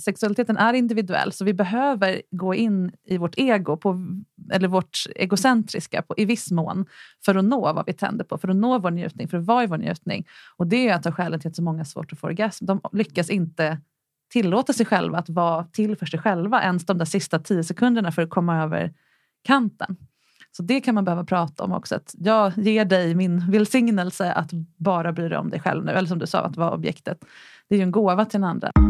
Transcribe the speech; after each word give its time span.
sexualiteten 0.00 0.56
är 0.56 0.72
individuell 0.72 1.32
så 1.32 1.44
vi 1.44 1.54
behöver 1.54 2.22
gå 2.30 2.54
in 2.54 2.92
i 3.04 3.18
vårt 3.18 3.34
ego, 3.38 3.76
på, 3.76 4.06
eller 4.52 4.68
vårt 4.68 4.98
egocentriska 5.16 6.02
på, 6.02 6.14
i 6.16 6.24
viss 6.24 6.50
mån 6.50 6.86
för 7.24 7.34
att 7.34 7.44
nå 7.44 7.72
vad 7.72 7.86
vi 7.86 7.92
tänder 7.92 8.24
på, 8.24 8.38
för 8.38 8.48
att 8.48 8.56
nå 8.56 8.78
vår 8.78 8.90
njutning, 8.90 9.28
för 9.28 9.38
att 9.38 9.44
vara 9.44 9.64
i 9.64 9.66
vår 9.66 9.78
njutning. 9.78 10.26
Och 10.56 10.66
det 10.66 10.88
är 10.88 10.96
ett 10.96 11.06
av 11.06 11.12
skälen 11.12 11.40
till 11.40 11.48
att 11.48 11.56
så 11.56 11.62
många 11.62 11.78
har 11.78 11.84
svårt 11.84 12.12
att 12.12 12.18
få 12.18 12.26
orgasm. 12.26 12.66
De 12.66 12.80
lyckas 12.92 13.30
inte 13.30 13.78
tillåta 14.32 14.72
sig 14.72 14.86
själva 14.86 15.18
att 15.18 15.28
vara 15.28 15.64
till 15.64 15.96
för 15.96 16.06
sig 16.06 16.20
själva 16.20 16.62
ens 16.62 16.86
de 16.86 16.98
där 16.98 17.04
sista 17.04 17.38
tio 17.38 17.64
sekunderna 17.64 18.12
för 18.12 18.22
att 18.22 18.30
komma 18.30 18.62
över 18.62 18.92
kanten. 19.42 19.96
Så 20.52 20.62
det 20.62 20.80
kan 20.80 20.94
man 20.94 21.04
behöva 21.04 21.24
prata 21.24 21.64
om 21.64 21.72
också. 21.72 21.94
Att 21.94 22.14
jag 22.18 22.58
ger 22.58 22.84
dig 22.84 23.14
min 23.14 23.50
välsignelse 23.50 24.32
att 24.32 24.50
bara 24.76 25.12
bry 25.12 25.28
dig 25.28 25.38
om 25.38 25.50
dig 25.50 25.60
själv 25.60 25.84
nu. 25.84 25.92
Eller 25.92 26.08
som 26.08 26.18
du 26.18 26.26
sa, 26.26 26.40
att 26.40 26.56
vara 26.56 26.74
objektet. 26.74 27.24
Det 27.68 27.74
är 27.74 27.78
ju 27.78 27.82
en 27.82 27.90
gåva 27.90 28.24
till 28.24 28.40
den 28.40 28.50
andra. 28.50 28.89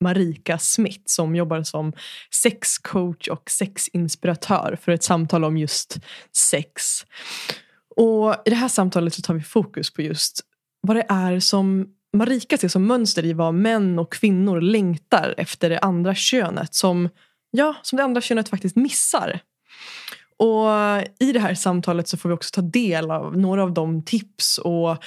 Marika 0.00 0.58
Smith 0.58 1.02
som 1.04 1.36
jobbar 1.36 1.62
som 1.62 1.92
sexcoach 2.42 3.28
och 3.28 3.50
sexinspiratör 3.50 4.78
för 4.82 4.92
ett 4.92 5.02
samtal 5.02 5.44
om 5.44 5.58
just 5.58 5.98
sex. 6.36 6.82
Och 7.96 8.34
I 8.44 8.50
det 8.50 8.56
här 8.56 8.68
samtalet 8.68 9.14
så 9.14 9.22
tar 9.22 9.34
vi 9.34 9.42
fokus 9.42 9.90
på 9.90 10.02
just 10.02 10.40
vad 10.80 10.96
det 10.96 11.06
är 11.08 11.40
som 11.40 11.86
Marika 12.12 12.58
ser 12.58 12.68
som 12.68 12.86
mönster 12.86 13.24
i 13.24 13.32
vad 13.32 13.54
män 13.54 13.98
och 13.98 14.12
kvinnor 14.12 14.60
längtar 14.60 15.34
efter 15.36 15.70
det 15.70 15.78
andra 15.78 16.14
könet 16.14 16.74
som, 16.74 17.08
ja, 17.50 17.74
som 17.82 17.96
det 17.96 18.04
andra 18.04 18.20
könet 18.20 18.48
faktiskt 18.48 18.76
missar. 18.76 19.40
Och 20.36 20.68
I 21.18 21.32
det 21.32 21.40
här 21.40 21.54
samtalet 21.54 22.08
så 22.08 22.16
får 22.16 22.28
vi 22.28 22.34
också 22.34 22.50
ta 22.54 22.60
del 22.60 23.10
av 23.10 23.38
några 23.38 23.62
av 23.62 23.72
de 23.72 24.04
tips 24.04 24.58
och 24.58 25.04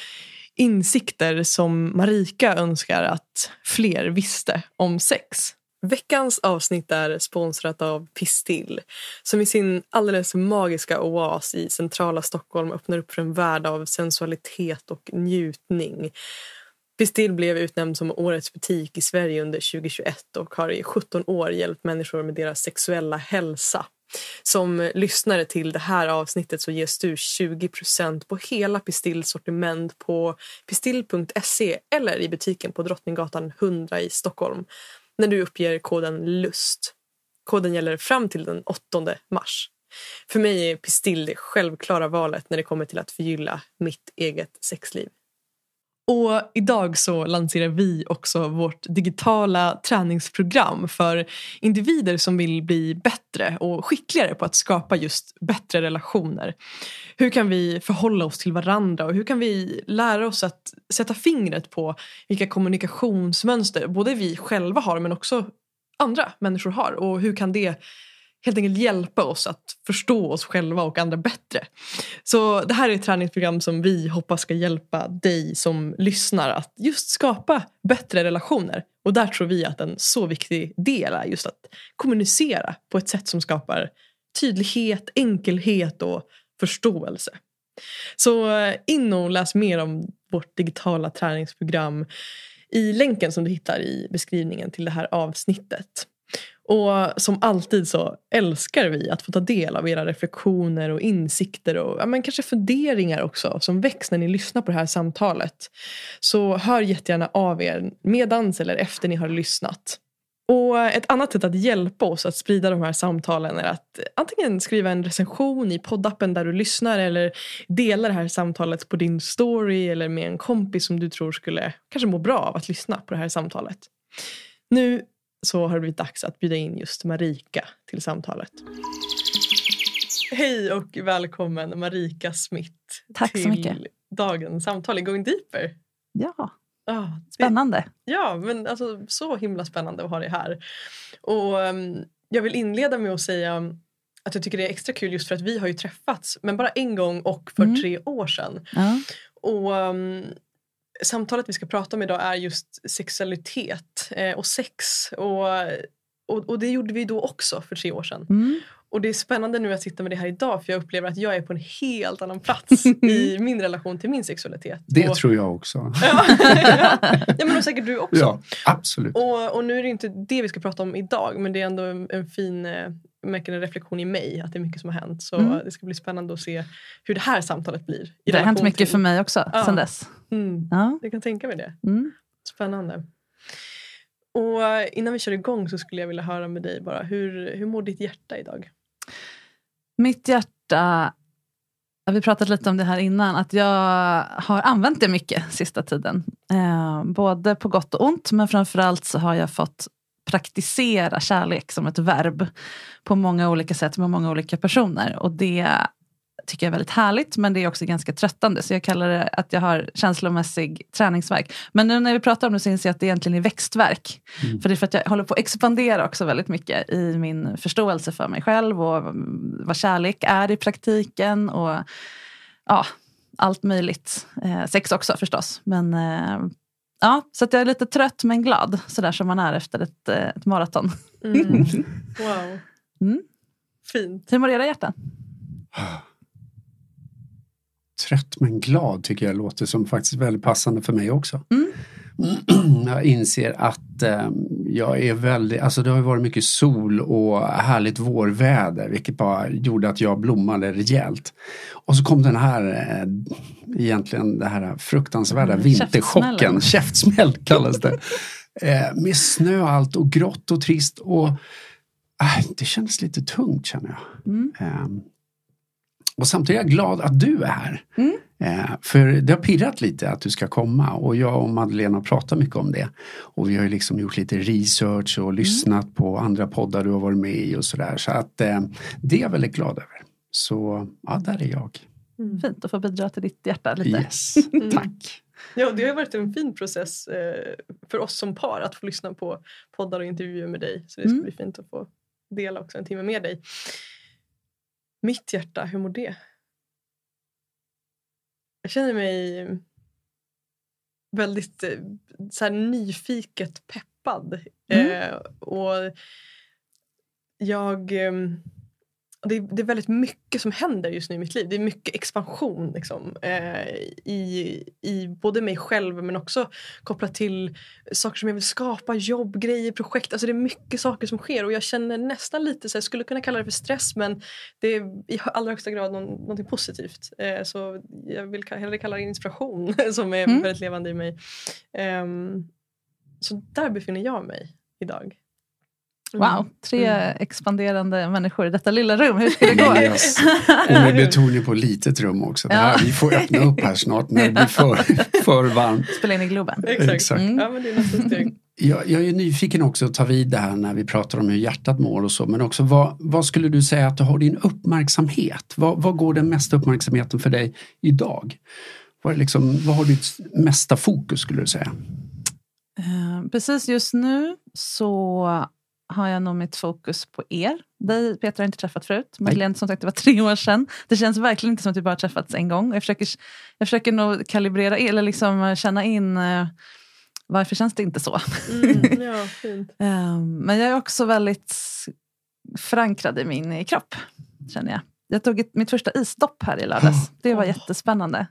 insikter 0.55 1.43
som 1.43 1.97
Marika 1.97 2.53
önskar 2.53 3.03
att 3.03 3.51
fler 3.63 4.05
visste 4.05 4.63
om 4.77 4.99
sex. 4.99 5.55
Veckans 5.85 6.39
avsnitt 6.39 6.91
är 6.91 7.19
sponsrat 7.19 7.81
av 7.81 8.07
Pistill 8.13 8.81
som 9.23 9.41
i 9.41 9.45
sin 9.45 9.83
alldeles 9.89 10.35
magiska 10.35 11.01
oas 11.01 11.55
i 11.55 11.69
centrala 11.69 12.21
Stockholm 12.21 12.71
öppnar 12.71 12.97
upp 12.97 13.11
för 13.11 13.21
en 13.21 13.33
värld 13.33 13.65
av 13.65 13.85
sensualitet 13.85 14.91
och 14.91 15.09
njutning. 15.13 16.11
Pistill 16.97 17.33
blev 17.33 17.57
utnämnd 17.57 17.97
som 17.97 18.11
årets 18.11 18.53
butik 18.53 18.97
i 18.97 19.01
Sverige 19.01 19.41
under 19.41 19.71
2021 19.71 20.37
och 20.37 20.55
har 20.55 20.69
i 20.69 20.83
17 20.83 21.23
år 21.27 21.51
hjälpt 21.51 21.83
människor 21.83 22.23
med 22.23 22.33
deras 22.33 22.59
sexuella 22.59 23.17
hälsa. 23.17 23.85
Som 24.43 24.91
lyssnare 24.95 25.45
till 25.45 25.71
det 25.71 25.79
här 25.79 26.07
avsnittet 26.07 26.61
så 26.61 26.71
ges 26.71 26.99
du 26.99 27.15
20% 27.15 28.27
på 28.27 28.37
hela 28.37 28.79
Pistills 28.79 29.29
sortiment 29.29 29.99
på 29.99 30.35
pistill.se 30.67 31.79
eller 31.95 32.21
i 32.21 32.29
butiken 32.29 32.71
på 32.71 32.83
Drottninggatan 32.83 33.53
100 33.59 34.01
i 34.01 34.09
Stockholm 34.09 34.65
när 35.17 35.27
du 35.27 35.41
uppger 35.41 35.79
koden 35.79 36.41
LUST. 36.41 36.93
Koden 37.43 37.73
gäller 37.73 37.97
fram 37.97 38.29
till 38.29 38.43
den 38.45 38.63
8 38.65 38.81
mars. 39.31 39.69
För 40.29 40.39
mig 40.39 40.71
är 40.71 40.75
Pistill 40.75 41.25
det 41.25 41.35
självklara 41.35 42.07
valet 42.07 42.49
när 42.49 42.57
det 42.57 42.63
kommer 42.63 42.85
till 42.85 42.99
att 42.99 43.11
förgylla 43.11 43.61
mitt 43.79 44.09
eget 44.15 44.57
sexliv. 44.65 45.09
Och 46.07 46.51
idag 46.53 46.97
så 46.97 47.25
lanserar 47.25 47.67
vi 47.67 48.03
också 48.07 48.47
vårt 48.47 48.85
digitala 48.89 49.79
träningsprogram 49.87 50.87
för 50.87 51.25
individer 51.61 52.17
som 52.17 52.37
vill 52.37 52.63
bli 52.63 52.95
bättre 52.95 53.57
och 53.59 53.85
skickligare 53.85 54.35
på 54.35 54.45
att 54.45 54.55
skapa 54.55 54.95
just 54.95 55.37
bättre 55.39 55.81
relationer. 55.81 56.53
Hur 57.17 57.29
kan 57.29 57.49
vi 57.49 57.79
förhålla 57.83 58.25
oss 58.25 58.37
till 58.37 58.53
varandra 58.53 59.05
och 59.05 59.13
hur 59.13 59.23
kan 59.23 59.39
vi 59.39 59.83
lära 59.87 60.27
oss 60.27 60.43
att 60.43 60.73
sätta 60.93 61.13
fingret 61.13 61.69
på 61.69 61.95
vilka 62.27 62.47
kommunikationsmönster 62.47 63.87
både 63.87 64.15
vi 64.15 64.37
själva 64.37 64.81
har 64.81 64.99
men 64.99 65.11
också 65.11 65.45
andra 65.99 66.31
människor 66.39 66.71
har 66.71 66.91
och 66.91 67.21
hur 67.21 67.35
kan 67.35 67.51
det 67.51 67.81
helt 68.45 68.57
enkelt 68.57 68.77
hjälpa 68.77 69.23
oss 69.23 69.47
att 69.47 69.63
förstå 69.87 70.31
oss 70.31 70.45
själva 70.45 70.83
och 70.83 70.97
andra 70.97 71.17
bättre. 71.17 71.67
Så 72.23 72.61
det 72.61 72.73
här 72.73 72.89
är 72.89 72.93
ett 72.93 73.03
träningsprogram 73.03 73.61
som 73.61 73.81
vi 73.81 74.07
hoppas 74.07 74.41
ska 74.41 74.53
hjälpa 74.53 75.07
dig 75.07 75.55
som 75.55 75.95
lyssnar 75.97 76.49
att 76.49 76.73
just 76.77 77.09
skapa 77.09 77.63
bättre 77.87 78.23
relationer. 78.23 78.83
Och 79.05 79.13
där 79.13 79.27
tror 79.27 79.47
vi 79.47 79.65
att 79.65 79.81
en 79.81 79.95
så 79.97 80.25
viktig 80.25 80.73
del 80.77 81.13
är 81.13 81.25
just 81.25 81.45
att 81.45 81.59
kommunicera 81.95 82.75
på 82.91 82.97
ett 82.97 83.09
sätt 83.09 83.27
som 83.27 83.41
skapar 83.41 83.89
tydlighet, 84.39 85.09
enkelhet 85.15 86.01
och 86.01 86.23
förståelse. 86.59 87.31
Så 88.15 88.57
eh, 88.59 88.75
in 88.87 89.13
och 89.13 89.31
läs 89.31 89.55
mer 89.55 89.77
om 89.77 90.07
vårt 90.31 90.57
digitala 90.57 91.09
träningsprogram 91.09 92.05
i 92.71 92.93
länken 92.93 93.31
som 93.31 93.43
du 93.43 93.49
hittar 93.49 93.79
i 93.79 94.07
beskrivningen 94.11 94.71
till 94.71 94.85
det 94.85 94.91
här 94.91 95.07
avsnittet. 95.11 96.07
Och 96.67 97.21
som 97.21 97.37
alltid 97.41 97.87
så 97.87 98.15
älskar 98.35 98.89
vi 98.89 99.09
att 99.09 99.21
få 99.21 99.31
ta 99.31 99.39
del 99.39 99.75
av 99.75 99.89
era 99.89 100.05
reflektioner 100.05 100.89
och 100.89 101.01
insikter 101.01 101.77
och 101.77 101.99
ja, 101.99 102.05
men 102.05 102.21
kanske 102.21 102.43
funderingar 102.43 103.21
också 103.21 103.59
som 103.61 103.81
väcks 103.81 104.11
när 104.11 104.17
ni 104.17 104.27
lyssnar 104.27 104.61
på 104.61 104.71
det 104.71 104.77
här 104.77 104.85
samtalet. 104.85 105.55
Så 106.19 106.57
hör 106.57 106.81
jättegärna 106.81 107.29
av 107.33 107.61
er 107.61 107.91
medans 108.03 108.61
eller 108.61 108.75
efter 108.75 109.07
ni 109.07 109.15
har 109.15 109.29
lyssnat. 109.29 109.99
Och 110.47 110.79
Ett 110.79 111.11
annat 111.11 111.31
sätt 111.31 111.43
att 111.43 111.55
hjälpa 111.55 112.05
oss 112.05 112.25
att 112.25 112.35
sprida 112.35 112.69
de 112.69 112.81
här 112.81 112.91
samtalen 112.91 113.59
är 113.59 113.63
att 113.63 113.99
antingen 114.15 114.61
skriva 114.61 114.89
en 114.89 115.03
recension 115.03 115.71
i 115.71 115.79
poddappen 115.79 116.33
där 116.33 116.45
du 116.45 116.53
lyssnar 116.53 116.99
eller 116.99 117.31
dela 117.67 118.07
det 118.07 118.13
här 118.13 118.27
samtalet 118.27 118.89
på 118.89 118.95
din 118.95 119.19
story 119.19 119.87
eller 119.89 120.09
med 120.09 120.27
en 120.27 120.37
kompis 120.37 120.85
som 120.85 120.99
du 120.99 121.09
tror 121.09 121.31
skulle 121.31 121.73
kanske 121.89 122.07
må 122.07 122.17
bra 122.17 122.37
av 122.37 122.55
att 122.55 122.67
lyssna 122.67 122.97
på 122.97 123.13
det 123.13 123.19
här 123.19 123.29
samtalet. 123.29 123.77
Nu 124.69 125.01
så 125.43 125.67
har 125.67 125.75
det 125.75 125.79
blivit 125.79 125.97
dags 125.97 126.23
att 126.23 126.39
bjuda 126.39 126.55
in 126.55 126.77
just 126.77 127.03
Marika 127.05 127.67
till 127.85 128.01
samtalet. 128.01 128.51
Hej 130.31 130.71
och 130.73 130.97
välkommen 130.97 131.79
Marika 131.79 132.33
Smith 132.33 132.71
Tack 133.13 133.31
till 133.31 133.43
så 133.43 133.49
mycket. 133.49 133.77
dagens 134.15 134.63
samtal 134.63 134.97
i 134.97 135.01
Going 135.01 135.23
Deeper. 135.23 135.75
Ja, 136.11 136.49
Ah, 136.85 137.07
spännande. 137.31 137.85
Ja, 138.05 138.35
men 138.35 138.67
alltså, 138.67 139.05
så 139.07 139.35
himla 139.35 139.65
spännande 139.65 140.03
att 140.03 140.09
ha 140.09 140.19
dig 140.19 140.29
här. 140.29 140.65
Och 141.21 141.53
um, 141.59 142.05
Jag 142.29 142.41
vill 142.41 142.55
inleda 142.55 142.97
med 142.97 143.13
att 143.13 143.21
säga 143.21 143.57
att 144.23 144.35
jag 144.35 144.43
tycker 144.43 144.57
det 144.57 144.65
är 144.67 144.69
extra 144.69 144.93
kul 144.93 145.13
just 145.13 145.27
för 145.27 145.35
att 145.35 145.41
vi 145.41 145.57
har 145.57 145.67
ju 145.67 145.73
träffats 145.73 146.37
men 146.41 146.57
bara 146.57 146.67
en 146.69 146.95
gång 146.95 147.21
och 147.21 147.51
för 147.55 147.63
Mm. 147.63 147.81
tre 147.81 147.99
år 148.05 148.27
sedan. 148.27 148.65
Ja. 148.75 148.99
Och 149.41 149.71
um, 149.71 150.23
Samtalet 151.03 151.49
vi 151.49 151.53
ska 151.53 151.65
prata 151.65 151.95
om 151.95 152.03
idag 152.03 152.21
är 152.21 152.33
just 152.33 152.89
sexualitet 152.91 154.09
eh, 154.11 154.37
och 154.37 154.45
sex. 154.45 155.09
Och, 155.17 155.47
och, 156.27 156.49
och 156.49 156.59
det 156.59 156.69
gjorde 156.69 156.93
vi 156.93 157.05
då 157.05 157.21
också 157.21 157.61
för 157.61 157.75
tre 157.75 157.91
år 157.91 158.03
sedan. 158.03 158.27
Mm. 158.29 158.61
Och 158.93 159.01
det 159.01 159.09
är 159.09 159.13
spännande 159.13 159.59
nu 159.59 159.73
att 159.73 159.81
sitta 159.81 160.03
med 160.03 160.11
det 160.11 160.15
här 160.15 160.27
idag 160.27 160.65
för 160.65 160.73
jag 160.73 160.83
upplever 160.83 161.07
att 161.07 161.17
jag 161.17 161.35
är 161.35 161.41
på 161.41 161.53
en 161.53 161.59
helt 161.81 162.21
annan 162.21 162.39
plats 162.39 162.85
i 163.01 163.37
min 163.39 163.61
relation 163.61 163.99
till 163.99 164.09
min 164.09 164.23
sexualitet. 164.23 164.79
Det 164.87 165.09
och, 165.09 165.15
tror 165.15 165.35
jag 165.35 165.55
också. 165.55 165.77
ja, 166.01 166.25
ja, 167.37 167.45
men 167.45 167.57
och 167.57 167.63
säkert 167.63 167.85
du 167.85 167.97
också. 167.97 168.19
Ja, 168.19 168.41
absolut. 168.65 169.15
Och, 169.15 169.55
och 169.55 169.65
nu 169.65 169.79
är 169.79 169.83
det 169.83 169.89
inte 169.89 170.07
det 170.07 170.41
vi 170.41 170.49
ska 170.49 170.59
prata 170.59 170.83
om 170.83 170.95
idag 170.95 171.39
men 171.39 171.53
det 171.53 171.61
är 171.61 171.65
ändå 171.65 171.83
en, 171.83 172.07
en 172.09 172.27
fin 172.27 172.65
eh, 172.65 172.89
märker 173.23 173.53
en 173.53 173.59
reflektion 173.61 173.99
i 173.99 174.05
mig 174.05 174.41
att 174.41 174.51
det 174.53 174.57
är 174.57 174.61
mycket 174.61 174.81
som 174.81 174.89
har 174.89 174.99
hänt. 174.99 175.23
Så 175.23 175.35
Mm. 175.37 175.59
det 175.65 175.71
ska 175.71 175.85
bli 175.85 175.95
spännande 175.95 176.33
att 176.33 176.39
se 176.39 176.63
hur 177.03 177.13
det 177.15 177.21
här 177.21 177.41
samtalet 177.41 177.85
blir. 177.85 178.13
I 178.25 178.31
Det 178.31 178.37
har 178.37 178.45
hänt 178.45 178.63
mycket 178.63 178.77
till- 178.77 178.87
för 178.87 178.97
mig 178.97 179.19
också 179.19 179.49
Ja. 179.53 179.65
sen 179.65 179.75
dess. 179.75 180.09
Mm, 180.31 180.67
Ja. 180.71 180.99
jag 181.01 181.11
kan 181.11 181.21
tänka 181.21 181.47
mig 181.47 181.55
det. 181.57 181.73
Mm. 181.87 182.11
Spännande. 182.55 183.03
Och 184.33 184.63
eh, 184.63 184.87
innan 184.91 185.13
vi 185.13 185.19
kör 185.19 185.31
igång 185.31 185.69
så 185.69 185.77
skulle 185.77 186.01
jag 186.01 186.07
vilja 186.07 186.23
höra 186.23 186.47
med 186.47 186.61
dig 186.63 186.81
bara 186.81 187.03
hur, 187.03 187.55
hur 187.57 187.65
mår 187.65 187.81
ditt 187.81 187.99
hjärta 187.99 188.37
idag? 188.37 188.69
Mitt 189.97 190.27
hjärta, 190.27 191.13
vi 192.11 192.21
pratade 192.21 192.51
lite 192.51 192.69
om 192.69 192.77
det 192.77 192.83
här 192.83 192.97
innan, 192.97 193.35
att 193.35 193.53
jag 193.53 194.23
har 194.23 194.61
använt 194.61 194.99
det 194.99 195.07
mycket 195.07 195.53
sista 195.53 195.83
tiden. 195.83 196.23
Eh, 196.51 197.03
både 197.03 197.55
på 197.55 197.69
gott 197.69 197.93
och 197.93 198.05
ont, 198.05 198.31
men 198.31 198.47
framförallt 198.47 199.05
så 199.05 199.19
har 199.19 199.33
jag 199.33 199.49
fått 199.51 199.87
praktisera 200.25 201.19
kärlek 201.19 201.71
som 201.71 201.87
ett 201.87 201.99
verb 201.99 202.47
på 203.03 203.15
många 203.15 203.49
olika 203.49 203.73
sätt 203.73 203.97
med 203.97 204.09
många 204.09 204.31
olika 204.31 204.57
personer. 204.57 205.15
Och 205.19 205.31
det 205.31 205.67
tycker 206.47 206.65
jag 206.65 206.69
är 206.69 206.71
väldigt 206.71 206.89
härligt 206.89 207.37
men 207.37 207.53
det 207.53 207.63
är 207.63 207.67
också 207.67 207.85
ganska 207.85 208.13
tröttande 208.13 208.61
så 208.61 208.73
jag 208.73 208.83
kallar 208.83 209.09
det 209.09 209.23
att 209.23 209.53
jag 209.53 209.61
har 209.61 209.89
känslomässig 209.93 210.81
träningsverk. 210.91 211.53
Men 211.71 211.87
nu 211.87 211.99
när 211.99 212.13
vi 212.13 212.19
pratar 212.19 212.47
om 212.47 212.53
det 212.53 212.59
så 212.59 212.69
inser 212.69 212.89
jag 212.89 212.93
att 212.93 212.99
det 212.99 213.05
egentligen 213.05 213.37
är 213.37 213.41
växtverk. 213.41 214.21
Mm. 214.43 214.61
För 214.61 214.69
det 214.69 214.73
är 214.73 214.75
för 214.75 214.85
att 214.85 214.93
jag 214.93 215.05
håller 215.05 215.23
på 215.23 215.33
att 215.33 215.39
expandera 215.39 216.05
också 216.05 216.25
väldigt 216.25 216.47
mycket 216.47 216.89
i 216.89 217.17
min 217.17 217.57
förståelse 217.57 218.11
för 218.11 218.27
mig 218.27 218.41
själv 218.41 218.81
och 218.81 219.15
vad 219.59 219.75
kärlek 219.75 220.23
är 220.27 220.51
i 220.51 220.57
praktiken 220.57 221.49
och 221.49 221.77
ja, 222.65 222.85
allt 223.37 223.63
möjligt. 223.63 224.27
Eh, 224.43 224.65
sex 224.65 224.91
också 224.91 225.17
förstås. 225.17 225.61
Men 225.63 225.93
eh, 225.93 226.39
ja, 227.03 227.21
så 227.31 227.45
att 227.45 227.53
jag 227.53 227.61
är 227.61 227.65
lite 227.65 227.85
trött 227.85 228.23
men 228.23 228.41
glad 228.41 228.79
sådär 228.87 229.11
som 229.11 229.27
man 229.27 229.39
är 229.39 229.53
efter 229.53 229.79
ett, 229.79 230.09
eh, 230.09 230.27
ett 230.27 230.45
maraton. 230.45 230.91
Mm. 231.23 231.65
Wow. 232.19 232.59
Mm. 233.01 233.21
Fint. 233.91 234.33
Hur 234.33 234.39
mår 234.39 234.49
era 234.49 234.65
hjärtan? 234.65 234.93
Trött 238.07 238.35
men 238.39 238.59
glad 238.59 239.03
tycker 239.03 239.25
jag 239.25 239.35
låter 239.35 239.65
som 239.65 239.85
faktiskt 239.85 240.13
väldigt 240.13 240.43
passande 240.43 240.81
för 240.81 240.93
mig 240.93 241.11
också. 241.11 241.41
Mm. 241.51 241.62
Jag 242.85 243.05
inser 243.05 243.55
att 243.57 244.01
eh, 244.03 244.29
jag 244.65 244.99
är 244.99 245.13
väldigt, 245.13 245.61
alltså 245.61 245.83
det 245.83 245.89
har 245.89 245.97
ju 245.97 246.03
varit 246.03 246.23
mycket 246.23 246.43
sol 246.43 247.01
och 247.01 247.47
härligt 247.47 247.99
vårväder 247.99 248.89
vilket 248.89 249.17
bara 249.17 249.49
gjorde 249.49 249.89
att 249.89 250.01
jag 250.01 250.19
blommade 250.19 250.71
rejält. 250.73 251.33
Och 251.85 251.95
så 251.95 252.03
kom 252.03 252.21
den 252.21 252.35
här, 252.35 252.63
eh, 252.63 253.07
egentligen 253.83 254.39
det 254.39 254.45
här 254.45 254.77
fruktansvärda 254.77 255.53
Mm, 255.53 255.63
vinterchocken, 255.63 256.61
käftsmäll 256.61 257.37
kallas 257.43 257.79
det. 257.79 257.99
Eh, 258.61 258.95
med 258.95 259.17
snö 259.17 259.61
och 259.61 259.69
allt 259.69 259.95
och 259.95 260.09
grått 260.09 260.51
och 260.51 260.61
trist 260.61 260.99
och 260.99 261.27
äh, 261.27 262.45
det 262.57 262.65
kändes 262.65 263.01
lite 263.01 263.21
tungt 263.21 263.65
känner 263.65 263.89
jag. 263.89 264.33
Mm. 264.33 264.51
Och 266.17 266.27
samtidigt 266.27 266.59
är 266.59 266.63
jag 266.63 266.71
glad 266.71 267.01
att 267.01 267.19
du 267.19 267.43
är 267.43 267.47
här. 267.47 267.83
Mm. 267.97 268.17
Eh, 268.39 268.71
för 268.81 269.07
det 269.07 269.33
har 269.33 269.39
pirrat 269.41 269.81
lite 269.81 270.09
att 270.09 270.21
du 270.21 270.29
ska 270.29 270.47
komma 270.47 270.91
och 270.91 271.15
jag 271.15 271.43
och 271.43 271.49
Madeleine 271.49 271.95
har 271.97 272.01
pratat 272.01 272.39
mycket 272.39 272.55
om 272.55 272.71
det. 272.71 272.89
Och 273.19 273.49
vi 273.49 273.55
har 273.55 273.63
ju 273.63 273.69
liksom 273.69 273.99
gjort 273.99 274.17
lite 274.17 274.37
research 274.37 275.19
och 275.19 275.33
lyssnat 275.33 275.95
på 275.95 276.17
andra 276.17 276.47
poddar 276.47 276.83
du 276.83 276.89
har 276.91 276.99
varit 276.99 277.17
med 277.17 277.35
i 277.35 277.55
och 277.55 277.65
sådär. 277.65 277.97
Så 277.97 278.11
att 278.11 278.41
eh, 278.41 278.61
det 279.01 279.15
är 279.15 279.19
jag 279.21 279.29
väldigt 279.29 279.55
glad 279.55 279.71
över. 279.77 280.01
Så 280.31 280.87
ja, 281.01 281.17
där 281.25 281.41
är 281.41 281.47
jag. 281.47 281.79
Mm. 282.19 282.39
Fint 282.41 282.65
att 282.65 282.71
få 282.71 282.79
bidra 282.79 283.09
till 283.09 283.21
ditt 283.21 283.39
hjärta 283.43 283.73
lite. 283.75 283.89
Yes, 283.89 284.35
Mm. 284.53 284.71
tack. 284.71 285.21
Ja, 285.55 285.71
det 285.71 285.87
har 285.87 285.95
varit 285.95 286.15
en 286.15 286.33
fin 286.33 286.55
process 286.55 287.07
eh, 287.07 287.53
för 287.91 287.99
oss 287.99 288.17
som 288.17 288.35
par 288.35 288.61
att 288.61 288.75
få 288.75 288.85
lyssna 288.85 289.13
på 289.13 289.37
poddar 289.77 289.99
och 289.99 290.05
intervjuer 290.05 290.47
med 290.47 290.59
dig. 290.59 290.85
Så 290.87 291.01
det 291.01 291.07
ska 291.07 291.13
Mm. 291.13 291.23
bli 291.23 291.31
fint 291.31 291.59
att 291.59 291.69
få 291.69 291.87
dela 292.35 292.59
också 292.59 292.77
en 292.77 292.85
timme 292.85 293.03
med 293.03 293.23
dig. 293.23 293.41
Mitt 295.03 295.33
hjärta, 295.33 295.65
hur 295.65 295.79
mår 295.79 295.89
det? 295.89 296.17
Jag 298.61 298.71
känner 298.71 298.93
mig 298.93 299.47
väldigt 301.11 301.63
eh, 301.63 301.79
så 302.31 302.45
här, 302.45 302.51
nyfiket 302.51 303.67
peppad. 303.67 304.45
Mm. 304.67 304.91
Eh, 304.91 305.15
och 305.39 305.97
jag... 307.37 307.91
ehm, 307.91 308.43
det 309.25 309.35
är, 309.35 309.41
det 309.41 309.61
är 309.61 309.65
väldigt 309.65 309.87
mycket 309.87 310.41
som 310.41 310.51
händer 310.51 310.89
just 310.89 311.09
nu 311.09 311.15
i 311.15 311.19
mitt 311.19 311.35
liv. 311.35 311.49
Det 311.49 311.55
är 311.55 311.59
mycket 311.59 311.95
expansion 311.95 312.71
liksom, 312.71 313.15
eh, 313.21 313.67
i, 314.05 314.63
i 314.81 315.07
både 315.07 315.41
mig 315.41 315.57
själv 315.57 316.03
men 316.03 316.15
också 316.15 316.49
kopplat 316.83 317.15
till 317.15 317.57
saker 317.91 318.17
som 318.19 318.29
jag 318.29 318.33
vill 318.33 318.43
skapa, 318.43 318.95
jobb, 318.95 319.39
grejer, 319.39 319.71
projekt. 319.71 320.13
Alltså 320.13 320.27
det 320.27 320.31
är 320.31 320.33
mycket 320.33 320.79
saker 320.79 321.07
som 321.07 321.17
sker 321.17 321.45
och 321.45 321.51
jag 321.53 321.63
känner 321.63 321.97
nästan 321.97 322.43
lite 322.43 322.69
så 322.69 322.77
jag 322.77 322.83
skulle 322.83 323.03
kunna 323.03 323.21
kalla 323.21 323.37
det 323.37 323.43
för 323.43 323.51
stress 323.51 323.95
men 323.95 324.21
det 324.59 324.67
är 324.67 325.11
i 325.13 325.19
allra 325.25 325.51
högsta 325.51 325.71
grad 325.71 325.91
någon, 325.91 326.03
någonting 326.05 326.45
positivt. 326.45 327.09
Eh, 327.17 327.43
så 327.43 327.81
jag 328.07 328.27
vill 328.27 328.43
hellre 328.47 328.77
kalla 328.77 328.95
det 328.95 329.01
inspiration 329.03 329.73
som 329.93 330.13
är 330.13 330.23
Mm. 330.23 330.41
väldigt 330.41 330.59
levande 330.61 330.89
i 330.89 330.93
mig. 330.93 331.17
Ehm, 331.73 332.47
så 333.19 333.41
där 333.51 333.69
befinner 333.69 334.01
jag 334.01 334.25
mig 334.25 334.55
idag. 334.79 335.15
Mm. 336.13 336.35
Wow, 336.35 336.45
tre 336.69 336.87
expanderande 337.19 338.09
människor 338.09 338.47
i 338.47 338.49
detta 338.49 338.71
lilla 338.71 338.97
rum. 338.97 339.17
Hur 339.17 339.29
ska 339.29 339.45
det 339.45 339.55
gå? 339.55 339.75
Yes. 339.77 340.17
Och 340.69 340.73
med 340.73 340.95
betoning 340.95 341.45
på 341.45 341.53
litet 341.53 341.99
rum 341.99 342.23
också. 342.23 342.47
Det 342.47 342.53
här, 342.53 342.71
Ja. 342.71 342.79
Vi 342.85 342.91
får 342.91 343.13
öppna 343.13 343.37
upp 343.37 343.61
här 343.61 343.75
snart 343.75 344.09
när 344.09 344.23
det 344.23 344.31
blir 344.31 344.45
för, 344.45 344.75
för 345.23 345.43
varmt. 345.43 345.85
Spela 345.97 346.13
in 346.13 346.21
i 346.21 346.27
Globen. 346.27 346.63
Exakt. 346.67 346.91
Exakt. 346.91 347.21
Mm. 347.21 347.37
Ja, 347.37 347.49
men 347.49 347.63
det 347.63 347.69
är 347.69 347.75
nästa 347.75 348.01
steg. 348.01 348.35
Jag, 348.55 348.89
jag 348.89 349.05
är 349.05 349.13
nyfiken 349.13 349.61
också 349.61 349.85
att 349.85 349.93
ta 349.93 350.05
vid 350.05 350.29
det 350.29 350.37
här 350.37 350.55
när 350.55 350.73
vi 350.73 350.85
pratar 350.85 351.19
om 351.19 351.29
hur 351.29 351.37
hjärtat 351.37 351.79
mår 351.79 352.03
och 352.03 352.11
så. 352.11 352.25
Men 352.25 352.41
också 352.41 352.63
vad, 352.63 352.95
vad 352.99 353.25
skulle 353.25 353.49
du 353.49 353.61
säga 353.61 353.87
att 353.87 353.97
du 353.97 354.03
har 354.03 354.17
din 354.17 354.37
uppmärksamhet? 354.37 355.53
Vad, 355.55 355.81
vad 355.81 355.97
går 355.97 356.13
den 356.13 356.29
mesta 356.29 356.55
uppmärksamheten 356.55 357.19
för 357.19 357.29
dig 357.29 357.55
idag? 357.81 358.35
Vad, 359.03 359.13
är 359.13 359.17
liksom, 359.17 359.57
vad 359.65 359.75
har 359.75 359.85
ditt 359.85 360.05
mesta 360.33 360.77
fokus 360.77 361.19
skulle 361.19 361.41
du 361.41 361.47
säga? 361.47 361.71
Eh, 362.79 363.29
precis 363.31 363.69
just 363.69 363.93
nu 363.93 364.35
så 364.53 365.27
har 365.93 366.07
jag 366.07 366.21
nog 366.21 366.35
mitt 366.35 366.55
fokus 366.55 367.05
på 367.05 367.23
er. 367.29 367.57
Dig 367.79 368.17
Peter 368.19 368.37
har 368.37 368.43
jag 368.43 368.47
inte 368.47 368.57
träffat 368.57 368.85
förut. 368.85 369.17
Madeleine 369.19 369.55
som 369.55 369.67
sagt 369.67 369.81
det 369.81 369.87
var 369.87 369.91
tre 369.91 370.21
år 370.21 370.35
sedan. 370.35 370.67
Det 370.87 370.97
känns 370.97 371.17
verkligen 371.17 371.53
inte 371.53 371.63
som 371.63 371.69
att 371.71 371.77
vi 371.77 371.81
bara 371.81 371.95
träffats 371.95 372.33
en 372.33 372.47
gång. 372.47 372.73
Jag 372.73 372.83
försöker, 372.83 373.07
jag 373.57 373.67
försöker 373.67 373.91
nog 373.91 374.27
kalibrera 374.27 374.77
eller 374.77 375.01
liksom 375.01 375.55
känna 375.55 375.83
in 375.83 376.17
eh, 376.17 376.47
varför 377.27 377.55
känns 377.55 377.73
det 377.73 377.83
inte 377.83 377.99
så. 377.99 378.19
Mm, 378.51 379.01
ja, 379.01 379.25
fint. 379.25 379.71
Eh, 379.79 380.19
Men 380.19 380.57
jag 380.59 380.69
är 380.69 380.75
också 380.75 381.05
väldigt 381.05 381.55
förankrad 382.57 383.19
i 383.19 383.25
min 383.25 383.65
kropp. 383.65 383.95
Känner 384.53 384.71
jag. 384.71 384.81
Jag 385.07 385.23
tog 385.23 385.39
ett, 385.39 385.49
mitt 385.53 385.69
första 385.69 385.91
isdopp 385.91 386.43
här 386.43 386.57
i 386.63 386.65
lördags. 386.65 387.11
Det 387.21 387.33
var 387.33 387.43
Åh. 387.43 387.47
jättespännande. 387.47 388.27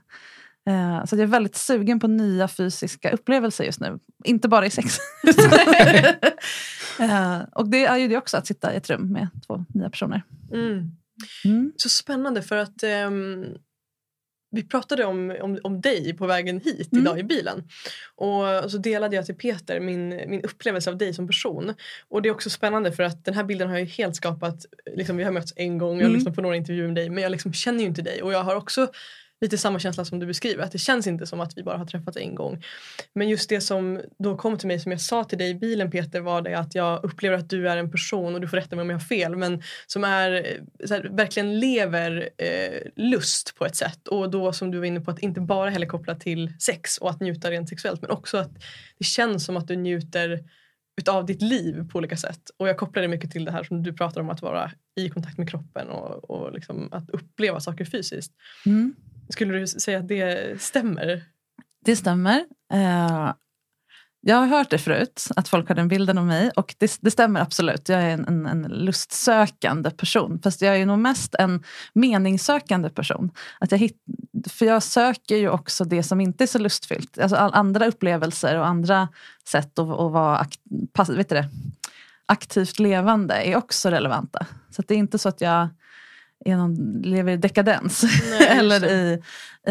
Eh, 0.69 1.05
Så 1.05 1.15
jag 1.15 1.21
är 1.21 1.25
väldigt 1.27 1.55
sugen 1.55 1.99
på 1.99 2.07
nya 2.07 2.47
fysiska 2.47 3.11
upplevelser 3.11 3.63
just 3.63 3.79
nu. 3.79 3.99
Inte 4.23 4.47
bara 4.47 4.65
i 4.65 4.69
sex. 4.69 4.97
Eh, 6.99 7.41
Och 7.51 7.69
det 7.69 7.85
är 7.85 7.97
ju 7.97 8.07
det 8.07 8.17
också 8.17 8.37
att 8.37 8.47
sitta 8.47 8.73
i 8.73 8.77
ett 8.77 8.89
rum 8.89 9.11
med 9.13 9.27
två 9.47 9.65
nya 9.69 9.89
personer. 9.89 10.21
Mm. 10.53 10.91
Mm. 11.45 11.71
Så 11.75 11.89
spännande 11.89 12.41
för 12.41 12.57
att 12.57 12.83
ehm, 12.83 13.45
vi 14.51 14.63
pratade 14.63 15.05
om, 15.05 15.35
om, 15.41 15.59
om 15.63 15.81
dig 15.81 16.13
på 16.17 16.27
vägen 16.27 16.59
hit 16.59 16.91
Mm. 16.91 17.03
idag 17.03 17.19
i 17.19 17.23
bilen. 17.23 17.63
Och 18.15 18.71
så 18.71 18.77
delade 18.77 19.15
jag 19.15 19.25
till 19.25 19.35
Peter 19.35 19.79
min, 19.79 20.09
min 20.09 20.41
upplevelse 20.41 20.89
av 20.89 20.97
dig 20.97 21.13
som 21.13 21.27
person. 21.27 21.73
Och 22.09 22.21
det 22.21 22.29
är 22.29 22.33
också 22.33 22.49
spännande 22.49 22.91
för 22.91 23.03
att 23.03 23.25
den 23.25 23.33
här 23.33 23.43
bilden 23.43 23.67
har 23.69 23.75
jag 23.75 23.85
ju 23.87 23.91
helt 23.93 24.15
skapat. 24.15 24.65
Liksom, 24.95 25.17
vi 25.17 25.23
har 25.23 25.31
mötts 25.31 25.53
en 25.55 25.77
gång, 25.77 25.89
jag 25.97 25.97
har 26.03 26.09
Mm. 26.09 26.13
lyssnat 26.15 26.35
på 26.35 26.41
några 26.41 26.55
intervjuer 26.55 26.87
med 26.87 26.95
dig 26.95 27.09
men 27.09 27.23
jag 27.23 27.31
liksom 27.31 27.53
känner 27.53 27.79
ju 27.79 27.85
inte 27.85 28.01
dig. 28.01 28.21
Och 28.21 28.33
jag 28.33 28.43
har 28.43 28.55
också 28.55 28.87
lite 29.43 29.57
samma 29.57 29.79
känsla 29.79 30.05
som 30.05 30.19
du 30.19 30.25
beskriver. 30.25 30.63
Att 30.63 30.71
det 30.71 30.77
känns 30.77 31.07
inte 31.07 31.25
som 31.25 31.41
att 31.41 31.57
vi 31.57 31.63
bara 31.63 31.77
har 31.77 31.85
träffats 31.85 32.17
en 32.17 32.35
gång. 32.35 32.63
Men 33.13 33.29
just 33.29 33.49
det 33.49 33.61
som 33.61 34.01
då 34.19 34.37
kom 34.37 34.57
till 34.57 34.67
mig 34.67 34.79
som 34.79 34.91
jag 34.91 35.01
sa 35.01 35.23
till 35.23 35.37
dig 35.37 35.49
i 35.49 35.55
bilen 35.55 35.91
Peter 35.91 36.21
var 36.21 36.41
det 36.41 36.55
att 36.55 36.75
jag 36.75 37.03
upplever 37.05 37.37
att 37.37 37.49
du 37.49 37.69
är 37.69 37.77
en 37.77 37.91
person 37.91 38.35
och 38.35 38.41
du 38.41 38.47
får 38.47 38.57
rätta 38.57 38.75
mig 38.75 38.83
om 38.83 38.89
jag 38.89 38.97
har 38.97 39.05
fel 39.05 39.35
men 39.35 39.63
som 39.87 40.03
är 40.03 40.31
eh, 40.33 40.87
så 40.87 40.93
här, 40.93 41.09
verkligen 41.11 41.59
lever 41.59 42.29
eh, 42.37 42.79
lust 42.95 43.55
på 43.55 43.65
ett 43.65 43.75
sätt 43.75 44.07
och 44.07 44.31
då 44.31 44.53
som 44.53 44.71
du 44.71 44.77
var 44.79 44.85
inne 44.85 45.01
på 45.01 45.11
att 45.11 45.19
inte 45.19 45.41
bara 45.41 45.69
heller 45.69 45.87
koppla 45.87 46.15
till 46.15 46.53
sex 46.59 46.97
och 46.97 47.09
att 47.09 47.19
njuta 47.19 47.51
rent 47.51 47.69
sexuellt 47.69 48.01
men 48.01 48.11
också 48.11 48.37
att 48.37 48.53
det 48.97 49.05
känns 49.05 49.45
som 49.45 49.57
att 49.57 49.67
du 49.67 49.75
njuter 49.75 50.43
utav 51.01 51.25
ditt 51.25 51.41
liv 51.41 51.89
på 51.91 51.97
olika 51.97 52.17
sätt 52.17 52.49
och 52.57 52.67
jag 52.67 52.77
kopplar 52.77 53.01
det 53.01 53.07
mycket 53.07 53.31
till 53.31 53.45
det 53.45 53.51
här 53.51 53.63
som 53.63 53.83
du 53.83 53.93
pratar 53.93 54.21
om 54.21 54.29
att 54.29 54.41
vara 54.41 54.71
i 54.95 55.09
kontakt 55.09 55.37
med 55.37 55.49
kroppen 55.49 55.89
och, 55.89 56.29
och 56.29 56.53
liksom 56.53 56.89
att 56.91 57.09
uppleva 57.09 57.59
saker 57.59 57.85
fysiskt. 57.85 58.33
Mm. 58.65 58.95
Skulle 59.33 59.59
du 59.59 59.67
säga 59.67 59.99
att 59.99 60.07
det 60.07 60.61
stämmer? 60.61 61.23
Det 61.85 61.95
stämmer. 61.95 62.45
Eh, 62.73 63.33
jag 64.21 64.35
har 64.35 64.47
hört 64.47 64.69
det 64.69 64.77
förut, 64.77 65.27
att 65.35 65.47
folk 65.47 65.67
har 65.67 65.75
den 65.75 65.87
bilden 65.87 66.17
av 66.17 66.25
mig. 66.25 66.51
Och 66.55 66.75
det, 66.77 66.97
det 67.01 67.11
stämmer 67.11 67.41
absolut. 67.41 67.89
Jag 67.89 68.01
är 68.01 68.09
en, 68.09 68.27
en, 68.27 68.45
en 68.45 68.61
lustsökande 68.61 69.91
person. 69.91 70.39
Fast 70.43 70.61
jag 70.61 70.77
är 70.77 70.85
nog 70.85 70.99
mest 70.99 71.35
en 71.35 71.63
meningssökande 71.93 72.89
person. 72.89 73.31
Att 73.59 73.71
jag 73.71 73.79
hit, 73.79 73.97
för 74.49 74.65
jag 74.65 74.83
söker 74.83 75.35
ju 75.35 75.49
också 75.49 75.85
det 75.85 76.03
som 76.03 76.21
inte 76.21 76.43
är 76.43 76.47
så 76.47 76.59
lustfyllt. 76.59 77.19
Alltså 77.19 77.35
all, 77.35 77.53
andra 77.53 77.85
upplevelser 77.85 78.59
och 78.59 78.67
andra 78.67 79.09
sätt 79.47 79.79
att, 79.79 79.89
att 79.89 80.11
vara 80.11 80.37
akt, 80.37 80.59
pass, 80.93 81.09
vet 81.09 81.29
du 81.29 81.35
det, 81.35 81.49
aktivt 82.25 82.79
levande 82.79 83.33
är 83.33 83.55
också 83.55 83.89
relevanta. 83.89 84.45
Så 84.69 84.81
att 84.81 84.87
det 84.87 84.93
är 84.93 84.99
inte 84.99 85.19
så 85.19 85.29
att 85.29 85.41
jag 85.41 85.51
är 85.53 85.69
någon, 86.45 87.01
lever 87.01 87.31
i 87.31 87.37
dekadens. 87.37 88.03
Nej, 88.29 88.47
eller 88.57 88.79
det. 88.79 88.91
i, 88.91 89.21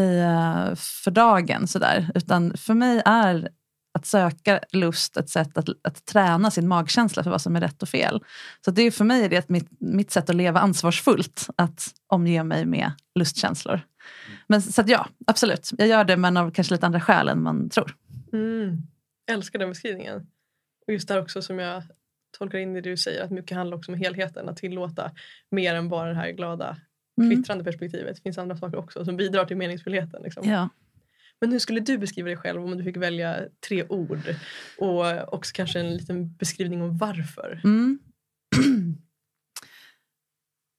i 0.01 0.19
eh, 0.21 0.75
för 0.75 1.11
dagen. 1.11 1.67
Sådär. 1.67 2.11
Utan 2.15 2.57
för 2.57 2.75
mig 2.75 3.03
är 3.05 3.49
att 3.95 4.07
söka 4.07 4.61
lust 4.73 5.17
ett 5.17 5.29
sätt 5.29 5.59
att, 5.59 5.69
att 5.83 6.05
träna 6.05 6.51
sin 6.51 6.69
magkänsla 6.69 7.23
för 7.23 7.31
vad 7.31 7.41
som 7.41 7.57
är 7.57 7.61
rätt 7.61 7.83
och 7.83 7.89
fel. 7.89 8.25
Så 8.65 8.71
det 8.71 8.83
är 8.83 8.91
för 8.91 9.05
mig 9.05 9.25
är 9.25 9.29
det 9.29 9.49
mitt, 9.49 9.69
mitt 9.79 10.11
sätt 10.11 10.31
att 10.31 10.37
leva 10.37 10.61
ansvarsfullt 10.61 11.49
att 11.57 11.89
omge 12.07 12.45
mig 12.45 12.67
med 12.67 12.93
lustkänslor. 13.15 13.81
Men, 14.47 14.63
så 14.63 14.81
att 14.81 14.89
ja, 14.89 15.09
absolut. 15.27 15.71
Jag 15.79 15.89
gör 15.89 16.05
det 16.05 16.17
men 16.17 16.37
av 16.37 16.51
kanske 16.51 16.75
lite 16.75 16.87
andra 16.87 17.01
skäl 17.01 17.29
än 17.29 17.43
man 17.43 17.71
tror. 17.71 17.97
Mm. 18.33 18.83
Älskar 19.31 19.59
den 19.59 19.69
beskrivningen. 19.69 20.27
Och 20.87 20.93
just 20.93 21.09
där 21.09 21.21
också 21.21 21.43
som 21.43 21.59
jag 21.59 21.83
tolkar 22.43 22.59
in 22.59 22.75
det 22.75 22.81
du 22.81 22.97
säger 22.97 23.25
att 23.25 23.31
mycket 23.31 23.57
handlar 23.57 23.77
också 23.77 23.93
om 23.93 23.99
helheten. 23.99 24.49
Att 24.49 24.57
tillåta 24.57 25.11
mer 25.51 25.75
än 25.75 25.89
bara 25.89 26.09
det 26.09 26.15
här 26.15 26.31
glada 26.31 26.77
Mm. 27.21 27.31
kvittrande 27.31 27.65
perspektivet. 27.65 28.17
Det 28.17 28.23
finns 28.23 28.39
andra 28.39 28.57
saker 28.57 28.79
också 28.79 29.05
som 29.05 29.17
bidrar 29.17 29.45
till 29.45 29.57
meningsfullheten. 29.57 30.23
Liksom. 30.23 30.49
Ja. 30.51 30.69
Men 31.41 31.53
hur 31.53 31.59
skulle 31.59 31.81
du 31.81 31.99
beskriva 31.99 32.27
dig 32.27 32.37
själv 32.37 32.65
om 32.65 32.79
du 32.79 32.85
fick 32.85 32.97
välja 32.97 33.41
tre 33.69 33.85
ord? 33.89 34.35
Och 34.79 35.35
också 35.35 35.53
kanske 35.55 35.81
en 35.81 35.97
liten 35.97 36.35
beskrivning 36.37 36.83
om 36.83 36.97
varför. 36.97 37.61
Mm. 37.65 37.99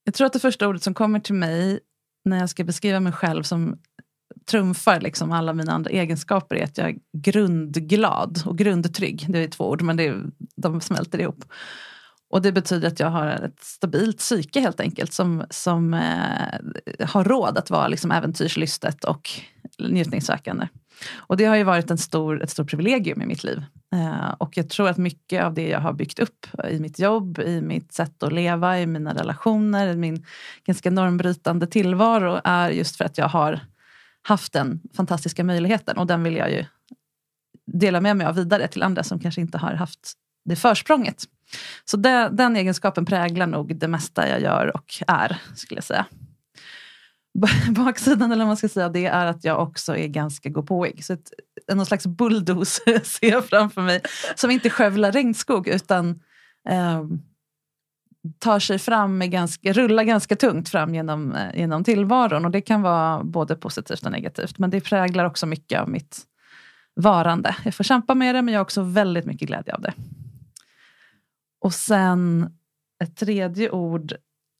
Jag 0.03 0.13
tror 0.13 0.27
att 0.27 0.34
det 0.34 0.39
första 0.39 0.67
ordet 0.67 0.84
som 0.84 0.93
kommer 0.93 1.20
till 1.20 1.36
mig 1.36 1.79
när 2.25 2.39
jag 2.39 2.50
ska 2.50 2.63
beskriva 2.63 3.00
mig 3.00 3.13
själv 3.13 3.43
som 3.43 3.79
trumfar 4.45 5.00
liksom 5.00 5.31
alla 5.31 5.53
mina 5.53 5.71
andra 5.71 5.91
egenskaper 5.91 6.55
är 6.55 6.63
att 6.63 6.77
jag 6.77 6.89
är 6.89 6.95
grundglad 7.17 8.41
och 8.45 8.57
grundtrygg. 8.57 9.25
Det 9.29 9.39
är 9.39 9.47
två 9.47 9.69
ord 9.69 9.81
men 9.81 9.97
det 9.97 10.07
är, 10.07 10.23
de 10.55 10.81
smälter 10.81 11.21
ihop. 11.21 11.45
Och 12.29 12.41
det 12.41 12.51
betyder 12.51 12.88
att 12.88 13.00
jag 13.00 13.09
har 13.09 13.27
ett 13.27 13.63
stabilt 13.63 14.17
psyke 14.17 14.59
helt 14.59 14.79
enkelt 14.79 15.13
som, 15.13 15.43
som 15.50 15.93
eh, 15.93 17.05
har 17.07 17.23
råd 17.23 17.57
att 17.57 17.69
vara 17.69 17.88
liksom 17.88 18.12
äventyrslystet 18.12 19.03
och 19.03 19.29
njutningssökande. 19.79 20.67
Och 21.15 21.38
det 21.38 21.45
har 21.45 21.55
ju 21.55 21.63
varit 21.63 21.91
en 21.91 21.97
stor, 21.97 22.43
ett 22.43 22.50
stort 22.50 22.69
privilegium 22.69 23.21
i 23.21 23.25
mitt 23.25 23.43
liv. 23.43 23.63
Eh, 23.93 24.29
och 24.38 24.57
jag 24.57 24.69
tror 24.69 24.89
att 24.89 24.97
mycket 24.97 25.43
av 25.43 25.53
det 25.53 25.67
jag 25.67 25.79
har 25.79 25.93
byggt 25.93 26.19
upp 26.19 26.47
i 26.69 26.79
mitt 26.79 27.00
jobb, 27.00 27.39
i 27.39 27.62
mitt 27.62 27.93
sätt 27.93 28.23
att 28.23 28.33
leva, 28.33 28.79
i 28.79 28.85
mina 28.85 29.13
relationer, 29.13 29.88
i 29.88 29.95
min 29.95 30.25
ganska 30.65 30.91
normbrytande 30.91 31.67
tillvaro 31.67 32.41
är 32.43 32.69
just 32.69 32.95
för 32.95 33.05
att 33.05 33.17
jag 33.17 33.27
har 33.27 33.59
haft 34.23 34.53
den 34.53 34.81
fantastiska 34.95 35.43
möjligheten 35.43 35.97
och 35.97 36.07
den 36.07 36.23
vill 36.23 36.35
jag 36.35 36.51
ju 36.51 36.65
dela 37.65 38.01
med 38.01 38.17
mig 38.17 38.27
av 38.27 38.35
vidare 38.35 38.67
till 38.67 38.83
andra 38.83 39.03
som 39.03 39.19
kanske 39.19 39.41
inte 39.41 39.57
har 39.57 39.73
haft 39.73 40.13
det 40.45 40.55
försprånget. 40.55 41.23
Så 41.85 41.97
det, 41.97 42.29
den 42.31 42.55
egenskapen 42.55 43.05
präglar 43.05 43.47
nog 43.47 43.75
det 43.75 43.87
mesta 43.87 44.29
jag 44.29 44.41
gör 44.41 44.75
och 44.75 45.03
är, 45.07 45.37
skulle 45.55 45.77
jag 45.77 45.85
säga. 45.85 46.05
Baksidan, 47.69 48.31
eller 48.31 48.43
vad 48.43 48.47
man 48.47 48.57
ska 48.57 48.69
säga, 48.69 48.89
det 48.89 49.05
är 49.05 49.25
att 49.25 49.43
jag 49.43 49.61
också 49.61 49.97
är 49.97 50.07
ganska 50.07 50.49
gåpåig. 50.49 51.05
Så 51.05 51.13
ett, 51.13 51.31
någon 51.73 51.85
slags 51.85 52.07
bulldozer 52.07 52.99
ser 53.03 53.31
jag 53.31 53.45
framför 53.45 53.81
mig. 53.81 54.01
Som 54.35 54.51
inte 54.51 54.69
skövlar 54.69 55.11
regnskog 55.11 55.67
utan 55.67 56.19
eh, 56.69 57.03
tar 58.39 58.59
sig 58.59 58.79
fram, 58.79 59.17
med 59.17 59.31
ganska, 59.31 59.73
rullar 59.73 60.03
ganska 60.03 60.35
tungt 60.35 60.69
fram 60.69 60.95
genom, 60.95 61.35
eh, 61.35 61.59
genom 61.59 61.83
tillvaron. 61.83 62.45
Och 62.45 62.51
det 62.51 62.61
kan 62.61 62.81
vara 62.81 63.23
både 63.23 63.55
positivt 63.55 64.05
och 64.05 64.11
negativt. 64.11 64.59
Men 64.59 64.69
det 64.69 64.81
präglar 64.81 65.25
också 65.25 65.45
mycket 65.45 65.81
av 65.81 65.89
mitt 65.89 66.21
varande. 66.95 67.55
Jag 67.65 67.75
får 67.75 67.83
kämpa 67.83 68.15
med 68.15 68.35
det 68.35 68.41
men 68.41 68.53
jag 68.53 68.59
har 68.59 68.65
också 68.65 68.81
väldigt 68.81 69.25
mycket 69.25 69.47
glädje 69.47 69.73
av 69.75 69.81
det. 69.81 69.93
Och 71.61 71.73
sen 71.73 72.53
ett 73.03 73.17
tredje 73.17 73.69
ord, 73.69 74.13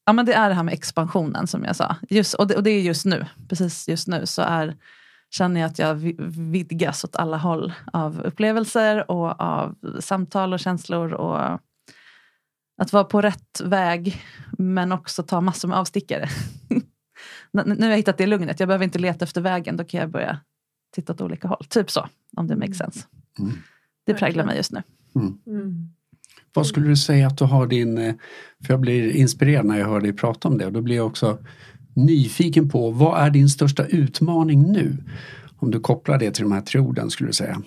ja 0.06 0.14
men 0.14 0.26
det 0.26 0.34
är 0.34 0.50
det 0.50 0.56
här 0.56 0.64
med 0.64 0.74
expansionen 0.74 1.48
som 1.48 1.64
jag 1.64 1.76
sa. 1.76 1.96
Just, 2.10 2.34
och, 2.34 2.48
det, 2.48 2.56
och 2.56 2.64
det 2.64 2.70
är 2.70 2.82
just 2.82 3.06
nu, 3.06 3.26
precis 3.50 3.90
just 3.90 4.08
nu 4.08 4.26
så 4.26 4.42
är, 4.42 4.76
känner 5.30 5.62
jag 5.62 5.68
att 5.68 5.80
jag 5.80 5.96
vidgas 6.52 7.04
åt 7.04 7.16
alla 7.16 7.38
håll 7.38 7.74
av 7.94 8.22
upplevelser 8.22 9.12
och 9.12 9.42
av 9.42 9.76
samtal 10.00 10.54
och 10.54 10.60
känslor. 10.60 11.14
och 11.14 11.60
att 12.78 12.94
vara 12.94 13.04
på 13.04 13.22
rätt 13.22 13.62
väg 13.64 14.22
men 14.58 14.92
också 14.92 15.24
ta 15.24 15.42
massor 15.42 15.68
med 15.68 15.78
avstickare. 15.78 16.30
nu 17.52 17.82
har 17.82 17.90
jag 17.90 17.98
hittat 17.98 18.18
det 18.18 18.28
lugnet, 18.28 18.60
jag 18.60 18.68
behöver 18.68 18.86
inte 18.86 19.00
leta 19.00 19.26
efter 19.26 19.42
vägen, 19.42 19.78
då 19.78 19.84
kan 19.84 20.00
jag 20.00 20.10
börja 20.10 20.40
titta 20.96 21.14
åt 21.14 21.22
olika 21.22 21.48
håll. 21.48 21.66
Typ 21.70 21.92
så, 21.92 22.08
om 22.38 22.48
det 22.48 22.56
makes 22.56 22.78
sense. 22.78 23.00
Mm. 23.40 23.54
Det 24.06 24.14
präglar 24.14 24.46
mig 24.46 24.58
just 24.58 24.72
nu. 24.72 24.84
Mm. 25.16 25.38
Mm. 25.48 25.90
Vad 26.54 26.68
skulle 26.68 26.88
du 26.88 26.96
säga 26.96 27.28
att 27.28 27.38
du 27.38 27.46
har 27.46 27.68
din, 27.68 27.98
eh, 27.98 28.16
för 28.66 28.74
jag 28.74 28.80
blir 28.80 29.16
inspirerad 29.16 29.66
när 29.66 29.80
jag 29.80 29.88
hör 29.88 30.02
dig 30.02 30.14
prata 30.14 30.48
om 30.48 30.58
det 30.58 30.66
och 30.66 30.74
då 30.74 30.82
blir 30.82 30.96
jag 30.96 31.08
också 31.08 31.38
nyfiken 31.96 32.70
på 32.70 32.92
vad 32.92 33.22
är 33.22 33.30
din 33.30 33.50
största 33.50 33.86
utmaning 33.86 34.72
nu? 34.72 34.98
Om 35.60 35.72
du 35.72 35.80
kopplar 35.80 36.20
det 36.20 36.32
till 36.32 36.44
de 36.44 36.52
här 36.52 36.62
tre 36.62 36.80
orden 36.80 37.10
skulle 37.10 37.30
du 37.30 37.34
säga. 37.34 37.62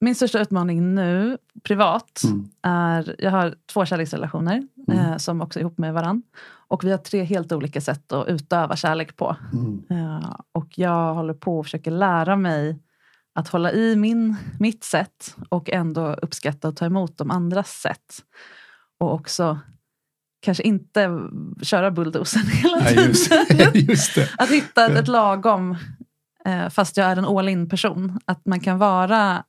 Min 0.00 0.14
största 0.14 0.40
utmaning 0.40 0.94
nu, 0.94 1.38
privat, 1.62 2.22
mm. 2.24 2.48
är... 2.62 3.16
Jag 3.18 3.30
har 3.30 3.54
två 3.72 3.84
kärleksrelationer 3.84 4.68
mm. 4.88 5.00
eh, 5.00 5.16
som 5.16 5.40
också 5.40 5.58
är 5.58 5.60
ihop 5.60 5.78
med 5.78 5.94
varann. 5.94 6.22
Och 6.68 6.84
vi 6.84 6.90
har 6.90 6.98
tre 6.98 7.24
helt 7.24 7.52
olika 7.52 7.80
sätt 7.80 8.12
att 8.12 8.28
utöva 8.28 8.76
kärlek 8.76 9.16
på. 9.16 9.36
Mm. 9.52 9.82
Eh, 9.90 10.36
och 10.52 10.78
jag 10.78 11.14
håller 11.14 11.34
på 11.34 11.60
att 11.60 11.66
försöka 11.66 11.90
lära 11.90 12.36
mig 12.36 12.78
att 13.34 13.48
hålla 13.48 13.72
i 13.72 13.96
min, 13.96 14.36
mitt 14.58 14.84
sätt 14.84 15.36
och 15.48 15.70
ändå 15.70 16.12
uppskatta 16.12 16.68
och 16.68 16.76
ta 16.76 16.86
emot 16.86 17.18
de 17.18 17.30
andras 17.30 17.70
sätt. 17.70 18.24
Och 19.00 19.14
också 19.14 19.58
kanske 20.40 20.62
inte 20.62 21.10
köra 21.62 21.90
bulldozern 21.90 22.46
hela 22.62 22.80
tiden. 22.80 23.14
Ja, 23.58 23.70
just, 23.72 24.16
just 24.16 24.18
att 24.38 24.50
hitta 24.50 24.98
ett, 24.98 25.08
lagom, 25.08 25.76
eh, 26.44 26.68
fast 26.68 26.96
jag 26.96 27.06
är 27.06 27.16
en 27.16 27.24
all 27.24 27.48
in 27.48 27.68
person. 27.68 28.20
Att 28.24 28.46
man 28.46 28.60
kan 28.60 28.78
vara 28.78 29.44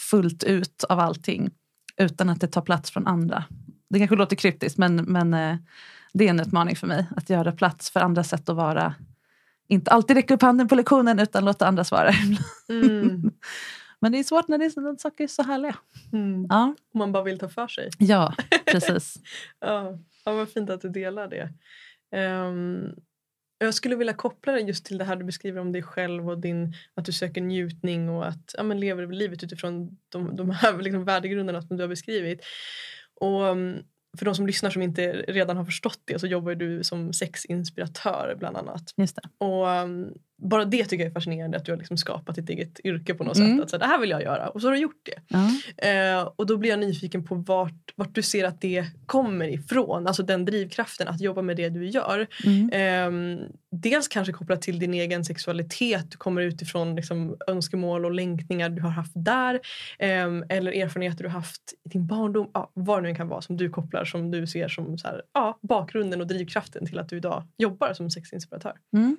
fullt 0.00 0.44
ut 0.44 0.84
av 0.84 1.00
allting 1.00 1.50
utan 1.96 2.28
att 2.28 2.40
det 2.40 2.46
tar 2.46 2.62
plats 2.62 2.90
från 2.90 3.06
andra. 3.06 3.44
Det 3.90 3.98
kanske 3.98 4.16
låter 4.16 4.36
kryptiskt 4.36 4.78
men, 4.78 4.96
men 4.96 5.34
eh, 5.34 5.56
det 6.12 6.24
är 6.24 6.30
en 6.30 6.40
utmaning 6.40 6.76
för 6.76 6.86
mig. 6.86 7.06
Att 7.16 7.30
göra 7.30 7.52
plats 7.52 7.90
för 7.90 8.00
andra 8.00 8.24
sätt 8.24 8.48
att 8.48 8.56
vara. 8.56 8.94
Inte 9.68 9.90
alltid 9.90 10.16
räcka 10.16 10.34
upp 10.34 10.42
handen 10.42 10.68
på 10.68 10.74
lektionen 10.74 11.18
utan 11.18 11.44
låta 11.44 11.66
andra 11.66 11.84
svara. 11.84 12.10
Mm. 12.68 13.30
men 14.00 14.12
det 14.12 14.18
är 14.18 14.22
svårt 14.22 14.48
när 14.48 14.58
det 14.58 14.64
är, 14.64 14.98
saker 14.98 15.24
är 15.24 15.28
så 15.28 15.42
härliga. 15.42 15.76
Mm. 16.12 16.46
Ja. 16.48 16.74
Man 16.94 17.12
bara 17.12 17.22
vill 17.22 17.38
ta 17.38 17.48
för 17.48 17.68
sig. 17.68 17.90
Ja, 17.98 18.34
precis. 18.66 19.16
ja. 19.60 19.98
ja, 20.24 20.32
vad 20.32 20.48
fint 20.48 20.70
att 20.70 20.80
du 20.80 20.88
delar 20.88 21.28
det. 21.28 21.50
Um, 22.18 22.94
jag 23.64 23.74
skulle 23.74 23.96
vilja 23.96 24.14
koppla 24.14 24.52
det 24.52 24.60
just 24.60 24.84
till 24.84 24.98
det 24.98 25.04
här 25.04 25.16
du 25.16 25.24
beskriver 25.24 25.60
om 25.60 25.72
dig 25.72 25.82
själv 25.82 26.28
och 26.28 26.38
din, 26.38 26.74
att 26.94 27.04
du 27.04 27.12
söker 27.12 27.40
njutning 27.40 28.10
och 28.10 28.28
att 28.28 28.54
ja, 28.56 28.62
men 28.62 28.80
lever 28.80 29.06
livet 29.06 29.42
utifrån 29.42 29.98
de, 30.08 30.36
de 30.36 30.50
här 30.50 30.82
liksom 30.82 31.04
värdegrunderna 31.04 31.62
som 31.62 31.76
du 31.76 31.82
har 31.82 31.88
beskrivit. 31.88 32.40
Och 33.20 33.48
mm, 33.48 33.82
för 34.18 34.24
de 34.24 34.34
som 34.34 34.46
lyssnar 34.46 34.70
som 34.70 34.82
inte 34.82 35.12
redan 35.12 35.56
har 35.56 35.64
förstått 35.64 36.00
det 36.04 36.18
så 36.18 36.26
jobbar 36.26 36.54
du 36.54 36.84
som 36.84 37.12
sexinspiratör 37.12 38.36
bland 38.38 38.56
annat. 38.56 38.94
Just 38.96 39.16
det. 39.16 39.44
Och 39.44 39.66
um, 39.66 40.14
bara 40.42 40.64
det 40.64 40.84
tycker 40.84 41.04
jag 41.04 41.10
är 41.10 41.14
fascinerande 41.14 41.56
att 41.56 41.64
du 41.64 41.72
har 41.72 41.76
liksom 41.78 41.96
skapat 41.96 42.34
ditt 42.36 42.50
eget 42.50 42.80
yrke 42.84 43.14
på 43.14 43.24
något 43.24 43.36
mm. 43.36 43.56
sätt. 43.56 43.64
Att 43.64 43.70
så, 43.70 43.78
det 43.78 43.86
här 43.86 44.00
vill 44.00 44.10
jag 44.10 44.22
göra 44.22 44.48
och 44.48 44.60
så 44.60 44.66
har 44.66 44.72
du 44.72 44.80
gjort 44.80 45.02
det. 45.02 45.36
Mm. 45.36 46.18
Eh, 46.18 46.28
och 46.36 46.46
då 46.46 46.56
blir 46.56 46.70
jag 46.70 46.78
nyfiken 46.78 47.24
på 47.24 47.34
vart, 47.34 47.92
vart 47.96 48.14
du 48.14 48.22
ser 48.22 48.44
att 48.44 48.60
det 48.60 48.86
kommer 49.06 49.48
ifrån. 49.48 50.06
Alltså 50.06 50.22
den 50.22 50.44
drivkraften 50.44 51.08
att 51.08 51.20
jobba 51.20 51.42
med 51.42 51.56
det 51.56 51.68
du 51.68 51.86
gör. 51.86 52.26
Mm. 52.44 52.70
Eh, 52.70 53.46
dels 53.70 54.08
kanske 54.08 54.32
kopplat 54.32 54.62
till 54.62 54.78
din 54.78 54.94
egen 54.94 55.24
sexualitet. 55.24 56.10
Du 56.10 56.16
kommer 56.16 56.42
utifrån 56.42 56.96
liksom, 56.96 57.36
önskemål 57.46 58.04
och 58.04 58.12
längtningar 58.12 58.68
du 58.68 58.82
har 58.82 58.90
haft 58.90 59.12
där. 59.14 59.54
Eh, 59.98 60.28
eller 60.48 60.72
erfarenheter 60.72 61.24
du 61.24 61.30
haft 61.30 61.74
i 61.84 61.88
din 61.88 62.06
barndom. 62.06 62.50
Ja, 62.54 62.70
vad 62.74 63.02
det 63.02 63.08
nu 63.08 63.14
kan 63.14 63.28
vara 63.28 63.40
som 63.40 63.56
du 63.56 63.70
kopplar 63.70 64.04
som 64.04 64.30
du 64.30 64.46
ser 64.46 64.68
som 64.68 64.98
så 64.98 65.08
här, 65.08 65.22
ja, 65.32 65.58
bakgrunden 65.62 66.20
och 66.20 66.26
drivkraften 66.26 66.86
till 66.86 66.98
att 66.98 67.08
du 67.08 67.16
idag 67.16 67.44
jobbar 67.58 67.94
som 67.94 68.10
sexinspiratör. 68.10 68.72
Mm. 68.96 69.16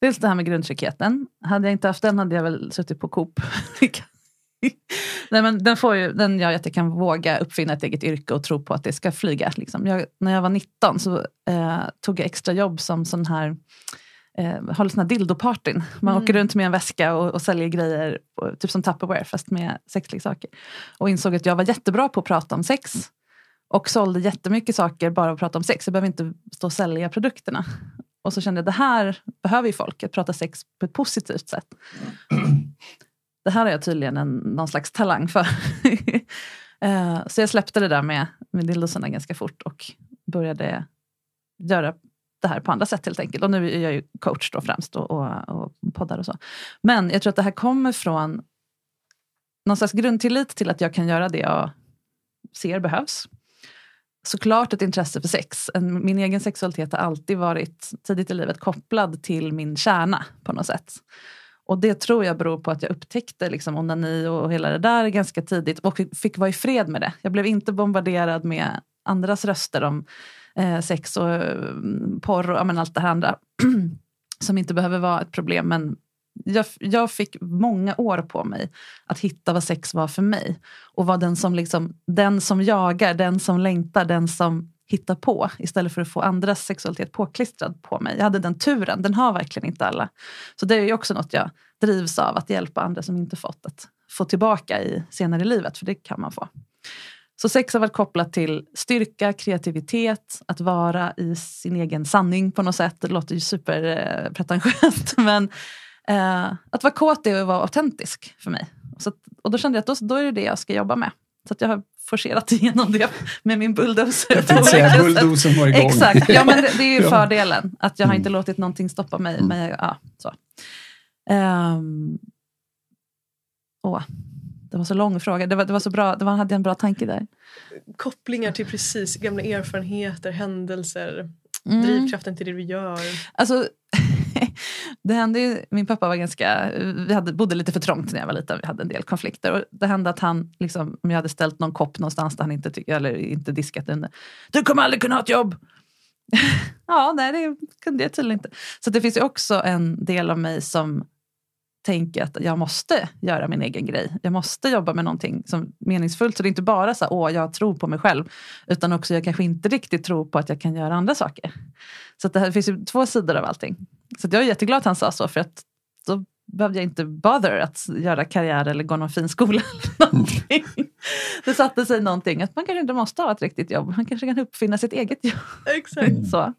Dels 0.00 0.18
det 0.18 0.28
här 0.28 0.34
med 0.34 0.46
grundtryggheten. 0.46 1.26
Hade 1.44 1.68
jag 1.68 1.72
inte 1.72 1.86
haft 1.86 2.02
den 2.02 2.18
hade 2.18 2.34
jag 2.34 2.42
väl 2.42 2.72
suttit 2.72 3.00
på 3.00 3.08
Coop. 3.08 3.40
Nej, 5.30 5.42
men 5.42 5.64
den, 5.64 5.76
får 5.76 5.96
ju, 5.96 6.12
den 6.12 6.38
gör 6.38 6.52
att 6.52 6.66
jag 6.66 6.74
kan 6.74 6.90
våga 6.90 7.38
uppfinna 7.38 7.72
ett 7.72 7.82
eget 7.82 8.04
yrke 8.04 8.34
och 8.34 8.44
tro 8.44 8.62
på 8.62 8.74
att 8.74 8.84
det 8.84 8.92
ska 8.92 9.12
flyga. 9.12 9.52
Liksom. 9.56 9.86
Jag, 9.86 10.04
när 10.20 10.32
jag 10.32 10.42
var 10.42 10.48
19 10.48 10.98
så 10.98 11.18
eh, 11.48 11.80
tog 12.00 12.20
jag 12.20 12.26
extra 12.26 12.54
jobb 12.54 12.80
som 12.80 13.04
sån 13.04 13.26
här 13.26 13.56
eh, 14.38 14.74
håller 14.76 14.90
såna 14.90 15.04
dildopartyn. 15.04 15.82
Man 16.00 16.14
mm. 16.14 16.24
åker 16.24 16.32
runt 16.32 16.54
med 16.54 16.66
en 16.66 16.72
väska 16.72 17.14
och, 17.14 17.34
och 17.34 17.42
säljer 17.42 17.68
grejer, 17.68 18.18
typ 18.58 18.70
som 18.70 18.82
Tupperware 18.82 19.24
fast 19.24 19.50
med 19.50 19.78
sexleksaker. 19.86 20.50
Och 20.98 21.10
insåg 21.10 21.34
att 21.34 21.46
jag 21.46 21.56
var 21.56 21.68
jättebra 21.68 22.08
på 22.08 22.20
att 22.20 22.26
prata 22.26 22.54
om 22.54 22.64
sex. 22.64 23.10
Och 23.68 23.90
sålde 23.90 24.20
jättemycket 24.20 24.76
saker 24.76 25.10
bara 25.10 25.32
att 25.32 25.38
prata 25.38 25.58
om 25.58 25.64
sex. 25.64 25.86
Jag 25.86 25.92
behöver 25.92 26.06
inte 26.06 26.32
stå 26.54 26.66
och 26.66 26.72
sälja 26.72 27.08
produkterna. 27.08 27.64
Och 28.22 28.32
så 28.32 28.40
kände 28.40 28.58
jag 28.58 28.64
det 28.64 28.70
här 28.70 29.18
behöver 29.42 29.66
ju 29.66 29.72
folk, 29.72 30.02
att 30.02 30.12
prata 30.12 30.32
sex 30.32 30.60
på 30.80 30.86
ett 30.86 30.92
positivt 30.92 31.48
sätt. 31.48 31.66
Det 33.44 33.50
här 33.50 33.64
har 33.64 33.70
jag 33.70 33.82
tydligen 33.82 34.16
en, 34.16 34.36
någon 34.36 34.68
slags 34.68 34.92
talang 34.92 35.28
för. 35.28 35.46
Eh, 36.82 37.26
så 37.26 37.40
jag 37.40 37.48
släppte 37.48 37.80
det 37.80 37.88
där 37.88 38.02
med, 38.02 38.26
med 38.50 38.66
dildosarna 38.66 39.08
ganska 39.08 39.34
fort 39.34 39.62
och 39.62 39.84
började 40.32 40.84
göra 41.62 41.94
det 42.42 42.48
här 42.48 42.60
på 42.60 42.72
andra 42.72 42.86
sätt 42.86 43.06
helt 43.06 43.20
enkelt. 43.20 43.44
Och 43.44 43.50
nu 43.50 43.70
är 43.70 43.78
jag 43.78 43.92
ju 43.92 44.02
coach 44.20 44.50
då 44.50 44.60
främst 44.60 44.96
och, 44.96 45.10
och, 45.10 45.48
och 45.48 45.72
poddar 45.94 46.18
och 46.18 46.26
så. 46.26 46.36
Men 46.82 47.10
jag 47.10 47.22
tror 47.22 47.30
att 47.30 47.36
det 47.36 47.42
här 47.42 47.50
kommer 47.50 47.92
från 47.92 48.42
någon 49.66 49.76
slags 49.76 49.92
grundtillit 49.92 50.48
till 50.48 50.70
att 50.70 50.80
jag 50.80 50.94
kan 50.94 51.08
göra 51.08 51.28
det 51.28 51.38
jag 51.38 51.70
ser 52.56 52.80
behövs 52.80 53.28
såklart 54.26 54.72
ett 54.72 54.82
intresse 54.82 55.20
för 55.20 55.28
sex. 55.28 55.70
Min 55.80 56.18
egen 56.18 56.40
sexualitet 56.40 56.92
har 56.92 56.98
alltid 56.98 57.38
varit 57.38 57.90
tidigt 58.06 58.30
i 58.30 58.34
livet 58.34 58.60
kopplad 58.60 59.22
till 59.22 59.52
min 59.52 59.76
kärna 59.76 60.24
på 60.44 60.52
något 60.52 60.66
sätt. 60.66 60.92
Och 61.66 61.78
det 61.78 62.00
tror 62.00 62.24
jag 62.24 62.38
beror 62.38 62.58
på 62.58 62.70
att 62.70 62.82
jag 62.82 62.90
upptäckte 62.90 63.50
liksom 63.50 63.76
onani 63.76 64.26
och 64.26 64.52
hela 64.52 64.70
det 64.70 64.78
där 64.78 65.08
ganska 65.08 65.42
tidigt 65.42 65.78
och 65.78 66.00
fick 66.16 66.38
vara 66.38 66.48
i 66.48 66.52
fred 66.52 66.88
med 66.88 67.00
det. 67.00 67.12
Jag 67.22 67.32
blev 67.32 67.46
inte 67.46 67.72
bombarderad 67.72 68.44
med 68.44 68.80
andras 69.04 69.44
röster 69.44 69.82
om 69.82 70.04
eh, 70.56 70.80
sex 70.80 71.16
och 71.16 71.34
mm, 71.34 72.20
porr 72.20 72.50
och 72.50 72.56
ja, 72.56 72.80
allt 72.80 72.94
det 72.94 73.00
här 73.00 73.08
andra. 73.10 73.36
som 74.40 74.58
inte 74.58 74.74
behöver 74.74 74.98
vara 74.98 75.20
ett 75.20 75.32
problem 75.32 75.68
men 75.68 75.96
jag, 76.44 76.66
jag, 76.80 77.10
fick 77.10 77.36
många 77.40 77.94
år 77.98 78.18
på 78.18 78.44
mig 78.44 78.72
att 79.06 79.18
hitta 79.18 79.52
vad 79.52 79.64
sex 79.64 79.94
var 79.94 80.08
för 80.08 80.22
mig. 80.22 80.60
Och 80.94 81.06
vara 81.06 81.16
den 81.16 81.36
som, 81.36 81.54
liksom, 81.54 81.94
den 82.06 82.40
som 82.40 82.62
jagar, 82.62 83.14
den 83.14 83.40
som 83.40 83.58
längtar, 83.60 84.04
den 84.04 84.28
som 84.28 84.72
hittar 84.86 85.14
på. 85.14 85.50
Istället 85.58 85.92
för 85.92 86.02
att 86.02 86.08
få 86.08 86.20
andras 86.20 86.64
sexualitet 86.64 87.12
påklistrad 87.12 87.82
på 87.82 88.00
mig. 88.00 88.14
Jag 88.16 88.24
hade 88.24 88.38
den 88.38 88.58
turen, 88.58 89.02
den 89.02 89.14
har 89.14 89.32
verkligen 89.32 89.68
inte 89.68 89.86
alla. 89.86 90.08
Så 90.56 90.66
det 90.66 90.74
är 90.74 90.82
ju 90.82 90.92
också 90.92 91.14
något 91.14 91.32
jag 91.32 91.50
drivs 91.80 92.18
av, 92.18 92.36
att 92.36 92.50
hjälpa 92.50 92.80
andra 92.80 93.02
som 93.02 93.16
inte 93.16 93.36
fått 93.36 93.66
att 93.66 93.88
få 94.10 94.24
tillbaka 94.24 94.82
i 94.82 95.02
senare 95.10 95.40
i 95.40 95.44
livet, 95.44 95.78
för 95.78 95.86
det 95.86 95.94
kan 95.94 96.20
man 96.20 96.32
få. 96.32 96.48
Så 97.42 97.48
sex 97.48 97.72
har 97.72 97.80
varit 97.80 97.92
kopplat 97.92 98.32
till 98.32 98.66
styrka, 98.74 99.32
kreativitet, 99.32 100.42
att 100.46 100.60
vara 100.60 101.14
i 101.16 101.36
sin 101.36 101.76
egen 101.76 102.04
sanning 102.04 102.52
på 102.52 102.62
något 102.62 102.76
sätt. 102.76 102.96
Det 103.00 103.08
låter 103.08 103.34
ju 103.34 103.40
superpretentiöst 103.40 105.18
eh, 105.18 105.24
men 105.24 105.48
eh, 106.08 106.52
att 106.70 106.82
vara 106.82 106.94
kåt 106.94 107.26
är 107.26 107.40
att 107.40 107.46
vara 107.46 107.62
autentisk 107.62 108.34
för 108.38 108.50
mig. 108.50 108.66
Så, 108.98 109.12
och 109.42 109.50
då 109.50 109.58
kände 109.58 109.76
jag 109.76 109.80
att 109.90 110.00
då, 110.00 110.06
då 110.06 110.14
är 110.14 110.24
det 110.24 110.30
det 110.30 110.44
jag 110.44 110.58
ska 110.58 110.74
jobba 110.74 110.96
med. 110.96 111.10
Så 111.48 111.54
att 111.54 111.60
jag 111.60 111.68
har 111.68 111.82
forcerat 112.06 112.52
igenom 112.52 112.92
det 112.92 113.10
med 113.42 113.58
min 113.58 113.74
bulldozer. 113.74 114.36
Jag 114.36 114.46
tänkte 114.46 114.64
säga 114.64 114.94
bulldozern 115.02 115.60
var 115.60 115.66
igång. 115.66 115.86
Exakt, 115.86 116.28
ja, 116.28 116.44
men 116.44 116.62
det, 116.62 116.70
det 116.78 116.84
är 116.84 117.00
ju 117.00 117.02
fördelen. 117.08 117.76
Att 117.78 117.98
jag 117.98 118.06
har 118.06 118.14
inte 118.14 118.28
mm. 118.28 118.38
låtit 118.38 118.58
någonting 118.58 118.88
stoppa 118.88 119.18
mig. 119.18 119.34
Mm. 119.34 119.48
Men 119.48 119.58
jag, 119.58 119.78
ja, 119.78 119.96
så. 120.18 120.32
Um, 121.30 122.18
åh, 123.82 124.02
det 124.70 124.76
var 124.76 124.84
så 124.84 124.94
lång 124.94 125.20
fråga. 125.20 125.46
Det 125.46 125.56
var, 125.56 125.64
det 125.64 125.72
var 125.72 125.80
så 125.80 125.90
bra. 125.90 126.16
Det 126.16 126.24
var, 126.24 126.36
hade 126.36 126.54
en 126.54 126.62
bra 126.62 126.74
tanke 126.74 127.06
där. 127.06 127.26
Kopplingar 127.96 128.52
till 128.52 128.66
precis 128.66 129.16
gamla 129.16 129.42
erfarenheter, 129.42 130.30
händelser. 130.30 131.30
Mm. 131.66 131.82
Drivkraften 131.82 132.36
till 132.36 132.46
det 132.46 132.52
du 132.52 132.62
gör. 132.62 133.00
Alltså, 133.32 133.68
det 135.02 135.14
hände 135.14 135.40
ju, 135.40 135.64
min 135.70 135.86
pappa 135.86 136.08
var 136.08 136.16
ganska, 136.16 136.70
vi 137.06 137.14
hade, 137.14 137.32
bodde 137.32 137.54
lite 137.54 137.72
för 137.72 137.80
trångt 137.80 138.12
när 138.12 138.20
jag 138.20 138.26
var 138.26 138.34
liten, 138.34 138.58
vi 138.62 138.66
hade 138.66 138.82
en 138.82 138.88
del 138.88 139.02
konflikter. 139.02 139.52
Och 139.52 139.64
det 139.70 139.86
hände 139.86 140.10
att 140.10 140.18
han, 140.18 140.52
liksom, 140.58 140.96
om 141.02 141.10
jag 141.10 141.16
hade 141.16 141.28
ställt 141.28 141.58
någon 141.58 141.72
kopp 141.72 141.98
någonstans 141.98 142.36
där 142.36 142.44
han 142.44 142.52
inte, 142.52 142.70
tyck, 142.70 142.88
eller 142.88 143.14
inte 143.14 143.52
diskat 143.52 143.86
den. 143.86 144.06
Du 144.52 144.62
kommer 144.62 144.82
aldrig 144.82 145.02
kunna 145.02 145.14
ha 145.14 145.22
ett 145.22 145.28
jobb! 145.28 145.54
ja, 146.86 147.12
nej 147.16 147.32
det 147.32 147.56
kunde 147.84 148.02
jag 148.02 148.12
tydligen 148.12 148.38
inte. 148.38 148.50
Så 148.84 148.90
det 148.90 149.00
finns 149.00 149.16
ju 149.16 149.20
också 149.20 149.62
en 149.64 150.04
del 150.04 150.30
av 150.30 150.38
mig 150.38 150.60
som 150.60 151.04
tänker 151.82 152.22
att 152.22 152.36
jag 152.40 152.58
måste 152.58 153.08
göra 153.20 153.48
min 153.48 153.62
egen 153.62 153.86
grej. 153.86 154.16
Jag 154.22 154.32
måste 154.32 154.68
jobba 154.68 154.94
med 154.94 155.04
någonting 155.04 155.42
som 155.46 155.72
meningsfullt. 155.78 156.36
Så 156.36 156.42
det 156.42 156.46
är 156.46 156.48
inte 156.48 156.62
bara 156.62 156.94
så 156.94 157.04
att 157.04 157.10
åh, 157.10 157.32
jag 157.32 157.52
tror 157.52 157.74
på 157.74 157.86
mig 157.86 157.98
själv. 157.98 158.28
Utan 158.66 158.92
också 158.92 159.14
jag 159.14 159.24
kanske 159.24 159.44
inte 159.44 159.68
riktigt 159.68 160.04
tror 160.04 160.24
på 160.24 160.38
att 160.38 160.48
jag 160.48 160.60
kan 160.60 160.74
göra 160.74 160.94
andra 160.94 161.14
saker. 161.14 161.52
Så 162.22 162.28
det, 162.28 162.38
här, 162.38 162.46
det 162.46 162.52
finns 162.52 162.68
ju 162.68 162.84
två 162.84 163.06
sidor 163.06 163.36
av 163.36 163.44
allting. 163.44 163.76
Så 164.18 164.28
jag 164.32 164.42
är 164.42 164.46
jätteglad 164.46 164.78
att 164.78 164.84
han 164.84 164.96
sa 164.96 165.12
så. 165.12 165.28
För 165.28 165.40
att 165.40 165.62
då 166.06 166.24
behövde 166.52 166.78
jag 166.78 166.84
inte 166.84 167.04
bother 167.04 167.58
att 167.58 167.86
göra 167.88 168.24
karriär 168.24 168.68
eller 168.68 168.84
gå 168.84 168.96
någon 168.96 169.10
fin 169.10 169.28
skola. 169.28 169.62
Eller 170.48 170.64
det 171.44 171.54
satte 171.54 171.86
sig 171.86 172.00
någonting 172.00 172.42
att 172.42 172.56
man 172.56 172.64
kanske 172.64 172.80
inte 172.80 172.92
måste 172.92 173.22
ha 173.22 173.32
ett 173.32 173.42
riktigt 173.42 173.70
jobb. 173.70 173.96
Man 173.96 174.04
kanske 174.04 174.26
kan 174.26 174.38
uppfinna 174.38 174.78
sitt 174.78 174.92
eget 174.92 175.24
jobb. 175.24 175.38
Exakt. 175.76 176.26
så. 176.30 176.52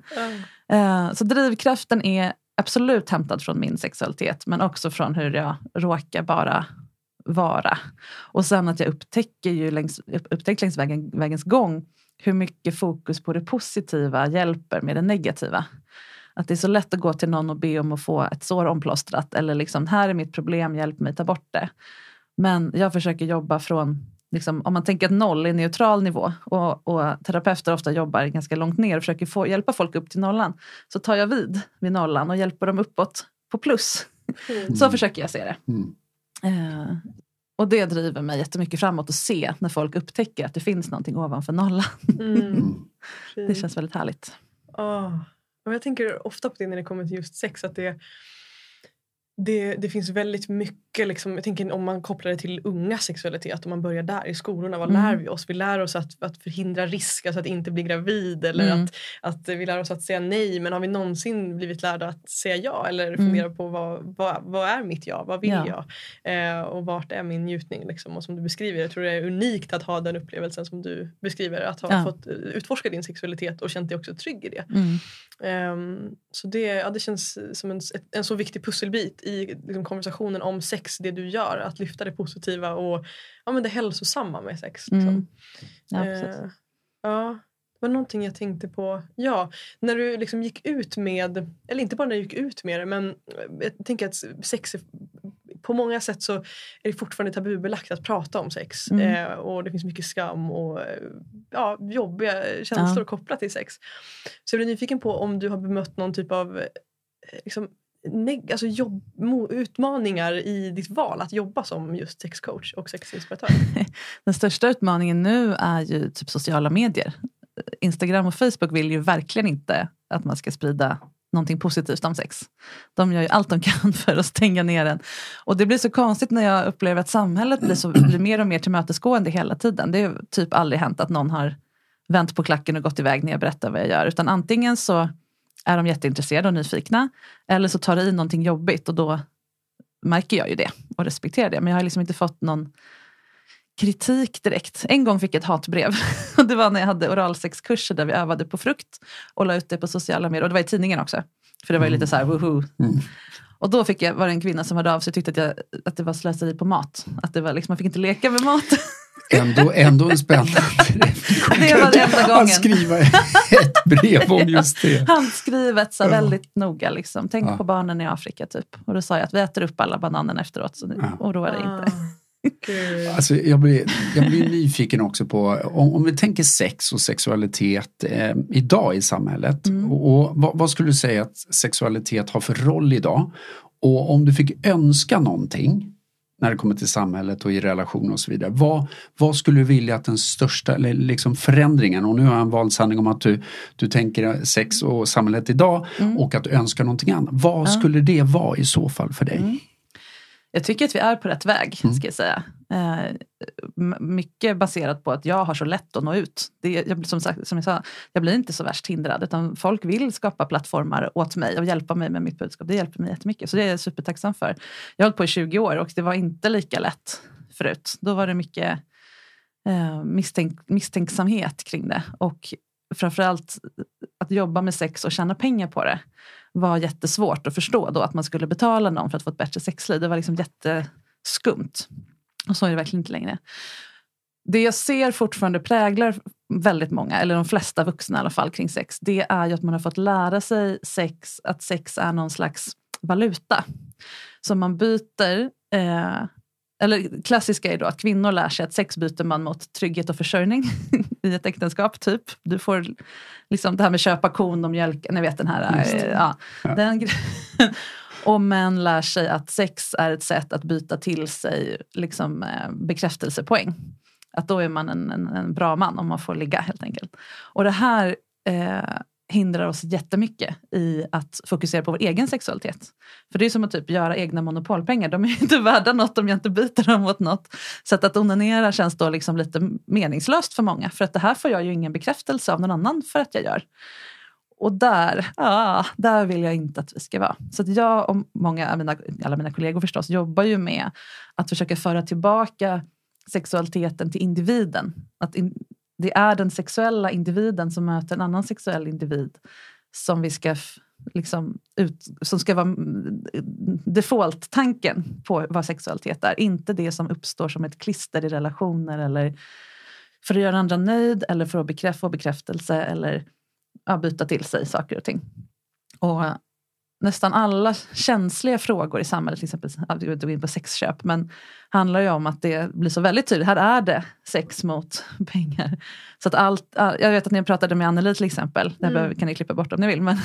Uh, 0.74 1.14
så 1.14 1.24
drivkraften 1.24 2.06
är 2.06 2.34
absolut 2.58 3.10
hämtad 3.10 3.42
från 3.42 3.60
min 3.60 3.78
sexualitet 3.78 4.48
men 4.48 4.62
också 4.62 4.92
från 4.92 5.16
hur 5.16 5.34
jag 5.34 5.56
råkar 5.74 6.22
bara 6.22 6.66
vara. 7.26 7.78
Och 8.14 8.46
sen 8.46 8.68
att 8.68 8.80
jag 8.80 8.90
upptäcker 8.90 9.50
ju 9.50 9.72
längs, 9.72 10.00
upptäckt 10.32 10.62
längs 10.62 10.78
vägen, 10.78 11.10
vägens 11.14 11.44
gång 11.44 11.86
hur 12.18 12.34
mycket 12.34 12.80
fokus 12.80 13.24
på 13.24 13.34
det 13.34 13.42
positiva 13.42 14.28
hjälper 14.28 14.82
med 14.82 14.96
det 14.96 15.02
negativa. 15.02 15.66
Att 16.42 16.48
det 16.48 16.54
är 16.54 16.56
så 16.56 16.68
lätt 16.68 16.94
att 16.94 17.00
gå 17.00 17.14
till 17.14 17.30
någon 17.30 17.50
och 17.50 17.56
be 17.56 17.80
om 17.80 17.92
att 17.92 18.02
få 18.02 18.22
ett 18.24 18.44
sår 18.44 18.66
omplåstrat 18.66 19.34
eller 19.34 19.56
liksom, 19.56 19.88
här 19.88 20.10
är 20.10 20.14
mitt 20.14 20.34
problem, 20.34 20.76
hjälp 20.76 21.00
mig 21.00 21.16
ta 21.16 21.24
bort 21.24 21.48
det. 21.52 21.70
Men 22.38 22.72
jag 22.76 22.94
försöker 22.94 23.26
jobba 23.26 23.60
från 23.60 24.06
liksom, 24.32 24.62
om 24.66 24.74
man 24.74 24.84
tänker 24.84 25.06
att 25.08 25.12
noll 25.12 25.46
är 25.46 25.54
neutral 25.54 26.04
nivå 26.04 26.34
och, 26.46 26.88
och, 26.88 27.24
terapeuter 27.24 27.74
ofta 27.74 27.92
jobbar 27.92 28.26
ganska 28.26 28.56
långt 28.56 28.78
ner 28.78 28.98
och 28.98 29.04
försöker 29.04 29.26
få, 29.26 29.48
hjälpa 29.48 29.74
folk 29.74 29.96
upp 29.96 30.10
till 30.10 30.20
nollan. 30.20 30.54
Så 30.88 31.00
tar 31.00 31.16
jag 31.16 31.28
vid 31.28 31.62
vid 31.80 31.92
nollan 31.92 32.30
och 32.30 32.38
hjälper 32.38 32.68
dem 32.68 32.80
uppåt 32.80 33.26
på 33.52 33.58
plus. 33.58 34.06
Mm. 34.50 34.76
Så 34.76 34.90
försöker 34.90 35.22
jag 35.22 35.30
se 35.30 35.44
det. 35.44 35.56
Mm. 35.68 35.96
Uh, 36.46 36.98
och 37.58 37.68
det 37.68 37.86
driver 37.86 38.22
mig 38.22 38.38
jättemycket 38.38 38.80
framåt 38.80 39.10
att 39.10 39.16
se 39.16 39.54
när 39.60 39.70
folk 39.70 39.96
upptäcker 39.96 40.46
att 40.46 40.54
det 40.54 40.60
finns 40.60 40.92
någonting 40.92 41.18
ovanför 41.18 41.54
nollan. 41.54 41.86
Mm. 42.20 42.74
det 43.36 43.56
känns 43.56 43.78
väldigt 43.78 43.96
härligt. 43.96 44.36
Oh. 44.74 45.18
Och 45.66 45.74
jag 45.74 45.82
tänker 45.82 46.28
ofta 46.28 46.50
på 46.50 46.56
det 46.60 46.68
när 46.68 46.78
det 46.78 46.84
kommer 46.84 47.06
till 47.06 47.16
just 47.18 47.36
sex. 47.36 47.64
att 47.64 47.76
det 47.76 48.00
det, 49.38 49.76
det 49.76 49.90
finns 49.90 50.10
väldigt 50.10 50.50
mycket, 50.50 51.08
liksom, 51.08 51.36
jag 51.36 51.44
tänker 51.44 51.72
om 51.72 51.84
man 51.84 52.02
kopplar 52.02 52.32
det 52.32 52.38
till 52.38 52.62
unga 52.64 52.98
sexualitet, 52.98 53.66
om 53.66 53.70
man 53.70 53.82
börjar 53.82 54.04
där 54.04 54.28
i 54.28 54.36
skolorna, 54.36 54.78
vad 54.78 54.90
mm. 54.90 55.02
lär 55.02 55.16
vi 55.16 55.28
oss? 55.28 55.50
Vi 55.50 55.54
lär 55.54 55.80
oss 55.80 55.96
att, 55.96 56.24
att 56.24 56.38
förhindra 56.38 56.86
risk, 56.86 57.26
alltså 57.26 57.40
att 57.40 57.46
inte 57.46 57.72
bli 57.72 57.84
gravid 57.84 58.46
eller 58.46 58.72
mm. 58.72 58.84
att, 58.84 58.96
att 59.22 59.50
vi 59.50 59.66
lär 59.66 59.80
oss 59.80 59.92
att 59.92 60.04
säga 60.04 60.20
nej. 60.20 60.60
Men 60.60 60.74
har 60.74 60.80
vi 60.80 60.88
någonsin 60.88 61.58
blivit 61.58 61.82
lärda 61.82 62.08
att 62.08 62.30
säga 62.30 62.56
ja 62.56 62.88
eller 62.88 63.08
mm. 63.08 63.18
fundera 63.18 63.50
på 63.50 63.68
vad, 63.68 64.16
vad, 64.18 64.44
vad 64.44 64.70
är 64.70 64.84
mitt 64.84 65.08
ja, 65.08 65.24
vad 65.24 65.42
vill 65.42 65.50
ja. 65.50 65.86
jag? 66.24 66.58
Eh, 66.60 66.62
och 66.62 66.86
vart 66.86 67.12
är 67.12 67.24
min 67.24 67.46
njutning? 67.46 67.88
Liksom? 67.88 68.18
Och 68.18 68.24
som 68.24 68.36
du 68.36 68.42
beskriver, 68.42 68.82
jag 68.82 68.92
tror 68.92 69.04
det 69.04 69.12
är 69.12 69.26
unikt 69.26 69.74
att 69.74 69.84
ha 69.84 70.02
den 70.02 70.16
upplevelsen 70.16 70.66
som 70.66 70.82
du 70.82 71.12
beskriver, 71.22 71.62
att 71.62 71.82
ha 71.82 71.92
ja. 71.92 72.04
fått 72.04 72.28
utforska 72.28 72.90
din 72.90 73.04
sexualitet 73.04 73.62
och 73.62 73.70
känt 73.70 73.90
dig 73.90 73.98
också 73.98 74.16
trygg 74.16 74.46
i 74.46 74.50
det. 74.50 74.66
Um, 75.44 76.16
så 76.32 76.48
det, 76.48 76.62
ja, 76.62 76.90
det 76.90 77.00
känns 77.00 77.40
som 77.54 77.72
en, 77.72 77.82
en 78.16 78.24
så 78.24 78.36
viktig 78.36 78.64
pusselbit 78.64 79.21
i 79.24 79.46
liksom, 79.46 79.84
konversationen 79.84 80.42
om 80.42 80.62
sex, 80.62 80.98
det 80.98 81.12
du 81.12 81.30
gör. 81.30 81.58
Att 81.58 81.80
lyfta 81.80 82.06
det 82.06 82.12
positiva 82.12 82.74
och 82.74 83.06
ja, 83.46 83.52
men 83.52 83.64
det 83.64 83.70
hälsosamma 83.70 84.42
med 84.42 84.60
sex. 84.60 84.88
Liksom. 84.92 85.10
Mm. 85.10 85.28
Ja, 85.90 86.06
uh, 86.06 86.52
ja, 87.02 87.40
det 87.74 87.88
var 87.88 87.90
någonting 87.90 88.24
jag 88.24 88.36
tänkte 88.36 88.68
på. 88.68 89.02
Ja, 89.16 89.52
när 89.80 89.96
du 89.96 90.18
liksom 90.18 90.44
gick 90.44 90.68
ut 90.68 90.98
med, 90.98 91.56
eller 91.68 91.82
inte 91.82 91.96
bara 91.96 92.08
när 92.08 92.16
du 92.16 92.22
gick 92.22 92.34
ut 92.34 92.64
med 92.64 92.80
det, 92.80 92.86
men 92.86 93.16
jag 93.60 93.86
tänker 93.86 94.08
att 94.08 94.46
sex 94.46 94.76
är 94.76 94.82
på 95.62 95.74
många 95.74 96.00
sätt 96.00 96.22
så 96.22 96.34
är 96.34 96.44
det 96.84 96.94
fortfarande 96.94 97.34
tabubelagt 97.34 97.92
att 97.92 98.04
prata 98.04 98.40
om 98.40 98.52
sex. 98.52 98.92
Mm. 98.92 99.16
Eh, 99.16 99.32
och 99.34 99.64
det 99.64 99.72
finns 99.72 99.84
mycket 99.84 100.06
skam 100.06 100.52
och 100.52 100.80
ja, 101.50 101.78
jobbiga 101.80 102.44
känslor 102.64 103.02
ja. 103.02 103.06
kopplat 103.06 103.40
till 103.40 103.52
sex. 103.52 103.74
Så 104.44 104.56
jag 104.56 104.60
blir 104.60 104.68
nyfiken 104.68 105.00
på 105.00 105.12
om 105.12 105.40
du 105.40 105.50
har 105.50 105.58
bemött 105.58 105.98
någon 105.98 106.14
typ 106.14 106.32
av 106.32 106.58
eh, 106.58 106.66
liksom, 107.46 107.70
neg- 108.08 108.52
alltså 108.52 108.68
jobb, 108.68 109.04
utmaningar 109.50 110.34
i 110.34 110.72
ditt 110.72 110.90
val 110.90 111.22
att 111.22 111.34
jobba 111.34 111.64
som 111.64 111.96
just 111.96 112.22
sexcoach 112.22 112.74
och 112.74 112.90
sexinspiratör? 112.90 113.50
Den 114.26 114.34
största 114.34 114.68
utmaningen 114.68 115.24
nu 115.24 115.54
är 115.54 115.82
ju 115.82 116.10
typ 116.10 116.30
sociala 116.30 116.70
medier. 116.70 117.14
Instagram 117.82 118.26
och 118.26 118.36
Facebook 118.36 118.72
vill 118.72 118.92
ju 118.92 119.00
verkligen 119.00 119.48
inte 119.48 119.88
att 120.10 120.26
man 120.26 120.36
ska 120.36 120.52
sprida 120.52 120.98
någonting 121.34 121.60
positivt 121.60 122.06
om 122.06 122.16
sex. 122.16 122.42
De 122.94 123.14
gör 123.14 123.22
ju 123.22 123.28
allt 123.28 123.50
de 123.50 123.62
kan 123.62 123.94
för 123.94 124.18
att 124.18 124.26
stänga 124.26 124.64
ner 124.64 124.86
den. 124.86 125.00
Och 125.46 125.58
det 125.58 125.66
blir 125.66 125.78
så 125.78 125.90
konstigt 125.90 126.32
när 126.32 126.44
jag 126.44 126.66
upplever 126.66 127.02
att 127.02 127.10
samhället 127.10 127.60
blir, 127.62 127.76
så, 127.76 127.90
blir 127.90 128.20
mer 128.20 128.40
och 128.40 128.48
mer 128.48 128.60
tillmötesgående 128.60 129.30
hela 129.30 129.56
tiden. 129.56 129.92
Det 129.92 130.04
har 130.04 130.22
typ 130.30 130.54
aldrig 130.54 130.80
hänt 130.80 131.00
att 131.00 131.10
någon 131.10 131.32
har 131.32 131.56
vänt 132.08 132.36
på 132.36 132.44
klacken 132.44 132.76
och 132.76 132.84
gått 132.84 133.00
iväg 133.00 133.24
när 133.24 133.32
jag 133.32 133.40
berättar 133.40 133.70
vad 133.70 133.82
jag 133.82 133.88
gör. 133.88 134.06
Utan 134.06 134.28
antingen 134.28 134.78
så 134.78 135.10
är 135.66 135.78
de 135.78 135.88
jätteintresserade 135.88 136.48
och 136.48 136.54
nyfikna. 136.54 137.10
Eller 137.48 137.68
så 137.68 137.80
tar 137.80 137.96
det 137.96 138.02
i 138.02 138.12
någonting 138.12 138.42
jobbigt 138.42 138.90
och 138.90 138.96
då 138.96 139.20
märker 140.02 140.38
jag 140.38 140.50
ju 140.50 140.56
det 140.56 140.72
och 140.98 141.06
respekterar 141.06 141.50
det. 141.50 141.62
Men 141.62 141.72
jag 141.72 141.78
har 141.78 141.84
liksom 141.84 142.02
inte 142.02 142.14
fått 142.14 142.42
någon 142.42 142.74
kritik 143.80 144.44
direkt. 144.44 144.86
En 144.90 145.04
gång 145.04 145.20
fick 145.20 145.36
jag 145.36 145.40
ett 145.40 145.46
hatbrev. 145.46 145.96
det 146.48 146.56
var 146.56 146.70
när 146.70 146.80
jag 146.80 146.88
hade 146.88 147.10
oralsexkurser 147.10 147.96
där 147.96 148.06
vi 148.06 148.14
övade 148.14 148.46
på 148.46 148.58
frukt 148.58 149.00
och 149.34 149.46
la 149.46 149.56
ut 149.56 149.70
det 149.70 149.78
på 149.78 149.88
sociala 149.88 150.30
medier. 150.30 150.44
Och 150.44 150.50
det 150.50 150.54
var 150.54 150.60
i 150.60 150.64
tidningen 150.64 151.00
också. 151.00 151.24
För 151.66 151.74
det 151.74 151.80
var 151.80 151.86
ju 151.86 151.92
lite 151.92 152.08
så 152.08 152.16
här 152.16 152.26
woho. 152.26 152.64
Mm. 152.80 153.00
Och 153.60 153.70
då 153.70 153.84
fick 153.84 154.02
jag, 154.02 154.14
var 154.14 154.28
det 154.28 154.34
en 154.34 154.42
kvinna 154.42 154.64
som 154.64 154.78
hörde 154.78 154.94
av 154.94 155.00
sig 155.00 155.12
och 155.12 155.16
tyckte 155.16 155.32
att, 155.32 155.38
jag, 155.38 155.54
att 155.86 155.98
det 155.98 156.04
var 156.04 156.14
slöseri 156.14 156.54
på 156.54 156.66
mat. 156.66 157.06
Att 157.24 157.34
det 157.34 157.42
var 157.42 157.54
liksom, 157.54 157.72
man 157.72 157.78
fick 157.78 157.86
inte 157.86 158.00
leka 158.00 158.32
med 158.32 158.42
mat. 158.42 158.64
Ändå, 159.32 159.72
ändå 159.76 160.10
en 160.10 160.18
spännande 160.18 160.52
Det 161.60 161.74
var 161.74 161.92
den 161.92 162.02
enda 162.02 162.28
gången. 162.28 162.48
skriva 162.48 163.00
ett 163.00 163.84
brev 163.86 164.32
om 164.32 164.48
just 164.48 164.82
det. 164.82 165.08
Handskrivet 165.08 165.94
så 165.94 166.08
väldigt 166.08 166.56
noga. 166.56 166.90
Liksom. 166.90 167.30
Tänk 167.30 167.50
ja. 167.50 167.58
på 167.58 167.64
barnen 167.64 168.02
i 168.02 168.08
Afrika 168.08 168.46
typ. 168.46 168.68
Och 168.86 168.94
då 168.94 169.02
sa 169.02 169.18
jag 169.18 169.24
att 169.24 169.34
vi 169.34 169.40
äter 169.40 169.62
upp 169.62 169.82
alla 169.82 169.98
bananerna 169.98 170.42
efteråt 170.42 170.76
så 170.76 170.94
ja. 170.98 171.18
oroa 171.20 171.52
dig 171.52 171.62
inte. 171.62 171.92
Alltså, 173.16 173.36
jag, 173.36 173.60
blir, 173.60 173.86
jag 174.16 174.26
blir 174.26 174.50
nyfiken 174.50 175.02
också 175.02 175.26
på, 175.26 175.48
om, 175.64 175.94
om 175.94 176.04
vi 176.04 176.18
tänker 176.18 176.44
sex 176.44 176.92
och 176.92 177.02
sexualitet 177.02 178.04
eh, 178.04 178.36
idag 178.50 178.96
i 178.96 179.02
samhället. 179.02 179.68
Mm. 179.68 179.92
Och, 179.92 180.14
och 180.14 180.32
vad, 180.36 180.58
vad, 180.58 180.70
skulle 180.70 180.90
du 180.90 180.94
säga 180.94 181.22
att 181.22 181.38
sexualitet 181.38 182.30
har 182.30 182.42
för 182.42 182.54
roll 182.54 182.94
idag? 182.94 183.32
Och 183.82 184.14
om 184.14 184.26
du 184.26 184.34
fick 184.34 184.68
önska 184.68 185.20
någonting 185.20 185.91
när 186.42 186.52
det 186.52 186.58
kommer 186.58 186.76
till 186.76 186.88
samhället 186.88 187.46
och 187.46 187.52
i 187.52 187.60
relation 187.60 188.12
och 188.12 188.20
så 188.20 188.32
vidare. 188.32 188.50
Vad, 188.54 188.88
vad 189.18 189.36
skulle 189.36 189.60
du 189.60 189.64
vilja 189.64 189.96
att 189.96 190.06
den 190.06 190.18
största 190.18 190.78
liksom 190.78 191.36
förändringen, 191.36 192.06
och 192.06 192.16
nu 192.16 192.26
har 192.26 192.34
jag 192.34 192.42
en 192.42 192.50
valsanning 192.50 193.00
om 193.00 193.08
att 193.08 193.22
du, 193.22 193.42
du 193.76 193.88
tänker 193.88 194.44
sex 194.44 194.82
och 194.82 195.08
samhället 195.08 195.50
idag 195.50 195.86
Mm. 196.00 196.18
och 196.18 196.36
att 196.36 196.44
du 196.44 196.50
önskar 196.50 196.84
någonting 196.84 197.12
annat. 197.12 197.30
Vad 197.34 197.70
skulle 197.70 198.02
det 198.02 198.22
vara 198.24 198.58
i 198.58 198.66
så 198.66 198.90
fall 198.90 199.14
för 199.14 199.26
dig? 199.26 199.38
Mm. 199.38 199.60
Jag 200.52 200.64
tycker 200.64 200.86
att 200.86 200.96
vi 200.96 201.00
är 201.00 201.16
på 201.16 201.28
rätt 201.28 201.46
väg, 201.46 201.80
Mm. 201.84 201.96
ska 201.96 202.08
jag 202.08 202.14
säga. 202.14 202.44
Eh, 202.72 203.16
mycket 204.00 204.58
baserat 204.58 205.04
på 205.04 205.12
att 205.12 205.26
jag 205.26 205.46
har 205.46 205.54
så 205.54 205.66
lätt 205.66 205.98
att 205.98 206.04
nå 206.04 206.16
ut. 206.16 206.48
Det, 206.62 206.88
jag, 206.88 207.06
som, 207.06 207.22
sagt, 207.22 207.48
som 207.48 207.58
jag 207.58 207.66
sa, 207.66 207.84
jag 208.14 208.22
blir 208.22 208.34
inte 208.34 208.54
så 208.54 208.64
värst 208.64 208.88
hindrad 208.88 209.24
utan 209.24 209.56
folk 209.56 209.86
vill 209.86 210.14
skapa 210.14 210.46
plattformar 210.46 211.12
åt 211.18 211.36
mig 211.36 211.58
och 211.58 211.66
hjälpa 211.66 211.96
mig 211.96 212.10
med 212.10 212.22
mitt 212.22 212.38
budskap. 212.38 212.68
Det 212.68 212.76
hjälper 212.76 213.00
mig 213.00 213.10
jättemycket. 213.10 213.50
Så 213.50 213.58
det 213.58 213.64
är 213.64 213.68
jag 213.68 213.80
supertacksam 213.80 214.34
för. 214.34 214.56
Jag 214.96 215.06
har 215.06 215.10
hållit 215.10 215.18
på 215.18 215.24
i 215.24 215.28
20 215.28 215.60
år 215.60 215.76
och 215.76 215.92
det 215.96 216.02
var 216.02 216.14
inte 216.14 216.50
lika 216.50 216.80
lätt 216.80 217.22
förut. 217.58 217.94
Då 218.02 218.14
var 218.14 218.28
det 218.28 218.34
mycket 218.34 218.80
eh, 219.70 220.04
misstänk, 220.04 220.60
misstänksamhet 220.68 221.64
kring 221.64 221.88
det. 221.88 222.04
Och 222.18 222.54
framförallt 222.96 223.58
att 224.20 224.32
jobba 224.32 224.62
med 224.62 224.74
sex 224.74 225.06
och 225.06 225.12
tjäna 225.12 225.36
pengar 225.36 225.68
på 225.68 225.84
det 225.84 226.00
var 226.54 226.78
jättesvårt 226.78 227.48
att 227.48 227.56
förstå 227.56 227.90
då 227.90 228.02
att 228.02 228.14
man 228.14 228.24
skulle 228.24 228.48
betala 228.48 228.90
någon 228.90 229.10
för 229.10 229.18
att 229.18 229.24
få 229.24 229.30
ett 229.30 229.38
bättre 229.38 229.60
sexliv. 229.60 230.02
Det 230.02 230.08
var 230.08 230.16
liksom 230.16 230.36
jätteskumt. 230.36 231.88
Och 232.50 232.58
så 232.58 232.66
är 232.66 232.70
det 232.70 232.76
verkligen 232.76 233.00
inte 233.00 233.12
längre. 233.12 233.38
Det 234.50 234.62
jag 234.64 234.74
ser 234.74 235.12
fortfarande 235.12 235.60
präglar 235.60 236.16
väldigt 236.54 236.92
många, 236.92 237.20
eller 237.20 237.36
de 237.36 237.46
flesta 237.46 237.84
vuxna 237.84 238.18
i 238.18 238.20
alla 238.20 238.30
fall, 238.30 238.52
kring 238.52 238.70
sex, 238.70 238.98
det 239.02 239.26
är 239.30 239.46
ju 239.48 239.54
att 239.54 239.64
man 239.64 239.74
har 239.74 239.80
fått 239.80 239.98
lära 239.98 240.42
sig 240.42 240.80
sex, 240.84 241.42
att 241.44 241.62
sex 241.62 241.98
är 241.98 242.14
någon 242.14 242.30
slags 242.30 242.72
valuta. 243.02 243.64
Så 244.48 244.56
man 244.56 244.78
byter, 244.78 245.50
eh, 245.74 246.24
eller 246.84 247.22
klassiska 247.22 247.74
är 247.74 247.78
då 247.78 247.86
att 247.86 248.02
kvinnor 248.02 248.32
lär 248.32 248.50
sig 248.50 248.64
att 248.66 248.74
sex 248.74 248.98
byter 248.98 249.24
man 249.24 249.44
mot 249.44 249.74
trygghet 249.74 250.10
och 250.10 250.16
försörjning 250.16 250.64
i 251.24 251.34
ett 251.36 251.46
äktenskap. 251.46 252.00
typ. 252.00 252.22
Du 252.44 252.60
får 252.60 252.86
liksom 253.50 253.78
det 253.78 253.84
här 253.84 253.90
med 253.90 254.00
köpa 254.00 254.30
kon 254.30 254.66
och 254.66 254.72
mjölk, 254.72 255.06
ni 255.10 255.22
vet 255.22 255.38
den 255.38 255.48
här, 255.48 255.86
eh, 255.86 256.06
ja, 256.12 256.38
Ja. 256.64 256.76
den 256.76 257.00
Och 258.26 258.42
män 258.42 258.84
lär 258.84 259.02
sig 259.02 259.28
att 259.28 259.50
sex 259.50 259.96
är 259.98 260.12
ett 260.12 260.24
sätt 260.24 260.54
att 260.54 260.64
byta 260.64 260.98
till 260.98 261.28
sig 261.28 261.82
liksom, 261.94 262.44
eh, 262.44 262.72
bekräftelsepoäng. 262.72 263.76
Att 264.34 264.48
då 264.48 264.60
är 264.60 264.70
man 264.70 264.90
en, 264.90 265.12
en, 265.12 265.28
en 265.28 265.54
bra 265.54 265.76
man 265.76 266.00
om 266.00 266.08
man 266.08 266.20
får 266.20 266.36
ligga 266.36 266.60
helt 266.60 266.84
enkelt. 266.84 267.16
Och 267.54 267.64
det 267.64 267.72
här 267.72 268.16
eh, 268.50 269.02
hindrar 269.32 269.68
oss 269.68 269.84
jättemycket 269.84 270.56
i 270.76 271.06
att 271.12 271.42
fokusera 271.48 271.82
på 271.82 271.92
vår 271.92 272.02
egen 272.02 272.28
sexualitet. 272.28 272.88
För 273.32 273.40
det 273.40 273.46
är 273.46 273.50
som 273.50 273.64
att 273.64 273.72
typ 273.72 273.90
göra 273.90 274.18
egna 274.18 274.42
monopolpengar. 274.42 275.10
De 275.10 275.24
är 275.24 275.28
ju 275.28 275.38
inte 275.42 275.60
värda 275.60 275.94
något 275.94 276.18
om 276.18 276.28
jag 276.28 276.36
inte 276.36 276.50
byter 276.50 276.84
dem 276.84 277.02
mot 277.02 277.20
något. 277.20 277.56
Så 277.84 277.96
att, 277.96 278.04
att 278.04 278.18
onanera 278.18 278.72
känns 278.72 278.98
då 278.98 279.10
liksom 279.10 279.38
lite 279.38 279.70
meningslöst 279.88 280.54
för 280.54 280.64
många. 280.64 280.90
För 280.90 281.06
att 281.06 281.14
det 281.14 281.20
här 281.20 281.34
får 281.34 281.52
jag 281.52 281.64
ju 281.64 281.74
ingen 281.74 281.94
bekräftelse 281.94 282.54
av 282.54 282.62
någon 282.62 282.72
annan 282.72 283.02
för 283.12 283.20
att 283.20 283.34
jag 283.34 283.44
gör. 283.44 283.64
Och 284.62 284.74
där, 284.74 285.32
ah, 285.38 285.86
där 285.98 286.26
vill 286.26 286.44
jag 286.44 286.56
inte 286.56 286.80
att 286.82 286.96
vi 286.96 287.00
ska 287.00 287.20
vara. 287.20 287.36
Så 287.52 287.64
jag 287.68 288.10
och 288.10 288.18
många, 288.34 288.72
av 288.72 288.78
mina, 288.78 288.96
alla 289.24 289.38
mina 289.38 289.52
kollegor 289.52 289.82
förstås 289.82 290.10
jobbar 290.10 290.44
ju 290.44 290.58
med 290.58 290.92
att 291.36 291.50
försöka 291.50 291.76
föra 291.76 292.02
tillbaka 292.02 292.82
sexualiteten 293.32 294.12
till 294.12 294.22
individen. 294.22 294.94
Att 295.18 295.36
in, 295.36 295.54
det 295.98 296.18
är 296.18 296.36
den 296.36 296.52
sexuella 296.52 297.12
individen 297.12 297.72
som 297.72 297.86
möter 297.86 298.16
en 298.16 298.22
annan 298.22 298.44
sexuell 298.44 298.88
individ 298.88 299.38
som 299.98 300.22
vi 300.22 300.30
ska 300.30 300.56
liksom 301.14 301.58
ut, 301.76 302.06
som 302.22 302.40
ska 302.40 302.56
vara 302.56 302.68
mm, 302.68 303.24
default-tanken 303.86 305.24
på 305.28 305.46
vad 305.50 305.66
sexualitet 305.66 306.24
är. 306.24 306.40
Inte 306.40 306.74
det 306.74 306.92
som 306.92 307.10
uppstår 307.10 307.50
som 307.50 307.66
ett 307.66 307.78
klister 307.78 308.26
i 308.26 308.30
relationer 308.30 308.98
eller 309.00 309.40
för 310.28 310.36
att 310.36 310.42
göra 310.42 310.58
andra 310.58 310.78
nöjd 310.78 311.24
eller 311.30 311.46
för 311.46 311.60
att 311.60 311.68
bekräfta, 311.68 312.10
bekräftelse 312.10 312.76
eller 312.76 313.26
byta 314.02 314.26
till 314.26 314.44
sig 314.44 314.66
saker 314.66 314.98
och 314.98 315.04
ting. 315.04 315.22
Och 316.00 316.24
nästan 317.02 317.34
alla 317.34 317.74
känsliga 317.94 318.58
frågor 318.58 319.02
i 319.02 319.04
samhället, 319.04 319.40
till 319.40 319.46
exempel, 319.56 320.00
vi 320.00 320.16
går 320.16 320.30
in 320.30 320.42
på 320.42 320.48
sexköp, 320.48 321.04
men 321.04 321.30
handlar 321.70 322.00
ju 322.00 322.10
om 322.10 322.28
att 322.28 322.42
det 322.42 322.74
blir 322.74 322.90
så 322.90 323.02
väldigt 323.02 323.28
tydligt. 323.28 323.48
Här 323.48 323.56
är 323.56 323.82
det 323.82 324.06
sex 324.28 324.64
mot 324.64 325.06
pengar. 325.28 325.78
Så 326.24 326.30
att 326.30 326.36
allt, 326.36 326.76
all- 326.76 326.98
jag 327.00 327.12
vet 327.12 327.26
att 327.26 327.32
ni 327.32 327.44
pratade 327.44 327.76
med 327.76 327.88
Anneli 327.88 328.16
till 328.16 328.26
exempel, 328.26 328.74
det 328.80 328.86
här 328.88 328.96
Mm. 329.06 329.16
kan 329.16 329.26
ni 329.26 329.36
klippa 329.36 329.54
bort 329.54 329.74
om 329.74 329.82
ni 329.82 329.88
vill, 329.88 330.02
men 330.02 330.18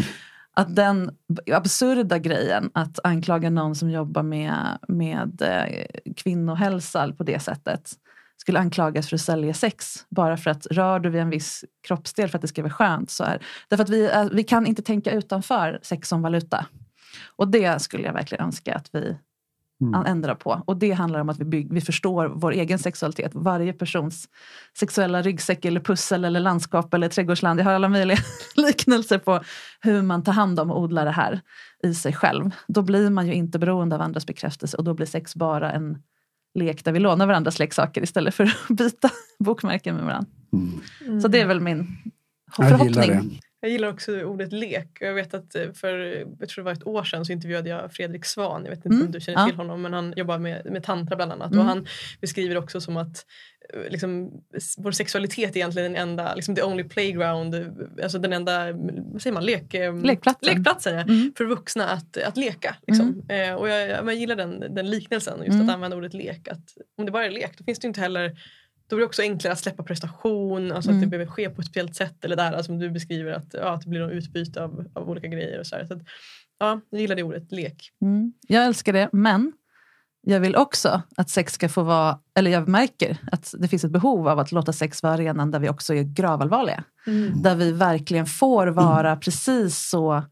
att 0.54 0.76
den 0.76 1.10
absurda 1.52 2.18
grejen 2.18 2.70
att 2.74 2.98
anklaga 3.04 3.50
någon 3.50 3.74
som 3.74 3.90
jobbar 3.90 4.22
med, 4.22 4.78
med 4.88 5.42
eh, 5.42 5.84
kvinnohälsa 6.16 7.12
på 7.12 7.22
det 7.24 7.40
sättet 7.40 7.92
skulle 8.40 8.58
anklagas 8.58 9.08
för 9.08 9.16
att 9.16 9.20
sälja 9.20 9.54
sex 9.54 10.06
bara 10.08 10.36
för 10.36 10.50
att 10.50 10.66
rör 10.66 11.00
du 11.00 11.10
vid 11.10 11.20
en 11.20 11.30
viss 11.30 11.64
kroppsdel 11.86 12.28
för 12.28 12.38
att 12.38 12.42
det 12.42 12.48
ska 12.48 12.62
vara 12.62 12.72
skönt. 12.72 13.10
Så 13.10 13.24
är, 13.24 13.42
därför 13.68 13.84
att 13.84 13.90
vi, 13.90 14.06
är, 14.06 14.30
vi 14.30 14.44
kan 14.44 14.66
inte 14.66 14.82
tänka 14.82 15.10
utanför 15.12 15.78
sex 15.82 16.08
som 16.08 16.22
valuta. 16.22 16.66
Och 17.36 17.48
det 17.48 17.82
skulle 17.82 18.04
jag 18.04 18.12
verkligen 18.12 18.44
önska 18.44 18.74
att 18.74 18.88
vi 18.92 19.16
Mm. 19.82 20.06
ändrar 20.06 20.34
på. 20.34 20.62
Och 20.66 20.76
det 20.76 20.92
handlar 20.92 21.20
om 21.20 21.28
att 21.28 21.38
vi, 21.38 21.44
bygg, 21.44 21.72
vi 21.72 21.80
förstår 21.80 22.32
vår 22.34 22.52
egen 22.52 22.78
sexualitet. 22.78 23.30
Varje 23.34 23.72
persons 23.72 24.28
sexuella 24.78 25.22
ryggsäck 25.22 25.64
eller 25.64 25.80
pussel 25.80 26.24
eller 26.24 26.40
landskap 26.40 26.94
eller 26.94 27.08
trädgårdsland. 27.08 27.60
Jag 27.60 27.64
har 27.64 27.72
alla 27.72 27.88
möjliga 27.88 28.18
liknelser 28.56 29.18
på 29.18 29.40
hur 29.80 30.02
man 30.02 30.24
tar 30.24 30.32
hand 30.32 30.60
om 30.60 30.70
och 30.70 30.80
odlar 30.80 31.04
det 31.04 31.10
här 31.10 31.40
i 31.82 31.94
sig 31.94 32.12
själv. 32.12 32.50
Då 32.68 32.82
blir 32.82 33.10
man 33.10 33.26
ju 33.26 33.34
inte 33.34 33.58
beroende 33.58 33.96
av 33.96 34.02
andras 34.02 34.26
bekräftelse 34.26 34.76
och 34.76 34.84
då 34.84 34.94
blir 34.94 35.06
sex 35.06 35.36
bara 35.36 35.72
en 35.72 36.02
lek 36.54 36.84
där 36.84 36.92
vi 36.92 36.98
lånar 36.98 37.26
varandras 37.26 37.58
leksaker 37.58 38.02
istället 38.02 38.34
för 38.34 38.44
att 38.44 38.68
byta 38.68 39.10
bokmärken 39.38 39.96
med 39.96 40.04
varandra. 40.04 40.30
Mm. 40.52 41.20
Så 41.20 41.28
det 41.28 41.40
är 41.40 41.46
väl 41.46 41.60
min 41.60 41.98
förhoppning. 42.56 43.40
Jag 43.62 43.70
gillar 43.70 43.88
också 43.88 44.22
ordet 44.22 44.52
lek. 44.52 44.88
Jag 45.00 45.14
vet 45.14 45.34
att 45.34 45.54
eh, 45.54 45.72
för 45.72 45.96
jag 46.40 46.48
tror 46.48 46.62
det 46.62 46.62
var 46.62 46.72
ett 46.72 46.86
år 46.86 47.04
sedan 47.04 47.24
så 47.24 47.32
intervjuade 47.32 47.68
jag 47.68 47.92
Fredrik 47.92 48.24
Svan. 48.24 48.62
Jag 48.64 48.70
vet 48.70 48.78
inte 48.78 48.88
Mm, 48.88 49.06
om 49.06 49.12
du 49.12 49.20
känner 49.20 49.38
ja. 49.40 49.46
till 49.46 49.56
honom 49.56 49.82
men 49.82 49.92
han 49.92 50.14
jobbar 50.16 50.38
med, 50.38 50.66
med 50.72 50.82
tantra 50.84 51.16
bland 51.16 51.32
annat. 51.32 51.52
Mm. 51.52 51.58
Och 51.60 51.66
han 51.66 51.86
beskriver 52.20 52.56
också 52.56 52.80
som 52.80 52.96
att 52.96 53.26
eh, 53.74 53.90
liksom, 53.90 54.30
vår 54.78 54.92
sexualitet 54.92 55.50
är 55.50 55.56
egentligen 55.56 55.92
den 55.92 56.02
enda, 56.02 56.34
liksom 56.34 56.54
the 56.54 56.62
only 56.62 56.84
playground, 56.84 57.54
eh, 57.54 57.66
alltså 58.02 58.18
den 58.18 58.32
enda, 58.32 58.72
vad 59.12 59.22
säger 59.22 59.34
man, 59.34 59.44
lek, 59.44 59.72
Lekplatsen. 60.04 60.54
lekplatsen 60.54 60.94
ja, 60.94 61.00
Mm. 61.02 61.32
för 61.36 61.44
vuxna 61.44 61.88
att, 61.88 62.16
att 62.16 62.36
leka. 62.36 62.76
Liksom. 62.86 63.22
Eh, 63.28 63.54
och 63.54 63.68
jag, 63.68 63.88
jag, 63.88 64.06
jag 64.06 64.14
gillar 64.14 64.36
den, 64.36 64.74
den 64.74 64.90
liknelsen, 64.90 65.38
just 65.38 65.48
Mm. 65.54 65.68
att 65.68 65.74
använda 65.74 65.96
ordet 65.96 66.14
lek. 66.14 66.48
Att 66.48 66.64
om 66.98 67.04
det 67.06 67.12
bara 67.12 67.26
är 67.26 67.30
lek 67.30 67.58
då 67.58 67.64
finns 67.64 67.78
det 67.78 67.86
inte 67.88 68.00
heller 68.00 68.36
då 68.90 68.96
blir 68.96 69.04
det 69.04 69.06
också 69.08 69.22
enklare 69.22 69.52
att 69.52 69.58
släppa 69.58 69.82
prestation, 69.82 70.72
alltså 70.72 70.90
att 70.90 70.94
Mm. 70.94 71.00
det 71.00 71.06
behöver 71.06 71.30
ske 71.30 71.50
på 71.50 71.60
ett 71.60 71.66
speciellt 71.66 71.96
sätt. 71.96 72.24
Eller 72.24 72.36
där 72.36 72.62
som 72.62 72.78
du 72.78 72.90
beskriver, 72.90 73.32
att, 73.32 73.54
ja, 73.54 73.74
att 73.74 73.82
det 73.82 73.88
blir 73.88 74.00
något 74.00 74.12
utbyte 74.12 74.64
av, 74.64 74.86
av 74.94 75.10
olika 75.10 75.26
grejer. 75.28 75.60
Och 75.60 75.66
så. 75.66 75.76
Så 75.88 75.94
att, 75.94 76.02
ja, 76.58 76.80
jag 76.90 77.00
gillar 77.00 77.16
det 77.16 77.22
ordet, 77.22 77.52
lek. 77.52 77.90
Mm. 78.02 78.32
Jag 78.48 78.64
älskar 78.64 78.92
det, 78.92 79.08
men 79.12 79.52
jag 80.22 80.40
vill 80.40 80.56
också 80.56 81.02
att 81.16 81.30
sex 81.30 81.52
ska 81.52 81.68
få 81.68 81.82
vara, 81.82 82.18
eller 82.34 82.50
jag 82.50 82.68
märker 82.68 83.16
att 83.32 83.54
det 83.58 83.68
finns 83.68 83.84
ett 83.84 83.90
behov 83.90 84.28
av 84.28 84.38
att 84.38 84.52
låta 84.52 84.72
sex 84.72 85.02
vara 85.02 85.12
arenan 85.12 85.50
där 85.50 85.58
vi 85.58 85.68
också 85.68 85.94
är 85.94 86.02
gravallvarliga. 86.02 86.84
Där 87.42 87.54
vi 87.56 87.72
verkligen 87.72 88.26
får 88.26 88.66
vara 88.66 89.16
precis 89.16 89.88
så 89.88 90.22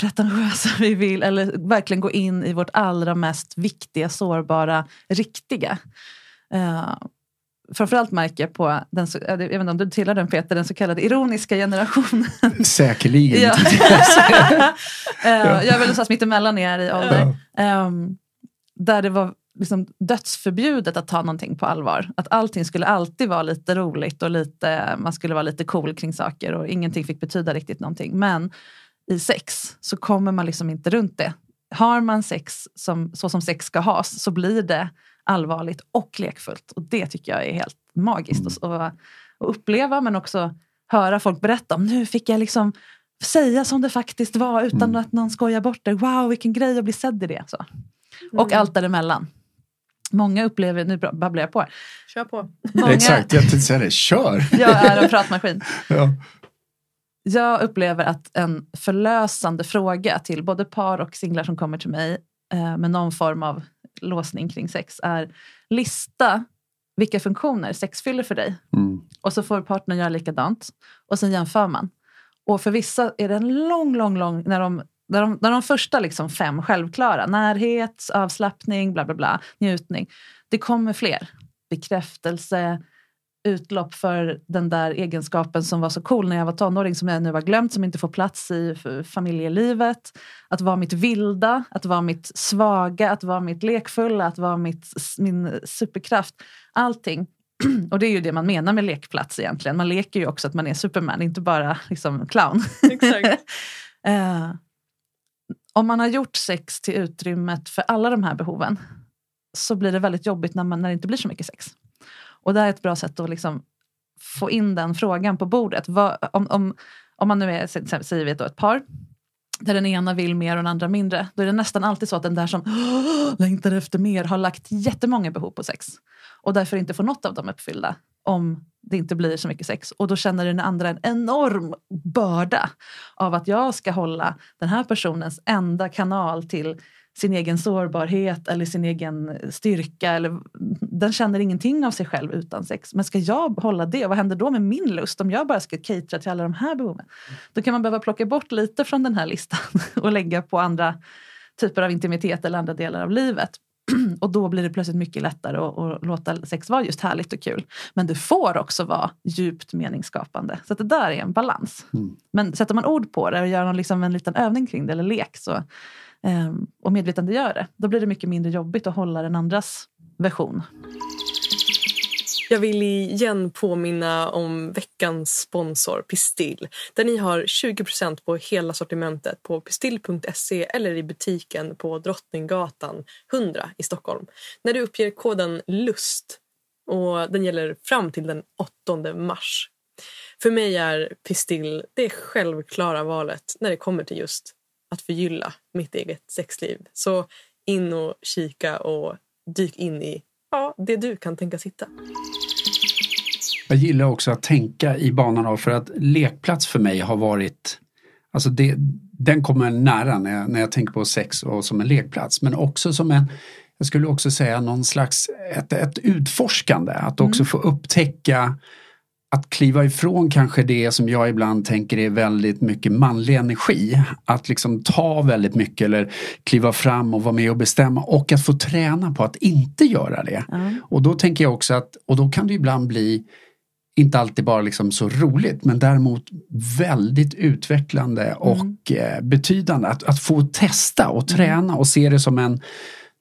pretentiösa 0.00 0.68
vi 0.80 0.94
vill 0.94 1.22
eller 1.22 1.68
verkligen 1.68 2.00
gå 2.00 2.10
in 2.10 2.44
i 2.44 2.52
vårt 2.52 2.70
allra 2.72 3.14
mest 3.14 3.58
viktiga, 3.58 4.08
sårbara, 4.08 4.86
riktiga. 5.08 5.78
Uh, 6.54 6.96
framförallt 7.74 8.10
märker 8.10 8.44
jag 8.44 8.52
på, 8.52 8.80
den, 8.90 9.06
jag 9.28 9.36
vet 9.36 9.52
inte 9.52 9.70
om 9.70 9.78
du 9.78 9.90
tillhör 9.90 10.14
den 10.14 10.28
Peter, 10.28 10.54
den 10.54 10.64
så 10.64 10.74
kallade 10.74 11.04
ironiska 11.04 11.56
generationen. 11.56 12.30
Säkerligen. 12.64 13.42
Ja. 13.42 13.54
Eh, 15.24 15.30
jag 15.30 15.66
är 15.66 15.70
väl 15.70 15.78
någonstans 15.78 16.08
mittemellan 16.08 16.58
er 16.58 16.78
i 16.78 16.92
ålder. 16.92 17.36
Ehm, 17.58 18.16
där 18.74 19.02
det 19.02 19.10
var 19.10 19.34
liksom 19.58 19.86
dödsförbjudet 20.00 20.96
att 20.96 21.08
ta 21.08 21.22
någonting 21.22 21.58
på 21.58 21.66
allvar. 21.66 22.10
Att 22.16 22.28
allting 22.30 22.64
skulle 22.64 22.86
alltid 22.86 23.28
vara 23.28 23.42
lite 23.42 23.74
roligt 23.74 24.22
och 24.22 24.30
lite, 24.30 24.96
man 24.98 25.12
skulle 25.12 25.34
vara 25.34 25.42
lite 25.42 25.64
cool 25.64 25.94
kring 25.94 26.12
saker 26.12 26.52
och 26.52 26.68
ingenting 26.68 27.04
fick 27.04 27.20
betyda 27.20 27.54
riktigt 27.54 27.80
någonting. 27.80 28.18
Men 28.18 28.50
i 29.10 29.18
sex 29.18 29.76
så 29.80 29.96
kommer 29.96 30.32
man 30.32 30.46
liksom 30.46 30.70
inte 30.70 30.90
runt 30.90 31.18
det. 31.18 31.32
Har 31.74 32.00
man 32.00 32.22
sex 32.22 32.68
som, 32.74 33.10
så 33.14 33.28
som 33.28 33.42
sex 33.42 33.66
ska 33.66 33.80
has 33.80 34.22
så 34.22 34.30
blir 34.30 34.62
det 34.62 34.88
allvarligt 35.32 35.80
och 35.92 36.20
lekfullt. 36.20 36.72
Och 36.76 36.82
det 36.82 37.06
tycker 37.06 37.32
jag 37.32 37.46
är 37.46 37.52
helt 37.52 37.76
magiskt 37.94 38.46
att, 38.46 38.64
att, 38.64 38.80
att 38.80 38.94
uppleva 39.38 40.00
men 40.00 40.16
också 40.16 40.54
höra 40.88 41.20
folk 41.20 41.40
berätta 41.40 41.74
om. 41.74 41.86
Nu 41.86 42.06
fick 42.06 42.28
jag 42.28 42.40
liksom 42.40 42.72
säga 43.24 43.64
som 43.64 43.80
det 43.80 43.90
faktiskt 43.90 44.36
var 44.36 44.62
utan 44.62 44.82
Mm. 44.82 44.96
att 45.00 45.12
någon 45.12 45.30
skojar 45.30 45.60
bort 45.60 45.80
det. 45.82 45.94
Wow, 45.94 46.28
vilken 46.28 46.52
grej 46.52 46.78
att 46.78 46.84
bli 46.84 46.92
sedd 46.92 47.22
i 47.22 47.26
det. 47.26 47.44
Så. 47.46 47.64
Och 48.32 48.52
allt 48.52 48.74
däremellan. 48.74 49.26
Många 50.10 50.44
upplever, 50.44 50.84
nu 50.84 50.96
babblar 50.96 51.42
jag 51.42 51.52
på. 51.52 51.60
här. 51.60 51.68
Kör 52.14 52.24
på. 52.24 52.50
Många, 52.74 52.92
Exakt, 52.92 53.32
jag 53.32 53.42
tänkte 53.42 53.58
säga 53.58 53.78
det. 53.78 53.90
Kör! 53.92 54.48
Jag 54.58 54.84
är 54.84 55.02
en 55.02 55.08
pratmaskin. 55.08 55.60
Ja. 55.88 56.08
Jag 57.22 57.60
upplever 57.62 58.04
att 58.04 58.36
en 58.36 58.66
förlösande 58.78 59.64
fråga 59.64 60.18
till 60.18 60.44
både 60.44 60.64
par 60.64 60.98
och 61.00 61.16
singlar 61.16 61.44
som 61.44 61.56
kommer 61.56 61.78
till 61.78 61.90
mig 61.90 62.18
eh, 62.54 62.76
med 62.76 62.90
någon 62.90 63.12
form 63.12 63.42
av 63.42 63.62
låsning 64.02 64.48
kring 64.48 64.68
sex 64.68 65.00
är 65.02 65.34
lista 65.70 66.44
vilka 66.96 67.20
funktioner 67.20 67.72
sex 67.72 68.02
fyller 68.02 68.22
för 68.22 68.34
dig. 68.34 68.56
Mm. 68.76 69.00
Och 69.20 69.32
så 69.32 69.42
får 69.42 69.60
partnern 69.60 69.98
göra 69.98 70.08
likadant. 70.08 70.68
Och 71.08 71.18
sen 71.18 71.32
jämför 71.32 71.68
man. 71.68 71.90
Och 72.46 72.60
för 72.60 72.70
vissa 72.70 73.14
är 73.18 73.28
det 73.28 73.34
en 73.34 73.68
lång, 73.68 73.96
lång, 73.96 74.18
lång... 74.18 74.42
När 74.46 74.60
de, 74.60 74.82
när 75.08 75.20
de, 75.20 75.38
när 75.40 75.50
de 75.50 75.62
första 75.62 76.00
liksom 76.00 76.30
fem 76.30 76.62
självklara, 76.62 77.26
närhet, 77.26 78.10
avslappning, 78.14 78.92
bla 78.92 79.04
bla 79.04 79.14
bla, 79.14 79.40
njutning. 79.58 80.10
Det 80.48 80.58
kommer 80.58 80.92
fler. 80.92 81.28
Bekräftelse, 81.70 82.82
utlopp 83.44 83.94
för 83.94 84.40
den 84.46 84.68
där 84.68 84.90
egenskapen 84.90 85.62
som 85.62 85.80
var 85.80 85.88
så 85.88 86.02
cool 86.02 86.28
när 86.28 86.36
jag 86.36 86.44
var 86.44 86.52
tonåring 86.52 86.94
som 86.94 87.08
jag 87.08 87.22
nu 87.22 87.32
har 87.32 87.42
glömt, 87.42 87.72
som 87.72 87.84
inte 87.84 87.98
får 87.98 88.08
plats 88.08 88.50
i 88.50 88.74
familjelivet. 89.04 90.18
Att 90.48 90.60
vara 90.60 90.76
mitt 90.76 90.92
vilda, 90.92 91.64
att 91.70 91.84
vara 91.84 92.00
mitt 92.00 92.30
svaga, 92.34 93.10
att 93.10 93.24
vara 93.24 93.40
mitt 93.40 93.62
lekfulla, 93.62 94.26
att 94.26 94.38
vara 94.38 94.56
mitt, 94.56 94.86
min 95.18 95.60
superkraft. 95.64 96.34
Allting. 96.72 97.26
Och 97.90 97.98
det 97.98 98.06
är 98.06 98.10
ju 98.10 98.20
det 98.20 98.32
man 98.32 98.46
menar 98.46 98.72
med 98.72 98.84
lekplats 98.84 99.38
egentligen. 99.38 99.76
Man 99.76 99.88
leker 99.88 100.20
ju 100.20 100.26
också 100.26 100.48
att 100.48 100.54
man 100.54 100.66
är 100.66 100.74
Superman, 100.74 101.22
inte 101.22 101.40
bara 101.40 101.78
liksom 101.90 102.26
clown. 102.26 102.62
Exakt. 102.90 103.26
eh, 104.06 104.50
om 105.72 105.86
man 105.86 106.00
har 106.00 106.06
gjort 106.06 106.36
sex 106.36 106.80
till 106.80 106.94
utrymmet 106.94 107.68
för 107.68 107.84
alla 107.88 108.10
de 108.10 108.22
här 108.22 108.34
behoven 108.34 108.78
så 109.56 109.76
blir 109.76 109.92
det 109.92 109.98
väldigt 109.98 110.26
jobbigt 110.26 110.54
när, 110.54 110.64
man, 110.64 110.82
när 110.82 110.88
det 110.88 110.92
inte 110.92 111.08
blir 111.08 111.18
så 111.18 111.28
mycket 111.28 111.46
sex. 111.46 111.66
Och 112.42 112.54
det 112.54 112.60
är 112.60 112.70
ett 112.70 112.82
bra 112.82 112.96
sätt 112.96 113.20
att 113.20 113.30
liksom 113.30 113.62
få 114.20 114.50
in 114.50 114.74
den 114.74 114.94
frågan 114.94 115.38
på 115.38 115.46
bordet. 115.46 115.88
Vad, 115.88 116.16
om, 116.32 116.46
om, 116.50 116.76
om 117.16 117.28
man 117.28 117.38
nu 117.38 117.52
är, 117.52 118.02
säger 118.02 118.24
vi 118.24 118.34
då 118.34 118.44
ett 118.44 118.56
par, 118.56 118.82
där 119.60 119.74
den 119.74 119.86
ena 119.86 120.14
vill 120.14 120.34
mer 120.34 120.50
och 120.50 120.56
den 120.56 120.66
andra 120.66 120.88
mindre, 120.88 121.28
då 121.34 121.42
är 121.42 121.46
det 121.46 121.52
nästan 121.52 121.84
alltid 121.84 122.08
så 122.08 122.16
att 122.16 122.22
den 122.22 122.34
där 122.34 122.46
som 122.46 122.62
längtar 123.38 123.72
efter 123.72 123.98
mer 123.98 124.24
har 124.24 124.38
lagt 124.38 124.66
jättemånga 124.70 125.30
behov 125.30 125.50
på 125.50 125.62
sex 125.62 125.86
och 126.42 126.52
därför 126.52 126.76
inte 126.76 126.94
får 126.94 127.04
något 127.04 127.24
av 127.24 127.34
dem 127.34 127.48
uppfyllda 127.48 127.96
om 128.24 128.64
det 128.82 128.96
inte 128.96 129.14
blir 129.14 129.36
så 129.36 129.48
mycket 129.48 129.66
sex. 129.66 129.90
Och 129.90 130.08
då 130.08 130.16
känner 130.16 130.44
den 130.44 130.60
andra 130.60 130.88
en 130.88 130.98
enorm 131.02 131.74
börda 132.04 132.70
av 133.14 133.34
att 133.34 133.48
jag 133.48 133.74
ska 133.74 133.92
hålla 133.92 134.34
den 134.60 134.68
här 134.68 134.84
personens 134.84 135.40
enda 135.46 135.88
kanal 135.88 136.44
till 136.44 136.80
sin 137.18 137.32
egen 137.32 137.58
sårbarhet 137.58 138.48
eller 138.48 138.64
sin 138.64 138.84
egen 138.84 139.38
styrka. 139.50 140.10
Eller, 140.10 140.40
den 140.80 141.12
känner 141.12 141.40
ingenting 141.40 141.86
av 141.86 141.90
sig 141.90 142.06
själv 142.06 142.32
utan 142.32 142.64
sex. 142.64 142.94
Men 142.94 143.04
ska 143.04 143.18
jag 143.18 143.60
hålla 143.60 143.86
det? 143.86 144.06
Vad 144.06 144.16
händer 144.16 144.36
då 144.36 144.50
med 144.50 144.62
min 144.62 144.94
lust 144.94 145.20
om 145.20 145.30
jag 145.30 145.46
bara 145.46 145.60
ska 145.60 145.78
catera 145.78 146.20
till 146.20 146.30
alla 146.30 146.42
de 146.42 146.54
här 146.54 146.74
behoven? 146.74 147.06
Då 147.52 147.62
kan 147.62 147.72
man 147.72 147.82
behöva 147.82 147.98
plocka 147.98 148.26
bort 148.26 148.52
lite 148.52 148.84
från 148.84 149.02
den 149.02 149.14
här 149.14 149.26
listan 149.26 149.60
och 149.94 150.12
lägga 150.12 150.42
på 150.42 150.58
andra 150.58 150.94
typer 151.60 151.82
av 151.82 151.90
intimitet 151.90 152.44
eller 152.44 152.58
andra 152.58 152.74
delar 152.74 153.02
av 153.02 153.10
livet. 153.10 153.50
Och 154.20 154.30
då 154.30 154.48
blir 154.48 154.62
det 154.62 154.70
plötsligt 154.70 154.96
mycket 154.96 155.22
lättare 155.22 155.56
att, 155.56 155.78
att, 155.78 156.06
låta 156.06 156.46
sex 156.46 156.70
vara 156.70 156.84
just 156.84 157.00
härligt 157.00 157.32
och 157.32 157.40
kul. 157.42 157.66
Men 157.94 158.06
det 158.06 158.14
får 158.14 158.56
också 158.56 158.84
vara 158.84 159.10
djupt 159.24 159.72
meningsskapande. 159.72 160.58
Så 160.64 160.74
det 160.74 160.84
där 160.84 161.10
är 161.10 161.22
en 161.22 161.32
balans. 161.32 161.86
Mm. 161.92 162.16
Men 162.32 162.56
sätter 162.56 162.74
man 162.74 162.84
ord 162.84 163.12
på 163.12 163.30
det 163.30 163.40
och 163.40 163.48
gör 163.48 163.64
någon, 163.64 163.76
liksom 163.76 164.02
en 164.02 164.12
liten 164.12 164.34
övning 164.34 164.66
kring 164.66 164.86
det 164.86 164.92
eller 164.92 165.02
lek 165.02 165.36
så 165.36 165.62
Ehm, 166.22 166.66
och 166.82 166.92
medvetandegör 166.92 167.54
det, 167.54 167.68
då 167.76 167.88
blir 167.88 168.00
det 168.00 168.06
mycket 168.06 168.28
mindre 168.28 168.52
jobbigt 168.52 168.86
att 168.86 168.96
hålla 168.96 169.22
den 169.22 169.36
andras 169.36 169.88
version. 170.18 170.62
Jag 172.50 172.58
vill 172.58 172.82
igen 172.82 173.50
påminna 173.50 174.30
om 174.30 174.72
veckans 174.72 175.40
sponsor 175.40 176.02
Pistill 176.02 176.68
där 176.94 177.04
ni 177.04 177.16
har 177.16 177.42
20% 177.42 178.24
på 178.24 178.36
hela 178.36 178.72
sortimentet 178.72 179.42
på 179.42 179.60
pistill.se 179.60 180.64
eller 180.64 180.94
i 180.94 181.02
butiken 181.02 181.76
på 181.76 181.98
Drottninggatan 181.98 183.04
100 183.32 183.70
i 183.78 183.82
Stockholm. 183.82 184.26
När 184.64 184.72
du 184.72 184.80
uppger 184.80 185.10
koden 185.10 185.62
LUST 185.66 186.38
och 186.90 187.32
den 187.32 187.44
gäller 187.44 187.76
fram 187.82 188.12
till 188.12 188.26
den 188.26 188.42
8 188.86 189.14
mars. 189.14 189.68
För 190.42 190.50
mig 190.50 190.76
är 190.76 191.14
Pistill 191.28 191.84
det 191.94 192.10
självklara 192.10 193.04
valet 193.04 193.56
när 193.60 193.70
det 193.70 193.76
kommer 193.76 194.04
till 194.04 194.18
just 194.18 194.54
att 194.92 195.02
förgylla 195.02 195.54
mitt 195.74 195.94
eget 195.94 196.30
sexliv. 196.30 196.78
Så 196.92 197.26
in 197.66 197.92
och 197.92 198.14
kika 198.22 198.78
och 198.78 199.16
dyk 199.56 199.76
in 199.76 200.02
i 200.02 200.22
ja, 200.50 200.74
det 200.78 200.96
du 200.96 201.16
kan 201.16 201.36
tänkas 201.36 201.66
hitta. 201.66 201.86
Jag 203.68 203.78
gillar 203.78 204.04
också 204.04 204.30
att 204.30 204.42
tänka 204.42 204.98
i 204.98 205.12
banan 205.12 205.46
av 205.46 205.56
för 205.56 205.70
att 205.70 205.90
lekplats 205.94 206.66
för 206.66 206.78
mig 206.78 206.98
har 206.98 207.16
varit 207.16 207.78
Alltså 208.34 208.50
det, 208.50 208.74
den 209.18 209.42
kommer 209.42 209.70
nära 209.70 210.18
när 210.18 210.38
jag, 210.38 210.50
när 210.50 210.60
jag 210.60 210.72
tänker 210.72 210.92
på 210.92 211.04
sex 211.04 211.42
och 211.42 211.64
som 211.64 211.80
en 211.80 211.88
lekplats 211.88 212.42
men 212.42 212.54
också 212.54 212.92
som 212.92 213.10
en 213.10 213.28
jag 213.78 213.86
skulle 213.86 214.06
också 214.06 214.30
säga 214.30 214.60
någon 214.60 214.84
slags 214.84 215.28
ett, 215.56 215.72
ett 215.72 215.98
utforskande, 215.98 216.92
att 216.92 217.20
också 217.20 217.40
mm. 217.42 217.46
få 217.46 217.58
upptäcka 217.58 218.58
att 219.36 219.50
kliva 219.50 219.84
ifrån 219.84 220.30
kanske 220.30 220.62
det 220.62 220.92
som 220.92 221.08
jag 221.08 221.28
ibland 221.28 221.64
tänker 221.64 221.98
är 221.98 222.10
väldigt 222.10 222.60
mycket 222.60 222.92
manlig 222.92 223.34
energi. 223.34 224.02
Att 224.24 224.48
liksom 224.48 224.82
ta 224.82 225.22
väldigt 225.22 225.54
mycket 225.54 225.84
eller 225.84 226.12
kliva 226.44 226.72
fram 226.72 227.14
och 227.14 227.22
vara 227.22 227.34
med 227.34 227.50
och 227.50 227.56
bestämma 227.56 228.00
och 228.00 228.32
att 228.32 228.44
få 228.44 228.52
träna 228.52 229.12
på 229.12 229.24
att 229.24 229.36
inte 229.36 229.84
göra 229.84 230.22
det. 230.22 230.44
Mm. 230.52 230.74
Och 230.82 231.02
då 231.02 231.14
tänker 231.14 231.44
jag 231.44 231.54
också 231.54 231.74
att, 231.74 231.96
och 232.06 232.16
då 232.16 232.28
kan 232.28 232.46
det 232.46 232.54
ibland 232.54 232.86
bli 232.86 233.24
inte 233.96 234.18
alltid 234.18 234.44
bara 234.44 234.62
liksom 234.62 234.92
så 234.92 235.08
roligt 235.08 235.64
men 235.64 235.78
däremot 235.78 236.24
väldigt 236.78 237.34
utvecklande 237.34 238.34
och 238.34 238.90
mm. 238.90 239.14
eh, 239.14 239.20
betydande. 239.22 239.88
Att, 239.88 240.02
att 240.02 240.20
få 240.20 240.42
testa 240.42 241.08
och 241.08 241.28
träna 241.28 241.76
och 241.76 241.88
se 241.88 242.08
det 242.08 242.20
som 242.20 242.38
en 242.38 242.60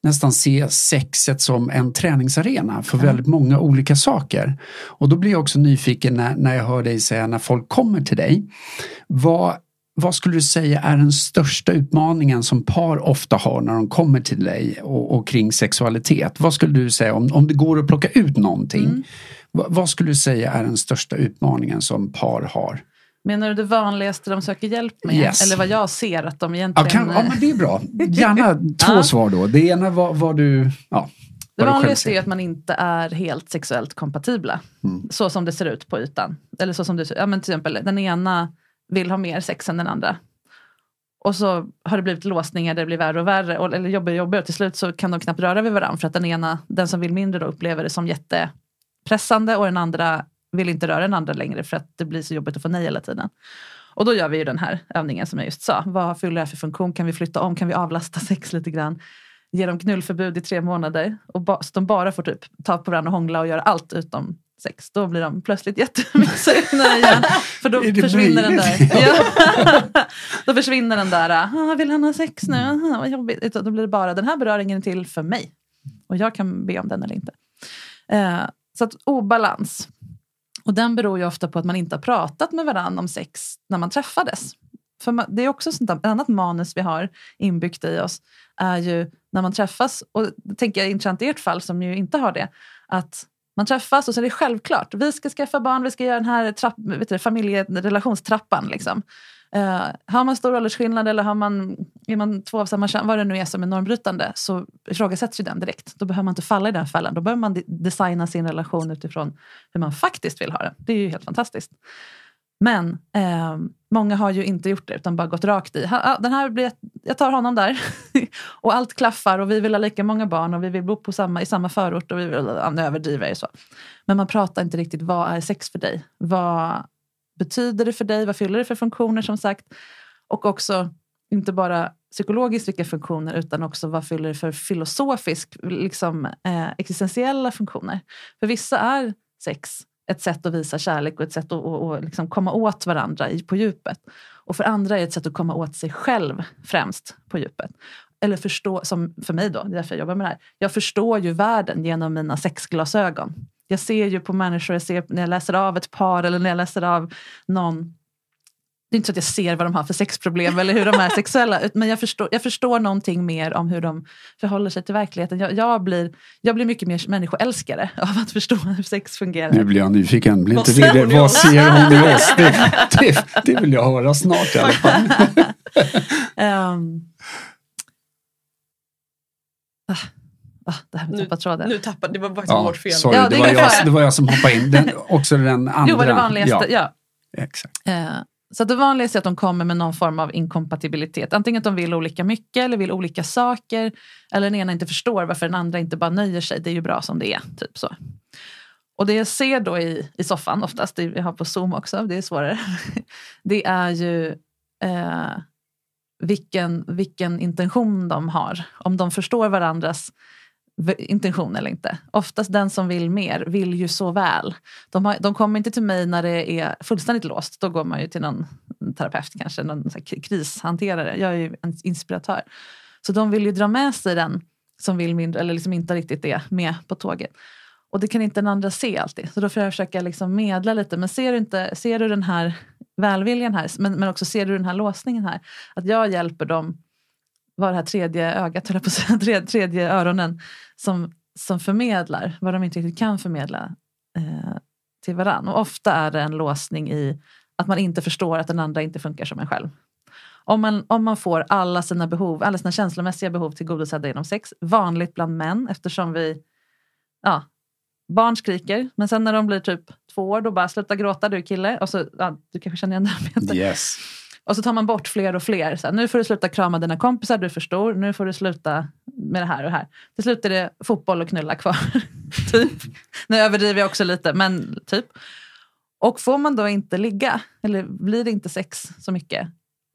nästan 0.04 0.32
se 0.32 0.70
sexet 0.70 1.42
som 1.42 1.70
en 1.70 1.94
träningsarena 1.94 2.84
för 2.84 2.98
väldigt 2.98 3.28
många 3.28 3.60
olika 3.60 3.96
saker. 3.96 4.58
Och 4.84 5.10
då 5.10 5.16
blir 5.16 5.32
jag 5.32 5.42
också 5.42 5.60
nyfiken 5.60 6.14
när, 6.14 6.36
när 6.36 6.56
jag 6.56 6.66
hör 6.66 6.84
dig 6.84 7.00
säga 7.00 7.28
när 7.28 7.40
folk 7.40 7.70
kommer 7.70 8.02
till 8.02 8.18
dig. 8.18 8.44
Vad, 9.08 9.56
vad 9.96 10.16
skulle 10.16 10.36
du 10.36 10.42
säga 10.42 10.82
är 10.82 10.98
den 10.98 11.12
största 11.12 11.72
utmaningen 11.72 12.44
som 12.44 12.64
par 12.64 12.98
ofta 12.98 13.36
har 13.36 13.62
när 13.62 13.74
de 13.74 13.88
kommer 13.88 14.20
till 14.22 14.44
dig 14.44 14.80
och, 14.82 15.18
och 15.18 15.28
kring 15.28 15.52
sexualitet? 15.52 16.40
Vad 16.40 16.54
skulle 16.54 16.74
du 16.74 16.90
säga 16.90 17.14
om, 17.14 17.30
om 17.34 17.48
det 17.48 17.54
går 17.54 17.80
att 17.80 17.88
plocka 17.88 18.08
ut 18.08 18.38
någonting? 18.38 18.86
Mm. 18.86 19.04
Vad, 19.52 19.74
vad 19.74 19.90
skulle 19.90 20.10
du 20.10 20.16
säga 20.16 20.52
är 20.52 20.64
den 20.64 20.78
största 20.78 21.16
utmaningen 21.16 21.82
som 21.82 22.12
par 22.12 22.42
har? 22.54 22.82
Menar 23.24 23.48
du 23.48 23.54
det 23.54 23.64
vanligaste 23.64 24.30
de 24.30 24.42
söker 24.42 24.68
hjälp 24.68 24.96
med? 25.04 25.16
Yes. 25.16 25.46
Eller 25.46 25.58
vad 25.58 25.68
jag 25.68 25.90
ser 25.90 26.24
att 26.24 26.40
de 26.40 26.56
egentligen... 26.56 26.88
Ja, 26.88 27.14
kan, 27.14 27.16
ja 27.16 27.30
men 27.30 27.40
det 27.40 27.52
är 27.52 27.56
bra. 27.56 27.82
Gärna 28.10 28.54
två 28.86 28.94
ja. 28.94 29.04
svar 29.04 29.30
då. 29.30 29.48
Det 29.48 29.60
ena 29.60 29.90
var 29.90 30.14
vad 30.14 30.38
du... 30.38 30.72
Ja, 30.90 31.10
det 31.58 31.66
vanligaste 31.66 32.12
är 32.12 32.20
att 32.20 32.26
man 32.26 32.40
inte 32.40 32.74
är 32.74 33.10
helt 33.10 33.50
sexuellt 33.50 33.94
kompatibla. 33.94 34.60
Mm. 34.84 35.08
Så 35.10 35.30
som 35.30 35.46
det 35.46 35.52
ser 35.52 35.66
ut 35.66 35.88
på 35.88 36.00
ytan. 36.00 36.38
Eller 36.60 36.74
så 36.74 36.86
som 36.86 36.98
det, 36.98 37.12
ja, 37.16 37.26
men 37.26 37.42
till 37.42 37.54
exempel 37.54 37.80
den 37.84 38.00
ena 38.00 38.54
vill 38.88 39.12
ha 39.12 39.18
mer 39.18 39.40
sex 39.40 39.70
än 39.70 39.78
den 39.78 39.88
andra. 39.88 40.16
Och 41.24 41.36
så 41.36 41.68
har 41.84 41.98
det 41.98 42.04
blivit 42.04 42.26
låsningar 42.26 42.74
där 42.74 42.82
det 42.82 42.86
blir 42.86 42.98
värre 42.98 43.22
och 43.22 43.28
värre. 43.28 43.58
Och, 43.58 43.74
eller 43.74 43.90
jobbigare 43.90 44.22
och 44.22 44.26
jobbigare. 44.26 44.42
Och 44.42 44.46
till 44.46 44.54
slut 44.54 44.76
så 44.76 44.94
kan 44.94 45.12
de 45.12 45.20
knappt 45.20 45.40
röra 45.40 45.62
vid 45.62 45.72
varandra. 45.72 45.98
För 45.98 46.08
att 46.08 46.14
den 46.14 46.26
ena, 46.26 46.60
den 46.68 46.88
som 46.88 47.00
vill 47.00 47.14
mindre 47.14 47.40
då 47.40 47.46
upplever 47.46 47.84
det 47.84 47.90
som 47.90 48.08
jättepressande 48.08 49.56
och 49.56 49.66
den 49.66 49.78
andra 49.78 50.26
vill 50.52 50.70
inte 50.70 50.88
röra 50.88 51.00
den 51.00 51.14
andra 51.14 51.34
längre 51.34 51.64
för 51.64 51.78
att 51.78 51.88
det 51.96 52.06
blir 52.06 52.22
så 52.22 52.34
jobbigt 52.34 52.56
att 52.56 52.62
få 52.62 52.70
nej 52.70 52.84
hela 52.84 53.02
tiden. 53.02 53.30
Och 53.96 54.06
då 54.06 54.14
gör 54.14 54.30
vi 54.30 54.38
ju 54.38 54.44
den 54.44 54.58
här 54.58 54.80
övningen 54.96 55.28
som 55.28 55.40
jag 55.40 55.46
just 55.46 55.62
sa. 55.62 55.84
Vad 55.86 56.20
fyller 56.20 56.34
det 56.34 56.40
här 56.42 56.46
för 56.46 56.58
funktion? 56.58 56.94
Kan 56.94 57.06
vi 57.06 57.14
flytta 57.14 57.42
om? 57.42 57.56
Kan 57.56 57.68
vi 57.68 57.74
avlasta 57.74 58.20
sex 58.30 58.54
lite 58.54 58.72
grann? 58.72 59.00
Ge 59.52 59.66
dem 59.66 59.80
knullförbud 59.80 60.38
i 60.38 60.42
tre 60.42 60.62
månader 60.62 61.18
och 61.28 61.42
ba, 61.42 61.64
så 61.64 61.70
de 61.74 61.86
bara 61.86 62.12
får 62.12 62.24
typ 62.24 62.40
ta 62.64 62.78
på 62.78 62.92
varandra 62.92 63.10
och 63.10 63.14
hångla 63.14 63.40
och 63.40 63.48
göra 63.48 63.62
allt 63.62 63.94
utom 63.94 64.38
sex. 64.64 64.92
Då 64.92 65.08
blir 65.08 65.22
de 65.22 65.42
plötsligt 65.42 66.08
sugna 66.36 66.84
igen. 66.98 67.24
För 67.62 67.70
då 67.70 67.82
försvinner 68.02 68.42
den 68.42 68.58
där. 68.58 68.78
Ja. 69.94 70.06
då 70.46 70.54
försvinner 70.54 70.98
den 70.98 71.10
där, 71.10 71.30
ah, 71.30 71.76
vill 71.76 71.92
han 71.92 72.04
ha 72.04 72.14
sex 72.14 72.44
nu? 72.44 72.58
Ah, 72.58 72.98
vad 73.00 73.10
jobbigt. 73.10 73.54
Då 73.54 73.72
blir 73.72 73.82
det 73.82 73.88
bara, 73.88 74.14
den 74.14 74.28
här 74.28 74.38
beröringen 74.38 74.78
är 74.78 74.82
till 74.82 75.06
för 75.06 75.24
mig. 75.24 75.52
Och 76.08 76.18
jag 76.18 76.36
kan 76.36 76.66
be 76.66 76.80
om 76.80 76.88
den 76.88 77.04
eller 77.04 77.16
inte. 77.16 77.32
Eh, 78.08 78.40
så 78.78 78.84
att 78.84 78.96
obalans. 79.04 79.88
Och 80.64 80.74
den 80.74 80.96
beror 80.96 81.20
ju 81.20 81.26
ofta 81.26 81.48
på 81.48 81.60
att 81.60 81.66
man 81.66 81.76
inte 81.76 81.96
har 81.96 82.02
pratat 82.02 82.52
med 82.52 82.66
varandra 82.66 83.00
om 83.00 83.08
sex 83.08 83.56
när 83.70 83.78
man 83.78 83.90
träffades. 83.90 84.52
För 85.04 85.12
man, 85.12 85.26
det 85.30 85.44
är 85.44 85.48
också 85.48 85.72
sånt 85.72 85.90
ett 85.90 86.06
annat 86.06 86.28
manus 86.28 86.78
vi 86.78 86.82
har 86.82 87.10
inbyggt 87.38 87.84
i 87.84 88.00
oss, 88.00 88.22
är 88.62 88.78
ju 88.78 89.12
när 89.32 89.42
man 89.42 89.52
träffas, 89.52 90.04
och 90.12 90.28
det 90.36 90.56
tänker 90.56 90.82
jag 90.82 90.88
är 90.88 90.92
intressant 90.92 91.22
i 91.22 91.28
ert 91.28 91.40
fall 91.40 91.62
som 91.62 91.82
ju 91.82 91.96
inte 91.96 92.18
har 92.18 92.32
det, 92.32 92.50
att 92.88 93.26
man 93.58 93.66
träffas 93.66 94.08
och 94.08 94.14
så 94.14 94.20
är 94.20 94.24
det 94.24 94.30
självklart, 94.30 94.94
vi 94.94 95.12
ska 95.12 95.30
skaffa 95.30 95.60
barn, 95.60 95.84
vi 95.84 95.92
ska 95.92 96.04
göra 96.04 96.16
den 96.16 96.26
här 96.26 96.52
trapp, 96.52 96.74
vet 96.78 97.10
du, 97.10 97.20
familjerelationstrappan. 97.20 98.68
Liksom. 98.68 99.02
Eh, 99.56 99.88
har 100.06 100.24
man 100.24 100.36
stor 100.36 100.56
åldersskillnad 100.56 101.08
eller 101.08 101.24
har 101.24 101.36
man, 101.36 101.78
är 102.08 102.16
man 102.16 102.44
två 102.44 102.60
av 102.60 102.66
samma 102.66 102.88
kön, 102.88 103.08
vad 103.08 103.18
det 103.18 103.24
nu 103.24 103.38
är 103.38 103.46
som 103.46 103.64
är 103.64 103.68
normbrytande, 103.68 104.32
så 104.36 104.66
ifrågasätts 104.90 105.40
ju 105.40 105.44
den 105.44 105.60
direkt. 105.60 105.94
Då 105.96 106.06
behöver 106.06 106.24
man 106.24 106.32
inte 106.32 106.42
falla 106.42 106.70
i 106.70 106.72
den 106.72 106.86
fällan. 106.86 107.14
Då 107.14 107.22
behöver 107.22 107.40
man 107.40 107.64
designa 107.68 108.28
sin 108.28 108.48
relation 108.48 108.92
utifrån 108.92 109.38
hur 109.74 109.80
man 109.80 109.92
faktiskt 109.92 110.42
vill 110.42 110.52
ha 110.52 110.60
det. 110.60 110.74
Det 110.78 110.94
är 110.94 110.98
ju 110.98 111.10
helt 111.10 111.24
fantastiskt. 111.24 111.72
Men 112.60 112.98
eh, 113.16 113.58
många 113.92 114.16
har 114.16 114.32
ju 114.32 114.46
inte 114.46 114.70
gjort 114.70 114.88
det 114.88 114.94
utan 114.94 115.16
bara 115.16 115.28
gått 115.28 115.44
rakt 115.44 115.76
i. 115.76 115.86
Ha, 115.86 116.02
ah, 116.04 116.18
den 116.20 116.32
här 116.32 116.50
blir, 116.50 116.72
jag 117.04 117.18
tar 117.18 117.32
honom 117.32 117.56
där. 117.56 117.82
och 118.62 118.76
allt 118.76 118.94
klaffar 118.94 119.40
och 119.40 119.52
vi 119.52 119.60
vill 119.60 119.74
ha 119.74 119.80
lika 119.80 120.04
många 120.04 120.26
barn 120.26 120.54
och 120.54 120.64
vi 120.64 120.70
vill 120.70 120.84
bo 120.84 120.96
på 120.96 121.12
samma, 121.12 121.42
i 121.42 121.46
samma 121.46 121.70
förort. 121.70 122.12
Och 122.12 122.20
vi 122.20 122.26
vill, 122.26 122.46
ja, 122.46 122.70
nu 122.70 122.82
överdriver 122.82 123.28
jag 123.28 123.38
så. 123.38 123.48
Men 124.06 124.18
man 124.18 124.28
pratar 124.28 124.62
inte 124.62 124.78
riktigt, 124.78 125.02
vad 125.02 125.32
är 125.32 125.42
sex 125.42 125.70
för 125.70 125.80
dig? 125.80 126.06
Vad 126.18 126.84
betyder 127.42 127.86
det 127.86 127.94
för 127.94 128.06
dig? 128.06 128.26
Vad 128.26 128.36
fyller 128.36 128.60
det 128.60 128.66
för 128.66 128.76
funktioner 128.76 129.22
som 129.22 129.38
sagt? 129.38 129.66
Och 130.28 130.46
också 130.46 130.94
inte 131.32 131.54
bara 131.54 131.92
psykologiskt 132.12 132.68
vilka 132.68 132.86
funktioner 132.86 133.34
utan 133.34 133.64
också 133.64 133.88
vad 133.88 134.08
fyller 134.08 134.30
det 134.30 134.36
för 134.36 134.52
filosofisk, 134.52 135.58
liksom, 135.64 136.26
eh, 136.26 136.70
existentiella 136.78 137.52
funktioner. 137.52 138.00
För 138.40 138.48
vissa 138.48 138.78
är 138.78 139.14
sex 139.44 139.82
ett 140.12 140.22
sätt 140.22 140.46
att 140.46 140.54
visa 140.54 140.78
kärlek 140.78 141.20
och 141.20 141.26
ett 141.26 141.34
sätt 141.34 141.46
att 141.46 141.52
och, 141.52 141.88
och 141.88 142.04
liksom 142.04 142.30
komma 142.30 142.54
åt 142.54 142.86
varandra 142.86 143.30
i, 143.30 143.44
på 143.44 143.56
djupet. 143.56 144.00
Och 144.46 144.56
för 144.56 144.64
andra 144.64 144.96
är 144.96 145.00
det 145.00 145.08
ett 145.08 145.14
sätt 145.14 145.28
att 145.28 145.34
komma 145.34 145.56
åt 145.56 145.76
sig 145.76 145.90
själv 145.90 146.44
främst 146.64 147.16
på 147.30 147.38
djupet. 147.38 147.72
Eller 148.22 148.38
förstå, 148.38 148.82
som 148.84 149.16
för 149.24 149.34
mig 149.34 149.50
då, 149.50 149.64
det 149.64 149.70
är 149.70 149.76
därför 149.76 149.96
jag 149.96 150.00
jobbar 150.00 150.16
med 150.16 150.26
det 150.26 150.30
här. 150.30 150.40
Jag 150.58 150.72
förstår 150.72 151.20
ju 151.20 151.34
världen 151.34 151.86
genom 151.86 152.14
mina 152.14 152.38
sexglasögon. 152.38 153.34
Jag 153.72 153.80
ser 153.80 154.08
ju 154.08 154.20
på 154.20 154.34
människor, 154.34 154.74
jag 154.74 154.82
ser 154.82 155.04
när 155.08 155.22
jag 155.22 155.30
läser 155.30 155.54
av 155.54 155.78
ett 155.78 155.92
par 155.92 156.24
eller 156.24 156.40
när 156.40 156.50
jag 156.50 156.58
läser 156.58 156.82
av 156.82 157.14
någon 157.48 157.94
det 158.92 158.96
är 158.96 158.98
inte 158.98 159.08
så 159.08 159.12
att 159.12 159.18
jag 159.18 159.24
ser 159.24 159.56
vad 159.56 159.66
de 159.66 159.76
har 159.76 159.84
för 159.84 159.94
sexproblem 159.94 160.60
eller 160.60 160.74
hur 160.74 160.86
de 160.86 161.00
är 161.00 161.10
sexuella. 161.10 161.60
Men 161.74 161.88
jag 161.90 162.00
förstår, 162.00 162.28
jag 162.32 162.44
förstår 162.44 162.80
någonting 162.80 163.26
mer 163.26 163.54
om 163.54 163.70
hur 163.70 163.82
de 163.82 164.06
förhåller 164.40 164.70
sig 164.70 164.84
till 164.84 164.94
verkligheten. 164.94 165.40
Jag, 165.40 165.54
jag, 165.54 165.84
blir, 165.84 166.12
jag 166.42 166.56
blir 166.56 166.66
mycket 166.66 166.88
mer 166.88 167.06
människoälskare 167.08 167.90
av 167.98 168.18
att 168.22 168.32
förstå 168.32 168.56
hur 168.56 168.84
sex 168.84 169.18
fungerar. 169.18 169.52
Nu 169.52 169.64
blir 169.64 169.80
jag 169.80 169.92
nyfiken. 169.92 170.44
Blir 170.44 170.58
inte 170.58 170.74
det, 170.74 170.92
det, 170.92 171.06
vad 171.06 171.32
ser 171.32 171.70
hon 171.70 171.94
i 171.94 172.16
oss? 172.16 172.34
Det, 172.38 172.70
det, 173.00 173.26
det, 173.46 173.62
vill 173.62 173.74
jag 173.74 173.84
höra 173.84 174.14
snart 174.14 174.56
i 174.56 174.60
alla 174.60 174.72
fall. 174.72 175.10
um, 176.76 177.02
ah, 179.88 180.21
ah, 180.72 180.80
det 180.90 180.98
här 180.98 181.08
med 181.08 181.20
tappa 181.20 181.38
tråden. 181.38 181.70
Nu 181.70 181.78
tappade, 181.78 182.14
det 182.14 182.20
var 182.20 182.30
faktiskt 182.30 182.52
ja, 182.52 182.64
vårt 182.64 182.78
fel. 182.78 182.92
Sorry, 182.92 183.18
ja, 183.18 183.30
det, 183.30 183.36
det, 183.36 183.42
var 183.42 183.48
jag, 183.48 183.86
det 183.86 183.92
var 183.92 184.02
jag 184.02 184.14
som 184.14 184.28
hoppade 184.28 184.54
in. 184.54 184.72
Den, 184.72 184.90
också 185.10 185.38
den 185.38 185.68
andra. 185.68 185.86
Jo, 185.88 185.98
var 185.98 186.06
det 186.06 186.14
vanligaste. 186.14 186.72
Ja. 186.72 186.94
ja. 187.38 187.44
Exakt. 187.44 187.88
Uh, 187.88 188.24
så 188.54 188.64
det 188.64 188.76
vanligaste 188.76 189.18
är 189.18 189.20
att 189.20 189.24
de 189.24 189.36
kommer 189.36 189.66
med 189.66 189.78
någon 189.78 189.94
form 189.94 190.20
av 190.20 190.36
inkompatibilitet. 190.36 191.34
Antingen 191.34 191.60
att 191.60 191.64
de 191.64 191.76
vill 191.76 191.94
olika 191.94 192.24
mycket 192.24 192.64
eller 192.64 192.78
vill 192.78 192.92
olika 192.92 193.24
saker. 193.24 193.92
Eller 194.34 194.50
den 194.50 194.56
ena 194.56 194.72
inte 194.72 194.88
förstår 194.88 195.26
varför 195.26 195.46
den 195.46 195.56
andra 195.56 195.80
inte 195.80 195.98
bara 195.98 196.10
nöjer 196.10 196.42
sig. 196.42 196.60
Det 196.60 196.70
är 196.70 196.74
ju 196.74 196.82
bra 196.82 197.02
som 197.02 197.20
det 197.20 197.34
är. 197.34 197.42
Typ 197.58 197.78
så. 197.78 197.96
Och 198.98 199.06
det 199.06 199.14
jag 199.14 199.28
ser 199.28 199.60
då 199.60 199.78
i, 199.78 200.10
i 200.18 200.24
soffan 200.24 200.64
oftast, 200.64 200.96
det 200.96 201.04
jag 201.04 201.24
har 201.24 201.34
på 201.34 201.46
zoom 201.46 201.74
också, 201.74 202.04
det 202.04 202.16
är 202.16 202.22
svårare. 202.22 202.60
Det 203.44 203.66
är 203.66 203.90
ju 203.90 204.28
eh, 204.84 205.32
vilken, 206.20 206.86
vilken 206.88 207.40
intention 207.40 208.08
de 208.08 208.30
har. 208.30 208.64
Om 208.78 208.98
de 208.98 209.12
förstår 209.12 209.50
varandras 209.50 210.12
intention 210.98 211.56
eller 211.56 211.70
inte. 211.70 211.98
Oftast 212.12 212.54
den 212.54 212.70
som 212.70 212.88
vill 212.88 213.10
mer 213.10 213.44
vill 213.48 213.74
ju 213.74 213.88
så 213.88 214.12
väl. 214.12 214.56
De, 214.90 215.06
har, 215.06 215.18
de 215.20 215.34
kommer 215.34 215.58
inte 215.58 215.72
till 215.72 215.84
mig 215.84 216.06
när 216.06 216.24
det 216.24 216.52
är 216.60 216.76
fullständigt 216.80 217.24
låst. 217.24 217.62
Då 217.62 217.70
går 217.70 217.84
man 217.84 218.02
ju 218.02 218.08
till 218.08 218.22
någon 218.22 218.46
terapeut 218.98 219.34
kanske, 219.40 219.64
någon 219.64 219.90
krishanterare. 220.24 221.18
Jag 221.18 221.32
är 221.32 221.38
ju 221.38 221.56
en 221.62 221.74
inspiratör. 221.84 222.42
Så 223.06 223.12
de 223.12 223.32
vill 223.32 223.46
ju 223.46 223.52
dra 223.52 223.68
med 223.68 223.96
sig 223.96 224.16
den 224.16 224.42
som 224.82 224.98
vill 224.98 225.16
mindre 225.16 225.40
eller 225.40 225.54
liksom 225.54 225.74
inte 225.74 225.96
riktigt 225.96 226.26
är 226.26 226.42
med 226.50 226.76
på 226.88 226.96
tåget. 226.96 227.32
Och 227.92 228.00
det 228.00 228.08
kan 228.08 228.22
inte 228.22 228.42
den 228.42 228.48
andra 228.48 228.72
se 228.72 228.98
alltid. 228.98 229.34
Så 229.34 229.42
då 229.42 229.50
får 229.50 229.64
jag 229.64 229.74
försöka 229.74 230.02
liksom 230.02 230.36
medla 230.36 230.74
lite. 230.74 230.98
Men 230.98 231.10
ser 231.10 231.32
du, 231.32 231.38
inte, 231.38 231.76
ser 231.76 232.00
du 232.00 232.08
den 232.08 232.24
här 232.24 232.54
välviljan 232.98 233.54
här, 233.54 233.72
men, 233.80 233.94
men 233.94 234.10
också 234.10 234.26
ser 234.26 234.46
du 234.46 234.54
den 234.54 234.66
här 234.66 234.74
låsningen 234.74 235.26
här. 235.26 235.40
Att 235.76 235.86
jag 235.86 236.12
hjälper 236.12 236.46
dem 236.46 236.78
vara 237.62 237.72
det 237.72 237.78
här 237.78 237.84
tredje 237.84 238.34
ögat, 238.34 238.70
eller 238.70 238.80
på 238.80 238.88
att 238.88 239.22
tredje, 239.22 239.42
tredje 239.42 239.92
öronen 239.94 240.40
som, 240.76 241.12
som 241.40 241.60
förmedlar 241.60 242.38
vad 242.42 242.54
de 242.54 242.64
inte 242.64 242.80
riktigt 242.80 243.00
kan 243.00 243.20
förmedla 243.20 243.76
eh, 244.18 244.58
till 245.06 245.16
varandra. 245.16 245.54
Och 245.54 245.60
ofta 245.60 245.94
är 245.94 246.12
det 246.12 246.22
en 246.22 246.32
låsning 246.32 246.92
i 246.92 247.22
att 247.56 247.68
man 247.68 247.78
inte 247.78 248.02
förstår 248.02 248.38
att 248.38 248.48
den 248.48 248.60
andra 248.60 248.82
inte 248.82 249.00
funkar 249.00 249.26
som 249.26 249.40
en 249.40 249.48
själv. 249.48 249.70
Om 250.44 250.62
man, 250.62 250.86
om 250.88 251.04
man 251.04 251.18
får 251.18 251.46
alla 251.50 251.82
sina 251.82 252.08
behov, 252.08 252.44
alla 252.44 252.58
sina 252.58 252.72
känslomässiga 252.72 253.30
behov 253.30 253.52
tillgodosedda 253.52 254.08
genom 254.08 254.26
sex, 254.26 254.54
vanligt 254.62 255.14
bland 255.14 255.38
män 255.38 255.68
eftersom 255.72 256.14
vi, 256.14 256.44
ja, 257.22 257.44
barn 258.14 258.36
skriker, 258.36 258.90
men 258.96 259.08
sen 259.08 259.24
när 259.24 259.34
de 259.34 259.48
blir 259.48 259.60
typ 259.60 259.82
två 260.14 260.30
år 260.30 260.42
då 260.42 260.52
bara 260.52 260.68
sluta 260.68 260.96
gråta 260.96 261.30
du 261.30 261.42
kille. 261.42 261.78
Och 261.78 261.90
så, 261.90 262.06
ja, 262.18 262.38
du 262.52 262.60
kanske 262.60 262.78
känner 262.78 262.94
igen 262.94 263.10
det 263.36 263.54
här. 263.54 263.56
Yes. 263.56 263.98
Och 264.44 264.56
så 264.56 264.62
tar 264.62 264.74
man 264.74 264.86
bort 264.86 265.08
fler 265.08 265.36
och 265.36 265.44
fler. 265.44 265.76
Så 265.76 265.88
här, 265.88 265.94
nu 265.94 266.08
får 266.08 266.18
du 266.18 266.24
sluta 266.24 266.50
krama 266.50 266.80
dina 266.80 266.98
kompisar, 266.98 267.38
du 267.38 267.46
är 267.46 267.50
för 267.50 267.62
stor. 267.62 267.94
Nu 267.94 268.14
får 268.14 268.26
du 268.26 268.34
sluta 268.34 268.88
med 269.16 269.42
det 269.42 269.46
här 269.46 269.64
och 269.64 269.72
det 269.72 269.78
här. 269.78 269.88
Till 270.16 270.24
slut 270.24 270.46
är 270.46 270.50
det 270.50 270.70
fotboll 270.84 271.22
och 271.22 271.30
knulla 271.30 271.56
kvar. 271.56 271.78
typ. 272.52 272.82
Nu 273.28 273.38
överdriver 273.38 273.80
jag 273.80 273.88
också 273.88 274.04
lite, 274.04 274.34
men 274.34 274.80
typ. 274.86 275.06
Och 276.00 276.20
får 276.20 276.38
man 276.38 276.56
då 276.56 276.68
inte 276.68 276.98
ligga, 276.98 277.42
eller 277.64 277.84
blir 277.84 278.24
det 278.24 278.32
inte 278.32 278.50
sex 278.50 278.90
så 279.00 279.12
mycket, 279.12 279.48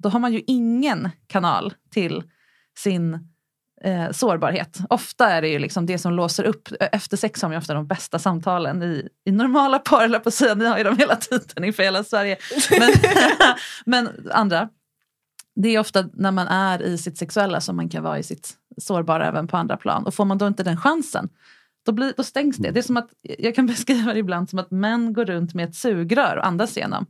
då 0.02 0.08
har 0.08 0.20
man 0.20 0.32
ju 0.32 0.42
ingen 0.46 1.10
kanal 1.26 1.74
till 1.90 2.22
sin 2.78 3.28
eh, 3.84 4.10
sårbarhet. 4.10 4.78
Ofta 4.90 5.30
är 5.30 5.42
det 5.42 5.48
ju 5.48 5.58
liksom 5.58 5.86
det 5.86 5.98
som 5.98 6.12
låser 6.12 6.44
upp. 6.44 6.68
Eh, 6.80 6.88
efter 6.92 7.16
sex 7.16 7.42
har 7.42 7.48
man 7.48 7.54
ju 7.54 7.58
ofta 7.58 7.74
de 7.74 7.86
bästa 7.86 8.18
samtalen 8.18 8.82
i, 8.82 9.08
i 9.24 9.32
normala 9.32 9.78
par, 9.78 10.04
eller 10.04 10.18
på 10.18 10.28
att 10.28 10.34
säga, 10.34 10.54
ni 10.54 10.64
har 10.64 10.78
ju 10.78 10.84
dem 10.84 10.98
hela 10.98 11.16
tiden 11.16 11.64
inför 11.64 11.82
hela 11.82 12.04
Sverige. 12.04 12.36
Men, 12.70 12.90
men 13.86 14.30
andra, 14.32 14.68
det 15.54 15.68
är 15.68 15.78
ofta 15.78 16.08
när 16.12 16.30
man 16.30 16.48
är 16.48 16.82
i 16.82 16.98
sitt 16.98 17.18
sexuella 17.18 17.60
som 17.60 17.76
man 17.76 17.88
kan 17.88 18.02
vara 18.02 18.18
i 18.18 18.22
sitt 18.22 18.54
sårbara 18.78 19.26
även 19.26 19.48
på 19.48 19.56
andra 19.56 19.76
plan. 19.76 20.06
Och 20.06 20.14
får 20.14 20.24
man 20.24 20.38
då 20.38 20.46
inte 20.46 20.62
den 20.62 20.76
chansen, 20.76 21.28
då, 21.86 21.92
blir, 21.92 22.12
då 22.16 22.22
stängs 22.22 22.56
det. 22.56 22.70
Det 22.70 22.80
är 22.80 22.82
som 22.82 22.96
att, 22.96 23.10
jag 23.22 23.54
kan 23.54 23.66
beskriva 23.66 24.12
det 24.12 24.18
ibland 24.18 24.50
som 24.50 24.58
att 24.58 24.70
män 24.70 25.12
går 25.12 25.24
runt 25.24 25.54
med 25.54 25.68
ett 25.68 25.74
sugrör 25.74 26.36
och 26.36 26.46
andas 26.46 26.76
igenom. 26.76 27.06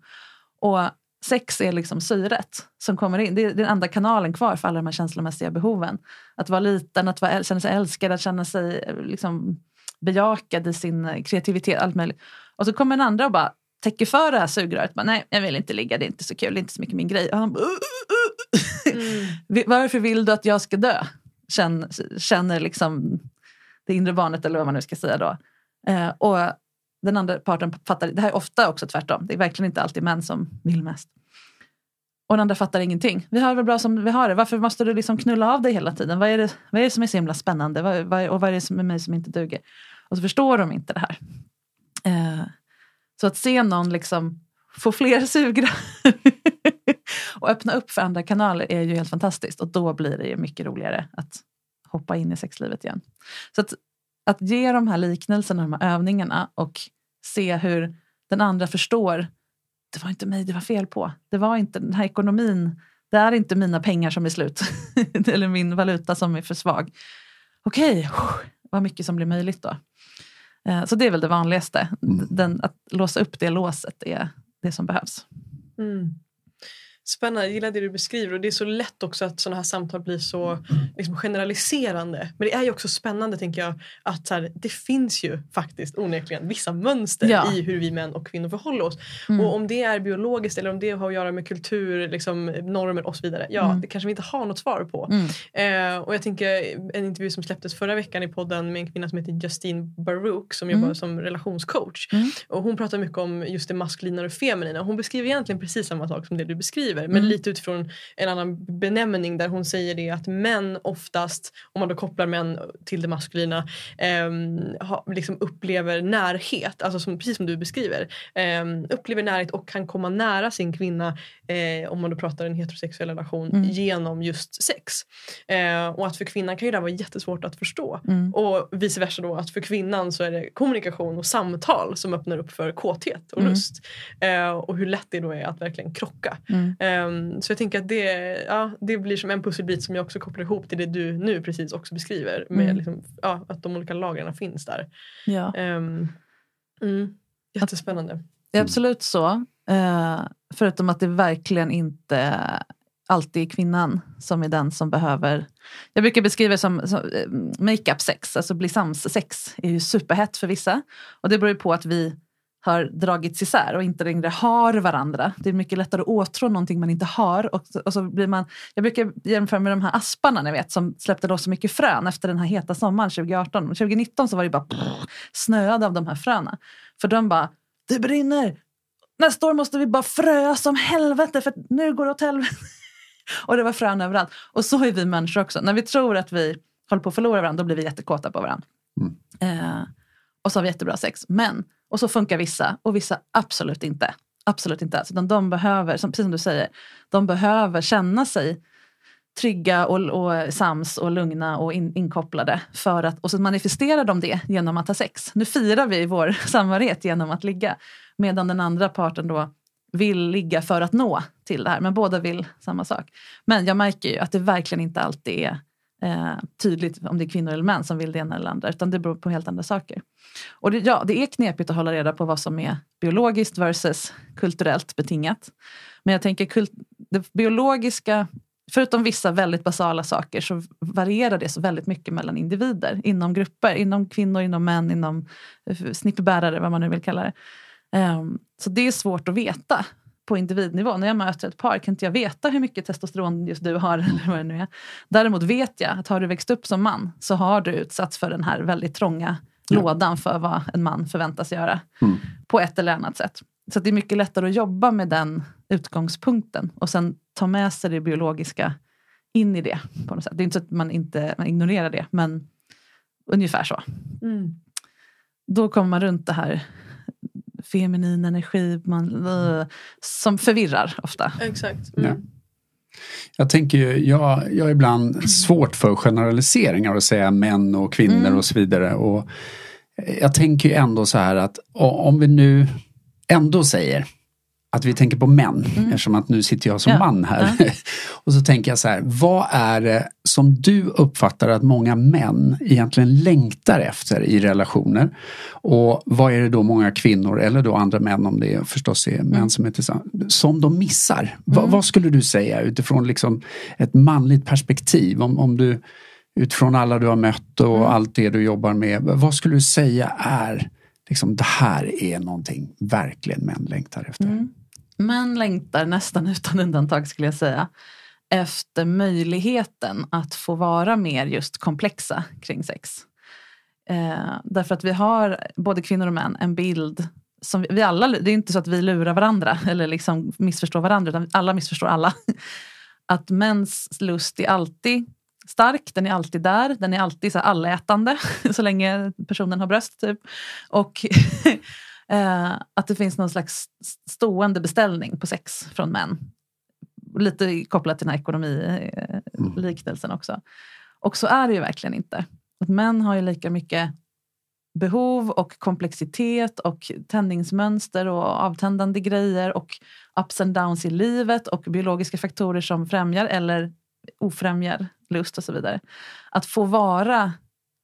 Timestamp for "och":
0.61-0.81, 12.57-12.66, 13.26-13.33, 17.31-17.38, 26.18-26.38, 32.29-32.37, 38.29-38.40, 40.09-40.16, 47.40-47.51, 49.61-49.69, 56.55-56.81, 78.35-78.41, 88.14-88.26, 89.41-89.55, 93.07-93.16, 96.03-96.14, 102.49-102.62, 104.22-104.33, 119.51-119.68, 125.88-126.07, 128.34-128.68, 131.18-131.26, 133.32-133.38, 134.51-134.76, 161.20-161.28, 163.75-163.83, 167.55-167.62, 167.85-167.93, 183.47-183.57, 184.53-184.64, 190.43-190.53, 191.91-192.01, 192.82-192.97, 199.87-200.01, 200.01-200.55, 200.99-201.11, 201.59-201.72, 203.20-203.30, 220.53-220.70, 256.74-256.89, 276.95-277.03, 277.75-277.93, 278.37-278.45, 278.95-279.29, 288.24-288.33, 295.51-296.03, 307.61-307.77, 326.07-326.12, 340.68-341.07, 351.00-351.16, 355.30-355.59, 356.61-356.90, 358.07-358.24, 359.57-359.78, 361.48-361.62, 365.38-365.44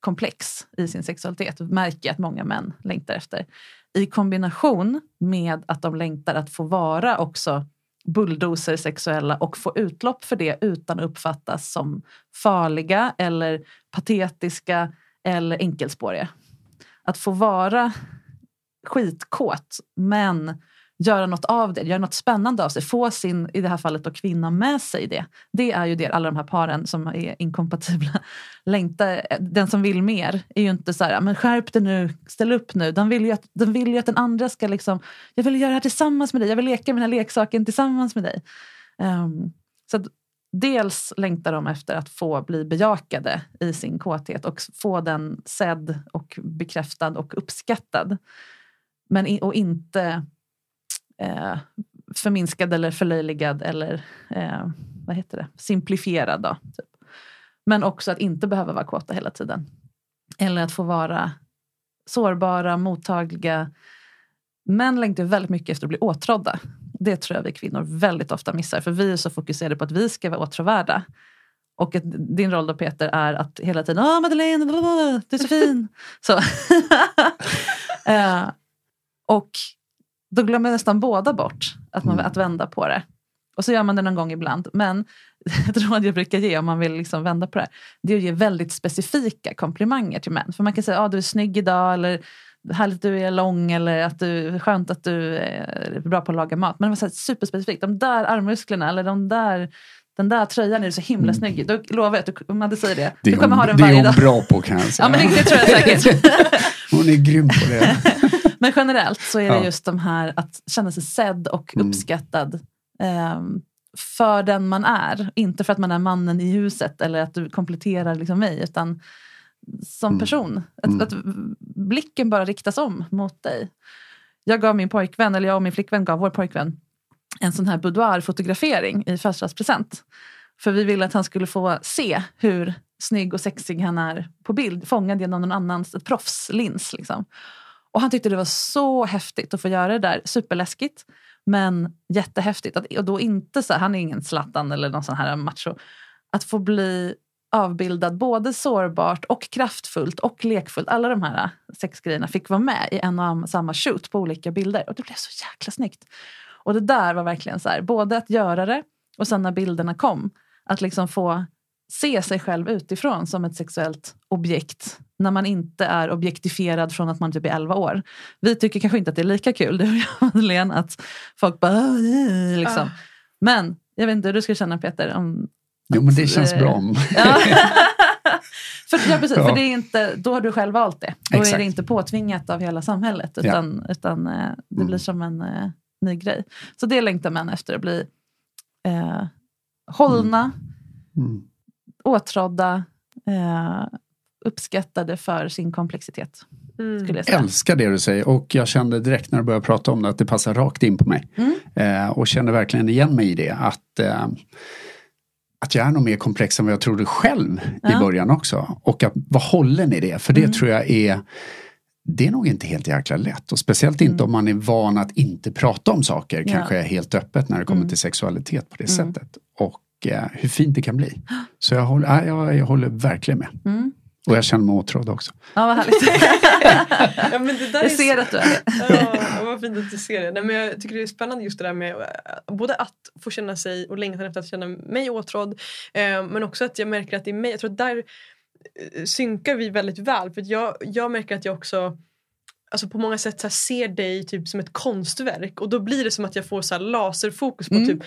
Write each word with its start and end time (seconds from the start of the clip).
komplex 0.00 0.66
i 0.76 0.88
sin 0.88 1.02
sexualitet 1.02 1.60
märker 1.60 2.08
jag 2.08 2.12
att 2.12 2.18
många 2.18 2.44
män 2.44 2.72
längtar 2.84 3.14
efter. 3.14 3.46
I 3.95 4.07
kombination 4.07 5.01
med 5.20 5.64
att 5.68 5.82
de 5.82 5.95
längtar 5.95 6.34
att 6.34 6.51
få 6.51 6.64
vara 6.64 7.18
också 7.18 7.66
bulldozer 8.05 8.76
sexuella 8.76 9.36
och 9.36 9.57
få 9.57 9.72
utlopp 9.76 10.24
för 10.24 10.36
det 10.36 10.59
utan 10.61 11.01
att 11.01 11.05
uppfattas 11.05 11.72
som 11.72 12.03
farliga 12.43 13.14
eller 13.18 13.64
patetiska 13.90 14.93
eller 15.24 15.59
enkelspåriga. 15.59 16.28
Att 17.05 17.18
få 17.18 17.30
vara 17.30 17.93
skitkåt 18.86 19.76
men 19.97 20.62
göra 21.03 21.26
något 21.26 21.44
av 21.44 21.72
det, 21.72 21.82
göra 21.82 21.98
något 21.98 22.14
spännande 22.14 22.64
av 22.64 22.68
sig, 22.68 22.82
få 22.82 23.11
sin, 23.11 23.50
i 23.55 23.61
det 23.61 23.68
här 23.68 23.76
fallet 23.76 24.05
då 24.05 24.11
kvinna 24.11 24.50
med 24.50 24.82
sig 24.82 25.07
det. 25.07 25.24
Det 25.53 25.72
är 25.72 25.86
ju 25.86 25.94
det 25.94 26.07
alla 26.07 26.30
de 26.30 26.36
här 26.36 26.44
paren 26.44 26.86
som 26.86 27.07
är 27.07 27.36
inkompatibla 27.38 28.20
längtar. 28.64 29.22
Den 29.40 29.66
som 29.66 29.82
vill 29.82 30.03
mer 30.03 30.42
är 30.55 30.62
ju 30.62 30.70
inte 30.70 30.94
så 30.94 31.05
här, 31.05 31.20
men 31.20 31.34
skärp 31.34 31.72
dig 31.72 31.82
nu, 31.82 32.11
ställ 32.26 32.53
upp 32.53 32.74
nu. 32.74 32.92
Den 32.92 33.09
vill 33.09 33.24
ju 33.24 33.32
att, 33.32 33.48
den, 33.53 33.72
vill 33.72 33.88
ju 33.88 33.98
att 33.98 34.07
den 34.07 34.16
andra 34.16 34.48
ska 34.48 34.68
liksom, 34.68 35.00
jag 35.34 35.44
vill 35.44 35.61
göra 35.61 35.68
det 35.68 35.74
här 35.74 35.80
tillsammans 35.80 36.32
med 36.32 36.42
dig, 36.42 36.48
jag 36.48 36.57
vill 36.57 36.64
leka 36.64 36.94
med 36.94 37.03
den 37.03 37.11
här 37.11 37.18
leksaken 37.18 37.64
tillsammans 37.64 38.14
med 38.14 38.24
dig. 38.24 38.42
Um, 38.98 39.53
så 39.90 39.96
att, 39.96 40.07
dels 40.53 41.12
längtar 41.16 41.53
de 41.53 41.66
efter 41.66 41.94
att 41.94 42.09
få 42.09 42.42
bli 42.42 42.64
bejakade 42.64 43.42
i 43.61 43.72
sin 43.72 43.98
kåthet 43.98 44.44
och 44.44 44.61
få 44.74 45.00
den 45.00 45.42
sedd 45.44 45.98
och 46.12 46.38
bekräftad 46.42 47.18
och 47.18 47.38
uppskattad. 47.38 48.16
Men, 49.09 49.38
och 49.42 49.55
inte 49.55 50.26
eh, 51.22 51.58
förminskad 52.16 52.74
eller 52.74 52.90
förlöjligad 52.90 53.62
eller 53.62 54.04
eh, 54.30 54.66
vad 55.06 55.16
heter 55.16 55.36
det? 55.36 55.48
simplifierad. 55.56 56.42
Då, 56.42 56.56
typ. 56.76 56.86
Men 57.66 57.84
också 57.84 58.10
att 58.12 58.18
inte 58.18 58.46
behöva 58.46 58.72
vara 58.72 58.84
kåta 58.84 59.14
hela 59.14 59.30
tiden. 59.30 59.66
Eller 60.38 60.62
att 60.62 60.72
få 60.72 60.82
vara 60.82 61.32
sårbara, 62.06 62.76
mottagliga. 62.76 63.70
Män 64.64 65.00
längtar 65.00 65.24
väldigt 65.24 65.50
mycket 65.50 65.68
efter 65.68 65.86
att 65.86 65.88
bli 65.88 65.98
åtrådda. 65.98 66.58
Det 67.00 67.16
tror 67.16 67.36
jag 67.36 67.42
vi 67.42 67.52
kvinnor 67.52 67.82
väldigt 67.82 68.32
ofta 68.32 68.52
missar. 68.52 68.80
För 68.80 68.90
vi 68.90 69.12
är 69.12 69.16
så 69.16 69.30
fokuserade 69.30 69.76
på 69.76 69.84
att 69.84 69.92
vi 69.92 70.08
ska 70.08 70.30
vara 70.30 70.40
åtråvärda. 70.40 71.02
Och 71.76 71.94
att 71.94 72.02
din 72.36 72.50
roll 72.50 72.66
då 72.66 72.74
Peter 72.74 73.08
är 73.12 73.34
att 73.34 73.60
hela 73.60 73.82
tiden 73.82 74.04
Åh 74.04 74.20
Madeleine, 74.20 74.64
du 74.64 75.36
är 75.36 75.38
så 75.38 75.48
fin. 75.48 75.88
så. 76.20 76.36
uh, 78.10 78.50
och 79.26 79.50
då 80.37 80.43
glömmer 80.43 80.70
nästan 80.70 81.01
båda 81.01 81.33
bort 81.33 81.74
att, 81.91 82.05
man, 82.05 82.14
mm. 82.14 82.26
att 82.26 82.37
vända 82.37 82.66
på 82.66 82.89
det. 82.89 83.03
Och 83.57 83.64
så 83.64 83.72
gör 83.72 83.83
man 83.83 83.97
det 83.97 84.03
någon 84.03 84.14
gång 84.14 84.33
ibland. 84.33 84.68
Men 84.72 85.05
ett 85.68 85.76
råd 85.76 86.05
jag 86.05 86.14
brukar 86.14 86.39
ge 86.39 86.59
om 86.59 86.64
man 86.66 86.78
vill 86.78 86.93
liksom 86.93 87.22
vända 87.22 87.47
på 87.47 87.59
det 87.59 87.66
det 88.03 88.12
är 88.12 88.16
att 88.16 88.22
ge 88.22 88.33
väldigt 88.33 88.72
specifika 88.72 89.55
komplimanger 89.55 90.20
till 90.20 90.33
män. 90.33 90.53
För 90.53 90.62
man 90.62 90.72
kan 90.72 90.85
säga 90.85 90.99
att 90.99 91.05
ah, 91.05 91.09
du 91.09 91.16
är 91.16 91.22
snygg 91.22 91.57
idag 91.57 91.95
eller 91.95 92.20
härligt 92.72 92.97
att 92.97 93.03
du 93.03 93.20
är 93.20 93.30
lång 93.30 93.72
eller 93.72 94.03
att 94.03 94.18
du, 94.18 94.59
skönt 94.59 94.91
att 94.91 95.05
du 95.05 95.37
är 95.37 96.01
bra 96.01 96.20
på 96.20 96.33
att 96.33 96.37
laga 96.37 96.57
mat. 96.57 96.76
Men 96.78 96.87
det 96.87 96.91
var 96.91 97.09
så 97.09 97.11
superspecifikt. 97.11 97.80
De 97.80 97.99
där 97.99 98.24
armmusklerna 98.24 98.89
eller 98.89 99.05
de 99.05 99.28
där 99.28 99.68
den 100.16 100.28
där 100.28 100.47
tröjan 100.47 100.85
är 100.85 100.91
så 100.91 101.01
himla 101.01 101.33
mm. 101.33 101.35
snygg 101.35 101.66
Då 101.66 101.80
lovar 101.89 102.11
jag 102.11 102.18
att 102.18 102.26
du, 102.26 102.33
om 102.49 102.68
du 102.70 102.76
säger 102.76 102.97
det, 102.97 103.12
det 103.22 103.30
du 103.30 103.37
kommer 103.37 103.57
hon, 103.57 103.59
ha 103.59 103.66
den 103.66 103.76
varje 103.76 104.03
dag. 104.03 104.05
Det 104.05 104.09
är 104.09 104.12
hon 104.12 104.20
bra 104.20 104.43
på 104.43 104.62
kan 104.62 104.78
jag 104.78 104.87
säga. 104.87 105.07
Ja, 105.07 105.09
men 105.09 105.30
det, 105.30 105.37
det 105.37 105.43
tror 105.43 105.61
jag 105.61 105.68
säkert. 105.68 106.24
hon 106.91 107.09
är 107.09 107.16
grym 107.16 107.49
på 107.49 107.68
det. 107.68 107.97
Men 108.62 108.72
generellt 108.76 109.20
så 109.20 109.38
är 109.38 109.50
det 109.50 109.64
just 109.64 109.84
de 109.84 109.98
här 109.98 110.32
att 110.36 110.60
känna 110.70 110.92
sig 110.92 111.02
sedd 111.02 111.48
och 111.48 111.76
mm. 111.76 111.88
uppskattad. 111.88 112.60
Um, 113.36 113.62
för 114.16 114.42
den 114.42 114.68
man 114.68 114.84
är. 114.84 115.30
Inte 115.34 115.64
för 115.64 115.72
att 115.72 115.78
man 115.78 115.92
är 115.92 115.98
mannen 115.98 116.40
i 116.40 116.52
huset 116.52 117.00
eller 117.00 117.22
att 117.22 117.34
du 117.34 117.50
kompletterar 117.50 118.14
liksom 118.14 118.38
mig. 118.38 118.62
Utan 118.62 119.00
som 119.86 120.08
mm. 120.08 120.18
person. 120.18 120.62
Att, 120.82 120.84
mm. 120.84 121.00
att, 121.00 121.12
blicken 121.60 122.30
bara 122.30 122.44
riktas 122.44 122.78
om 122.78 123.04
mot 123.10 123.42
dig. 123.42 123.70
Jag 124.44 124.60
gav 124.60 124.76
min 124.76 124.88
pojkvän, 124.88 125.34
eller 125.34 125.48
jag 125.48 125.56
och 125.56 125.62
min 125.62 125.72
flickvän 125.72 126.04
gav 126.04 126.18
vår 126.18 126.30
pojkvän 126.30 126.80
en 127.40 127.52
sån 127.52 127.68
här 127.68 127.78
boudoir-fotografering 127.78 129.04
i 129.06 129.18
födelsedagspresent. 129.18 130.04
För 130.60 130.72
vi 130.72 130.84
ville 130.84 131.04
att 131.04 131.12
han 131.12 131.24
skulle 131.24 131.46
få 131.46 131.78
se 131.82 132.22
hur 132.36 132.74
snygg 133.02 133.34
och 133.34 133.40
sexig 133.40 133.80
han 133.80 133.98
är 133.98 134.28
på 134.42 134.52
bild, 134.52 134.88
fångad 134.88 135.20
genom 135.20 135.40
någon 135.40 135.52
annans 135.52 135.96
proffslins. 136.04 136.92
Liksom. 136.92 137.24
Och 137.93 138.01
han 138.01 138.11
tyckte 138.11 138.28
det 138.28 138.36
var 138.36 138.45
så 138.45 139.05
häftigt 139.05 139.55
att 139.55 139.61
få 139.61 139.68
göra 139.68 139.93
det 139.93 139.99
där. 139.99 140.20
Superläskigt, 140.24 141.05
men 141.47 141.97
jättehäftigt. 142.14 142.76
Att, 142.76 142.86
och 142.86 143.05
då 143.05 143.20
inte 143.20 143.62
så, 143.62 143.74
han 143.74 143.95
är 143.95 143.99
ingen 143.99 144.22
Zlatan 144.22 144.72
eller 144.72 144.90
någon 144.90 145.03
sån 145.03 145.16
här 145.16 145.36
macho. 145.36 145.74
Att 146.32 146.45
få 146.45 146.59
bli 146.59 147.14
avbildad 147.53 148.16
både 148.16 148.53
sårbart 148.53 149.24
och 149.24 149.43
kraftfullt 149.51 150.20
och 150.20 150.45
lekfullt. 150.45 150.88
Alla 150.88 151.09
de 151.09 151.22
här 151.22 151.45
äh, 151.45 151.51
sexgrejerna 151.78 152.28
fick 152.28 152.49
vara 152.49 152.61
med 152.61 152.88
i 152.93 152.99
en 152.99 153.18
och 153.18 153.49
samma 153.49 153.74
shoot 153.74 154.11
på 154.11 154.20
olika 154.20 154.51
bilder. 154.51 154.84
Och 154.88 154.95
det 154.95 155.03
blev 155.03 155.14
så 155.14 155.45
jäkla 155.45 155.70
snyggt. 155.70 156.05
Och 156.64 156.74
det 156.74 156.80
där 156.80 157.14
var 157.14 157.22
verkligen 157.22 157.61
så 157.61 157.68
här, 157.68 157.82
både 157.82 158.16
att 158.16 158.30
göra 158.30 158.66
det 158.66 158.82
och 159.18 159.28
sen 159.28 159.43
när 159.43 159.53
bilderna 159.53 159.95
kom, 159.95 160.30
att 160.64 160.80
liksom 160.80 161.09
få 161.09 161.45
se 161.93 162.22
sig 162.22 162.38
själv 162.38 162.68
utifrån 162.68 163.26
som 163.26 163.45
ett 163.45 163.57
sexuellt 163.57 164.14
objekt 164.28 164.99
när 165.18 165.30
man 165.30 165.47
inte 165.47 165.84
är 165.84 166.11
objektifierad 166.11 166.93
från 166.93 167.09
att 167.09 167.20
man 167.20 167.32
typ 167.32 167.47
är 167.47 167.51
11 167.51 167.74
år. 167.74 168.03
Vi 168.40 168.57
tycker 168.57 168.80
kanske 168.80 168.99
inte 168.99 169.11
att 169.11 169.16
det 169.16 169.22
är 169.22 169.26
lika 169.26 169.53
kul, 169.53 169.78
du 169.78 169.84
och 169.84 169.97
jag 169.97 170.34
Madeleine, 170.34 170.74
att 170.74 171.03
folk 171.36 171.61
bara 171.61 171.88
liksom. 172.57 172.82
Uh. 172.82 172.93
Men 173.40 173.76
jag 173.95 174.07
vet 174.07 174.16
inte 174.16 174.28
hur 174.28 174.32
du 174.32 174.43
ska 174.43 174.55
känna 174.55 174.78
Peter. 174.78 175.14
Om, 175.14 175.49
jo 175.95 176.03
men 176.03 176.14
det 176.14 176.26
känns 176.26 176.53
äh, 176.53 176.59
bra. 176.59 176.82
Ja. 177.16 177.38
för, 178.90 179.11
ja, 179.11 179.18
precis, 179.18 179.36
ja. 179.36 179.49
för 179.49 179.55
det 179.55 179.61
är 179.61 179.72
inte, 179.72 180.16
då 180.16 180.34
har 180.34 180.40
du 180.40 180.53
själv 180.53 180.72
valt 180.72 181.01
det. 181.01 181.14
Då 181.30 181.38
Exakt. 181.38 181.55
är 181.55 181.59
det 181.59 181.64
inte 181.64 181.82
påtvingat 181.82 182.51
av 182.51 182.61
hela 182.61 182.82
samhället 182.82 183.38
utan, 183.38 183.82
ja. 183.86 183.93
utan 183.93 184.26
eh, 184.26 184.51
det 184.68 184.76
mm. 184.76 184.86
blir 184.86 184.99
som 184.99 185.22
en 185.22 185.40
eh, 185.40 185.70
ny 186.01 186.16
grej. 186.16 186.45
Så 186.76 186.86
det 186.86 187.01
längtar 187.01 187.30
män 187.30 187.49
efter 187.49 187.74
att 187.74 187.80
bli 187.80 188.07
eh, 188.88 189.26
hållna, 189.90 190.51
mm. 191.16 191.30
Mm. 191.30 191.43
Åtrådda, 192.05 192.84
eh, 193.26 193.86
uppskattade 194.44 195.16
för 195.16 195.48
sin 195.48 195.72
komplexitet. 195.72 196.40
Mm. 196.78 197.16
jag 197.16 197.28
älskar 197.28 197.76
det 197.76 197.88
du 197.88 197.98
säger 197.98 198.28
och 198.28 198.55
jag 198.55 198.68
kände 198.68 199.00
direkt 199.00 199.32
när 199.32 199.38
du 199.38 199.44
började 199.44 199.66
prata 199.66 199.92
om 199.92 200.03
det 200.03 200.09
att 200.09 200.18
det 200.18 200.26
passar 200.26 200.55
rakt 200.55 200.82
in 200.82 200.96
på 200.96 201.09
mig. 201.09 201.28
Mm. 201.36 201.55
Eh, 201.74 202.11
och 202.11 202.26
känner 202.26 202.53
verkligen 202.53 202.88
igen 202.88 203.14
mig 203.14 203.30
i 203.30 203.34
det. 203.34 203.50
Att, 203.50 203.98
eh, 203.98 204.26
att 205.59 205.74
jag 205.74 205.86
är 205.86 205.90
nog 205.90 206.03
mer 206.03 206.16
komplex 206.16 206.61
än 206.61 206.66
vad 206.66 206.72
jag 206.72 206.80
trodde 206.80 207.05
själv 207.05 207.61
ja. 207.82 207.96
i 207.96 208.00
början 208.00 208.30
också. 208.30 208.76
Och 208.82 209.03
att 209.03 209.12
vara 209.14 209.44
hållen 209.44 209.92
i 209.92 210.00
det, 210.00 210.22
för 210.22 210.32
det 210.32 210.40
mm. 210.40 210.53
tror 210.53 210.70
jag 210.70 210.90
är 210.90 211.20
det 212.05 212.26
är 212.26 212.30
nog 212.30 212.48
inte 212.48 212.66
helt 212.66 212.88
jäkla 212.88 213.16
lätt 213.16 213.53
och 213.53 213.59
speciellt 213.59 214.00
inte 214.00 214.14
mm. 214.14 214.24
om 214.24 214.32
man 214.32 214.48
är 214.48 214.55
van 214.55 214.98
att 214.98 215.11
inte 215.11 215.53
prata 215.53 215.90
om 215.92 216.03
saker 216.03 216.44
ja. 216.46 216.53
kanske 216.53 216.80
helt 216.80 217.14
öppet 217.14 217.48
när 217.48 217.59
det 217.59 217.64
kommer 217.64 217.80
mm. 217.80 217.88
till 217.88 217.98
sexualitet 217.98 218.70
på 218.70 218.76
det 218.78 218.98
mm. 218.98 219.14
sättet. 219.14 219.38
Och 219.59 219.80
hur 220.11 220.48
fint 220.48 220.74
det 220.74 220.82
kan 220.82 220.96
bli. 220.96 221.20
Så 221.59 221.74
jag 221.74 221.82
håller, 221.82 222.26
jag, 222.26 222.57
jag 222.57 222.66
håller 222.66 222.88
verkligen 222.88 223.38
med. 223.38 223.48
Mm. 223.64 223.92
Och 224.26 224.36
jag 224.36 224.44
känner 224.44 224.64
mig 224.64 224.74
åtrådd 224.74 225.09
också. 225.09 225.32
Ja, 225.55 225.66
vad 225.66 225.76
härligt. 225.76 226.03
ja, 227.32 227.38
men 227.38 227.57
det 227.59 227.72
där 227.72 227.82
jag 227.82 227.92
ser 227.92 228.18
att 228.18 228.30
du 228.30 228.36
är 228.36 228.48
det. 228.48 228.62
ja, 228.94 229.44
vad 229.44 229.61
fint 229.61 229.78
att 229.78 229.90
du 229.90 229.98
ser 229.98 230.20
det. 230.20 230.30
Nej, 230.30 230.44
men 230.44 230.57
jag 230.57 230.80
tycker 230.80 230.96
det 230.96 231.03
är 231.03 231.07
spännande 231.07 231.44
just 231.44 231.59
det 231.59 231.64
där 231.64 231.72
med 231.72 231.90
eh, 231.90 232.55
både 232.57 232.74
att 232.74 232.94
få 233.20 233.30
känna 233.30 233.57
sig 233.57 233.86
och 233.86 233.98
längtan 233.98 234.26
efter 234.26 234.40
att 234.40 234.46
känna 234.46 234.68
mig 234.68 235.11
åtrådd. 235.11 235.61
Eh, 235.94 236.26
men 236.26 236.42
också 236.42 236.64
att 236.64 236.78
jag 236.78 236.88
märker 236.88 237.16
att 237.16 237.28
i 237.28 237.32
mig, 237.32 237.50
jag 237.50 237.61
tror 237.61 237.70
att 237.70 237.78
där 237.78 237.96
eh, 237.96 239.05
synkar 239.05 239.55
vi 239.55 239.70
väldigt 239.70 239.98
väl. 239.98 240.30
För 240.30 240.42
jag, 240.46 240.76
jag 240.80 241.11
märker 241.11 241.36
att 241.36 241.44
jag 241.44 241.55
också 241.55 241.96
alltså 242.72 242.88
på 242.88 242.98
många 242.98 243.18
sätt 243.18 243.40
så 243.40 243.50
ser 243.50 243.88
dig 243.88 244.24
typ 244.24 244.48
som 244.48 244.60
ett 244.60 244.72
konstverk 244.72 245.60
och 245.60 245.68
då 245.68 245.80
blir 245.80 246.04
det 246.04 246.10
som 246.10 246.24
att 246.24 246.36
jag 246.36 246.46
får 246.46 246.62
så 246.62 246.78
laserfokus 246.78 247.68
på 247.68 247.74
mm. 247.74 247.88
typ 247.88 247.98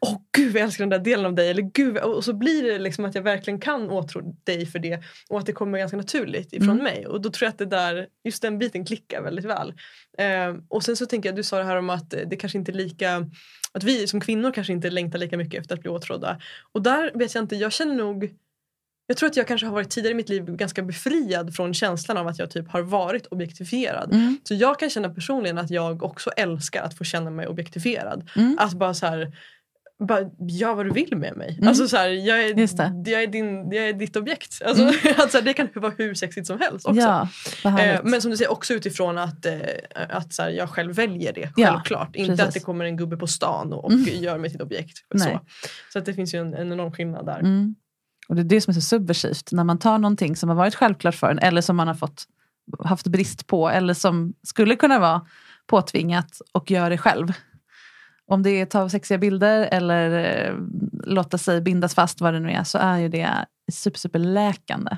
Åh 0.00 0.16
gud 0.36 0.56
jag 0.56 0.62
älskar 0.62 0.84
den 0.84 0.90
där 0.90 0.98
delen 0.98 1.26
av 1.26 1.34
dig 1.34 1.50
eller 1.50 1.62
gud 1.62 1.98
och 1.98 2.24
så 2.24 2.32
blir 2.32 2.62
det 2.62 2.78
liksom 2.78 3.04
att 3.04 3.14
jag 3.14 3.22
verkligen 3.22 3.60
kan 3.60 3.90
åtrå 3.90 4.34
dig 4.44 4.66
för 4.66 4.78
det 4.78 5.02
och 5.28 5.38
att 5.38 5.46
det 5.46 5.52
kommer 5.52 5.78
ganska 5.78 5.96
naturligt 5.96 6.52
ifrån 6.52 6.70
mm. 6.70 6.84
mig 6.84 7.06
och 7.06 7.20
då 7.20 7.30
tror 7.30 7.46
jag 7.46 7.50
att 7.50 7.58
det 7.58 7.66
där, 7.66 8.06
just 8.24 8.42
den 8.42 8.58
biten 8.58 8.84
klickar 8.84 9.22
väldigt 9.22 9.44
väl. 9.44 9.74
Eh, 10.18 10.56
och 10.68 10.84
sen 10.84 10.96
så 10.96 11.06
tänker 11.06 11.28
jag, 11.28 11.36
du 11.36 11.42
sa 11.42 11.58
det 11.58 11.64
här 11.64 11.76
om 11.76 11.90
att 11.90 12.10
det 12.10 12.36
kanske 12.36 12.58
inte 12.58 12.72
är 12.72 12.74
lika 12.74 13.30
att 13.72 13.84
vi 13.84 14.06
som 14.06 14.20
kvinnor 14.20 14.52
kanske 14.52 14.72
inte 14.72 14.90
längtar 14.90 15.18
lika 15.18 15.36
mycket 15.36 15.60
efter 15.60 15.74
att 15.74 15.80
bli 15.80 15.90
åtrådda 15.90 16.40
och 16.72 16.82
där 16.82 17.12
vet 17.14 17.34
jag 17.34 17.44
inte, 17.44 17.56
jag 17.56 17.72
känner 17.72 17.94
nog 17.94 18.34
jag 19.10 19.16
tror 19.16 19.28
att 19.28 19.36
jag 19.36 19.46
kanske 19.46 19.66
har 19.66 19.74
varit 19.74 19.90
tidigare 19.90 20.12
i 20.12 20.16
mitt 20.16 20.28
liv 20.28 20.44
ganska 20.44 20.82
befriad 20.82 21.54
från 21.54 21.74
känslan 21.74 22.16
av 22.16 22.26
att 22.26 22.38
jag 22.38 22.50
typ 22.50 22.68
har 22.68 22.82
varit 22.82 23.26
objektifierad. 23.26 24.14
Mm. 24.14 24.38
Så 24.44 24.54
jag 24.54 24.78
kan 24.78 24.90
känna 24.90 25.08
personligen 25.08 25.58
att 25.58 25.70
jag 25.70 26.02
också 26.02 26.30
älskar 26.30 26.82
att 26.82 26.94
få 26.94 27.04
känna 27.04 27.30
mig 27.30 27.46
objektifierad. 27.46 28.30
Mm. 28.36 28.56
Att 28.60 28.72
bara 28.72 28.94
så 28.94 29.06
här, 29.06 29.32
bara 29.98 30.20
gör 30.48 30.74
vad 30.74 30.86
du 30.86 30.90
vill 30.90 31.16
med 31.16 31.36
mig. 31.36 31.54
Mm. 31.56 31.68
Alltså 31.68 31.88
så 31.88 31.96
här, 31.96 32.08
jag, 32.08 32.44
är, 32.44 32.58
jag, 33.10 33.22
är 33.22 33.26
din, 33.26 33.72
jag 33.72 33.88
är 33.88 33.92
ditt 33.92 34.16
objekt. 34.16 34.62
Alltså, 34.64 34.82
mm. 34.82 34.94
alltså, 35.16 35.40
det 35.40 35.52
kan 35.52 35.68
vara 35.74 35.92
hur 35.98 36.14
sexigt 36.14 36.46
som 36.46 36.60
helst 36.60 36.86
också. 36.86 37.28
Ja, 37.62 37.80
eh, 37.80 38.00
men 38.04 38.22
som 38.22 38.30
du 38.30 38.36
säger 38.36 38.50
också 38.50 38.74
utifrån 38.74 39.18
att, 39.18 39.46
eh, 39.46 39.54
att 40.08 40.32
så 40.32 40.42
här, 40.42 40.50
jag 40.50 40.70
själv 40.70 40.94
väljer 40.94 41.32
det. 41.32 41.52
Självklart. 41.56 42.10
Ja, 42.12 42.24
Inte 42.24 42.44
att 42.44 42.54
det 42.54 42.60
kommer 42.60 42.84
en 42.84 42.96
gubbe 42.96 43.16
på 43.16 43.26
stan 43.26 43.72
och, 43.72 43.84
och 43.84 43.92
mm. 43.92 44.22
gör 44.22 44.38
mig 44.38 44.50
till 44.50 44.56
ett 44.56 44.62
objekt. 44.62 44.98
Så, 45.14 45.40
så 45.92 45.98
att 45.98 46.04
det 46.04 46.14
finns 46.14 46.34
ju 46.34 46.40
en, 46.40 46.54
en 46.54 46.72
enorm 46.72 46.92
skillnad 46.92 47.26
där. 47.26 47.38
Mm. 47.38 47.74
Och 48.28 48.34
det 48.34 48.42
är 48.42 48.44
det 48.44 48.60
som 48.60 48.70
är 48.70 48.74
så 48.74 48.80
subversivt, 48.80 49.52
när 49.52 49.64
man 49.64 49.78
tar 49.78 49.98
någonting 49.98 50.36
som 50.36 50.48
har 50.48 50.56
varit 50.56 50.74
självklart 50.74 51.14
för 51.14 51.30
en 51.30 51.38
eller 51.38 51.60
som 51.60 51.76
man 51.76 51.88
har 51.88 51.94
fått, 51.94 52.24
haft 52.84 53.06
brist 53.06 53.46
på 53.46 53.68
eller 53.68 53.94
som 53.94 54.34
skulle 54.42 54.76
kunna 54.76 54.98
vara 54.98 55.26
påtvingat 55.66 56.40
och 56.52 56.70
gör 56.70 56.90
det 56.90 56.98
själv. 56.98 57.32
Om 58.26 58.42
det 58.42 58.50
är 58.50 58.66
ta 58.66 58.88
sexiga 58.88 59.18
bilder 59.18 59.68
eller 59.72 60.10
eh, 60.24 60.54
låta 61.04 61.38
sig 61.38 61.60
bindas 61.60 61.94
fast 61.94 62.20
vad 62.20 62.34
det 62.34 62.40
nu 62.40 62.50
är 62.50 62.64
så 62.64 62.78
är 62.78 62.98
ju 62.98 63.08
det 63.08 63.46
super, 63.72 63.98
super 63.98 64.18
läkande. 64.18 64.96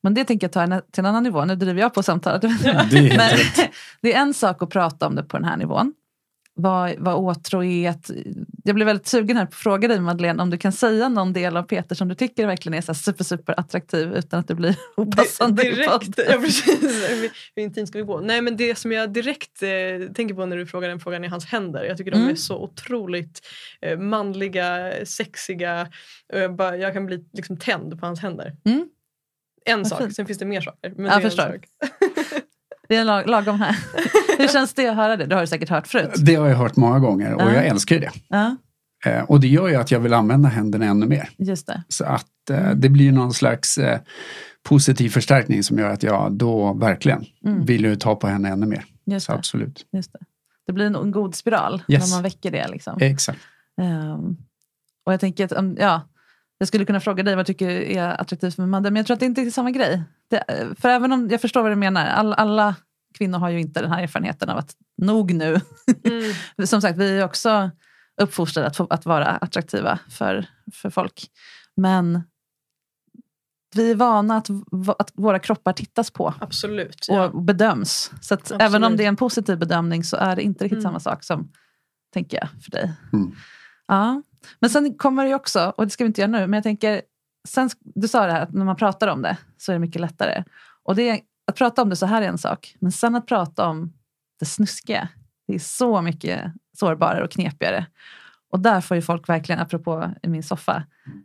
Men 0.00 0.14
det 0.14 0.24
tänker 0.24 0.44
jag 0.44 0.52
ta 0.52 0.80
till 0.80 1.00
en 1.00 1.06
annan 1.06 1.22
nivå. 1.22 1.44
Nu 1.44 1.56
driver 1.56 1.80
jag 1.80 1.94
på 1.94 2.02
samtalet. 2.02 2.42
Det 2.42 2.48
är 2.48 3.16
Men 3.16 3.38
det 4.00 4.14
är 4.14 4.20
en 4.20 4.34
sak 4.34 4.62
att 4.62 4.70
prata 4.70 5.06
om 5.06 5.14
det 5.14 5.22
på 5.22 5.36
den 5.36 5.44
här 5.44 5.56
nivån. 5.56 5.94
Vad, 6.54 6.94
vad 6.98 7.14
åtråhet... 7.14 8.10
Jag 8.64 8.74
blev 8.74 8.86
väldigt 8.86 9.06
sugen 9.06 9.36
här 9.36 9.44
på 9.44 9.48
att 9.48 9.54
fråga 9.54 9.88
dig 9.88 10.00
Madeleine 10.00 10.42
om 10.42 10.50
du 10.50 10.58
kan 10.58 10.72
säga 10.72 11.08
någon 11.08 11.32
del 11.32 11.56
av 11.56 11.62
Peter 11.62 11.94
som 11.94 12.08
du 12.08 12.14
tycker 12.14 12.46
verkligen 12.46 12.78
är 12.78 12.80
så 12.82 12.94
super, 12.94 13.24
super 13.24 13.60
attraktiv 13.60 14.12
utan 14.12 14.40
att 14.40 14.48
det 14.48 14.54
blir 14.54 14.76
opassande 14.96 15.62
direkt, 15.62 16.18
ja, 16.28 16.38
precis. 16.40 16.82
Hur, 17.10 17.30
intimt 17.62 17.88
ska 17.88 17.98
vi 17.98 18.04
gå? 18.04 18.20
Nej 18.20 18.42
men 18.42 18.56
det 18.56 18.78
som 18.78 18.92
jag 18.92 19.12
direkt 19.12 19.62
eh, 19.62 20.12
tänker 20.14 20.34
på 20.34 20.46
när 20.46 20.56
du 20.56 20.66
frågar 20.66 20.88
den 20.88 21.00
frågan 21.00 21.24
är 21.24 21.28
hans 21.28 21.44
händer. 21.46 21.84
Jag 21.84 21.96
tycker 21.96 22.10
de 22.10 22.16
Mm. 22.18 22.30
är 22.30 22.34
så 22.36 22.58
otroligt 22.62 23.40
eh, 23.80 23.98
manliga, 23.98 24.92
sexiga. 25.04 25.88
Jag, 26.32 26.56
bara, 26.56 26.76
jag 26.76 26.92
kan 26.92 27.06
bli 27.06 27.24
liksom 27.32 27.56
tänd 27.58 28.00
på 28.00 28.06
hans 28.06 28.20
händer. 28.20 28.56
Mm. 28.64 28.86
En 29.64 29.78
Vad 29.78 29.88
sak, 29.88 29.98
fint. 30.00 30.14
sen 30.16 30.26
finns 30.26 30.38
det 30.38 30.44
mer 30.44 30.60
saker. 30.60 30.92
Men 30.96 31.04
Jag 31.04 31.16
är 31.16 31.20
förstår. 31.20 31.60
Det 32.92 32.96
är 32.96 33.04
lag, 33.04 33.28
lagom 33.28 33.60
här. 33.60 33.76
Hur 34.38 34.48
känns 34.48 34.74
det 34.74 34.88
att 34.88 34.96
höra 34.96 35.16
det? 35.16 35.26
Det 35.26 35.34
har 35.34 35.40
du 35.40 35.46
säkert 35.46 35.68
hört 35.68 35.86
förut. 35.86 36.10
Det 36.16 36.34
har 36.34 36.48
jag 36.48 36.56
hört 36.56 36.76
många 36.76 36.98
gånger 36.98 37.34
och 37.34 37.42
Ja. 37.42 37.52
jag 37.54 37.66
älskar 37.66 38.00
det. 38.00 38.10
Eh, 39.10 39.22
Och 39.22 39.40
det 39.40 39.48
gör 39.48 39.68
ju 39.68 39.74
att 39.74 39.90
jag 39.90 40.00
vill 40.00 40.14
använda 40.14 40.48
händerna 40.48 40.84
ännu 40.86 41.06
mer. 41.06 41.28
just 41.38 41.66
det. 41.66 41.82
Så 41.88 42.04
att 42.04 42.50
eh, 42.50 42.70
det 42.70 42.88
blir 42.88 43.12
någon 43.12 43.34
slags 43.34 43.78
eh, 43.78 44.00
positiv 44.68 45.08
förstärkning 45.10 45.62
som 45.62 45.78
gör 45.78 45.90
att 45.90 46.02
jag 46.02 46.32
då 46.32 46.72
verkligen 46.72 47.24
Mm. 47.46 47.64
vill 47.64 47.84
ju 47.84 47.96
ta 47.96 48.14
på 48.16 48.26
henne 48.26 48.48
ännu 48.48 48.66
mer. 48.66 48.84
Just 49.06 49.26
Så 49.26 49.32
det. 49.32 49.38
absolut. 49.38 49.86
Just 49.92 50.12
det. 50.12 50.18
det 50.66 50.72
blir 50.72 50.86
en, 50.86 51.10
god 51.10 51.34
spiral 51.34 51.82
Yes. 51.88 52.08
när 52.10 52.16
man 52.16 52.22
väcker 52.22 52.50
det. 52.50 52.68
Liksom. 52.68 52.98
Exakt. 53.00 53.38
Ehm, 53.80 54.36
och 55.06 55.12
jag 55.12 55.20
tänker 55.20 55.44
att, 55.44 55.52
um, 55.52 55.76
ja, 55.80 56.00
jag 56.62 56.68
skulle 56.68 56.84
kunna 56.84 57.00
fråga 57.00 57.22
dig 57.22 57.36
vad 57.36 57.46
du 57.46 57.52
tycker 57.52 57.70
är 57.70 58.20
attraktivt 58.20 58.58
med 58.58 58.68
Madde, 58.68 58.90
men 58.90 58.96
jag 58.96 59.06
tror 59.06 59.14
att 59.14 59.20
det 59.20 59.26
inte 59.26 59.42
är 59.42 59.50
samma 59.50 59.70
grej. 59.70 60.02
Det, 60.30 60.44
för 60.78 60.88
även 60.88 61.12
om 61.12 61.28
jag 61.30 61.40
förstår 61.40 61.62
vad 61.62 61.72
du 61.72 61.76
menar, 61.76 62.06
all, 62.06 62.32
alla 62.32 62.74
kvinnor 63.18 63.38
har 63.38 63.48
ju 63.50 63.60
inte 63.60 63.82
den 63.82 63.92
här 63.92 64.02
erfarenheten 64.02 64.48
av 64.48 64.58
att 64.58 64.76
nog 64.96 65.34
nu. 65.34 65.60
Mm. 66.04 66.32
Som 66.66 66.80
sagt, 66.80 66.98
vi 66.98 67.18
är 67.18 67.24
också 67.24 67.70
uppfostrade 68.20 68.68
att, 68.68 68.76
få, 68.76 68.86
att 68.90 69.06
vara 69.06 69.26
attraktiva 69.26 69.98
för, 70.10 70.46
för 70.72 70.90
folk. 70.90 71.26
Men 71.76 72.22
vi 73.74 73.90
är 73.90 73.94
vana 73.94 74.36
att, 74.36 74.48
att 74.98 75.10
våra 75.14 75.38
kroppar 75.38 75.72
tittas 75.72 76.10
på 76.10 76.34
Absolut. 76.40 77.06
Ja. 77.08 77.28
och 77.28 77.42
bedöms. 77.42 78.10
Så 78.20 78.36
även 78.58 78.84
om 78.84 78.96
det 78.96 79.04
är 79.04 79.08
en 79.08 79.16
positiv 79.16 79.58
bedömning 79.58 80.04
så 80.04 80.16
är 80.16 80.36
det 80.36 80.42
inte 80.42 80.64
riktigt 80.64 80.78
Mm. 80.78 80.82
samma 80.82 81.00
sak 81.00 81.24
som, 81.24 81.52
tänker 82.12 82.36
jag, 82.36 82.48
för 82.62 82.70
dig. 82.70 82.92
Mm. 83.12 83.32
Ja. 83.86 84.22
Men 84.60 84.70
sen 84.70 84.94
kommer 84.94 85.22
det 85.22 85.28
ju 85.28 85.34
också, 85.34 85.72
och 85.76 85.84
det 85.84 85.90
ska 85.90 86.04
vi 86.04 86.08
inte 86.08 86.20
göra 86.20 86.30
nu, 86.30 86.46
men 86.46 86.52
jag 86.52 86.62
tänker, 86.62 87.02
sen, 87.48 87.70
du 87.80 88.08
sa 88.08 88.26
det 88.26 88.32
här 88.32 88.42
att 88.42 88.52
när 88.52 88.64
man 88.64 88.76
pratar 88.76 89.08
om 89.08 89.22
det 89.22 89.36
så 89.56 89.72
är 89.72 89.74
det 89.74 89.80
mycket 89.80 90.00
lättare. 90.00 90.44
Och 90.82 90.94
det 90.94 91.20
att 91.46 91.56
prata 91.56 91.82
om 91.82 91.88
det 91.88 91.96
så 91.96 92.06
här 92.06 92.22
är 92.22 92.26
en 92.26 92.38
sak, 92.38 92.76
men 92.80 92.92
sen 92.92 93.14
att 93.14 93.26
prata 93.26 93.68
om 93.68 93.92
det 94.38 94.46
snuskiga, 94.46 95.08
det 95.48 95.54
är 95.54 95.58
så 95.58 96.02
mycket 96.02 96.52
sårbarare 96.78 97.24
och 97.24 97.30
knepigare. 97.30 97.86
Och 98.52 98.60
där 98.60 98.80
får 98.80 98.94
ju 98.94 99.02
folk 99.02 99.28
verkligen, 99.28 99.60
apropå 99.60 100.10
i 100.22 100.28
min 100.28 100.42
soffa, 100.42 100.84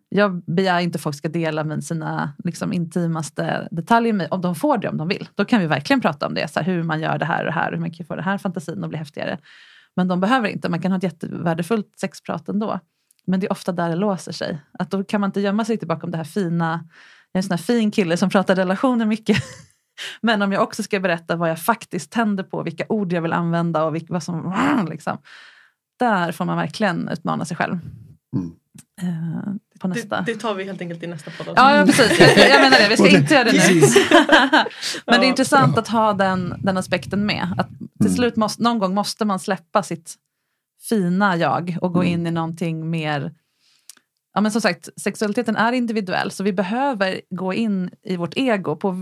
jag 0.09 0.43
begär 0.45 0.79
inte 0.79 0.95
att 0.95 1.01
folk 1.01 1.15
ska 1.15 1.29
dela 1.29 1.63
med 1.63 1.83
sina 1.83 2.33
liksom, 2.43 2.73
intimaste 2.73 3.67
detaljer 3.71 4.13
med, 4.13 4.27
om 4.31 4.41
de 4.41 4.55
får 4.55 4.77
det 4.77 4.89
om 4.89 4.97
de 4.97 5.07
vill. 5.07 5.29
Då 5.35 5.45
kan 5.45 5.59
vi 5.59 5.67
verkligen 5.67 6.01
prata 6.01 6.27
om 6.27 6.33
det, 6.33 6.47
så 6.47 6.59
här, 6.59 6.65
hur 6.65 6.83
man 6.83 6.99
gör 6.99 7.17
det 7.17 7.25
här 7.25 7.39
och 7.39 7.45
det 7.45 7.51
här, 7.51 7.71
hur 7.71 7.79
man 7.79 7.91
kan 7.91 8.05
få 8.05 8.15
den 8.15 8.23
här 8.23 8.37
fantasin 8.37 8.83
att 8.83 8.89
bli 8.89 8.97
häftigare. 8.97 9.39
Men 9.95 10.07
de 10.07 10.19
behöver 10.19 10.47
inte, 10.47 10.69
man 10.69 10.81
kan 10.81 10.91
ha 10.91 10.97
ett 10.97 11.03
jättevärdefullt 11.03 11.99
sexprat 11.99 12.49
ändå. 12.49 12.79
Men 13.27 13.39
det 13.39 13.47
är 13.47 13.51
ofta 13.51 13.71
där 13.71 13.89
det 13.89 13.95
låser 13.95 14.31
sig. 14.31 14.57
Att 14.79 14.91
då 14.91 15.03
kan 15.03 15.21
man 15.21 15.27
inte 15.27 15.41
gömma 15.41 15.65
sig 15.65 15.77
tillbaka 15.77 16.05
om 16.05 16.11
det 16.11 16.17
här 16.17 16.23
fina, 16.23 16.83
jag 17.31 17.39
är 17.39 17.39
en 17.39 17.43
sån 17.43 17.51
här 17.51 17.57
fin 17.63 17.91
kille 17.91 18.17
som 18.17 18.29
pratar 18.29 18.55
relationer 18.55 19.05
mycket. 19.05 19.37
Men 20.21 20.41
om 20.41 20.51
jag 20.51 20.63
också 20.63 20.83
ska 20.83 20.99
berätta 20.99 21.35
vad 21.35 21.49
jag 21.49 21.59
faktiskt 21.59 22.11
tänder 22.11 22.43
på, 22.43 22.63
vilka 22.63 22.85
ord 22.89 23.13
jag 23.13 23.21
vill 23.21 23.33
använda 23.33 23.83
och 23.83 23.95
vilka, 23.95 24.13
vad 24.13 24.23
som... 24.23 24.87
Liksom, 24.89 25.17
där 25.99 26.31
får 26.31 26.45
man 26.45 26.57
verkligen 26.57 27.09
utmana 27.09 27.45
sig 27.45 27.57
själv. 27.57 27.79
Mm. 28.35 28.51
Eh, 29.01 29.53
på 29.79 29.87
nästa. 29.87 30.21
Det, 30.21 30.33
det 30.33 30.39
tar 30.39 30.53
vi 30.53 30.63
helt 30.63 30.81
enkelt 30.81 31.03
i 31.03 31.07
nästa 31.07 31.31
podd. 31.31 31.53
Ja, 31.55 31.75
ja 31.77 31.85
precis. 31.85 32.19
Jag, 32.19 32.49
jag 32.49 32.61
menar 32.61 32.77
det. 32.77 32.87
Vi 32.89 32.97
ska 32.97 33.07
inte 33.17 33.33
göra 33.33 33.43
det 33.43 33.51
nu. 33.73 33.81
Men 35.05 35.19
det 35.19 35.25
är 35.25 35.29
intressant 35.29 35.77
att 35.77 35.87
ha 35.87 36.13
den, 36.13 36.53
den 36.57 36.77
aspekten 36.77 37.25
med. 37.25 37.55
Att 37.57 37.67
till 37.69 37.87
Mm. 38.07 38.15
slut 38.15 38.35
måste, 38.35 38.63
någon 38.63 38.79
gång 38.79 38.93
måste 38.93 39.25
man 39.25 39.39
släppa 39.39 39.83
sitt 39.83 40.15
fina 40.89 41.37
jag 41.37 41.77
och 41.81 41.93
gå 41.93 42.01
Mm. 42.01 42.13
in 42.13 42.27
i 42.27 42.31
någonting 42.31 42.89
mer... 42.89 43.33
Ja, 44.33 44.41
men 44.41 44.51
som 44.51 44.61
sagt, 44.61 44.89
sexualiteten 45.01 45.55
är 45.55 45.71
individuell 45.73 46.31
så 46.31 46.43
vi 46.43 46.53
behöver 46.53 47.21
gå 47.29 47.53
in 47.53 47.89
i 48.03 48.17
vårt 48.17 48.37
ego, 48.37 48.75
på, 48.75 48.95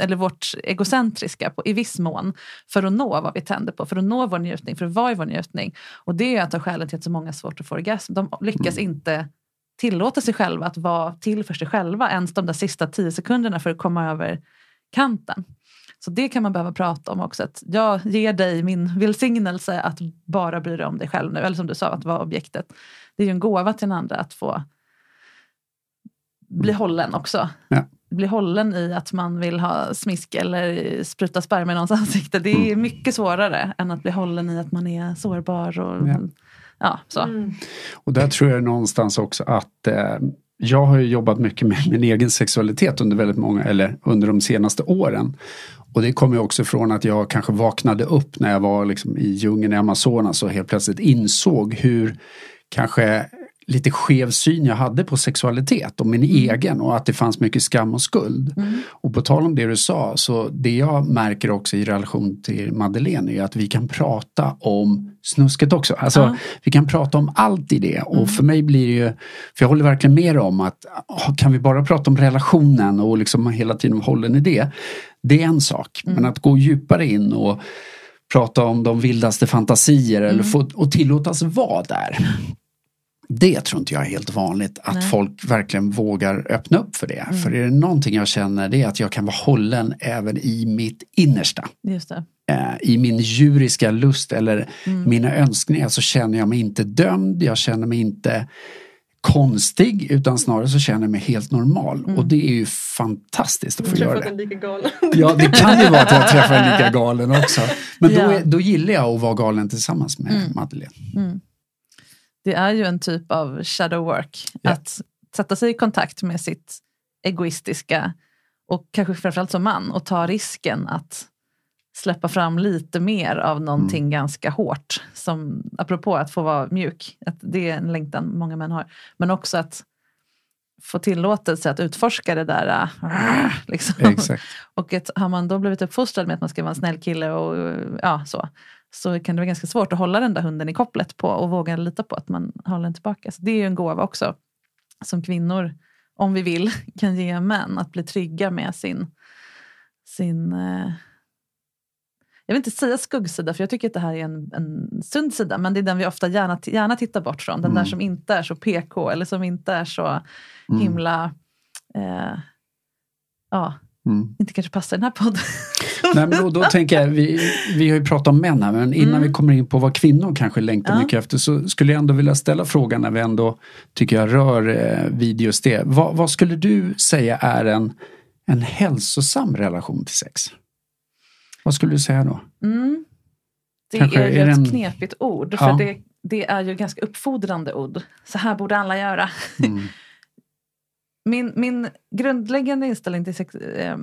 eller 0.00 0.16
vårt 0.16 0.54
egocentriska 0.64 1.50
på, 1.50 1.62
i 1.64 1.72
viss 1.72 1.98
mån 1.98 2.34
för 2.72 2.82
att 2.82 2.92
nå 2.92 3.20
vad 3.20 3.34
vi 3.34 3.40
tänder 3.40 3.72
på, 3.72 3.86
för 3.86 3.96
att 3.96 4.04
nå 4.04 4.26
vår 4.26 4.38
njutning, 4.38 4.76
för 4.76 4.86
att 4.86 4.92
vara 4.92 5.12
i 5.12 5.14
vår 5.14 5.26
njutning. 5.26 5.74
Och 6.04 6.14
det 6.14 6.36
är 6.36 6.42
ett 6.42 6.54
av 6.54 6.60
skälen 6.60 6.88
till 6.88 6.98
att 6.98 7.04
så 7.04 7.10
många 7.10 7.26
har 7.26 7.32
svårt 7.32 7.60
att 7.60 7.66
få 7.66 7.74
orgasm. 7.74 8.14
De 8.14 8.28
lyckas 8.40 8.78
inte 8.78 9.28
tillåta 9.76 10.20
sig 10.20 10.34
själva 10.34 10.66
att 10.66 10.76
vara 10.76 11.12
till 11.12 11.44
för 11.44 11.54
sig 11.54 11.66
själva 11.66 12.10
ens 12.10 12.34
de 12.34 12.46
där 12.46 12.52
sista 12.52 12.86
tio 12.86 13.12
sekunderna 13.12 13.60
för 13.60 13.70
att 13.70 13.78
komma 13.78 14.10
över 14.10 14.40
kanten. 14.92 15.44
Så 16.06 16.10
det 16.10 16.28
kan 16.28 16.42
man 16.42 16.52
behöva 16.52 16.72
prata 16.72 17.12
om 17.12 17.20
också. 17.20 17.42
Att 17.42 17.62
jag 17.66 18.00
ger 18.06 18.32
dig 18.32 18.62
min 18.62 18.98
välsignelse 18.98 19.80
att 19.80 19.98
bara 20.24 20.60
bry 20.60 20.76
dig 20.76 20.86
om 20.86 20.98
dig 20.98 21.08
själv 21.08 21.32
nu. 21.32 21.40
Eller 21.40 21.56
som 21.56 21.66
du 21.66 21.74
sa, 21.74 21.88
att 21.88 22.04
vara 22.04 22.22
objektet. 22.22 22.72
Det 23.16 23.22
är 23.22 23.26
ju 23.26 23.30
en 23.30 23.38
gåva 23.38 23.72
till 23.72 23.88
den 23.88 23.98
andra 23.98 24.16
att 24.16 24.34
få 24.34 24.62
bli 26.48 26.72
hållen 26.72 27.14
också. 27.14 27.48
Ja. 27.68 27.84
Bli 28.10 28.26
hållen 28.26 28.74
i 28.74 28.92
att 28.92 29.12
man 29.12 29.40
vill 29.40 29.60
ha 29.60 29.94
smisk 29.94 30.34
eller 30.34 31.02
spruta 31.02 31.42
sperma 31.42 31.72
i 31.72 31.74
någons 31.74 31.90
ansikte. 31.90 32.38
Det 32.38 32.70
är 32.70 32.76
mycket 32.76 33.14
svårare 33.14 33.74
än 33.78 33.90
att 33.90 34.02
bli 34.02 34.10
hållen 34.10 34.50
i 34.50 34.58
att 34.58 34.72
man 34.72 34.86
är 34.86 35.14
sårbar. 35.14 35.80
Och, 35.80 36.08
Ja. 36.08 36.20
ja. 36.78 37.00
så. 37.08 37.20
Mm. 37.20 37.52
Och 37.94 38.12
där 38.12 38.28
tror 38.28 38.50
jag 38.50 38.62
någonstans 38.64 39.18
också 39.18 39.44
att 39.44 39.86
eh, 39.86 40.18
jag 40.56 40.86
har 40.86 40.98
ju 40.98 41.06
jobbat 41.06 41.38
mycket 41.38 41.68
med 41.68 41.78
min 41.90 42.04
egen 42.04 42.30
sexualitet 42.30 43.00
under 43.00 43.16
väldigt 43.16 43.36
många, 43.36 43.64
eller 43.64 43.98
under 44.02 44.26
de 44.26 44.40
senaste 44.40 44.82
åren. 44.82 45.36
Och 45.96 46.02
det 46.02 46.12
kommer 46.12 46.38
också 46.38 46.64
från 46.64 46.92
att 46.92 47.04
jag 47.04 47.30
kanske 47.30 47.52
vaknade 47.52 48.04
upp 48.04 48.40
när 48.40 48.52
jag 48.52 48.60
var 48.60 48.84
liksom 48.84 49.18
i 49.18 49.28
djungeln 49.28 49.72
i 49.72 49.76
Amazonas 49.76 50.42
och 50.42 50.50
helt 50.50 50.68
plötsligt 50.68 50.98
insåg 50.98 51.74
hur 51.74 52.16
kanske 52.68 53.26
lite 53.66 53.90
skev 53.90 54.30
syn 54.30 54.64
jag 54.64 54.76
hade 54.76 55.04
på 55.04 55.16
sexualitet 55.16 56.00
och 56.00 56.06
min 56.06 56.22
egen 56.22 56.80
och 56.80 56.96
att 56.96 57.06
det 57.06 57.12
fanns 57.12 57.40
mycket 57.40 57.62
skam 57.62 57.94
och 57.94 58.02
skuld. 58.02 58.54
Mm. 58.56 58.72
Och 58.90 59.14
på 59.14 59.20
tal 59.20 59.42
om 59.42 59.54
det 59.54 59.66
du 59.66 59.76
sa, 59.76 60.12
så 60.16 60.48
det 60.48 60.76
jag 60.76 61.08
märker 61.08 61.50
också 61.50 61.76
i 61.76 61.84
relation 61.84 62.42
till 62.42 62.72
Madeleine 62.72 63.32
är 63.32 63.42
att 63.42 63.56
vi 63.56 63.66
kan 63.66 63.88
prata 63.88 64.56
om 64.60 65.16
snusket 65.22 65.72
också. 65.72 65.94
Alltså 65.94 66.20
Ja. 66.20 66.36
vi 66.64 66.70
kan 66.70 66.86
prata 66.86 67.18
om 67.18 67.32
allt 67.34 67.72
i 67.72 67.78
det 67.78 68.00
och 68.00 68.16
Mm. 68.16 68.26
för 68.28 68.42
mig 68.42 68.62
blir 68.62 68.86
det 68.86 68.92
ju, 68.92 69.06
för 69.58 69.64
jag 69.64 69.68
håller 69.68 69.84
verkligen 69.84 70.14
med 70.14 70.38
om 70.38 70.60
att 70.60 70.78
ah, 71.08 71.34
kan 71.36 71.52
vi 71.52 71.58
bara 71.58 71.84
prata 71.84 72.10
om 72.10 72.16
relationen 72.16 73.00
och 73.00 73.18
liksom 73.18 73.46
hela 73.50 73.74
tiden 73.74 74.00
hålla 74.00 74.26
i 74.26 74.40
det. 74.40 74.68
Det 75.22 75.42
är 75.42 75.46
en 75.46 75.60
sak, 75.60 76.02
Mm. 76.06 76.14
men 76.14 76.24
att 76.30 76.38
gå 76.38 76.58
djupare 76.58 77.06
in 77.06 77.32
och 77.32 77.60
prata 78.32 78.64
om 78.64 78.82
de 78.82 79.00
vildaste 79.00 79.46
fantasier 79.46 80.22
eller 80.22 80.32
Mm. 80.40 80.44
få, 80.44 80.68
och 80.74 80.92
tillåtas 80.92 81.42
vara 81.42 81.82
där. 81.82 82.18
Det 83.28 83.60
tror 83.60 83.78
inte 83.80 83.94
jag 83.94 84.06
är 84.06 84.10
helt 84.10 84.34
vanligt 84.34 84.78
att 84.82 84.94
Nej. 84.94 85.10
folk 85.10 85.44
verkligen 85.50 85.90
vågar 85.90 86.52
öppna 86.52 86.78
upp 86.78 86.96
för 86.96 87.06
det. 87.06 87.26
För 87.44 87.54
är 87.54 87.64
det 87.64 87.70
någonting 87.70 88.14
jag 88.14 88.28
känner 88.28 88.68
det 88.68 88.82
är 88.82 88.88
att 88.88 89.00
jag 89.00 89.12
kan 89.12 89.24
vara 89.26 89.36
hållen 89.36 89.94
även 90.00 90.36
i 90.38 90.66
mitt 90.66 91.02
innersta. 91.16 91.68
Just 91.88 92.08
det. 92.08 92.24
Eh, 92.52 92.74
I 92.80 92.98
min 92.98 93.16
djuriska 93.18 93.90
lust 93.90 94.32
eller 94.32 94.68
Mm. 94.86 95.10
mina 95.10 95.34
önskningar 95.34 95.88
så 95.88 96.00
känner 96.00 96.38
jag 96.38 96.48
mig 96.48 96.60
inte 96.60 96.84
dömd, 96.84 97.42
jag 97.42 97.56
känner 97.56 97.86
mig 97.86 98.00
inte 98.00 98.48
konstig 99.20 100.10
utan 100.10 100.38
snarare 100.38 100.68
så 100.68 100.78
känner 100.78 101.00
jag 101.00 101.10
mig 101.10 101.20
helt 101.20 101.50
normal. 101.50 101.98
Mm. 102.04 102.18
Och 102.18 102.26
det 102.26 102.48
är 102.48 102.54
ju 102.54 102.66
fantastiskt 102.66 103.80
att 103.80 103.88
få 103.88 103.96
göra 103.96 104.20
det. 104.20 104.28
en 104.28 104.36
lika 104.36 104.54
galen. 104.54 104.90
Ja, 105.14 105.34
det 105.34 105.46
kan 105.48 105.80
ju 105.80 105.88
vara 105.90 106.02
att 106.02 106.10
jag 106.10 106.28
träffar 106.28 106.54
en 106.54 106.72
lika 106.72 106.90
galen 106.98 107.30
också. 107.30 107.60
Men 108.00 108.10
då, 108.10 108.16
Ja. 108.20 108.32
är, 108.32 108.44
då 108.44 108.60
gillar 108.60 108.92
jag 108.94 109.04
att 109.14 109.20
vara 109.20 109.34
galen 109.34 109.68
tillsammans 109.68 110.18
med 110.18 110.32
Mm. 110.32 110.52
Madeleine. 110.54 110.92
Mm. 111.16 111.40
Det 112.44 112.54
är 112.54 112.72
ju 112.72 112.84
en 112.84 112.98
typ 112.98 113.32
av 113.32 113.64
shadow 113.64 114.04
work. 114.04 114.44
Ja. 114.62 114.70
Att 114.70 115.00
sätta 115.36 115.56
sig 115.56 115.70
i 115.70 115.74
kontakt 115.74 116.22
med 116.22 116.40
sitt 116.40 116.78
egoistiska 117.26 118.12
och 118.68 118.88
kanske 118.90 119.14
framförallt 119.14 119.50
som 119.50 119.62
man 119.62 119.90
och 119.90 120.04
ta 120.04 120.26
risken 120.26 120.88
att 120.88 121.24
släppa 121.96 122.28
fram 122.28 122.58
lite 122.58 123.00
mer 123.00 123.36
av 123.36 123.60
någonting 123.60 123.98
Mm. 123.98 124.10
ganska 124.10 124.50
hårt. 124.50 125.02
Som, 125.14 125.62
apropå 125.78 126.16
att 126.16 126.30
få 126.30 126.42
vara 126.42 126.68
mjuk, 126.70 127.16
att 127.26 127.36
det 127.40 127.70
är 127.70 127.76
en 127.76 127.92
längtan 127.92 128.38
många 128.38 128.56
män 128.56 128.70
har. 128.70 128.86
Men 129.16 129.30
också 129.30 129.58
att 129.58 129.84
få 130.82 130.98
tillåtelse 130.98 131.70
att 131.70 131.80
utforska 131.80 132.34
det 132.34 132.44
där. 132.44 132.90
äh, 133.02 133.52
liksom. 133.66 134.06
Exakt. 134.06 134.42
Och 134.74 134.92
att 134.94 135.10
har 135.14 135.28
man 135.28 135.48
då 135.48 135.58
blivit 135.58 135.82
uppfostrad 135.82 136.26
med 136.26 136.34
att 136.34 136.40
man 136.40 136.48
ska 136.48 136.62
vara 136.62 136.70
en 136.70 136.74
snäll 136.76 137.00
kille 137.00 137.30
och 137.30 137.74
ja, 138.02 138.24
så, 138.26 138.48
så 138.94 139.20
kan 139.20 139.36
det 139.36 139.40
vara 139.40 139.46
ganska 139.46 139.66
svårt 139.66 139.92
att 139.92 139.98
hålla 139.98 140.20
den 140.20 140.34
där 140.34 140.42
hunden 140.42 140.68
i 140.68 140.74
kopplet 140.74 141.16
på 141.16 141.28
och 141.28 141.50
våga 141.50 141.76
lita 141.76 142.02
på 142.02 142.16
att 142.16 142.28
man 142.28 142.52
håller 142.64 142.82
den 142.82 142.94
tillbaka. 142.94 143.30
Så 143.30 143.42
det 143.42 143.50
är 143.50 143.56
ju 143.56 143.66
en 143.66 143.74
gåva 143.74 144.02
också 144.02 144.34
som 145.04 145.22
kvinnor, 145.22 145.74
om 146.16 146.32
vi 146.32 146.42
vill, 146.42 146.70
kan 147.00 147.16
ge 147.16 147.40
män. 147.40 147.78
Att 147.78 147.92
bli 147.92 148.02
trygga 148.02 148.50
med 148.50 148.74
sin, 148.74 149.06
sin 150.04 150.52
eh, 150.52 150.90
jag 152.46 152.54
vill 152.54 152.60
inte 152.60 152.70
säga 152.70 152.98
skuggsida 152.98 153.54
för 153.54 153.62
jag 153.62 153.70
tycker 153.70 153.88
att 153.88 153.94
det 153.94 154.00
här 154.00 154.14
är 154.14 154.24
en, 154.24 154.50
en 154.52 155.02
sund 155.02 155.34
sida 155.34 155.58
men 155.58 155.74
det 155.74 155.80
är 155.80 155.82
den 155.82 155.98
vi 155.98 156.06
ofta 156.06 156.28
gärna, 156.28 156.58
gärna 156.66 156.96
tittar 156.96 157.20
bort 157.20 157.42
från. 157.42 157.62
Den 157.62 157.70
mm. 157.70 157.82
där 157.82 157.90
som 157.90 158.00
inte 158.00 158.34
är 158.34 158.42
så 158.42 158.56
PK 158.56 159.10
eller 159.10 159.24
som 159.24 159.42
inte 159.42 159.72
är 159.72 159.84
så 159.84 160.06
mm. 160.68 160.80
himla 160.80 161.34
eh, 161.94 162.38
ja, 163.50 163.74
mm. 164.06 164.36
inte 164.38 164.52
kanske 164.52 164.72
passar 164.72 164.96
den 164.96 165.04
här 165.04 165.10
podden. 165.10 165.42
Nej, 166.14 166.26
men 166.26 166.42
då, 166.42 166.50
då 166.50 166.62
tänker 166.64 167.00
jag, 167.00 167.08
vi, 167.08 167.40
vi 167.76 167.90
har 167.90 167.96
ju 167.96 168.04
pratat 168.04 168.28
om 168.28 168.40
män 168.40 168.62
här, 168.62 168.72
men 168.72 168.94
innan 168.94 169.14
mm. 169.14 169.22
vi 169.22 169.32
kommer 169.32 169.52
in 169.52 169.66
på 169.66 169.78
vad 169.78 169.94
kvinnor 169.94 170.34
kanske 170.34 170.60
längtar 170.60 170.94
ja. 170.94 171.00
mycket 171.00 171.18
efter 171.18 171.38
så 171.38 171.68
skulle 171.68 171.92
jag 171.92 171.98
ändå 171.98 172.14
vilja 172.14 172.34
ställa 172.34 172.64
frågan 172.64 173.00
när 173.00 173.10
vi 173.10 173.20
ändå 173.20 173.58
tycker 173.94 174.16
jag 174.16 174.34
rör 174.34 174.68
eh, 174.68 175.18
vid 175.18 175.40
just 175.40 175.64
det. 175.64 175.82
Vad, 175.84 176.16
vad, 176.16 176.30
skulle 176.30 176.56
du 176.56 176.94
säga 176.94 177.36
är 177.36 177.64
en, 177.64 177.92
en 178.46 178.62
hälsosam 178.62 179.56
relation 179.56 180.04
till 180.04 180.16
sex? 180.16 180.42
Vad 181.66 181.74
skulle 181.74 181.92
du 181.92 181.98
säga 181.98 182.24
då? 182.24 182.40
Mm. 182.62 183.04
Det 183.90 183.98
kanske 183.98 184.22
är 184.22 184.28
ju 184.28 184.38
är 184.38 184.48
ett 184.48 184.56
en... 184.56 184.64
knepigt 184.64 185.14
ord, 185.20 185.58
för 185.58 185.68
ja. 185.68 185.76
det, 185.78 185.98
det 186.22 186.46
är 186.46 186.62
ju 186.62 186.74
ganska 186.74 187.00
uppfordrande 187.00 187.74
ord. 187.74 188.00
Så 188.24 188.38
här 188.38 188.54
borde 188.54 188.76
alla 188.76 188.98
göra. 188.98 189.30
Mm. 189.64 189.82
min, 191.24 191.52
min 191.56 191.88
grundläggande 192.16 192.86
inställning 192.86 193.24
till 193.24 193.34
sex, 193.34 193.54
eh, 193.54 193.98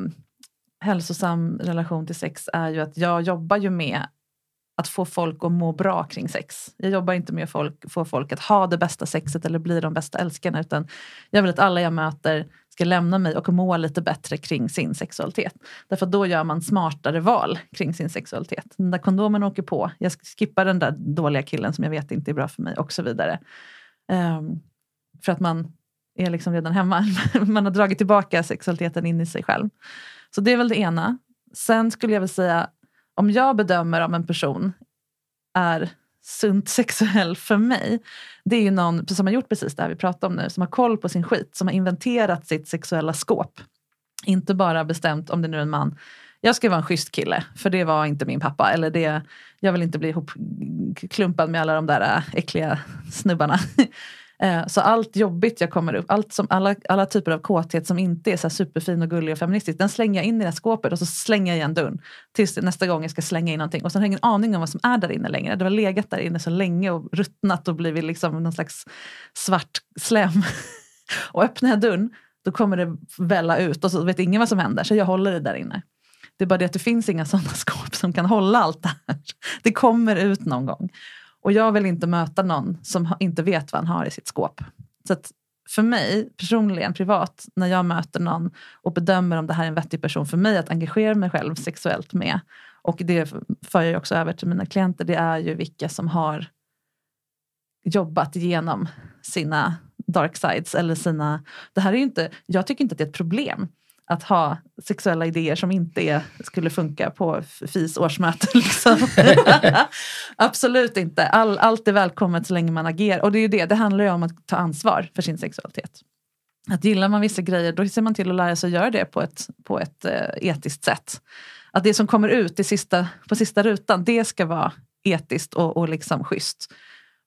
hälsosam 0.79 1.57
relation 1.57 2.05
till 2.05 2.15
sex 2.15 2.49
är 2.53 2.69
ju 2.69 2.79
att 2.79 2.97
jag 2.97 3.21
jobbar 3.21 3.57
ju 3.57 3.69
med 3.69 4.07
att 4.75 4.87
få 4.87 5.05
folk 5.05 5.43
att 5.43 5.51
må 5.51 5.71
bra 5.71 6.03
kring 6.03 6.29
sex. 6.29 6.73
Jag 6.77 6.91
jobbar 6.91 7.13
inte 7.13 7.33
med 7.33 7.43
att 7.43 7.49
folk, 7.49 7.91
få 7.91 8.05
folk 8.05 8.31
att 8.31 8.39
ha 8.39 8.67
det 8.67 8.77
bästa 8.77 9.05
sexet 9.05 9.45
eller 9.45 9.59
bli 9.59 9.79
de 9.79 9.93
bästa 9.93 10.17
älskarna 10.17 10.59
utan 10.59 10.87
jag 11.29 11.41
vill 11.41 11.51
att 11.51 11.59
alla 11.59 11.81
jag 11.81 11.93
möter 11.93 12.47
ska 12.69 12.85
lämna 12.85 13.17
mig 13.17 13.35
och 13.35 13.53
må 13.53 13.77
lite 13.77 14.01
bättre 14.01 14.37
kring 14.37 14.69
sin 14.69 14.95
sexualitet. 14.95 15.53
Därför 15.87 16.05
då 16.05 16.25
gör 16.25 16.43
man 16.43 16.61
smartare 16.61 17.19
val 17.19 17.59
kring 17.75 17.93
sin 17.93 18.09
sexualitet. 18.09 18.65
Den 18.77 18.91
där 18.91 18.99
kondomen 18.99 19.43
åker 19.43 19.63
på, 19.63 19.91
jag 19.97 20.11
skippar 20.39 20.65
den 20.65 20.79
där 20.79 20.91
dåliga 20.91 21.43
killen 21.43 21.73
som 21.73 21.83
jag 21.83 21.91
vet 21.91 22.11
inte 22.11 22.31
är 22.31 22.35
bra 22.35 22.47
för 22.47 22.61
mig 22.61 22.75
och 22.75 22.91
så 22.91 23.03
vidare. 23.03 23.39
Um, 24.11 24.61
för 25.25 25.31
att 25.31 25.39
man 25.39 25.73
är 26.15 26.29
liksom 26.29 26.53
redan 26.53 26.73
hemma. 26.73 27.05
man 27.47 27.65
har 27.65 27.71
dragit 27.71 27.97
tillbaka 27.97 28.43
sexualiteten 28.43 29.05
in 29.05 29.21
i 29.21 29.25
sig 29.25 29.43
själv. 29.43 29.69
Så 30.35 30.41
det 30.41 30.51
är 30.51 30.57
väl 30.57 30.69
det 30.69 30.77
ena. 30.77 31.17
Sen 31.53 31.91
skulle 31.91 32.13
jag 32.13 32.19
väl 32.19 32.29
säga, 32.29 32.69
om 33.15 33.31
jag 33.31 33.55
bedömer 33.55 34.01
om 34.01 34.13
en 34.13 34.27
person 34.27 34.73
är 35.53 35.89
sunt 36.21 36.69
sexuell 36.69 37.35
för 37.35 37.57
mig, 37.57 37.99
det 38.45 38.55
är 38.55 38.61
ju 38.61 38.71
någon 38.71 39.07
som 39.07 39.27
har 39.27 39.33
gjort 39.33 39.49
precis 39.49 39.75
det 39.75 39.81
här 39.81 39.89
vi 39.89 39.95
pratar 39.95 40.27
om 40.27 40.35
nu, 40.35 40.49
som 40.49 40.61
har 40.61 40.67
koll 40.67 40.97
på 40.97 41.09
sin 41.09 41.23
skit, 41.23 41.55
som 41.55 41.67
har 41.67 41.73
inventerat 41.73 42.47
sitt 42.47 42.67
sexuella 42.67 43.13
skåp. 43.13 43.61
Inte 44.25 44.55
bara 44.55 44.85
bestämt, 44.85 45.29
om 45.29 45.41
det 45.41 45.47
nu 45.47 45.57
är 45.57 45.61
en 45.61 45.69
man, 45.69 45.97
jag 46.45 46.55
ska 46.55 46.69
vara 46.69 46.77
en 46.79 46.85
schysst 46.85 47.11
kille, 47.11 47.43
för 47.55 47.69
det 47.69 47.83
var 47.83 48.05
inte 48.05 48.25
min 48.25 48.39
pappa. 48.39 48.71
Eller 48.71 48.89
det, 48.89 49.21
jag 49.59 49.71
vill 49.71 49.81
inte 49.81 49.99
bli 49.99 50.09
ihopklumpad 50.09 51.49
med 51.49 51.61
alla 51.61 51.75
de 51.75 51.85
där 51.85 52.01
äh, 52.01 52.35
äckliga 52.35 52.79
snubbarna. 53.11 53.59
Eh, 54.43 54.67
så 54.67 54.81
allt 54.81 55.15
jobbigt 55.15 55.61
jag 55.61 55.71
kommer 55.71 55.93
upp, 55.95 56.05
allt 56.07 56.33
som, 56.33 56.47
alla, 56.49 56.75
alla 56.89 57.05
typer 57.05 57.31
av 57.31 57.39
kåthet 57.39 57.87
som 57.87 57.99
inte 57.99 58.31
är 58.31 58.37
så 58.37 58.49
superfin 58.49 59.01
och 59.01 59.09
gullig 59.09 59.31
och 59.31 59.39
feministisk, 59.39 59.77
den 59.77 59.89
slänger 59.89 60.19
jag 60.19 60.27
in 60.27 60.35
i 60.35 60.39
det 60.39 60.45
här 60.45 60.51
skåpet 60.51 60.91
och 60.91 60.99
så 60.99 61.05
slänger 61.05 61.51
jag 61.51 61.57
igen 61.57 61.73
dörren. 61.73 62.01
Tills 62.31 62.57
nästa 62.57 62.87
gång 62.87 63.01
jag 63.01 63.11
ska 63.11 63.21
slänga 63.21 63.53
in 63.53 63.57
någonting. 63.57 63.83
Och 63.83 63.91
sen 63.91 64.01
har 64.01 64.05
jag 64.05 64.07
ingen 64.07 64.19
aning 64.21 64.55
om 64.55 64.59
vad 64.59 64.69
som 64.69 64.79
är 64.83 64.97
där 64.97 65.11
inne 65.11 65.29
längre. 65.29 65.55
Det 65.55 65.65
har 65.65 65.69
legat 65.69 66.09
där 66.09 66.17
inne 66.17 66.39
så 66.39 66.49
länge 66.49 66.91
och 66.91 67.09
ruttnat 67.11 67.67
och 67.67 67.75
blivit 67.75 68.03
liksom 68.03 68.43
någon 68.43 68.53
slags 68.53 68.85
svart 69.37 69.77
slem. 69.99 70.31
och 71.31 71.43
öppnar 71.43 71.69
jag 71.69 71.79
dörren, 71.79 72.09
då 72.45 72.51
kommer 72.51 72.77
det 72.77 72.97
välla 73.17 73.57
ut 73.57 73.83
och 73.83 73.91
så 73.91 74.03
vet 74.03 74.19
ingen 74.19 74.39
vad 74.39 74.49
som 74.49 74.59
händer. 74.59 74.83
Så 74.83 74.95
jag 74.95 75.05
håller 75.05 75.31
det 75.31 75.39
där 75.39 75.55
inne. 75.55 75.81
Det 76.37 76.43
är 76.43 76.47
bara 76.47 76.57
det 76.57 76.65
att 76.65 76.73
det 76.73 76.79
finns 76.79 77.09
inga 77.09 77.25
sådana 77.25 77.49
skåp 77.53 77.95
som 77.95 78.13
kan 78.13 78.25
hålla 78.25 78.59
allt 78.59 78.83
det 78.83 78.91
här. 79.07 79.17
Det 79.63 79.71
kommer 79.71 80.15
ut 80.15 80.45
någon 80.45 80.65
gång. 80.65 80.89
Och 81.43 81.51
jag 81.51 81.71
vill 81.71 81.85
inte 81.85 82.07
möta 82.07 82.43
någon 82.43 82.77
som 82.83 83.15
inte 83.19 83.43
vet 83.43 83.71
vad 83.71 83.79
han 83.79 83.97
har 83.97 84.05
i 84.05 84.11
sitt 84.11 84.27
skåp. 84.27 84.61
Så 85.07 85.15
för 85.69 85.81
mig 85.83 86.29
personligen, 86.37 86.93
privat, 86.93 87.45
när 87.55 87.67
jag 87.67 87.85
möter 87.85 88.19
någon 88.19 88.51
och 88.81 88.93
bedömer 88.93 89.37
om 89.37 89.47
det 89.47 89.53
här 89.53 89.63
är 89.63 89.67
en 89.67 89.75
vettig 89.75 90.01
person 90.01 90.25
för 90.25 90.37
mig 90.37 90.57
att 90.57 90.69
engagera 90.69 91.15
mig 91.15 91.29
själv 91.29 91.55
sexuellt 91.55 92.13
med. 92.13 92.39
Och 92.81 93.01
det 93.05 93.33
för 93.61 93.81
jag 93.81 93.97
också 93.97 94.15
över 94.15 94.33
till 94.33 94.47
mina 94.47 94.65
klienter, 94.65 95.05
det 95.05 95.15
är 95.15 95.37
ju 95.37 95.55
vilka 95.55 95.89
som 95.89 96.07
har 96.07 96.47
jobbat 97.83 98.35
igenom 98.35 98.87
sina 99.21 99.75
dark 100.07 100.37
sides 100.37 100.75
eller 100.75 100.95
sina... 100.95 101.43
Det 101.73 101.81
här 101.81 101.93
är 101.93 101.97
inte, 101.97 102.31
jag 102.45 102.67
tycker 102.67 102.83
inte 102.83 102.93
att 102.93 102.97
det 102.97 103.03
är 103.03 103.07
ett 103.07 103.13
problem 103.13 103.67
att 104.05 104.23
ha 104.23 104.57
sexuella 104.83 105.25
idéer 105.25 105.55
som 105.55 105.71
inte 105.71 106.01
är, 106.01 106.21
skulle 106.43 106.69
funka 106.69 107.09
på 107.09 107.43
FIS 107.67 107.97
årsmöte. 107.97 108.47
Liksom. 108.53 109.07
Absolut 110.35 110.97
inte. 110.97 111.27
All, 111.27 111.57
allt 111.57 111.87
är 111.87 111.91
välkommet 111.91 112.47
så 112.47 112.53
länge 112.53 112.71
man 112.71 112.85
agerar. 112.85 113.23
Och 113.23 113.31
det 113.31 113.39
är 113.39 113.41
ju 113.41 113.47
det, 113.47 113.65
det 113.65 113.75
handlar 113.75 114.03
ju 114.03 114.09
om 114.09 114.23
att 114.23 114.47
ta 114.47 114.55
ansvar 114.55 115.09
för 115.15 115.21
sin 115.21 115.37
sexualitet. 115.37 115.91
Att 116.69 116.83
gillar 116.83 117.09
man 117.09 117.21
vissa 117.21 117.41
grejer 117.41 117.73
då 117.73 117.87
ser 117.87 118.01
man 118.01 118.13
till 118.13 118.29
att 118.29 118.35
lära 118.35 118.55
sig 118.55 118.67
att 118.67 118.73
göra 118.73 118.91
det 118.91 119.05
på 119.05 119.21
ett, 119.21 119.47
på 119.63 119.79
ett 119.79 120.05
eh, 120.05 120.49
etiskt 120.49 120.83
sätt. 120.83 121.21
Att 121.71 121.83
det 121.83 121.93
som 121.93 122.07
kommer 122.07 122.29
ut 122.29 122.59
i 122.59 122.63
sista, 122.63 123.07
på 123.29 123.35
sista 123.35 123.63
rutan, 123.63 124.03
det 124.03 124.25
ska 124.25 124.45
vara 124.45 124.71
etiskt 125.03 125.53
och, 125.53 125.77
och 125.77 125.89
liksom 125.89 126.23
schysst. 126.23 126.73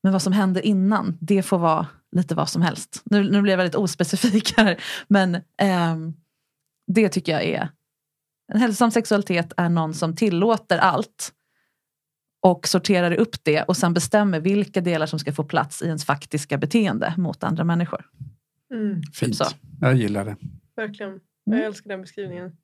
Men 0.03 0.13
vad 0.13 0.23
som 0.23 0.33
händer 0.33 0.67
innan, 0.67 1.19
det 1.21 1.43
får 1.43 1.59
vara 1.59 1.87
lite 2.17 2.35
vad 2.35 2.49
som 2.49 2.63
helst. 2.63 3.03
Nu, 3.05 3.31
nu 3.31 3.43
blir 3.43 3.53
jag 3.53 3.59
väldigt 3.59 3.75
ospecifik 3.75 4.55
här. 4.57 4.81
Men 5.09 5.37
ehm, 5.59 6.15
det 6.87 7.09
tycker 7.09 7.33
jag 7.33 7.45
är... 7.45 7.69
En 8.53 8.61
hälsosam 8.61 8.91
sexualitet 8.91 9.53
är 9.57 9.69
någon 9.69 9.95
som 9.95 10.17
tillåter 10.17 10.79
allt 10.79 11.33
och 12.43 12.69
sorterar 12.69 13.13
upp 13.13 13.45
det 13.45 13.63
och 13.63 13.77
sen 13.77 13.95
bestämmer 13.95 14.41
vilka 14.41 14.81
delar 14.81 15.07
som 15.07 15.19
ska 15.19 15.33
få 15.33 15.45
plats 15.45 15.83
i 15.83 15.87
ens 15.87 16.05
faktiska 16.05 16.59
beteende 16.59 17.15
mot 17.17 17.45
andra 17.45 17.65
människor. 17.65 18.07
Mm. 18.71 19.03
Fint. 19.15 19.37
Så. 19.37 19.45
Jag 19.81 19.95
gillar 19.95 20.25
det. 20.25 20.37
Verkligen. 20.77 21.21
Jag 21.45 21.55
mm. 21.55 21.67
älskar 21.67 21.91
den 21.91 22.01
beskrivningen. 22.01 22.57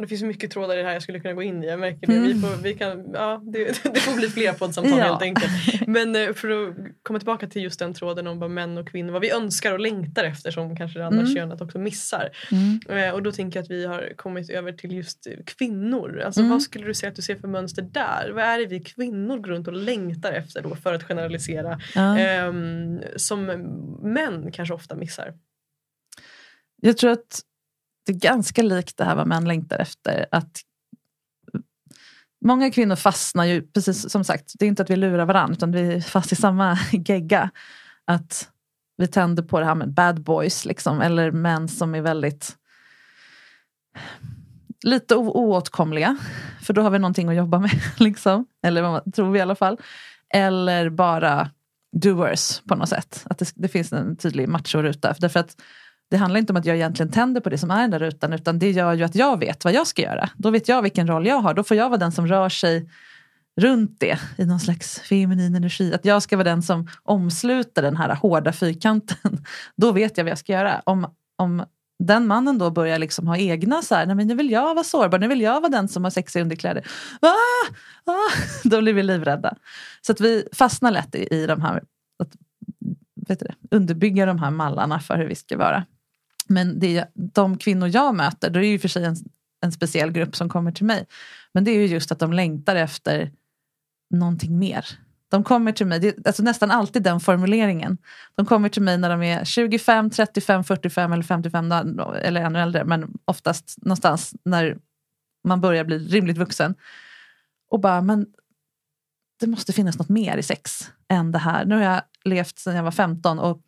Det 0.00 0.06
finns 0.06 0.22
mycket 0.22 0.50
trådar 0.50 0.74
i 0.74 0.78
det 0.78 0.84
här 0.84 0.92
jag 0.92 1.02
skulle 1.02 1.20
kunna 1.20 1.34
gå 1.34 1.42
in 1.42 1.64
i. 1.64 1.66
Jag 1.66 1.80
märker 1.80 2.06
det. 2.06 2.12
Vi 2.12 2.32
mm. 2.32 2.40
får, 2.40 2.62
vi 2.62 2.74
kan, 2.74 3.10
ja, 3.14 3.42
det, 3.44 3.64
det 3.94 4.00
får 4.00 4.16
bli 4.16 4.28
fler 4.28 4.52
poddsamtal 4.52 4.98
ja. 4.98 5.04
helt 5.04 5.22
enkelt. 5.22 5.52
Men 5.86 6.16
eh, 6.16 6.32
för 6.32 6.48
att 6.50 6.76
komma 7.02 7.18
tillbaka 7.18 7.46
till 7.46 7.62
just 7.62 7.78
den 7.78 7.94
tråden 7.94 8.26
om 8.26 8.38
vad 8.38 8.50
män 8.50 8.78
och 8.78 8.88
kvinnor, 8.88 9.12
vad 9.12 9.22
vi 9.22 9.30
önskar 9.30 9.72
och 9.72 9.80
längtar 9.80 10.24
efter 10.24 10.50
som 10.50 10.76
kanske 10.76 10.98
det 10.98 11.06
andra 11.06 11.20
mm. 11.20 11.34
könet 11.34 11.60
också 11.60 11.78
missar. 11.78 12.30
Mm. 12.50 13.04
Eh, 13.04 13.14
och 13.14 13.22
då 13.22 13.32
tänker 13.32 13.58
jag 13.58 13.64
att 13.64 13.70
vi 13.70 13.86
har 13.86 14.12
kommit 14.16 14.50
över 14.50 14.72
till 14.72 14.92
just 14.92 15.26
kvinnor. 15.44 16.20
Alltså, 16.20 16.40
mm. 16.40 16.50
Vad 16.50 16.62
skulle 16.62 16.86
du 16.86 16.94
säga 16.94 17.10
att 17.10 17.16
du 17.16 17.22
ser 17.22 17.36
för 17.36 17.48
mönster 17.48 17.82
där? 17.82 18.30
Vad 18.34 18.44
är 18.44 18.58
det 18.58 18.66
vi 18.66 18.80
kvinnor 18.80 19.38
går 19.38 19.50
runt 19.50 19.68
och 19.68 19.74
längtar 19.74 20.32
efter 20.32 20.62
då 20.62 20.76
för 20.76 20.94
att 20.94 21.02
generalisera? 21.02 21.80
Ja. 21.94 22.18
Eh, 22.18 22.52
som 23.16 23.46
män 24.02 24.52
kanske 24.52 24.74
ofta 24.74 24.96
missar. 24.96 25.34
Jag 26.82 26.96
tror 26.96 27.10
att 27.10 27.40
det 28.06 28.12
är 28.12 28.16
ganska 28.16 28.62
likt 28.62 28.96
det 28.96 29.04
här 29.04 29.14
vad 29.16 29.26
män 29.26 29.48
längtar 29.48 29.78
efter. 29.78 30.26
Att 30.30 30.60
Många 32.44 32.70
kvinnor 32.70 32.96
fastnar 32.96 33.44
ju, 33.44 33.62
precis 33.62 34.10
som 34.10 34.24
sagt, 34.24 34.52
det 34.58 34.64
är 34.64 34.68
inte 34.68 34.82
att 34.82 34.90
vi 34.90 34.96
lurar 34.96 35.24
varandra 35.24 35.52
utan 35.52 35.72
vi 35.72 35.80
är 35.80 36.00
fast 36.00 36.32
i 36.32 36.36
samma 36.36 36.78
gegga. 36.92 37.50
Att 38.04 38.50
vi 38.96 39.06
tänder 39.06 39.42
på 39.42 39.60
det 39.60 39.66
här 39.66 39.74
med 39.74 39.92
bad 39.92 40.22
boys 40.22 40.64
liksom, 40.64 41.00
eller 41.00 41.30
män 41.30 41.68
som 41.68 41.94
är 41.94 42.00
väldigt 42.00 42.56
lite 44.82 45.16
oåtkomliga. 45.16 46.16
För 46.62 46.72
då 46.72 46.82
har 46.82 46.90
vi 46.90 46.98
någonting 46.98 47.28
att 47.28 47.36
jobba 47.36 47.58
med. 47.58 47.70
Liksom. 47.98 48.46
Eller 48.62 48.82
vad 48.82 49.14
tror 49.14 49.30
vi 49.30 49.38
i 49.38 49.42
alla 49.42 49.54
fall. 49.54 49.80
Eller 50.34 50.90
bara 50.90 51.50
doers 51.92 52.60
på 52.68 52.74
något 52.74 52.88
sätt. 52.88 53.24
Att 53.30 53.38
det, 53.38 53.52
det 53.54 53.68
finns 53.68 53.92
en 53.92 54.16
tydlig 54.16 54.48
machoruta. 54.48 55.14
Därför 55.18 55.40
att 55.40 55.56
det 56.10 56.16
handlar 56.16 56.40
inte 56.40 56.52
om 56.52 56.56
att 56.56 56.64
jag 56.64 56.76
egentligen 56.76 57.12
tänder 57.12 57.40
på 57.40 57.50
det 57.50 57.58
som 57.58 57.70
är 57.70 57.80
den 57.80 57.90
där 57.90 57.98
rutan 57.98 58.32
utan 58.32 58.58
det 58.58 58.70
gör 58.70 58.92
ju 58.94 59.04
att 59.04 59.14
jag 59.14 59.38
vet 59.38 59.64
vad 59.64 59.74
jag 59.74 59.86
ska 59.86 60.02
göra. 60.02 60.30
Då 60.36 60.50
vet 60.50 60.68
jag 60.68 60.82
vilken 60.82 61.06
roll 61.06 61.26
jag 61.26 61.40
har. 61.40 61.54
Då 61.54 61.64
får 61.64 61.76
jag 61.76 61.88
vara 61.88 61.98
den 61.98 62.12
som 62.12 62.26
rör 62.26 62.48
sig 62.48 62.90
runt 63.60 64.00
det 64.00 64.18
i 64.36 64.44
någon 64.44 64.60
slags 64.60 65.00
feminin 65.00 65.54
energi. 65.54 65.94
Att 65.94 66.04
jag 66.04 66.22
ska 66.22 66.36
vara 66.36 66.48
den 66.48 66.62
som 66.62 66.88
omsluter 67.02 67.82
den 67.82 67.96
här 67.96 68.14
hårda 68.14 68.52
fyrkanten. 68.52 69.44
Då 69.76 69.92
vet 69.92 70.16
jag 70.16 70.24
vad 70.24 70.30
jag 70.30 70.38
ska 70.38 70.52
göra. 70.52 70.82
Om, 70.84 71.14
om 71.36 71.64
den 71.98 72.26
mannen 72.26 72.58
då 72.58 72.70
börjar 72.70 72.98
liksom 72.98 73.26
ha 73.26 73.36
egna 73.36 73.82
så 73.82 73.94
här, 73.94 74.06
nej 74.06 74.16
men 74.16 74.26
nu 74.26 74.34
vill 74.34 74.50
jag 74.50 74.74
vara 74.74 74.84
sårbar, 74.84 75.18
nu 75.18 75.28
vill 75.28 75.40
jag 75.40 75.60
vara 75.60 75.70
den 75.70 75.88
som 75.88 76.04
har 76.04 76.10
sexiga 76.10 76.42
underkläder. 76.42 76.86
Ah, 77.20 77.26
ah, 78.12 78.30
då 78.64 78.80
blir 78.80 78.92
vi 78.92 79.02
livrädda. 79.02 79.54
Så 80.00 80.12
att 80.12 80.20
vi 80.20 80.48
fastnar 80.52 80.90
lätt 80.90 81.14
i, 81.14 81.34
i 81.34 81.46
de 81.46 81.62
här, 81.62 81.82
att 82.18 82.32
vet 83.28 83.40
du, 83.40 83.76
underbygga 83.76 84.26
de 84.26 84.38
här 84.38 84.50
mallarna 84.50 85.00
för 85.00 85.16
hur 85.16 85.26
vi 85.26 85.34
ska 85.34 85.56
vara. 85.56 85.84
Men 86.50 86.78
det, 86.78 87.04
de 87.14 87.58
kvinnor 87.58 87.88
jag 87.88 88.14
möter, 88.14 88.50
då 88.50 88.58
är 88.58 88.62
det 88.62 88.68
ju 88.68 88.78
för 88.78 88.88
sig 88.88 89.04
en, 89.04 89.16
en 89.60 89.72
speciell 89.72 90.12
grupp 90.12 90.36
som 90.36 90.48
kommer 90.48 90.72
till 90.72 90.86
mig. 90.86 91.06
Men 91.54 91.64
det 91.64 91.70
är 91.70 91.74
ju 91.74 91.86
just 91.86 92.12
att 92.12 92.18
de 92.18 92.32
längtar 92.32 92.76
efter 92.76 93.32
någonting 94.14 94.58
mer. 94.58 94.86
De 95.28 95.44
kommer 95.44 95.72
till 95.72 95.86
mig, 95.86 96.00
det, 96.00 96.26
alltså 96.26 96.42
nästan 96.42 96.70
alltid 96.70 97.02
den 97.02 97.20
formuleringen. 97.20 97.98
De 98.34 98.46
kommer 98.46 98.68
till 98.68 98.82
mig 98.82 98.98
när 98.98 99.10
de 99.10 99.22
är 99.22 99.44
25, 99.44 100.10
35, 100.10 100.64
45 100.64 101.12
eller 101.12 101.22
55 101.22 101.72
eller 102.22 102.40
ännu 102.40 102.58
äldre. 102.58 102.84
Men 102.84 103.18
oftast 103.24 103.74
någonstans 103.82 104.34
när 104.44 104.78
man 105.44 105.60
börjar 105.60 105.84
bli 105.84 105.98
rimligt 105.98 106.38
vuxen. 106.38 106.74
Och 107.70 107.80
bara, 107.80 108.02
men 108.02 108.26
det 109.40 109.46
måste 109.46 109.72
finnas 109.72 109.98
något 109.98 110.08
mer 110.08 110.36
i 110.36 110.42
sex 110.42 110.90
än 111.08 111.32
det 111.32 111.38
här. 111.38 111.64
Nu 111.64 111.74
har 111.74 111.82
jag 111.82 112.02
levt 112.24 112.58
sedan 112.58 112.76
jag 112.76 112.82
var 112.82 112.90
15 112.90 113.38
och 113.38 113.60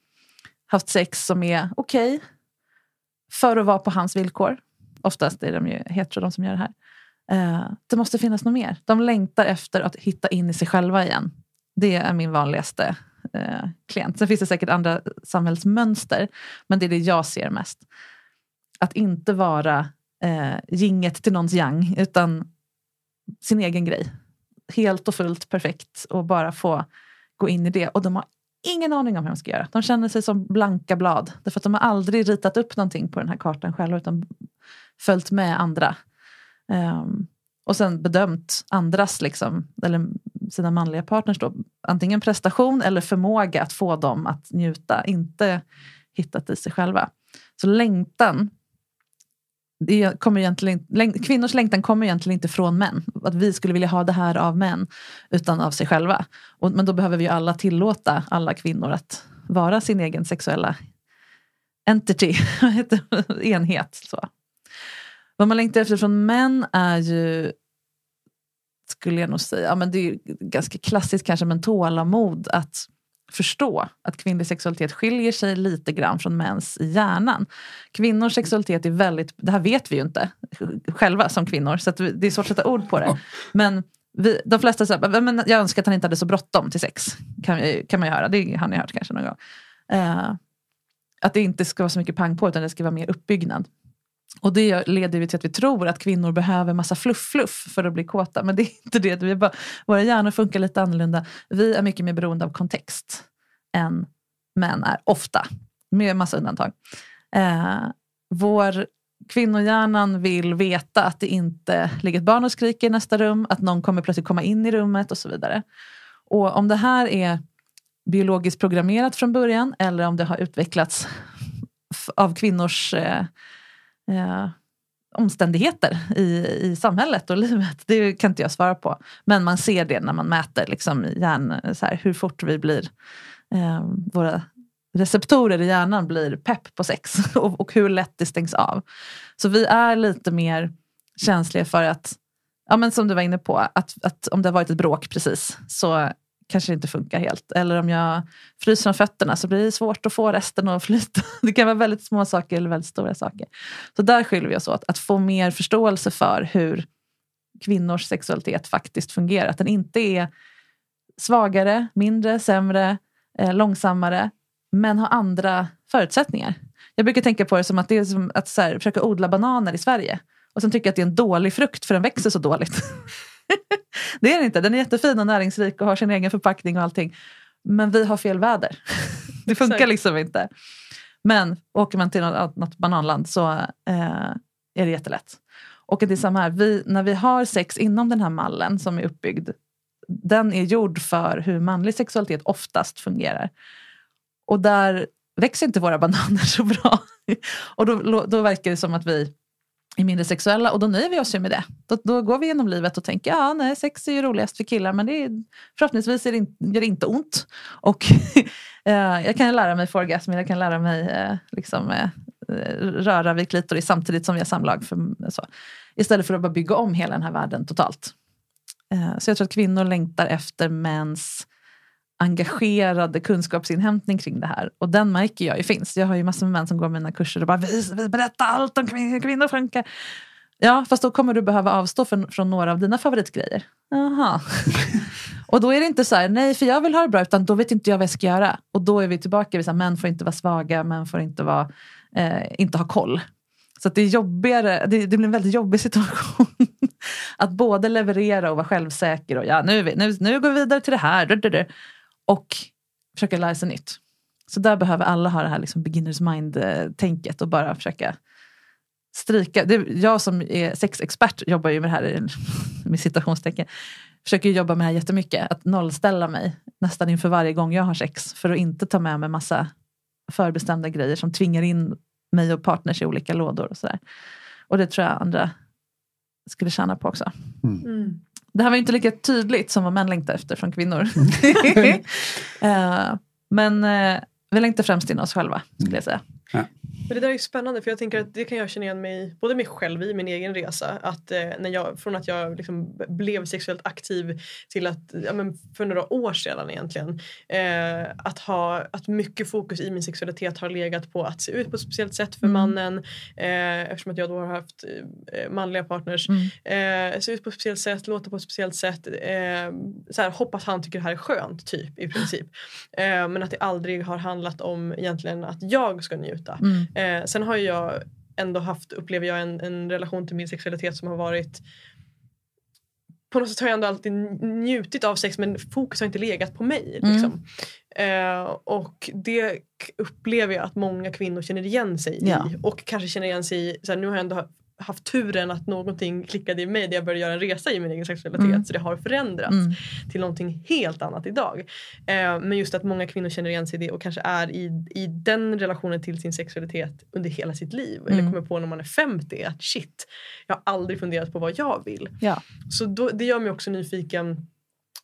haft 0.66 0.88
sex 0.88 1.26
som 1.26 1.42
är 1.42 1.68
okej 1.76 2.16
okay, 2.16 2.28
för 3.32 3.56
att 3.56 3.66
vara 3.66 3.78
på 3.78 3.90
hans 3.90 4.16
villkor. 4.16 4.58
Oftast 5.02 5.42
är 5.42 5.52
de 5.52 5.66
ju 5.66 5.82
hetero 5.86 6.20
de 6.20 6.32
som 6.32 6.44
gör 6.44 6.52
det 6.52 6.58
här. 6.58 6.72
Eh, 7.30 7.72
det 7.86 7.96
måste 7.96 8.18
finnas 8.18 8.44
något 8.44 8.54
mer. 8.54 8.76
De 8.84 9.00
längtar 9.00 9.46
efter 9.46 9.80
att 9.80 9.96
hitta 9.96 10.28
in 10.28 10.50
i 10.50 10.54
sig 10.54 10.68
själva 10.68 11.04
igen. 11.04 11.32
Det 11.76 11.94
är 11.94 12.12
min 12.12 12.32
vanligaste 12.32 12.96
eh, 13.32 13.68
klient. 13.86 14.18
Sen 14.18 14.28
finns 14.28 14.40
det 14.40 14.46
säkert 14.46 14.68
andra 14.68 15.00
samhällsmönster, 15.22 16.28
men 16.66 16.78
det 16.78 16.86
är 16.86 16.90
det 16.90 16.98
jag 16.98 17.26
ser 17.26 17.50
mest. 17.50 17.78
Att 18.78 18.92
inte 18.92 19.32
vara 19.32 19.88
eh, 20.24 20.56
ginget 20.68 21.22
till 21.22 21.32
någons 21.32 21.54
yang, 21.54 21.94
utan 21.98 22.52
sin 23.40 23.60
egen 23.60 23.84
grej. 23.84 24.12
Helt 24.74 25.08
och 25.08 25.14
fullt 25.14 25.48
perfekt 25.48 26.06
och 26.10 26.24
bara 26.24 26.52
få 26.52 26.84
gå 27.36 27.48
in 27.48 27.66
i 27.66 27.70
det. 27.70 27.88
Och 27.88 28.02
de 28.02 28.16
har 28.16 28.24
ingen 28.62 28.92
aning 28.92 29.18
om 29.18 29.24
hur 29.24 29.30
de 29.30 29.36
ska 29.36 29.50
göra. 29.50 29.68
De 29.72 29.82
känner 29.82 30.08
sig 30.08 30.22
som 30.22 30.46
blanka 30.46 30.96
blad. 30.96 31.32
Därför 31.42 31.60
att 31.60 31.64
de 31.64 31.74
har 31.74 31.80
aldrig 31.80 32.28
ritat 32.28 32.56
upp 32.56 32.76
någonting 32.76 33.08
på 33.08 33.20
den 33.20 33.28
här 33.28 33.36
kartan 33.36 33.72
själva 33.72 33.96
utan 33.96 34.26
följt 35.00 35.30
med 35.30 35.60
andra. 35.60 35.96
Um, 36.72 37.26
och 37.64 37.76
sen 37.76 38.02
bedömt 38.02 38.64
andras, 38.70 39.22
liksom, 39.22 39.68
eller 39.82 40.06
sina 40.50 40.70
manliga 40.70 41.02
partners, 41.02 41.38
då, 41.38 41.52
antingen 41.88 42.20
prestation 42.20 42.82
eller 42.82 43.00
förmåga 43.00 43.62
att 43.62 43.72
få 43.72 43.96
dem 43.96 44.26
att 44.26 44.50
njuta. 44.50 45.04
Inte 45.04 45.60
hittat 46.14 46.50
i 46.50 46.56
sig 46.56 46.72
själva. 46.72 47.10
Så 47.60 47.66
längtan 47.66 48.50
det 49.86 50.20
kommer 50.20 50.40
egentligen, 50.40 51.12
kvinnors 51.22 51.54
längtan 51.54 51.82
kommer 51.82 52.06
egentligen 52.06 52.34
inte 52.34 52.48
från 52.48 52.78
män. 52.78 53.04
Att 53.24 53.34
vi 53.34 53.52
skulle 53.52 53.72
vilja 53.72 53.88
ha 53.88 54.04
det 54.04 54.12
här 54.12 54.36
av 54.36 54.56
män. 54.56 54.86
Utan 55.30 55.60
av 55.60 55.70
sig 55.70 55.86
själva. 55.86 56.24
Och, 56.58 56.72
men 56.72 56.84
då 56.84 56.92
behöver 56.92 57.16
vi 57.16 57.28
alla 57.28 57.54
tillåta 57.54 58.24
alla 58.30 58.54
kvinnor 58.54 58.90
att 58.90 59.24
vara 59.48 59.80
sin 59.80 60.00
egen 60.00 60.24
sexuella 60.24 60.76
entity, 61.86 62.34
enhet. 63.42 64.00
Så. 64.10 64.28
Vad 65.36 65.48
man 65.48 65.56
längtar 65.56 65.80
efter 65.80 65.96
från 65.96 66.26
män 66.26 66.66
är 66.72 66.98
ju, 66.98 67.52
skulle 68.90 69.20
jag 69.20 69.30
nog 69.30 69.40
säga, 69.40 69.68
ja, 69.68 69.74
men 69.74 69.90
det 69.90 69.98
är 69.98 70.18
ganska 70.40 70.78
klassiskt 70.78 71.26
kanske, 71.26 71.46
men 71.46 71.62
tålamod. 71.62 72.48
Att 72.48 72.86
förstå 73.32 73.88
att 74.02 74.16
kvinnlig 74.16 74.46
sexualitet 74.46 74.92
skiljer 74.92 75.32
sig 75.32 75.56
lite 75.56 75.92
grann 75.92 76.18
från 76.18 76.36
mäns 76.36 76.78
i 76.80 76.92
hjärnan. 76.92 77.46
Kvinnors 77.92 78.34
sexualitet 78.34 78.86
är 78.86 78.90
väldigt, 78.90 79.34
det 79.36 79.52
här 79.52 79.60
vet 79.60 79.92
vi 79.92 79.96
ju 79.96 80.02
inte 80.02 80.30
själva 80.88 81.28
som 81.28 81.46
kvinnor, 81.46 81.76
så 81.76 81.90
det 81.90 82.26
är 82.26 82.30
svårt 82.30 82.44
att 82.44 82.56
sätta 82.56 82.64
ord 82.64 82.88
på 82.88 83.00
det. 83.00 83.18
Men 83.52 83.82
vi, 84.18 84.40
de 84.44 84.60
flesta 84.60 84.86
säger 84.86 85.20
men 85.20 85.42
jag 85.46 85.60
önskar 85.60 85.82
att 85.82 85.86
han 85.86 85.94
inte 85.94 86.06
hade 86.06 86.16
så 86.16 86.26
bråttom 86.26 86.70
till 86.70 86.80
sex. 86.80 87.06
Kan, 87.42 87.60
kan 87.88 88.00
man 88.00 88.08
ju 88.08 88.14
höra, 88.14 88.28
det 88.28 88.56
har 88.56 88.68
ni 88.68 88.76
hört 88.76 88.92
kanske 88.92 89.14
någon 89.14 89.24
gång. 89.24 89.36
Uh, 89.92 90.34
att 91.20 91.34
det 91.34 91.40
inte 91.40 91.64
ska 91.64 91.82
vara 91.82 91.88
så 91.88 91.98
mycket 91.98 92.16
pang 92.16 92.36
på 92.36 92.48
utan 92.48 92.62
det 92.62 92.68
ska 92.68 92.84
vara 92.84 92.94
mer 92.94 93.10
uppbyggnad. 93.10 93.68
Och 94.40 94.52
det 94.52 94.88
leder 94.88 95.20
ju 95.20 95.26
till 95.26 95.36
att 95.36 95.44
vi 95.44 95.48
tror 95.48 95.88
att 95.88 95.98
kvinnor 95.98 96.32
behöver 96.32 96.74
massa 96.74 96.94
fluff-fluff 96.94 97.66
för 97.74 97.84
att 97.84 97.92
bli 97.92 98.04
kåta. 98.04 98.42
Men 98.42 98.56
det 98.56 98.62
är 98.62 98.84
inte 98.84 98.98
det. 98.98 99.22
Vi 99.22 99.36
bara, 99.36 99.52
våra 99.86 100.02
hjärnor 100.02 100.30
funkar 100.30 100.60
lite 100.60 100.82
annorlunda. 100.82 101.26
Vi 101.48 101.74
är 101.74 101.82
mycket 101.82 102.04
mer 102.04 102.12
beroende 102.12 102.44
av 102.44 102.52
kontext 102.52 103.24
än 103.76 104.06
män 104.56 104.84
är, 104.84 104.98
ofta. 105.04 105.46
Med 105.90 106.16
massa 106.16 106.36
undantag. 106.36 106.72
Eh, 107.36 107.82
vår 108.34 108.86
kvinnohjärnan 109.28 110.22
vill 110.22 110.54
veta 110.54 111.04
att 111.04 111.20
det 111.20 111.26
inte 111.26 111.90
ligger 112.02 112.18
ett 112.18 112.24
barn 112.24 112.44
och 112.44 112.52
skriker 112.52 112.86
i 112.86 112.90
nästa 112.90 113.18
rum, 113.18 113.46
att 113.48 113.58
någon 113.60 113.82
kommer 113.82 114.02
plötsligt 114.02 114.26
komma 114.26 114.42
in 114.42 114.66
i 114.66 114.70
rummet 114.70 115.10
och 115.10 115.18
så 115.18 115.28
vidare. 115.28 115.62
Och 116.30 116.56
om 116.56 116.68
det 116.68 116.76
här 116.76 117.06
är 117.06 117.38
biologiskt 118.10 118.60
programmerat 118.60 119.16
från 119.16 119.32
början 119.32 119.74
eller 119.78 120.06
om 120.06 120.16
det 120.16 120.24
har 120.24 120.36
utvecklats 120.36 121.08
av 122.16 122.34
kvinnors 122.34 122.94
eh, 122.94 123.24
eh, 124.10 124.48
omständigheter 125.14 125.98
i, 126.16 126.46
i 126.46 126.76
samhället 126.76 127.30
och 127.30 127.36
livet. 127.36 127.82
Det 127.86 128.12
kan 128.12 128.30
inte 128.30 128.42
jag 128.42 128.50
svara 128.50 128.74
på. 128.74 128.98
Men 129.24 129.44
man 129.44 129.58
ser 129.58 129.84
det 129.84 130.00
när 130.00 130.12
man 130.12 130.26
mäter 130.26 130.66
liksom, 130.68 131.06
hjärn, 131.16 131.74
så 131.74 131.86
här, 131.86 132.00
hur 132.02 132.12
fort 132.12 132.42
vi 132.42 132.58
blir, 132.58 132.88
eh, 133.54 133.84
våra 134.12 134.42
receptorer 134.98 135.60
i 135.60 135.66
hjärnan 135.66 136.08
blir 136.08 136.36
pepp 136.36 136.74
på 136.74 136.84
sex 136.84 137.14
och, 137.36 137.60
och, 137.60 137.74
hur 137.74 137.88
lätt 137.88 138.12
det 138.16 138.26
stängs 138.26 138.54
av. 138.54 138.82
Så 139.36 139.48
vi 139.48 139.64
är 139.64 139.96
lite 139.96 140.30
mer 140.30 140.72
känsliga 141.16 141.64
för 141.64 141.82
att, 141.82 142.16
ja 142.68 142.76
men 142.76 142.92
som 142.92 143.08
du 143.08 143.14
var 143.14 143.22
inne 143.22 143.38
på, 143.38 143.58
att, 143.58 143.94
att 144.02 144.28
om 144.28 144.42
det 144.42 144.48
har 144.48 144.54
varit 144.54 144.70
ett 144.70 144.76
bråk 144.76 145.10
precis 145.10 145.58
så 145.68 146.12
kanske 146.48 146.72
inte 146.72 146.88
funkar 146.88 147.18
helt. 147.18 147.52
Eller 147.52 147.76
om 147.76 147.88
jag 147.88 148.22
fryser 148.60 148.90
om 148.90 148.94
fötterna 148.94 149.36
så 149.36 149.48
blir 149.48 149.64
det 149.64 149.72
svårt 149.72 150.06
att 150.06 150.12
få 150.12 150.32
resten 150.32 150.68
att 150.68 150.84
flyta. 150.84 151.20
Det 151.42 151.52
kan 151.52 151.66
vara 151.66 151.74
väldigt 151.74 152.04
små 152.04 152.24
saker 152.24 152.56
eller 152.56 152.70
väldigt 152.70 152.88
stora 152.88 153.14
saker. 153.14 153.46
Så 153.96 154.02
där 154.02 154.24
skiljer 154.24 154.48
vi 154.48 154.56
oss 154.56 154.68
åt. 154.68 154.84
Att 154.88 154.98
få 154.98 155.18
mer 155.18 155.50
förståelse 155.50 156.10
för 156.10 156.48
hur 156.52 156.86
kvinnors 157.60 158.04
sexualitet 158.04 158.66
faktiskt 158.66 159.12
fungerar. 159.12 159.48
Att 159.48 159.58
den 159.58 159.68
inte 159.68 160.00
är 160.00 160.28
svagare, 161.16 161.86
mindre, 161.94 162.38
sämre, 162.38 162.98
eh, 163.38 163.54
långsammare 163.54 164.30
men 164.72 164.98
har 164.98 165.08
andra 165.08 165.68
förutsättningar. 165.90 166.54
Jag 166.94 167.04
brukar 167.04 167.22
tänka 167.22 167.44
på 167.44 167.56
det 167.56 167.64
som 167.64 167.78
att 167.78 167.88
det 167.88 167.98
är 167.98 168.04
som 168.04 168.30
att 168.34 168.48
så 168.48 168.62
här, 168.62 168.78
försöka 168.78 169.02
odla 169.02 169.28
bananer 169.28 169.72
i 169.72 169.78
Sverige 169.78 170.20
och 170.54 170.60
sen 170.60 170.70
tycka 170.70 170.90
att 170.90 170.96
det 170.96 171.02
är 171.02 171.06
en 171.06 171.14
dålig 171.14 171.52
frukt 171.52 171.84
för 171.84 171.94
den 171.94 172.02
växer 172.02 172.30
så 172.30 172.38
dåligt. 172.38 172.82
det 174.20 174.32
är 174.32 174.36
den 174.36 174.44
inte. 174.44 174.60
Den 174.60 174.74
är 174.74 174.78
jättefin 174.78 175.18
och 175.18 175.26
näringsrik 175.26 175.80
och 175.80 175.86
har 175.86 175.96
sin 175.96 176.10
egen 176.10 176.30
förpackning 176.30 176.76
och 176.76 176.82
allting. 176.82 177.16
Men 177.64 177.90
vi 177.90 178.04
har 178.04 178.16
fel 178.16 178.38
väder. 178.38 178.78
det 179.46 179.54
funkar 179.54 179.86
liksom 179.86 180.16
inte. 180.16 180.48
Men 181.24 181.56
åker 181.74 181.98
man 181.98 182.10
till 182.10 182.20
något, 182.20 182.56
något 182.56 182.78
bananland 182.78 183.28
så 183.28 183.50
eh, 183.88 184.30
är 184.74 184.86
det 184.86 184.90
jättelätt. 184.90 185.36
Och 185.86 186.02
det 186.06 186.14
är 186.14 186.16
samma 186.16 186.40
här, 186.40 186.50
vi, 186.50 186.82
när 186.86 187.02
vi 187.02 187.14
har 187.14 187.44
sex 187.44 187.78
inom 187.78 188.08
den 188.08 188.20
här 188.20 188.30
mallen 188.30 188.78
som 188.78 188.98
är 188.98 189.02
uppbyggd, 189.02 189.50
den 190.08 190.52
är 190.52 190.62
gjord 190.62 190.98
för 190.98 191.38
hur 191.38 191.60
manlig 191.60 191.94
sexualitet 191.94 192.40
oftast 192.44 193.00
fungerar. 193.00 193.50
Och 194.46 194.60
där 194.60 195.06
växer 195.40 195.66
inte 195.66 195.80
våra 195.80 195.98
bananer 195.98 196.44
så 196.44 196.64
bra. 196.64 196.98
och 197.76 197.86
då, 197.86 198.24
då 198.26 198.42
verkar 198.42 198.70
det 198.70 198.76
som 198.76 198.94
att 198.94 199.06
vi 199.06 199.34
är 199.96 200.04
mindre 200.04 200.24
sexuella 200.24 200.72
och 200.72 200.78
då 200.78 200.86
nöjer 200.86 201.10
vi 201.10 201.20
oss 201.20 201.34
ju 201.34 201.38
med 201.38 201.50
det. 201.50 201.64
Då, 201.88 201.98
då 202.04 202.22
går 202.22 202.38
vi 202.38 202.46
genom 202.46 202.68
livet 202.68 202.98
och 202.98 203.04
tänker 203.04 203.30
ja, 203.30 203.52
nej, 203.52 203.76
sex 203.76 204.08
är 204.08 204.12
ju 204.12 204.22
roligast 204.22 204.56
för 204.56 204.64
killar 204.64 204.92
men 204.92 205.06
det 205.06 205.22
är, 205.22 205.30
förhoppningsvis 205.78 206.26
är 206.26 206.32
det, 206.32 206.38
gör 206.74 206.80
det 206.80 206.86
inte 206.86 207.06
ont. 207.06 207.46
Och 207.64 208.04
eh, 208.84 209.26
jag 209.26 209.36
kan 209.36 209.56
lära 209.56 209.74
mig 209.74 209.86
få 209.86 209.98
orgasm, 209.98 210.32
jag 210.32 210.46
kan 210.46 210.58
lära 210.58 210.78
mig 210.78 211.08
eh, 211.08 211.36
liksom, 211.52 211.90
eh, 211.90 212.08
röra 212.80 213.34
vid 213.34 213.48
klitoris 213.48 213.86
samtidigt 213.86 214.26
som 214.26 214.34
vi 214.34 214.40
har 214.40 214.46
samlag. 214.46 214.84
För, 214.84 215.30
så. 215.30 215.46
Istället 215.96 216.26
för 216.26 216.34
att 216.34 216.40
bara 216.40 216.52
bygga 216.52 216.74
om 216.74 216.94
hela 216.94 217.12
den 217.12 217.22
här 217.22 217.32
världen 217.32 217.66
totalt. 217.66 218.14
Så 219.18 219.30
jag 219.30 219.36
tror 219.36 219.44
att 219.44 219.52
kvinnor 219.52 219.84
längtar 219.84 220.26
efter 220.26 220.68
mäns 220.68 221.46
engagerade 222.22 223.20
kunskapsinhämtning 223.20 224.18
kring 224.18 224.40
det 224.40 224.46
här. 224.46 224.70
Och 224.78 224.88
den 224.88 225.12
märker 225.12 225.44
jag 225.44 225.56
ju 225.56 225.62
finns. 225.62 225.96
Jag 225.96 226.06
har 226.06 226.14
ju 226.14 226.24
massor 226.24 226.46
med 226.46 226.52
män 226.52 226.66
som 226.66 226.78
går 226.78 226.88
mina 226.88 227.12
kurser 227.12 227.40
och 227.40 227.46
bara 227.46 227.56
vis, 227.56 227.92
vis, 227.92 228.08
berätta 228.08 228.44
allt 228.44 228.78
om 228.78 228.86
hur 228.86 229.20
kvinnor 229.20 229.48
funkar. 229.48 229.84
Ja, 230.58 230.84
fast 230.88 231.02
då 231.02 231.10
kommer 231.10 231.34
du 231.34 231.42
behöva 231.42 231.72
avstå 231.72 232.04
från, 232.04 232.30
från 232.30 232.50
några 232.50 232.72
av 232.72 232.78
dina 232.78 232.98
favoritgrejer. 232.98 233.62
Jaha. 233.90 234.40
och 235.46 235.60
då 235.60 235.72
är 235.72 235.80
det 235.80 235.86
inte 235.86 236.04
så 236.04 236.16
här, 236.16 236.28
nej 236.28 236.54
för 236.54 236.66
jag 236.66 236.80
vill 236.80 236.94
ha 236.94 237.02
det 237.02 237.08
bra, 237.08 237.22
utan 237.22 237.44
då 237.44 237.54
vet 237.54 237.70
inte 237.70 237.90
jag 237.90 237.98
vad 237.98 238.02
jag 238.02 238.10
ska 238.10 238.26
göra. 238.26 238.58
Och 238.74 238.82
då 238.82 239.00
är 239.00 239.08
vi 239.08 239.18
tillbaka 239.18 239.58
vid 239.58 239.68
att 239.68 239.76
män 239.76 239.96
får 239.96 240.08
inte 240.08 240.24
vara 240.24 240.32
svaga, 240.32 240.84
män 240.84 241.06
får 241.06 241.20
inte, 241.20 241.42
vara, 241.42 241.70
eh, 242.16 242.42
inte 242.58 242.78
ha 242.78 242.88
koll. 242.88 243.20
Så 243.82 243.88
det 243.88 244.02
är 244.02 244.06
jobbigare, 244.06 244.86
det, 244.86 245.06
det, 245.06 245.16
blir 245.16 245.26
en 245.26 245.32
väldigt 245.32 245.54
jobbig 245.54 245.80
situation. 245.80 246.46
att 247.36 247.50
både 247.50 247.88
leverera 247.88 248.50
och 248.50 248.56
vara 248.56 248.66
självsäker 248.66 249.38
och 249.38 249.46
ja, 249.46 249.62
nu, 249.62 249.82
nu, 249.96 250.16
nu 250.20 250.40
går 250.40 250.48
vi 250.48 250.54
vidare 250.54 250.80
till 250.80 250.90
det 250.90 250.96
här 250.96 251.26
och 252.26 252.46
försöka 253.16 253.38
lära 253.38 253.54
sig 253.54 253.68
nytt. 253.68 253.98
Så 254.46 254.60
där 254.60 254.76
behöver 254.76 255.04
alla 255.04 255.28
ha 255.28 255.42
det 255.42 255.48
här 255.48 255.58
liksom 255.58 255.82
beginners 255.82 256.20
mind-tänket 256.20 257.42
och 257.42 257.48
bara 257.48 257.74
försöka 257.74 258.16
stryka. 259.16 259.64
Det, 259.64 259.74
jag 259.88 260.20
som 260.20 260.42
är 260.42 260.74
sexexpert 260.74 261.42
jobbar 261.46 261.70
ju 261.70 261.80
med 261.80 261.90
det 261.90 261.94
här 261.94 262.26
med 262.84 263.00
citationstecken. 263.00 263.66
Försöker 264.24 264.50
jobba 264.50 264.74
med 264.74 264.84
det 264.84 264.88
här 264.88 264.94
jättemycket. 264.94 265.52
Att 265.52 265.64
nollställa 265.64 266.28
mig 266.28 266.56
nästan 266.80 267.08
inför 267.08 267.28
varje 267.28 267.52
gång 267.52 267.72
jag 267.72 267.82
har 267.82 267.94
sex. 267.94 268.34
För 268.34 268.50
att 268.50 268.58
inte 268.58 268.86
ta 268.86 268.98
med 268.98 269.20
mig 269.20 269.28
massa 269.28 269.66
förbestämda 270.32 270.88
grejer 270.88 271.16
som 271.16 271.32
tvingar 271.32 271.62
in 271.62 271.96
mig 272.32 272.52
och 272.52 272.62
partners 272.62 273.02
i 273.02 273.06
olika 273.06 273.34
lådor. 273.34 273.66
Och, 273.70 273.76
så 273.76 273.86
där. 273.86 273.98
och 274.68 274.78
det 274.78 274.86
tror 274.86 275.06
jag 275.06 275.22
andra 275.22 275.50
skulle 276.50 276.70
tjäna 276.70 276.96
på 276.96 277.08
också. 277.08 277.32
Mm. 277.64 277.84
Mm. 277.84 278.20
Det 278.54 278.62
här 278.62 278.70
var 278.70 278.76
inte 278.76 278.92
lika 278.92 279.10
tydligt 279.10 279.70
som 279.70 279.84
vad 279.84 279.92
män 279.92 280.06
längtar 280.06 280.34
efter 280.34 280.56
från 280.56 280.72
kvinnor. 280.72 281.08
Eh, 282.60 283.14
men 283.50 283.84
eh, 283.84 284.20
vi 284.50 284.60
längtar 284.60 284.84
främst 284.84 285.10
in 285.10 285.18
oss 285.18 285.34
själva 285.34 285.62
skulle 285.78 285.96
jag 285.96 286.04
säga. 286.04 286.20
Men 287.12 287.20
det 287.22 287.28
där 287.28 287.34
är 287.34 287.38
spännande 287.38 287.82
för 287.82 287.90
jag 287.90 287.98
tänker 287.98 288.20
att 288.20 288.34
det 288.34 288.44
kan 288.44 288.58
jag 288.58 288.70
känna 288.70 288.84
igen 288.84 289.00
mig, 289.00 289.36
både 289.40 289.54
mig 289.54 289.66
själv 289.66 290.02
i 290.02 290.14
min 290.14 290.28
egen 290.28 290.54
resa. 290.54 290.98
Att 291.02 291.30
eh, 291.30 291.38
när 291.58 291.70
jag, 291.70 292.00
från 292.00 292.16
att 292.16 292.28
jag 292.28 292.56
liksom 292.56 292.96
blev 293.08 293.44
sexuellt 293.44 293.80
aktiv 293.84 294.40
till 294.68 294.86
att, 294.86 295.14
ja, 295.24 295.32
men 295.32 295.58
för 295.76 295.84
några 295.84 296.12
år 296.12 296.32
sedan 296.32 296.70
egentligen. 296.70 297.20
Eh, 297.48 298.10
att, 298.18 298.38
ha, 298.38 298.86
att 298.92 299.08
mycket 299.08 299.50
fokus 299.50 299.80
i 299.80 299.90
min 299.90 300.02
sexualitet 300.02 300.58
har 300.58 300.70
legat 300.70 301.12
på 301.12 301.24
att 301.24 301.40
se 301.40 301.52
ut 301.52 301.70
på 301.70 301.76
ett 301.76 301.82
speciellt 301.82 302.14
sätt 302.14 302.34
för 302.34 302.46
Mm. 302.46 302.52
mannen. 302.52 302.98
Eh, 303.36 303.90
eftersom 303.90 304.12
att 304.12 304.18
jag 304.18 304.28
då 304.28 304.38
har 304.38 304.46
haft 304.46 304.84
eh, 305.32 305.50
manliga 305.50 305.84
partners. 305.84 306.28
Mm. 306.28 307.12
Eh, 307.14 307.20
se 307.20 307.32
ut 307.32 307.44
på 307.44 307.48
ett 307.48 307.54
speciellt 307.54 307.80
sätt, 307.80 308.06
låta 308.06 308.30
på 308.30 308.36
ett 308.36 308.42
speciellt 308.42 308.74
sätt. 308.74 309.06
Eh, 309.06 309.72
så 310.10 310.22
här, 310.22 310.30
hoppas 310.30 310.64
han 310.64 310.82
tycker 310.82 310.98
det 310.98 311.04
här 311.04 311.12
är 311.12 311.16
skönt 311.16 311.66
typ 311.66 311.98
i 311.98 312.08
princip. 312.08 312.46
Men 313.28 313.42
att 313.42 313.50
det 313.50 313.56
aldrig 313.60 314.04
har 314.04 314.16
handlat 314.16 314.60
om 314.60 314.92
egentligen 314.92 315.44
att 315.44 315.58
jag 315.60 316.04
ska 316.04 316.16
njuta. 316.16 316.58
Mm. 316.62 316.86
Eh, 317.02 317.24
sen 317.24 317.42
har 317.42 317.56
jag 317.56 318.02
ändå 318.36 318.60
haft, 318.60 318.92
upplever 318.92 319.26
jag 319.26 319.40
en, 319.42 319.60
en 319.60 319.90
relation 319.90 320.26
till 320.26 320.36
min 320.36 320.48
sexualitet 320.48 320.96
som 320.96 321.08
har 321.08 321.16
varit 321.16 321.60
på 323.32 323.40
något 323.40 323.48
sätt 323.48 323.60
har 323.60 323.68
jag 323.68 323.74
ändå 323.74 323.86
alltid 323.86 324.12
njutit 324.42 325.04
av 325.04 325.16
sex 325.16 325.38
men 325.38 325.58
fokus 325.58 326.00
har 326.00 326.06
inte 326.06 326.18
legat 326.18 326.54
på 326.54 326.64
mig. 326.64 327.00
Mm. 327.02 327.12
Liksom. 327.12 327.44
Eh, 327.96 328.42
och 328.64 329.10
det 329.14 329.58
upplever 329.98 330.54
jag 330.54 330.64
att 330.64 330.74
många 330.76 331.12
kvinnor 331.12 331.42
känner 331.42 331.66
igen 331.66 331.98
sig 331.98 332.18
Ja. 332.20 332.50
i. 332.50 332.56
Och 332.62 332.84
kanske 332.84 333.08
känner 333.08 333.26
igen 333.26 333.44
sig 333.44 333.58
i, 333.58 333.76
så 333.82 333.92
här, 333.92 333.98
nu 333.98 334.06
har 334.06 334.14
jag 334.14 334.20
ändå 334.20 334.48
haft 334.82 335.04
turen 335.04 335.50
att 335.50 335.66
någonting 335.66 336.22
klickade 336.26 336.62
i 336.62 336.66
mig 336.66 336.88
där 336.88 336.94
jag 336.94 337.04
började 337.04 337.20
göra 337.20 337.32
en 337.32 337.40
resa 337.40 337.72
i 337.72 337.80
min 337.80 337.90
egen 337.90 338.06
sexualitet. 338.06 338.44
Mm. 338.46 338.64
Så 338.64 338.72
det 338.72 338.78
har 338.78 338.96
förändrats 338.96 339.52
Mm. 339.52 339.72
till 340.10 340.20
någonting 340.20 340.64
helt 340.68 341.02
annat 341.02 341.26
idag. 341.26 341.58
Eh, 342.06 342.40
men 342.40 342.58
just 342.58 342.74
att 342.74 342.82
många 342.82 343.06
kvinnor 343.06 343.28
känner 343.28 343.50
igen 343.50 343.66
sig 343.66 343.76
i 343.82 343.86
det 343.86 343.90
och 343.92 344.02
kanske 344.02 344.20
är 344.24 344.50
i, 344.50 344.84
i 344.90 345.06
den 345.06 345.58
relationen 345.58 346.02
till 346.02 346.20
sin 346.20 346.32
sexualitet 346.32 346.92
under 347.12 347.30
hela 347.30 347.54
sitt 347.54 347.72
liv. 347.72 348.00
Eller 348.06 348.18
Mm. 348.18 348.32
kommer 348.32 348.46
på 348.46 348.58
när 348.58 348.66
man 348.66 348.80
är 348.80 348.84
50 348.84 349.42
att 349.44 349.62
shit, 349.62 350.06
jag 350.46 350.54
har 350.54 350.62
aldrig 350.66 351.00
funderat 351.00 351.32
på 351.32 351.38
vad 351.38 351.58
jag 351.58 351.82
vill. 351.84 352.08
Ja. 352.20 352.42
Så 352.70 352.84
då, 352.86 353.08
det 353.08 353.24
gör 353.24 353.38
mig 353.40 353.50
också 353.50 353.70
nyfiken 353.70 354.46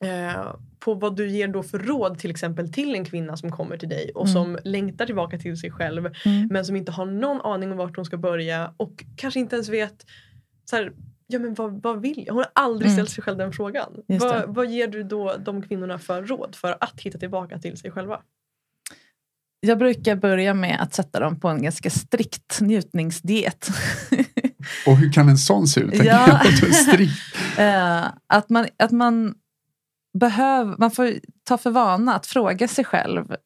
eh, 0.05 0.55
på 0.78 0.94
vad 0.94 1.16
du 1.16 1.28
ger 1.28 1.49
då 1.49 1.62
för 1.62 1.78
råd 1.78 2.18
till 2.18 2.30
exempel 2.30 2.72
till 2.72 2.94
en 2.94 3.05
kvinna 3.05 3.36
som 3.36 3.51
kommer 3.53 3.76
till 3.76 3.88
dig 3.88 4.11
och 4.14 4.26
Mm. 4.26 4.32
som 4.32 4.59
längtar 4.64 5.07
tillbaka 5.07 5.38
till 5.38 5.57
sig 5.57 5.70
själv 5.70 6.07
Mm. 6.24 6.49
men 6.51 6.64
som 6.64 6.76
inte 6.76 6.92
har 6.92 7.07
någon 7.07 7.40
aning 7.40 7.70
om 7.72 7.76
vart 7.78 7.96
hon 7.96 8.05
ska 8.05 8.16
börja 8.16 8.74
och 8.76 9.05
kanske 9.16 9.40
inte 9.40 9.57
ens 9.57 9.68
vet 9.68 10.07
så 10.64 10.76
här, 10.76 10.92
ja, 11.26 11.38
men 11.38 11.55
vad, 11.55 11.82
vad 11.82 12.01
vill 12.03 12.24
jag? 12.26 12.34
Hon 12.34 12.42
har 12.42 12.51
aldrig 12.64 12.86
Mm. 12.90 12.96
ställt 12.96 13.11
sig 13.11 13.24
själv 13.24 13.38
den 13.38 13.53
frågan. 13.53 13.92
Vad, 14.07 14.55
vad 14.55 14.70
ger 14.70 14.88
du 14.88 15.03
då 15.03 15.36
de 15.44 15.62
kvinnorna 15.62 15.99
för 15.99 16.22
råd 16.22 16.55
för 16.57 16.76
att 16.80 17.01
hitta 17.01 17.18
tillbaka 17.18 17.59
till 17.59 17.76
sig 17.76 17.90
själva? 17.90 18.20
Jag 19.61 19.78
brukar 19.78 20.16
börja 20.16 20.55
med 20.55 20.80
att 20.80 20.94
sätta 20.94 21.20
dem 21.20 21.40
på 21.40 21.49
en 21.49 21.62
ganska 21.62 21.90
strikt 21.90 22.61
njutningsdiet. 22.61 23.68
Och 24.86 24.96
hur 24.96 25.12
kan 25.12 25.28
en 25.28 25.38
sån 25.38 25.66
se 25.66 25.80
ut? 25.80 26.05
Ja. 26.05 26.40
Eh, 27.59 28.05
att 28.26 28.49
man, 28.51 28.66
att 28.76 28.90
man, 28.90 29.34
behöver, 30.18 30.76
man 30.78 30.90
får 30.90 31.12
ta 31.44 31.59
för 31.59 31.70
vana 31.70 32.14
att 32.14 32.26
fråga 32.26 32.68
sig 32.68 32.84
själv 32.84 33.36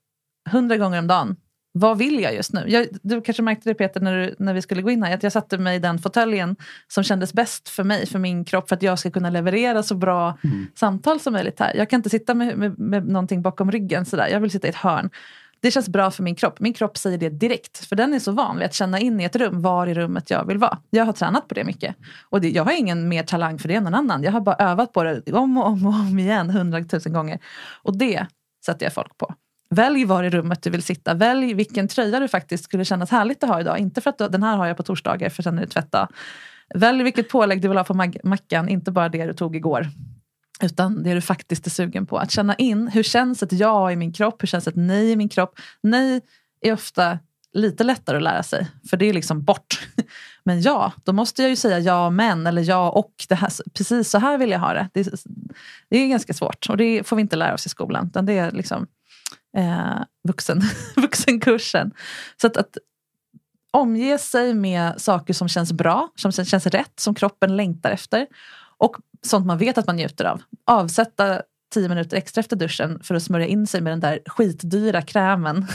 hundra 0.50 0.76
gånger 0.76 0.98
om 0.98 1.06
dagen. 1.06 1.36
Vad 1.74 1.98
vill 1.98 2.20
jag 2.20 2.34
just 2.34 2.52
nu? 2.52 2.64
Jag, 2.66 2.86
du 3.02 3.20
kanske 3.20 3.42
märkte 3.42 3.70
det 3.70 3.74
Peter 3.74 4.00
när, 4.00 4.18
du, 4.18 4.34
när 4.38 4.54
vi 4.54 4.62
skulle 4.62 4.82
gå 4.82 4.90
in 4.90 5.02
här. 5.02 5.14
Att 5.14 5.22
jag 5.22 5.32
satte 5.32 5.58
mig 5.58 5.76
i 5.76 5.78
den 5.78 5.98
fåtöljen 5.98 6.56
som 6.88 7.04
kändes 7.04 7.32
bäst 7.32 7.68
för 7.68 7.84
mig, 7.84 8.06
för 8.06 8.18
min 8.18 8.44
kropp. 8.44 8.68
För 8.68 8.76
att 8.76 8.82
jag 8.82 8.98
ska 8.98 9.10
kunna 9.10 9.30
leverera 9.30 9.82
så 9.82 9.94
bra 9.94 10.38
Mm. 10.44 10.66
samtal 10.74 11.20
som 11.20 11.32
möjligt 11.32 11.60
här. 11.60 11.74
Jag 11.76 11.90
kan 11.90 11.98
inte 11.98 12.10
sitta 12.10 12.34
med, 12.34 12.58
med, 12.58 12.78
med 12.78 13.08
någonting 13.08 13.42
bakom 13.42 13.70
ryggen. 13.70 14.04
Sådär. 14.04 14.28
Jag 14.28 14.40
vill 14.40 14.50
sitta 14.50 14.66
i 14.66 14.70
ett 14.70 14.76
hörn. 14.76 15.10
Det 15.62 15.70
känns 15.70 15.88
bra 15.88 16.10
för 16.10 16.22
min 16.22 16.34
kropp. 16.34 16.60
Min 16.60 16.72
kropp 16.72 16.98
säger 16.98 17.18
det 17.18 17.28
direkt. 17.28 17.86
För 17.86 17.96
den 17.96 18.14
är 18.14 18.18
så 18.18 18.32
van 18.32 18.56
vid 18.56 18.66
att 18.66 18.74
känna 18.74 18.98
in 18.98 19.20
i 19.20 19.24
ett 19.24 19.36
rum 19.36 19.62
var 19.62 19.86
i 19.86 19.94
rummet 19.94 20.30
jag 20.30 20.46
vill 20.46 20.58
vara. 20.58 20.78
Jag 20.90 21.04
har 21.04 21.12
tränat 21.12 21.48
på 21.48 21.54
det 21.54 21.64
mycket. 21.64 21.96
Och 22.30 22.40
det, 22.40 22.50
jag 22.50 22.64
har 22.64 22.72
ingen 22.72 23.08
mer 23.08 23.22
talang 23.22 23.58
för 23.58 23.68
det 23.68 23.74
än 23.74 23.84
någon 23.84 23.94
annan. 23.94 24.22
Jag 24.22 24.32
har 24.32 24.40
bara 24.40 24.56
övat 24.56 24.92
på 24.92 25.02
det 25.02 25.32
om 25.32 25.58
och 25.58 25.66
om 25.66 25.86
och 25.86 25.92
om 25.92 26.18
igen 26.18 26.50
hundratusen 26.50 27.12
gånger. 27.12 27.38
Och 27.82 27.98
det 27.98 28.26
sätter 28.66 28.86
jag 28.86 28.94
folk 28.94 29.18
på. 29.18 29.34
Välj 29.70 30.04
var 30.04 30.24
i 30.24 30.30
rummet 30.30 30.62
du 30.62 30.70
vill 30.70 30.82
sitta. 30.82 31.14
Välj 31.14 31.54
vilken 31.54 31.88
tröja 31.88 32.20
du 32.20 32.28
faktiskt 32.28 32.64
skulle 32.64 32.84
kännas 32.84 33.10
härligt 33.10 33.42
att 33.42 33.50
ha 33.50 33.60
idag. 33.60 33.78
Inte 33.78 34.00
för 34.00 34.10
att 34.10 34.18
du, 34.18 34.28
den 34.28 34.42
här 34.42 34.56
har 34.56 34.66
jag 34.66 34.76
på 34.76 34.82
torsdagar 34.82 35.28
för 35.28 35.42
sen 35.42 35.58
är 35.58 35.62
det 35.62 35.68
tvätta. 35.68 36.08
Välj 36.74 37.02
vilket 37.02 37.28
pålägg 37.28 37.62
du 37.62 37.68
vill 37.68 37.76
ha 37.76 37.84
på 37.84 38.08
mackan. 38.24 38.68
Inte 38.68 38.90
bara 38.90 39.08
det 39.08 39.26
du 39.26 39.32
tog 39.32 39.56
igår. 39.56 39.86
Utan 40.62 41.02
det 41.02 41.14
du 41.14 41.20
faktiskt 41.20 41.66
är 41.66 41.70
sugen 41.70 42.06
på. 42.06 42.18
Att 42.18 42.30
känna 42.30 42.54
in, 42.54 42.88
hur 42.88 43.02
känns 43.02 43.42
ett 43.42 43.52
ja 43.52 43.92
i 43.92 43.96
min 43.96 44.12
kropp? 44.12 44.42
Hur 44.42 44.46
känns 44.46 44.68
ett 44.68 44.76
nej 44.76 45.10
i 45.10 45.16
min 45.16 45.28
kropp? 45.28 45.58
Nej 45.80 46.20
är 46.60 46.72
ofta 46.72 47.18
lite 47.52 47.84
lättare 47.84 48.16
att 48.16 48.22
lära 48.22 48.42
sig. 48.42 48.66
För 48.90 48.96
det 48.96 49.06
är 49.06 49.12
liksom 49.12 49.44
bort. 49.44 49.88
Men 50.44 50.62
ja, 50.62 50.92
då 51.04 51.12
måste 51.12 51.42
jag 51.42 51.48
ju 51.48 51.56
säga 51.56 51.78
ja 51.78 52.10
men 52.10 52.46
eller 52.46 52.62
ja 52.62 52.90
och. 52.90 53.12
Det 53.28 53.34
här, 53.34 53.52
precis 53.74 54.10
så 54.10 54.18
här 54.18 54.38
vill 54.38 54.50
jag 54.50 54.58
ha 54.58 54.72
det. 54.72 54.88
Det 54.92 55.00
är, 55.00 55.12
det 55.88 55.98
är 55.98 56.08
ganska 56.08 56.34
svårt. 56.34 56.66
Och 56.68 56.76
det 56.76 57.06
får 57.06 57.16
vi 57.16 57.22
inte 57.22 57.36
lära 57.36 57.54
oss 57.54 57.66
i 57.66 57.68
skolan. 57.68 58.06
Utan 58.06 58.26
det 58.26 58.38
är 58.38 58.50
liksom 58.50 58.86
eh, 59.56 60.02
vuxen, 60.28 60.62
vuxenkursen. 60.96 61.92
Så 62.40 62.46
att, 62.46 62.56
att 62.56 62.78
omge 63.70 64.18
sig 64.18 64.54
med 64.54 65.00
saker 65.00 65.34
som 65.34 65.48
känns 65.48 65.72
bra, 65.72 66.08
som 66.14 66.32
känns 66.32 66.66
rätt, 66.66 67.00
som 67.00 67.14
kroppen 67.14 67.56
längtar 67.56 67.90
efter. 67.90 68.26
Och 68.82 68.96
sånt 69.22 69.46
man 69.46 69.58
vet 69.58 69.78
att 69.78 69.86
man 69.86 69.96
njuter 69.96 70.24
av. 70.24 70.42
Avsätta 70.66 71.42
tio 71.74 71.88
minuter 71.88 72.16
extra 72.16 72.40
efter 72.40 72.56
duschen 72.56 73.00
för 73.02 73.14
att 73.14 73.22
smörja 73.22 73.46
in 73.46 73.66
sig 73.66 73.80
med 73.80 73.92
den 73.92 74.00
där 74.00 74.20
skitdyra 74.26 75.02
krämen. 75.02 75.66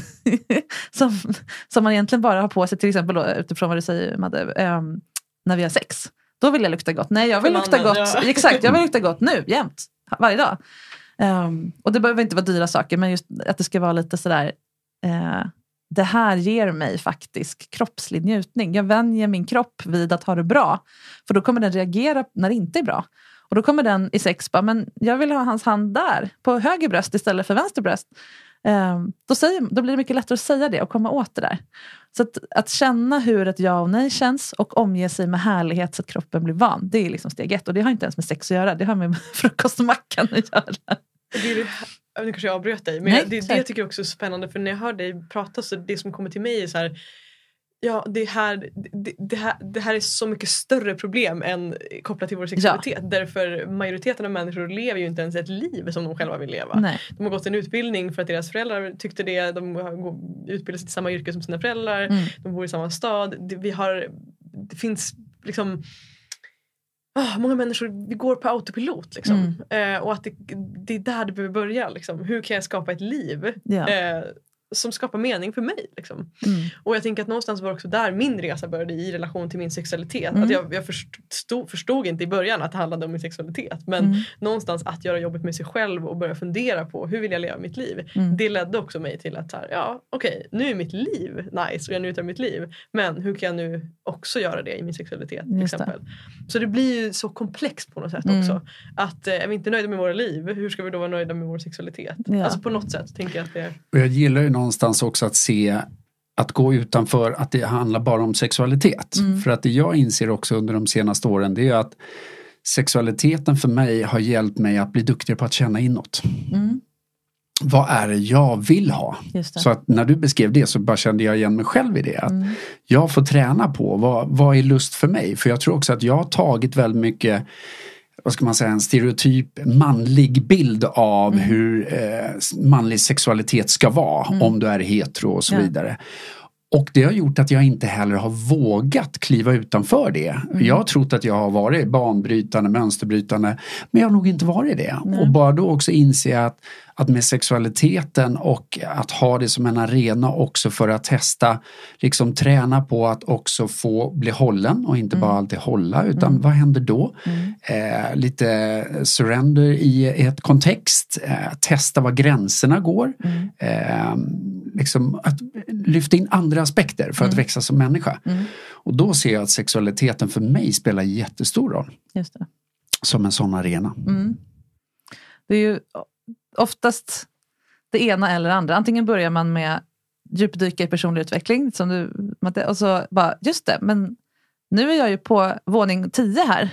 som, 0.91 1.19
som 1.73 1.83
man 1.83 1.93
egentligen 1.93 2.21
bara 2.21 2.41
har 2.41 2.47
på 2.47 2.67
sig, 2.67 2.77
till 2.77 2.89
exempel 2.89 3.15
då, 3.15 3.25
utifrån 3.25 3.69
vad 3.69 3.77
du 3.77 3.81
säger 3.81 4.17
Madde, 4.17 4.51
ehm, 4.51 5.01
när 5.45 5.57
vi 5.57 5.63
har 5.63 5.69
sex. 5.69 6.11
Då 6.41 6.51
vill 6.51 6.61
jag 6.61 6.71
lukta 6.71 6.93
gott. 6.93 7.09
Nej, 7.09 7.29
jag 7.29 7.41
vill 7.41 7.53
lukta 7.53 7.83
gott. 7.83 8.15
Exakt, 8.23 8.63
jag 8.63 8.71
vill 8.71 8.81
lukta 8.85 8.99
gott 8.99 9.19
nu, 9.19 9.43
jämt. 9.47 9.85
Varje 10.19 10.37
dag. 10.37 10.57
Ehm, 11.17 11.71
och 11.83 11.91
det 11.91 11.99
behöver 11.99 12.21
inte 12.21 12.35
vara 12.35 12.45
dyra 12.45 12.67
saker, 12.67 12.97
men 12.97 13.11
just 13.11 13.25
att 13.45 13.57
det 13.57 13.63
ska 13.63 13.79
vara 13.79 13.93
lite 13.93 14.17
sådär 14.17 14.51
eh, 15.05 15.45
det 15.89 16.03
här 16.03 16.37
ger 16.37 16.71
mig 16.71 16.97
faktiskt 16.97 17.69
kroppslig 17.69 18.25
njutning. 18.25 18.73
Jag 18.73 18.83
vänjer 18.83 19.27
min 19.27 19.45
kropp 19.45 19.85
vid 19.85 20.13
att 20.13 20.23
ha 20.23 20.35
det 20.35 20.43
bra. 20.43 20.83
För 21.27 21.33
då 21.33 21.41
kommer 21.41 21.61
den 21.61 21.71
reagera 21.71 22.23
när 22.33 22.49
det 22.49 22.55
inte 22.55 22.79
är 22.79 22.83
bra. 22.83 23.05
Och 23.49 23.55
då 23.55 23.61
kommer 23.61 23.83
den 23.83 24.09
i 24.13 24.19
sex 24.19 24.51
bara, 24.51 24.61
men 24.61 24.89
jag 24.95 25.17
vill 25.17 25.31
ha 25.31 25.43
hans 25.43 25.63
hand 25.63 25.93
där, 25.93 26.29
på 26.43 26.59
höger 26.59 26.89
bröst 26.89 27.13
istället 27.13 27.47
för 27.47 27.53
vänster 27.53 27.81
bröst. 27.81 28.07
Ehm, 28.63 29.11
då, 29.27 29.35
säger, 29.35 29.61
då 29.71 29.81
blir 29.81 29.93
det 29.93 29.97
mycket 29.97 30.15
lättare 30.15 30.33
att 30.33 30.39
säga 30.39 30.69
det 30.69 30.81
och 30.81 30.89
komma 30.89 31.09
åt 31.09 31.35
det 31.35 31.41
där. 31.41 31.57
Så 32.17 32.23
att, 32.23 32.37
att 32.55 32.69
känna 32.69 33.19
hur 33.19 33.47
ett 33.47 33.59
ja 33.59 33.79
och 33.79 33.89
nej 33.89 34.09
känns 34.09 34.53
och 34.53 34.77
omge 34.77 35.09
sig 35.09 35.27
med 35.27 35.39
härlighet 35.39 35.95
så 35.95 36.01
att 36.01 36.07
kroppen 36.07 36.43
blir 36.43 36.53
van. 36.53 36.89
Det 36.89 36.97
är 36.97 37.09
liksom 37.09 37.31
steg 37.31 37.51
ett. 37.51 37.67
Och 37.67 37.73
det 37.73 37.81
har 37.81 37.91
inte 37.91 38.05
ens 38.05 38.17
med 38.17 38.25
sex 38.25 38.51
att 38.51 38.55
göra, 38.55 38.75
det 38.75 38.85
har 38.85 38.95
med 38.95 39.17
frukostmackan 39.33 40.27
att 40.31 40.51
göra. 40.51 40.97
Det 41.33 41.51
är 41.51 41.67
nu 42.25 42.31
kanske 42.31 42.47
jag 42.47 42.55
avbröt 42.55 42.85
dig 42.85 43.01
men 43.01 43.13
Nej, 43.13 43.23
det, 43.27 43.39
det 43.39 43.47
kör. 43.47 43.55
jag 43.55 43.65
tycker 43.65 43.85
också 43.85 44.01
är 44.01 44.05
spännande 44.05 44.49
för 44.49 44.59
när 44.59 44.71
jag 44.71 44.77
hör 44.77 44.93
dig 44.93 45.13
prata 45.29 45.61
så 45.61 45.75
det 45.75 45.97
som 45.97 46.11
kommer 46.11 46.29
till 46.29 46.41
mig 46.41 46.63
är 46.63 46.67
så 46.67 46.77
här 46.77 46.99
Ja, 47.79 48.05
det 48.09 48.29
här, 48.29 48.69
det, 49.03 49.13
det, 49.17 49.35
här, 49.35 49.55
det 49.73 49.79
här 49.79 49.95
är 49.95 49.99
så 49.99 50.27
mycket 50.27 50.49
större 50.49 50.95
problem 50.95 51.41
än 51.41 51.75
kopplat 52.03 52.27
till 52.27 52.37
vår 52.37 52.47
sexualitet. 52.47 53.11
Därför 53.11 53.65
majoriteten 53.65 54.25
av 54.25 54.31
människor 54.31 54.67
lever 54.67 54.99
ju 54.99 55.05
inte 55.05 55.21
ens 55.21 55.35
ett 55.35 55.47
liv 55.49 55.91
som 55.91 56.03
de 56.03 56.17
själva 56.17 56.37
vill 56.37 56.49
leva. 56.49 56.79
Nej. 56.79 56.99
De 57.17 57.23
har 57.23 57.29
gått 57.29 57.45
en 57.45 57.55
utbildning 57.55 58.13
för 58.13 58.21
att 58.21 58.27
deras 58.27 58.51
föräldrar 58.51 58.91
tyckte 58.99 59.23
det. 59.23 59.51
De 59.51 59.75
har 59.75 59.91
utbildat 60.47 60.79
sig 60.79 60.87
till 60.87 60.93
samma 60.93 61.11
yrke 61.11 61.33
som 61.33 61.41
sina 61.41 61.59
föräldrar. 61.59 62.01
Mm. 62.01 62.25
De 62.43 62.53
bor 62.53 62.65
i 62.65 62.67
samma 62.67 62.89
stad. 62.89 63.35
Det, 63.49 63.55
vi 63.55 63.71
har, 63.71 64.07
det 64.69 64.75
finns 64.75 65.13
liksom 65.43 65.83
ah, 67.19 67.39
Många 67.39 67.55
människor 67.55 68.07
vi 68.09 68.15
går 68.15 68.35
på 68.35 68.47
autopilot. 68.49 69.15
Liksom. 69.15 69.55
Eh, 69.69 69.97
och 70.03 70.13
att 70.13 70.23
det, 70.23 70.33
det 70.85 70.95
är 70.95 70.99
där 70.99 71.25
det 71.25 71.31
behöver 71.31 71.53
börja. 71.53 71.89
Liksom. 71.89 72.23
Hur 72.23 72.41
kan 72.41 72.55
jag 72.55 72.63
skapa 72.63 72.91
ett 72.91 73.01
liv 73.01 73.53
Ja. 73.63 73.87
eh, 73.89 74.23
som 74.75 74.91
skapar 74.91 75.19
mening 75.19 75.53
för 75.53 75.61
mig? 75.61 75.85
Liksom. 75.97 76.17
Mm. 76.17 76.59
Och 76.83 76.95
jag 76.95 77.03
tänker 77.03 77.21
att 77.21 77.27
någonstans 77.27 77.61
var 77.61 77.71
också 77.71 77.87
där 77.87 78.11
min 78.11 78.41
resa 78.41 78.67
började 78.67 78.93
i 78.93 79.11
relation 79.11 79.49
till 79.49 79.59
min 79.59 79.71
sexualitet. 79.71 80.31
Mm. 80.31 80.43
Att 80.43 80.49
jag 80.49 80.73
jag 80.73 80.85
förstod, 80.85 81.69
förstod 81.69 82.07
inte 82.07 82.23
i 82.23 82.27
början 82.27 82.61
att 82.61 82.71
det 82.71 82.77
handlade 82.77 83.05
om 83.05 83.11
min 83.11 83.21
sexualitet. 83.21 83.87
Men 83.87 84.05
Mm. 84.05 84.17
någonstans 84.39 84.83
att 84.85 85.05
göra 85.05 85.19
jobbet 85.19 85.43
med 85.43 85.55
sig 85.55 85.65
själv 85.65 86.07
och 86.07 86.17
börja 86.17 86.35
fundera 86.35 86.85
på 86.85 87.07
hur 87.07 87.19
vill 87.21 87.31
jag 87.31 87.41
leva 87.41 87.57
mitt 87.57 87.77
liv. 87.77 88.09
Mm. 88.15 88.37
Det 88.37 88.49
ledde 88.49 88.77
också 88.77 88.99
mig 88.99 89.17
till 89.19 89.37
att 89.37 89.51
här, 89.53 89.67
ja 89.71 90.01
okej 90.09 90.47
nu 90.51 90.69
är 90.69 90.75
mitt 90.75 90.93
liv 90.93 91.35
nice 91.51 91.91
och 91.91 91.95
jag 91.95 92.01
njuter 92.01 92.21
av 92.21 92.25
mitt 92.25 92.39
liv. 92.39 92.73
Men 92.93 93.21
hur 93.21 93.35
kan 93.35 93.47
jag 93.47 93.55
nu 93.55 93.87
också 94.03 94.39
göra 94.39 94.61
det 94.61 94.77
i 94.77 94.83
min 94.83 94.93
sexualitet 94.93 95.43
till 95.45 95.59
Just 95.61 95.77
det. 95.77 95.83
exempel. 95.83 96.01
Så 96.47 96.59
det 96.59 96.67
blir 96.67 97.03
ju 97.05 97.13
så 97.13 97.29
komplext 97.29 97.93
på 97.93 97.99
något 97.99 98.11
sätt 98.11 98.25
Mm. 98.25 98.39
också. 98.39 98.61
Att 98.97 99.27
eh, 99.27 99.33
är 99.43 99.47
vi 99.47 99.55
inte 99.55 99.69
nöjda 99.69 99.87
med 99.89 99.97
våra 99.97 100.13
liv, 100.13 100.47
hur 100.53 100.69
ska 100.69 100.83
vi 100.83 100.89
då 100.89 100.97
vara 100.97 101.07
nöjda 101.09 101.33
med 101.33 101.47
vår 101.47 101.57
sexualitet? 101.59 102.15
Ja. 102.25 102.43
Alltså 102.43 102.59
på 102.59 102.69
något 102.69 102.91
sätt 102.91 103.15
tänker 103.15 103.35
jag 103.35 103.43
att 103.45 103.53
det 103.53 103.73
Och 103.93 103.99
jag 103.99 104.07
gillar 104.07 104.41
ju 104.41 104.49
någonstans 104.57 105.03
också 105.03 105.25
att 105.25 105.35
se 105.35 105.81
att 106.37 106.51
gå 106.51 106.73
utanför 106.73 107.31
att 107.31 107.51
det 107.51 107.61
handlar 107.65 107.99
bara 107.99 108.23
om 108.23 108.33
sexualitet. 108.33 109.17
Mm. 109.17 109.41
För 109.41 109.51
att 109.51 109.63
det 109.63 109.69
jag 109.69 109.95
inser 109.95 110.29
också 110.29 110.55
under 110.55 110.73
de 110.73 110.87
senaste 110.87 111.27
åren 111.27 111.53
det 111.53 111.67
är 111.69 111.73
att 111.75 111.91
sexualiteten 112.67 113.55
för 113.55 113.67
mig 113.69 114.03
har 114.03 114.19
hjälpt 114.19 114.57
mig 114.59 114.77
att 114.77 114.91
bli 114.91 115.01
duktigare 115.01 115.37
på 115.37 115.45
att 115.45 115.53
känna 115.53 115.79
inåt. 115.79 116.21
Mm, 116.53 116.81
Vad 117.61 117.89
är 117.89 118.07
det 118.07 118.15
jag 118.15 118.67
vill 118.67 118.91
ha? 118.91 119.17
Så 119.61 119.69
att 119.69 119.87
när 119.87 120.05
du 120.05 120.15
beskrev 120.15 120.51
det 120.51 120.65
så 120.67 120.79
bara 120.79 120.97
kände 120.97 121.23
jag 121.23 121.37
igen 121.37 121.55
mig 121.55 121.65
själv 121.65 121.97
i 121.97 122.01
det. 122.01 122.17
Att 122.17 122.31
Mm. 122.31 122.47
jag 122.85 123.11
får 123.11 123.21
träna 123.21 123.67
på 123.67 123.97
vad, 123.97 124.27
vad 124.29 124.57
är 124.57 124.63
lust 124.63 124.95
för 124.95 125.07
mig? 125.07 125.35
För 125.35 125.49
jag 125.49 125.61
tror 125.61 125.75
också 125.75 125.93
att 125.93 126.03
jag 126.03 126.17
har 126.17 126.23
tagit 126.23 126.75
väldigt 126.75 127.01
mycket 127.01 127.43
vad 128.27 128.33
ska 128.33 128.45
man 128.45 128.55
säga, 128.55 128.69
en 128.71 128.79
stereotyp 128.81 129.65
manlig 129.65 130.47
bild 130.47 130.83
av 130.83 131.33
Mm. 131.33 131.45
hur 131.45 131.93
eh, 131.93 132.29
manlig 132.69 132.99
sexualitet 133.01 133.69
ska 133.69 133.89
vara 133.89 134.27
om 134.41 134.59
du 134.59 134.67
är 134.67 134.79
hetero 134.79 135.29
och 135.31 135.43
så 135.43 135.55
Ja. 135.55 135.59
vidare. 135.59 135.97
Och 136.75 136.89
det 136.93 137.03
har 137.03 137.11
gjort 137.11 137.39
att 137.39 137.51
jag 137.51 137.63
inte 137.63 137.87
heller 137.87 138.15
har 138.15 138.29
vågat 138.29 139.19
kliva 139.19 139.53
utanför 139.53 140.11
det. 140.11 140.27
Mm. 140.51 140.65
Jag 140.65 140.75
har 140.75 140.83
trott 140.83 141.13
att 141.13 141.23
jag 141.23 141.33
har 141.33 141.49
varit 141.51 141.87
banbrytande, 141.87 142.69
mönsterbrytande, 142.69 143.57
men 143.91 144.01
jag 144.01 144.09
har 144.09 144.13
nog 144.13 144.27
inte 144.27 144.45
varit 144.45 144.77
det. 144.77 144.95
Nej. 145.05 145.19
Och 145.19 145.31
bara 145.31 145.51
då 145.51 145.69
också 145.69 145.91
inse 145.91 146.45
att, 146.45 146.57
att 146.99 147.09
med 147.09 147.23
sexualiteten 147.23 148.37
och 148.37 148.79
att 148.87 149.11
ha 149.11 149.37
det 149.37 149.49
som 149.49 149.65
en 149.65 149.77
arena 149.77 150.29
också 150.31 150.69
för 150.69 150.89
att 150.89 151.03
testa, 151.03 151.59
liksom 151.99 152.35
träna 152.35 152.81
på 152.81 153.07
att 153.07 153.23
också 153.23 153.67
få 153.67 154.11
bli 154.11 154.31
hållen 154.31 154.85
och 154.85 154.97
inte 154.97 155.17
bara 155.17 155.31
alltid 155.31 155.59
hålla, 155.59 156.03
utan 156.03 156.41
vad 156.41 156.51
händer 156.51 156.81
då? 156.81 157.15
Mm. 157.25 157.53
Eh, 157.61 158.15
lite 158.15 158.87
surrender 159.03 159.61
i 159.71 160.07
ett 160.07 160.41
kontext, 160.41 161.17
eh, 161.23 161.53
testa 161.59 162.01
var 162.01 162.11
gränserna 162.11 162.79
går. 162.79 163.13
Mm. 163.23 163.49
Eh, 163.57 164.15
liksom 164.73 165.19
att 165.23 165.39
lyfta 165.67 166.17
in 166.17 166.27
andra 166.31 166.61
aspekter 166.61 167.11
för 167.11 167.25
att 167.25 167.31
Mm. 167.33 167.37
växa 167.43 167.61
som 167.61 167.77
människa. 167.77 168.19
Mm. 168.25 168.43
Och 168.71 168.97
då 168.97 169.13
ser 169.13 169.33
jag 169.33 169.43
att 169.43 169.49
sexualiteten 169.49 170.29
för 170.29 170.41
mig 170.41 170.73
spelar 170.73 171.03
jättestor 171.03 171.69
roll 171.69 171.91
Just 172.13 172.33
det. 172.33 172.45
som 173.01 173.25
en 173.25 173.31
sån 173.31 173.53
arena. 173.53 173.93
Mm. 174.07 174.35
Det 175.47 175.55
är 175.55 175.59
ju 175.59 175.79
oftast 176.57 177.25
det 177.91 178.03
ena 178.03 178.31
eller 178.31 178.49
det 178.49 178.55
andra. 178.55 178.75
Antingen 178.75 179.05
börjar 179.05 179.29
man 179.29 179.53
med 179.53 179.81
djupdyka 180.29 180.83
i 180.83 180.87
personlig 180.87 181.21
utveckling 181.21 181.71
som 181.71 181.89
du, 181.89 182.11
Matte, 182.41 182.65
och 182.65 182.77
så 182.77 183.05
bara, 183.11 183.35
just 183.41 183.65
det, 183.65 183.77
men 183.81 184.15
nu 184.69 184.91
är 184.91 184.95
jag 184.95 185.09
ju 185.09 185.17
på 185.17 185.53
våning 185.65 186.09
10 186.09 186.41
här. 186.41 186.69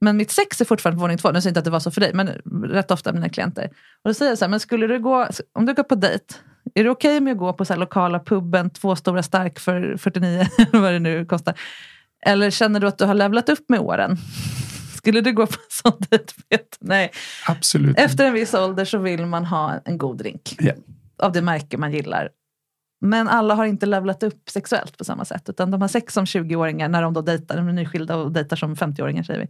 Men 0.00 0.16
mitt 0.16 0.30
sex 0.30 0.60
är 0.60 0.64
fortfarande 0.64 0.96
på 0.96 1.02
våning 1.02 1.18
två. 1.18 1.30
Nu 1.30 1.40
säger 1.40 1.48
jag 1.48 1.50
inte 1.50 1.58
att 1.58 1.64
det 1.64 1.70
var 1.70 1.80
så 1.80 1.90
för 1.90 2.00
dig, 2.00 2.14
men 2.14 2.28
rätt 2.64 2.90
ofta 2.90 3.12
mina 3.12 3.28
klienter. 3.28 3.64
Och 4.02 4.10
då 4.10 4.14
säger 4.14 4.30
jag 4.30 4.38
så 4.38 4.44
här, 4.44 4.50
men 4.50 4.60
skulle 4.60 4.86
du 4.86 4.98
gå, 4.98 5.28
om 5.52 5.66
du 5.66 5.74
går 5.74 5.82
på 5.82 5.94
dejt, 5.94 6.34
är 6.74 6.84
det 6.84 6.90
okej 6.90 7.20
med 7.20 7.32
att 7.32 7.38
gå 7.38 7.52
på 7.52 7.64
så 7.64 7.72
här 7.72 7.80
lokala 7.80 8.20
puben, 8.20 8.70
två 8.70 8.96
stora 8.96 9.22
stark 9.22 9.58
för 9.58 9.96
49, 9.96 10.46
vad 10.72 10.92
det 10.92 10.98
nu 10.98 11.26
kostar? 11.26 11.54
Eller 12.26 12.50
känner 12.50 12.80
du 12.80 12.86
att 12.86 12.98
du 12.98 13.04
har 13.04 13.14
levlat 13.14 13.48
upp 13.48 13.68
med 13.68 13.80
åren? 13.80 14.16
Skulle 15.02 15.20
du 15.20 15.32
gå 15.32 15.46
på 15.46 15.52
en 15.52 15.92
sån 15.92 16.00
dejt? 16.10 16.76
Nej. 16.80 17.10
Absolut. 17.46 17.98
Efter 17.98 18.26
en 18.26 18.34
viss 18.34 18.54
ålder 18.54 18.84
så 18.84 18.98
vill 18.98 19.26
man 19.26 19.44
ha 19.44 19.80
en 19.84 19.98
god 19.98 20.18
drink. 20.18 20.56
Ja. 20.58 20.72
Av 21.18 21.32
det 21.32 21.42
märke 21.42 21.78
man 21.78 21.92
gillar. 21.92 22.28
Men 23.00 23.28
alla 23.28 23.54
har 23.54 23.64
inte 23.64 23.86
levlat 23.86 24.22
upp 24.22 24.50
sexuellt 24.50 24.98
på 24.98 25.04
samma 25.04 25.24
sätt. 25.24 25.48
Utan 25.48 25.70
de 25.70 25.80
har 25.80 25.88
sex 25.88 26.14
som 26.14 26.24
20-åringar 26.24 26.88
när 26.88 27.02
de 27.02 27.14
då 27.14 27.22
dejtar, 27.22 27.56
de 27.56 27.68
är 27.68 27.72
nyskilda 27.72 28.16
och 28.16 28.32
dejtar 28.32 28.56
som 28.56 28.74
50-åringar 28.74 29.22
säger 29.22 29.40
vi. 29.40 29.48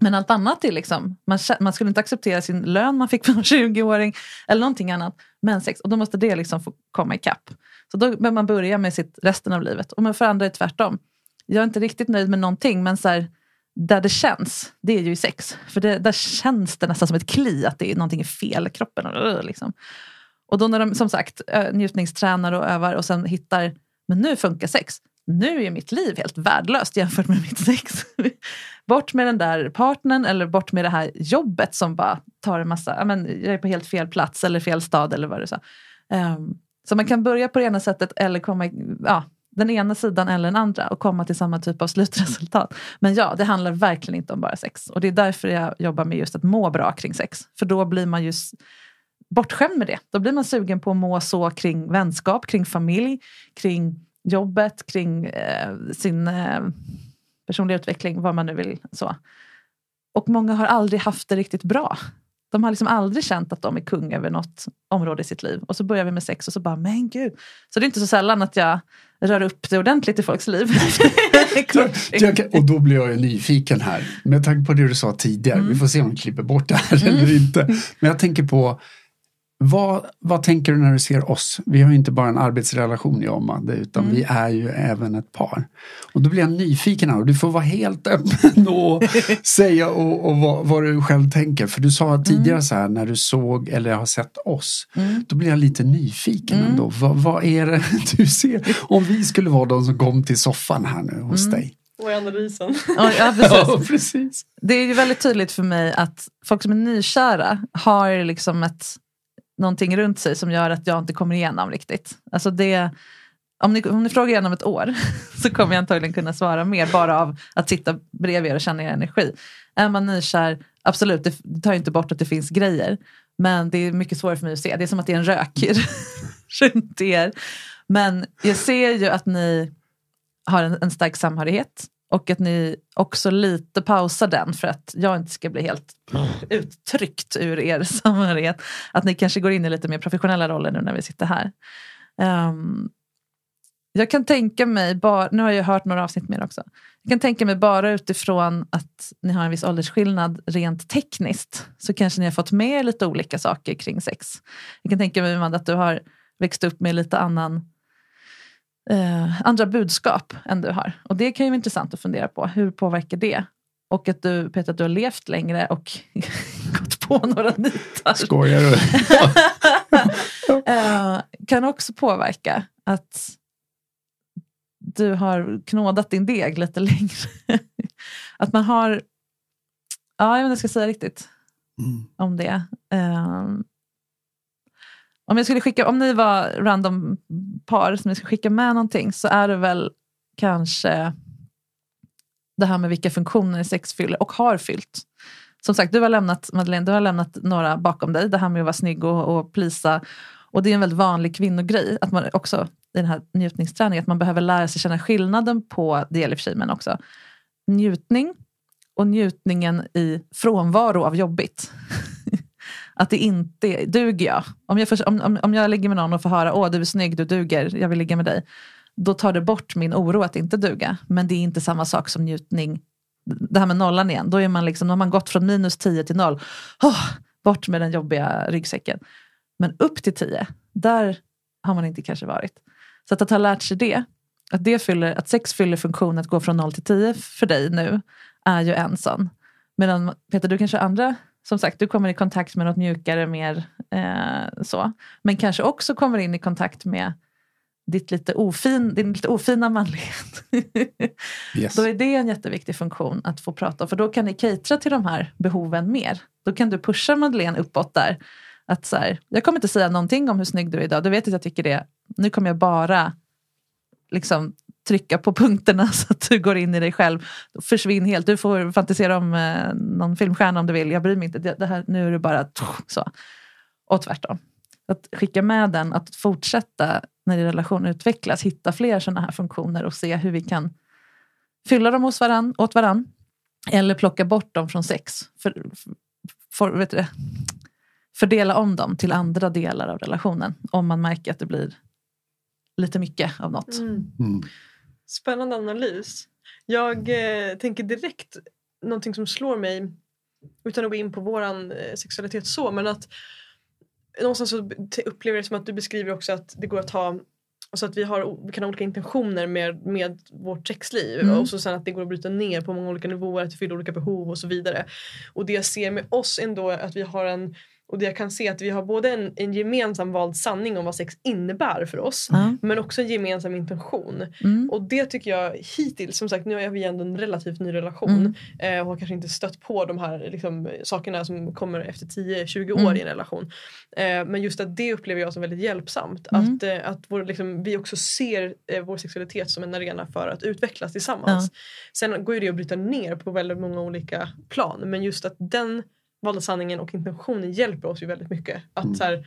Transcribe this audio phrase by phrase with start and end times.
[0.00, 3.42] Men allt annat är liksom, man, man skulle inte acceptera sin lön man fick från
[3.42, 4.14] 20-åring
[4.48, 5.16] eller någonting annat.
[5.42, 7.50] Men sex, och då måste det liksom få komma ikapp.
[7.92, 9.92] Så då behöver man börja med sitt resten av livet.
[9.92, 10.98] Och men för andra är det tvärtom.
[11.46, 13.28] Jag är inte riktigt nöjd med någonting men så här,
[13.74, 15.58] där det känns, det är ju i sex.
[15.68, 18.66] För det, där känns det nästan som ett kli att det är någonting är fel
[18.66, 19.06] i kroppen.
[19.06, 19.72] Och, liksom.
[20.48, 21.40] och då när de som sagt
[21.72, 23.74] njutningstränar och övar och sen hittar,
[24.08, 24.96] men nu funkar sex.
[25.26, 27.92] Nu är mitt liv helt värdelöst jämfört med mitt sex.
[28.86, 32.68] bort med den där partnern eller bort med det här jobbet som bara tar en
[32.68, 35.60] massa, men jag är på helt fel plats eller fel stad eller vad du sa.
[36.14, 36.58] Um,
[36.88, 38.70] så man kan börja på det ena sättet eller komma,
[39.04, 39.24] ja,
[39.56, 42.74] den ena sidan eller den andra och komma till samma typ av slutresultat.
[43.00, 44.86] Men ja, det handlar verkligen inte om bara sex.
[44.90, 47.40] Och det är därför jag jobbar med just att må bra kring sex.
[47.58, 48.54] För då blir man just
[49.30, 49.98] bortskämd med det.
[50.10, 53.18] Då blir man sugen på att må så kring vänskap, kring familj,
[53.54, 56.60] kring jobbet, kring eh, sin eh,
[57.46, 58.78] personliga utveckling, vad man nu vill.
[58.92, 59.16] så.
[60.14, 61.98] Och många har aldrig haft det riktigt bra.
[62.52, 65.60] De har liksom aldrig känt att de är kung över något område i sitt liv.
[65.68, 67.32] Och så börjar vi med sex och så bara, men gud.
[67.74, 68.80] Så det är inte så sällan att jag
[69.20, 70.68] rör upp det ordentligt i folks liv.
[72.52, 74.08] Och då blir jag ju nyfiken här.
[74.24, 75.58] Med tanke på det du sa tidigare.
[75.58, 75.72] Mm.
[75.72, 77.66] Vi får se om vi klipper bort det här eller inte.
[78.00, 78.80] Men jag tänker på
[79.62, 81.60] vad, vad tänker du när du ser oss?
[81.66, 84.14] Vi har ju inte bara en arbetsrelation jag och Madde utan Mm.
[84.16, 85.68] vi är ju även ett par.
[86.14, 89.02] Och då blir jag nyfiken här och du får vara helt öppen och
[89.46, 91.66] säga och, och vad, vad du själv tänker.
[91.66, 94.86] För du sa tidigare så här när du såg eller har sett oss.
[94.96, 95.24] Mm.
[95.28, 96.70] Då blir jag lite nyfiken Mm.
[96.70, 96.92] ändå.
[97.00, 97.82] Vad, vad är det
[98.16, 98.76] du ser?
[98.82, 101.60] Om vi skulle vara de som kom till soffan här nu hos Mm.
[101.60, 101.74] dig.
[102.02, 102.74] Och analysen.
[102.96, 103.50] Ja, ja, precis.
[103.68, 104.42] Ja, precis.
[104.62, 108.86] Det är ju väldigt tydligt för mig att folk som är nykära har liksom ett,
[109.62, 112.18] någonting runt sig som gör att jag inte kommer igenom riktigt.
[112.32, 112.90] Alltså det,
[113.64, 114.94] om, ni, om ni frågar igen om ett år
[115.42, 118.82] så kommer jag antagligen kunna svara mer bara av att sitta bredvid er och känna
[118.82, 119.32] er energi.
[119.74, 122.98] Är man nykär, absolut, det, det tar ju inte bort att det finns grejer.
[123.38, 124.76] Men det är mycket svårare för mig att se.
[124.76, 125.58] Det är som att det är en rök
[126.60, 127.32] runt er.
[127.86, 129.72] Men jag ser ju att ni
[130.46, 131.86] har en, en stark samhörighet.
[132.12, 135.92] Och att ni också lite pausar den för att jag inte ska bli helt
[136.50, 138.62] uttryckt ur er samhörighet.
[138.92, 141.52] Att ni kanske går in i lite mer professionella roller nu när vi sitter här.
[142.48, 142.90] Um,
[143.92, 146.62] jag kan tänka mig, bara, nu har jag hört några avsnitt med er också.
[147.02, 151.94] Jag kan tänka mig bara utifrån att ni har en viss åldersskillnad rent tekniskt så
[151.94, 154.32] kanske ni har fått med er lite olika saker kring sex.
[154.82, 156.00] Jag kan tänka mig Amanda, att du har
[156.38, 157.71] växt upp med lite annan
[158.90, 160.92] eh, andra budskap än du har.
[161.08, 162.46] Och det kan ju vara intressant att fundera på.
[162.46, 163.44] Hur påverkar det?
[163.90, 165.90] Och att du, Peter, att du har levt längre och
[166.80, 168.14] gått på några nitar.
[168.14, 168.76] Skojar du?
[170.66, 173.30] Eh, kan också påverka att
[174.78, 177.28] du har knådat din deg lite längre.
[178.38, 179.02] att man har,
[180.18, 181.28] ja jag vet inte vad jag ska säga riktigt
[181.82, 182.04] Mm.
[182.16, 182.62] om det.
[182.94, 183.46] Eh,
[185.26, 187.16] om, jag skulle skicka, om ni var random
[187.66, 189.90] par som ni skulle skicka med någonting så är det väl
[190.36, 191.12] kanske
[192.56, 195.02] det här med vilka funktioner sex fyller och har fyllt.
[195.66, 198.28] Som sagt, du har lämnat, Madeleine, du har lämnat några bakom dig.
[198.28, 200.00] Det här med att vara snygg och, och plisa.
[200.52, 201.98] Och det är en väldigt vanlig kvinnogrej.
[202.00, 206.04] Att man också i den här njutningsträningen, att man behöver lära sig känna skillnaden på,
[206.10, 206.98] det gäller för sig, men också
[207.66, 208.34] njutning
[208.96, 211.72] och njutningen i frånvaro av jobbigt
[212.94, 214.44] att det inte duger jag.
[214.66, 216.84] Om jag, för, om, om jag ligger med någon och får höra åh du är
[216.84, 218.46] snygg, du duger, jag vill ligga med dig.
[218.96, 220.96] Då tar det bort min oro att inte duga.
[221.08, 222.80] Men det är inte samma sak som njutning.
[223.24, 225.76] Det här med nollan igen, då, är man liksom, då har man gått från minus
[225.76, 226.40] 10 till noll.
[226.82, 227.08] Oh,
[227.44, 228.98] bort med den jobbiga ryggsäcken.
[229.58, 231.18] Men upp till 10, där
[231.62, 232.52] har man inte kanske varit.
[233.08, 234.04] Så att, att ha lärt sig det,
[234.52, 237.70] att, det fyller, att sex fyller funktionen att gå från 0 till 10 för dig
[237.70, 238.00] nu,
[238.44, 239.30] är ju en sån.
[239.76, 241.14] Medan Peter, du kanske har andra
[241.48, 244.92] som sagt, du kommer i kontakt med något mjukare, mer eh, så.
[245.22, 247.12] Men kanske också kommer in i kontakt med
[247.86, 250.44] ditt lite ofin, din lite ofina manlighet.
[251.56, 251.74] yes.
[251.74, 253.88] Då är det en jätteviktig funktion att få prata om.
[253.88, 256.22] För då kan ni catera till de här behoven mer.
[256.44, 258.18] Då kan du pusha Madeleine uppåt där.
[258.66, 261.02] Att så här, jag kommer inte säga någonting om hur snygg du är idag.
[261.02, 261.86] Du vet att jag tycker det.
[262.16, 263.12] Nu kommer jag bara
[264.10, 264.54] liksom
[264.88, 267.26] trycka på punkterna så att du går in i dig själv.
[267.62, 268.26] Försvinn helt.
[268.26, 270.90] Du får fantisera om eh, någon filmstjärna om du vill.
[270.90, 271.38] Jag bryr mig inte.
[271.38, 272.46] Det, det här, nu är det bara
[272.86, 273.10] så.
[273.86, 274.38] Och tvärtom.
[274.88, 279.84] Att skicka med den, att fortsätta när din relation utvecklas, hitta fler sådana här funktioner
[279.84, 280.74] och se hur vi kan
[281.68, 283.06] fylla dem hos varann, åt varann.
[283.70, 285.22] Eller plocka bort dem från sex.
[285.42, 285.70] För,
[286.52, 287.06] för, vet du,
[288.16, 290.54] fördela om dem till andra delar av relationen.
[290.70, 291.74] Om man märker att det blir
[292.76, 293.78] lite mycket av något.
[293.78, 294.12] Mm.
[294.18, 294.42] Mm.
[295.12, 296.28] Spännande analys.
[296.66, 298.36] Jag eh, tänker direkt
[298.82, 299.88] någonting som slår mig
[300.64, 303.08] utan att gå in på våran eh, sexualitet så men att
[304.20, 304.58] någonstans så
[305.06, 307.18] upplever jag det som att du beskriver också att det går att ha
[307.70, 311.38] Alltså att vi, har, vi kan ha olika intentioner med, med vårt sexliv mm.
[311.38, 313.56] och så sen att det går att bryta ner på många olika nivåer, att det
[313.56, 314.86] fyller olika behov och så vidare.
[315.32, 317.54] Och det jag ser med oss ändå är att vi har en
[317.92, 320.84] och det jag kan se att vi har både en, en gemensam vald sanning om
[320.84, 322.58] vad sex innebär för oss mm.
[322.62, 324.26] men också en gemensam intention.
[324.44, 324.70] Mm.
[324.70, 328.10] Och det tycker jag hittills, som sagt nu är vi ändå en relativt ny relation
[328.10, 328.34] mm.
[328.58, 332.72] eh, och har kanske inte stött på de här liksom, sakerna som kommer efter 10-20
[332.72, 332.96] år mm.
[332.96, 333.50] i en relation.
[333.96, 336.28] Eh, men just att det upplever jag som väldigt hjälpsamt.
[336.32, 336.54] Mm.
[336.54, 340.28] Att, eh, att vår, liksom, vi också ser eh, vår sexualitet som en arena för
[340.28, 341.50] att utvecklas tillsammans.
[341.98, 345.36] Sen går ju det att bryta ner på väldigt många olika plan men just att
[345.38, 345.82] den
[346.22, 348.62] valda sanningen och intentionen hjälper oss ju väldigt mycket.
[348.74, 348.94] Att, mm.
[348.94, 349.26] så här,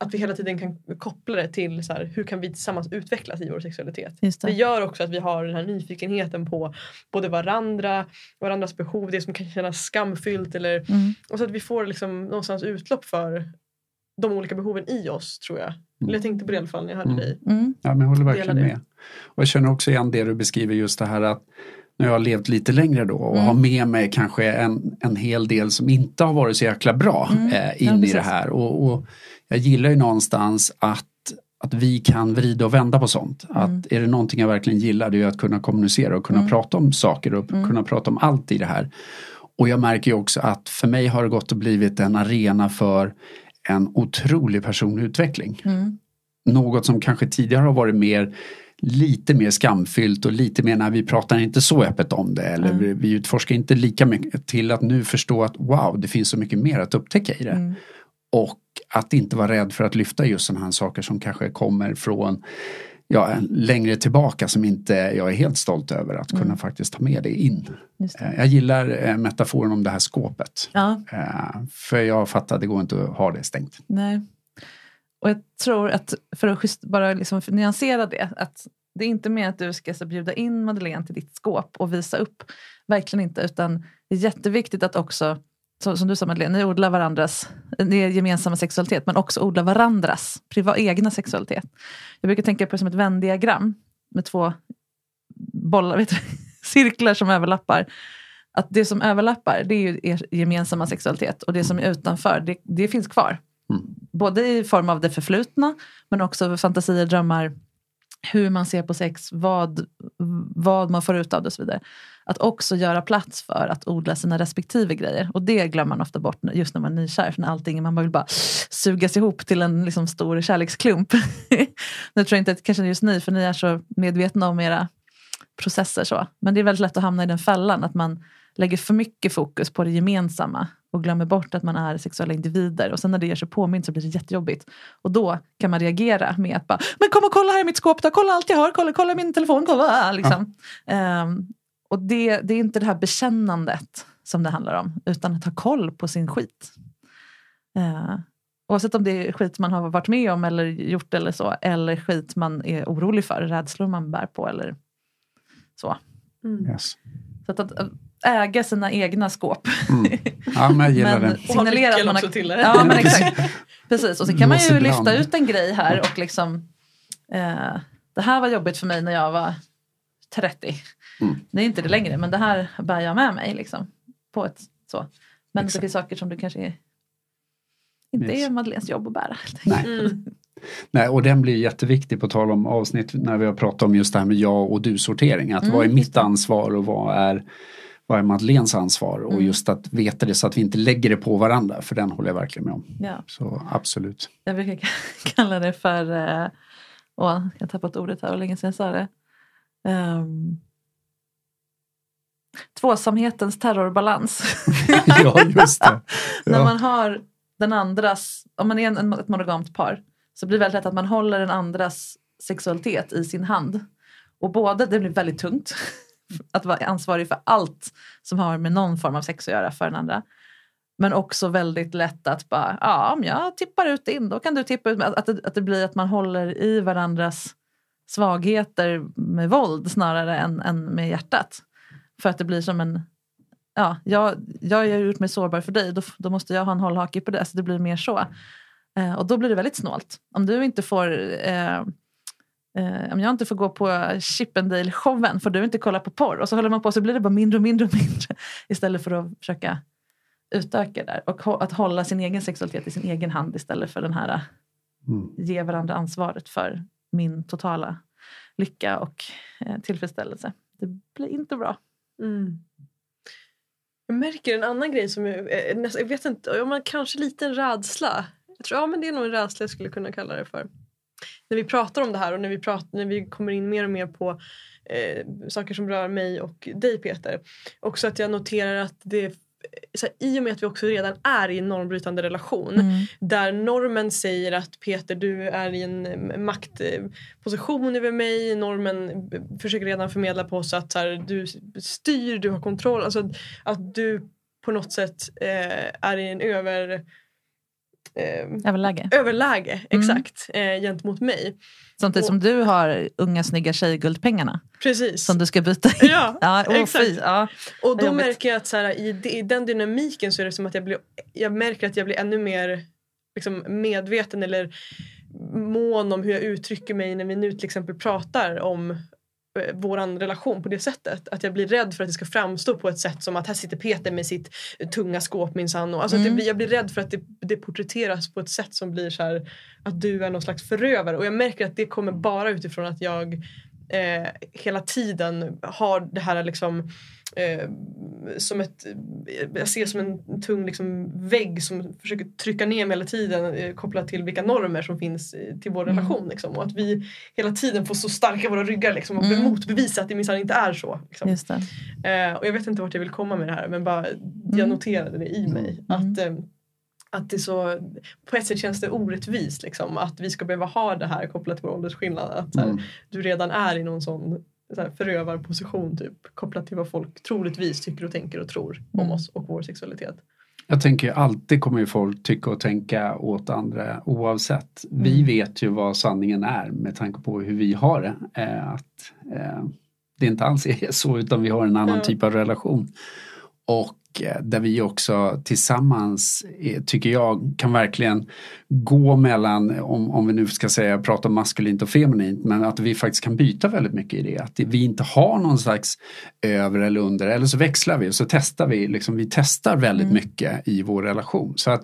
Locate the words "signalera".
161.64-161.88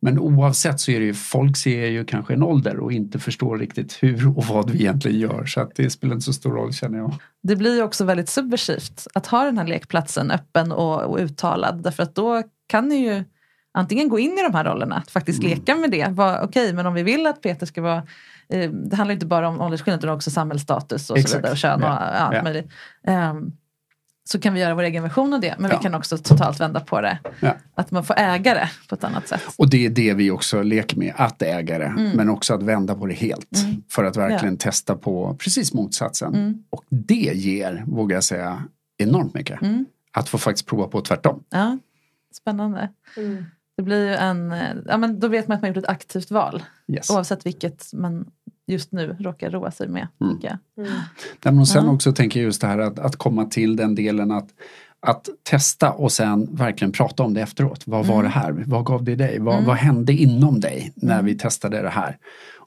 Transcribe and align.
men 0.00 0.18
oavsett 0.18 0.80
så 0.80 0.90
är 0.90 1.00
det 1.00 1.06
ju, 1.06 1.14
folk 1.14 1.56
ser 1.56 1.86
ju 1.86 2.04
kanske 2.04 2.34
en 2.34 2.42
ålder 2.42 2.76
och 2.78 2.92
inte 2.92 3.18
förstår 3.18 3.58
riktigt 3.58 3.98
hur 4.02 4.38
och 4.38 4.44
vad 4.44 4.70
vi 4.70 4.78
egentligen 4.78 5.18
gör. 5.20 5.46
Så 5.46 5.60
att 5.60 5.74
det 5.76 5.90
spelar 5.90 6.14
inte 6.14 6.24
så 6.24 6.32
stor 6.32 6.52
roll 6.52 6.72
känner 6.72 6.98
jag. 6.98 7.14
Det 7.42 7.56
blir 7.56 7.76
ju 7.76 7.82
också 7.82 8.04
väldigt 8.04 8.28
subversivt 8.28 9.06
att 9.14 9.26
ha 9.26 9.44
den 9.44 9.58
här 9.58 9.66
lekplatsen 9.66 10.30
öppen 10.30 10.72
och, 10.72 11.02
och 11.02 11.18
uttalad. 11.18 11.82
Därför 11.82 12.02
att 12.02 12.14
då 12.14 12.42
kan 12.66 12.88
ni 12.88 12.96
ju 12.96 13.24
antingen 13.72 14.08
gå 14.08 14.18
in 14.18 14.38
i 14.38 14.42
de 14.42 14.54
här 14.54 14.64
rollerna, 14.64 14.96
att 14.96 15.10
faktiskt 15.10 15.38
Mm. 15.44 15.50
leka 15.58 15.74
med 15.76 15.90
det. 15.90 16.14
Okej, 16.42 16.72
men 16.72 16.86
om 16.86 16.94
vi 16.94 17.02
vill 17.02 17.26
att 17.26 17.42
Peter 17.42 17.66
ska 17.66 17.82
vara 17.82 18.02
eh, 18.48 18.70
det 18.70 18.96
handlar 18.96 19.12
inte 19.14 19.26
bara 19.26 19.48
om 19.48 19.60
åldersskillnad 19.60 20.00
utan 20.04 20.14
också 20.16 20.30
samhällsstatus 20.30 21.10
och 21.10 21.18
så 21.18 21.36
vidare 21.36 21.52
och 21.52 21.58
kön 21.58 21.82
och 21.82 21.88
Ja. 21.88 21.92
allt 21.98 22.34
Ja. 22.36 22.42
möjligt. 22.42 22.68
Så 24.30 24.40
kan 24.40 24.54
vi 24.54 24.60
göra 24.60 24.74
vår 24.74 24.82
egen 24.82 25.02
version 25.02 25.34
av 25.34 25.40
det, 25.40 25.54
men 25.58 25.70
Ja. 25.70 25.76
vi 25.76 25.82
kan 25.82 25.94
också 25.94 26.18
totalt 26.18 26.60
vända 26.60 26.80
på 26.80 27.00
det. 27.00 27.18
Ja. 27.40 27.54
Att 27.74 27.90
man 27.90 28.04
får 28.04 28.14
äga 28.18 28.54
det 28.54 28.70
på 28.88 28.94
ett 28.94 29.04
annat 29.04 29.28
sätt. 29.28 29.40
Och 29.56 29.70
det 29.70 29.86
är 29.86 29.90
det 29.90 30.14
vi 30.14 30.30
också 30.30 30.62
leker 30.62 30.96
med, 30.96 31.12
att 31.16 31.42
äga 31.42 31.78
det. 31.78 31.84
Mm. 31.84 32.10
Men 32.16 32.28
också 32.28 32.54
att 32.54 32.62
vända 32.62 32.94
på 32.94 33.06
det 33.06 33.14
helt. 33.14 33.56
Mm. 33.64 33.82
För 33.90 34.04
att 34.04 34.16
verkligen 34.16 34.56
testa 34.56 34.96
på 34.96 35.36
precis 35.38 35.74
motsatsen. 35.74 36.34
Mm. 36.34 36.64
Och 36.70 36.84
det 36.88 37.14
ger, 37.34 37.84
vågar 37.86 38.16
jag 38.16 38.24
säga, 38.24 38.62
enormt 38.98 39.34
mycket. 39.34 39.62
Mm. 39.62 39.86
Att 40.12 40.28
få 40.28 40.38
faktiskt 40.38 40.66
prova 40.66 40.86
på 40.88 41.00
tvärtom. 41.00 41.44
Ja, 41.50 41.78
spännande. 42.34 42.88
Mm. 43.16 43.44
Det 43.76 43.82
blir 43.82 44.06
ju 44.08 44.14
en, 44.14 44.52
eh, 44.52 44.60
ja, 44.86 44.96
men 44.96 45.20
då 45.20 45.28
vet 45.28 45.48
man 45.48 45.54
att 45.54 45.62
man 45.62 45.68
gjort 45.68 45.76
ett 45.84 45.88
aktivt 45.90 46.30
val. 46.30 46.62
Yes. 46.88 47.10
Oavsett 47.10 47.46
vilket 47.46 47.90
man 47.92 48.26
just 48.68 48.92
nu 48.92 49.16
råkar 49.20 49.50
roa 49.50 49.70
sig 49.70 49.88
med. 49.88 50.08
Mm. 50.20 50.34
tycker 50.36 50.48
jag. 50.48 50.86
Mm. 50.86 50.98
Nej, 51.44 51.52
men 51.54 51.58
och 51.58 51.68
sen 51.68 51.84
Ja. 51.86 51.92
också 51.92 52.12
tänker 52.12 52.40
jag 52.40 52.44
just 52.44 52.60
det 52.60 52.66
här 52.66 52.78
att, 52.78 52.98
att 52.98 53.16
komma 53.16 53.44
till 53.44 53.76
den 53.76 53.94
delen 53.94 54.30
att, 54.30 54.48
att 55.00 55.28
testa 55.42 55.90
och 55.92 56.12
sen 56.12 56.48
verkligen 56.56 56.92
prata 56.92 57.22
om 57.22 57.34
det 57.34 57.40
efteråt. 57.40 57.82
Vad 57.86 58.06
var 58.06 58.14
Mm. 58.14 58.24
det 58.24 58.30
här? 58.30 58.64
Vad 58.66 58.84
gav 58.84 59.04
det 59.04 59.14
dig? 59.16 59.38
Vad, 59.38 59.54
Mm. 59.54 59.66
vad 59.66 59.76
hände 59.76 60.12
inom 60.12 60.60
dig 60.60 60.92
när 60.96 61.12
Mm. 61.14 61.24
vi 61.26 61.34
testade 61.34 61.82
det 61.82 61.88
här? 61.88 62.16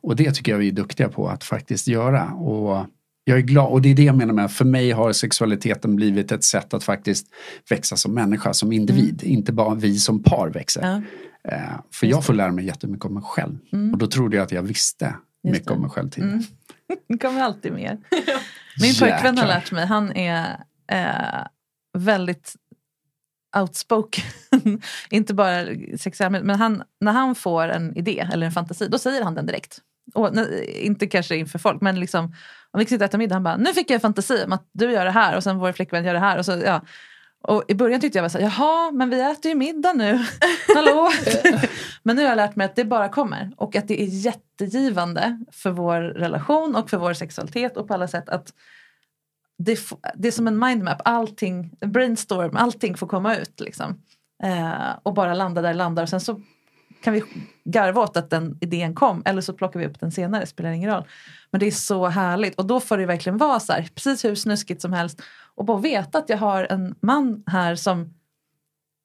Och 0.01 0.15
det 0.15 0.31
tycker 0.31 0.51
jag 0.51 0.59
vi 0.59 0.67
är 0.67 0.71
duktiga 0.71 1.09
på 1.09 1.27
att 1.29 1.43
faktiskt 1.43 1.87
göra. 1.87 2.23
Och 2.33 2.85
jag 3.23 3.37
är 3.37 3.41
glad, 3.41 3.71
och 3.71 3.81
det 3.81 3.89
är 3.89 3.95
det 3.95 4.03
jag 4.03 4.15
menar 4.17 4.33
med, 4.33 4.51
för 4.51 4.65
mig 4.65 4.91
har 4.91 5.11
sexualiteten 5.13 5.95
blivit 5.95 6.31
ett 6.31 6.43
sätt 6.43 6.73
att 6.73 6.83
faktiskt 6.83 7.27
växa 7.69 7.95
som 7.95 8.13
människa, 8.13 8.53
som 8.53 8.71
individ. 8.71 9.23
Inte 9.23 9.51
bara 9.53 9.75
vi 9.75 9.99
som 9.99 10.23
par 10.23 10.49
växer. 10.49 10.81
Ja. 10.81 11.01
Eh, 11.51 11.59
för 11.93 12.07
jag 12.07 12.25
får 12.25 12.33
lära 12.33 12.51
mig 12.51 12.65
jättemycket 12.65 13.05
om 13.05 13.13
mig 13.13 13.23
själv. 13.25 13.57
Mm. 13.73 13.91
Och 13.93 13.97
då 13.97 14.07
trodde 14.07 14.35
jag 14.37 14.43
att 14.43 14.51
jag 14.51 14.61
visste 14.63 15.15
mycket 15.43 15.67
det. 15.67 15.73
om 15.73 15.81
mig 15.81 15.89
själv 15.89 16.09
tidigare. 16.09 16.33
Mm. 16.33 16.43
Det 17.07 17.17
kommer 17.27 17.41
alltid 17.41 17.73
mer. 17.73 17.97
Min 18.81 18.95
pojkvän 18.99 19.37
har 19.37 19.47
lärt 19.47 19.71
mig, 19.71 19.85
han 19.85 20.11
är 20.11 20.63
eh, 20.91 21.47
väldigt 21.97 22.55
outspoken. 23.57 24.23
Inte 25.09 25.33
bara 25.33 25.65
sexuell, 25.97 26.43
men 26.43 26.59
han, 26.59 26.83
när 26.99 27.11
han 27.11 27.35
får 27.35 27.69
en 27.69 27.97
idé 27.97 28.27
eller 28.33 28.45
en 28.45 28.51
fantasi, 28.51 28.87
då 28.87 28.97
säger 28.97 29.23
han 29.23 29.35
den 29.35 29.45
direkt. 29.45 29.79
Och, 30.13 30.35
nej, 30.35 30.79
inte 30.81 31.07
kanske 31.07 31.35
inför 31.35 31.59
folk, 31.59 31.81
men 31.81 31.99
liksom, 31.99 32.35
om 32.71 32.79
vi 32.79 32.85
sitter 32.85 33.05
och 33.05 33.09
äter 33.09 33.17
middag, 33.17 33.35
han 33.35 33.43
bara, 33.43 33.57
nu 33.57 33.73
fick 33.73 33.89
jag 33.89 33.95
en 33.95 34.01
fantasi 34.01 34.43
om 34.45 34.51
att 34.51 34.69
du 34.71 34.91
gör 34.91 35.05
det 35.05 35.11
här 35.11 35.35
och 35.35 35.43
sen 35.43 35.57
vår 35.57 35.71
flickvän 35.71 36.05
gör 36.05 36.13
det 36.13 36.19
här. 36.19 36.37
Och 36.37 36.45
så, 36.45 36.61
ja. 36.65 36.81
Och 37.41 37.63
I 37.67 37.75
början 37.75 38.01
tyckte 38.01 38.17
jag 38.17 38.23
var 38.23 38.29
så 38.29 38.37
här, 38.37 38.45
jaha, 38.45 38.91
men 38.91 39.09
vi 39.09 39.21
äter 39.21 39.49
ju 39.49 39.55
middag 39.55 39.93
nu. 39.93 40.25
Hallå? 40.75 41.09
men 42.03 42.15
nu 42.15 42.21
har 42.21 42.29
jag 42.29 42.35
lärt 42.35 42.55
mig 42.55 42.65
att 42.65 42.75
det 42.75 42.85
bara 42.85 43.09
kommer. 43.09 43.51
Och 43.57 43.75
att 43.75 43.87
det 43.87 44.01
är 44.01 44.05
jättegivande 44.05 45.45
för 45.51 45.71
vår 45.71 46.01
relation 46.01 46.75
och 46.75 46.89
för 46.89 46.97
vår 46.97 47.13
sexualitet 47.13 47.77
och 47.77 47.87
på 47.87 47.93
alla 47.93 48.07
sätt 48.07 48.29
att 48.29 48.53
det, 49.57 49.79
det 50.15 50.27
är 50.27 50.31
som 50.31 50.47
en 50.47 50.59
mindmap, 50.59 51.01
allting, 51.05 51.71
brainstorm, 51.85 52.57
allting 52.57 52.97
får 52.97 53.07
komma 53.07 53.35
ut. 53.35 53.59
Liksom. 53.59 54.01
Eh, 54.43 54.97
och 55.03 55.13
bara 55.13 55.33
landa 55.33 55.61
där 55.61 55.69
det 55.69 55.75
landar. 55.75 56.03
Och 56.03 56.09
sen 56.09 56.21
så 56.21 56.41
kan 57.01 57.13
vi 57.13 57.23
garva 57.63 58.01
åt 58.01 58.17
att 58.17 58.29
den 58.29 58.57
idén 58.61 58.95
kom 58.95 59.21
eller 59.25 59.41
så 59.41 59.53
plockar 59.53 59.79
vi 59.79 59.85
upp 59.85 59.99
den 59.99 60.11
senare, 60.11 60.45
spelar 60.45 60.71
ingen 60.71 60.91
roll. 60.91 61.03
Men 61.51 61.59
det 61.59 61.67
är 61.67 61.71
så 61.71 62.07
härligt 62.07 62.55
och 62.55 62.65
då 62.65 62.79
får 62.79 62.97
det 62.97 63.05
verkligen 63.05 63.37
vara 63.37 63.59
så 63.59 63.73
här, 63.73 63.89
precis 63.95 64.25
hur 64.25 64.35
snuskigt 64.35 64.81
som 64.81 64.93
helst. 64.93 65.21
Och 65.55 65.65
bara 65.65 65.77
veta 65.77 66.17
att 66.17 66.29
jag 66.29 66.37
har 66.37 66.67
en 66.69 66.95
man 67.01 67.43
här 67.47 67.75
som 67.75 68.13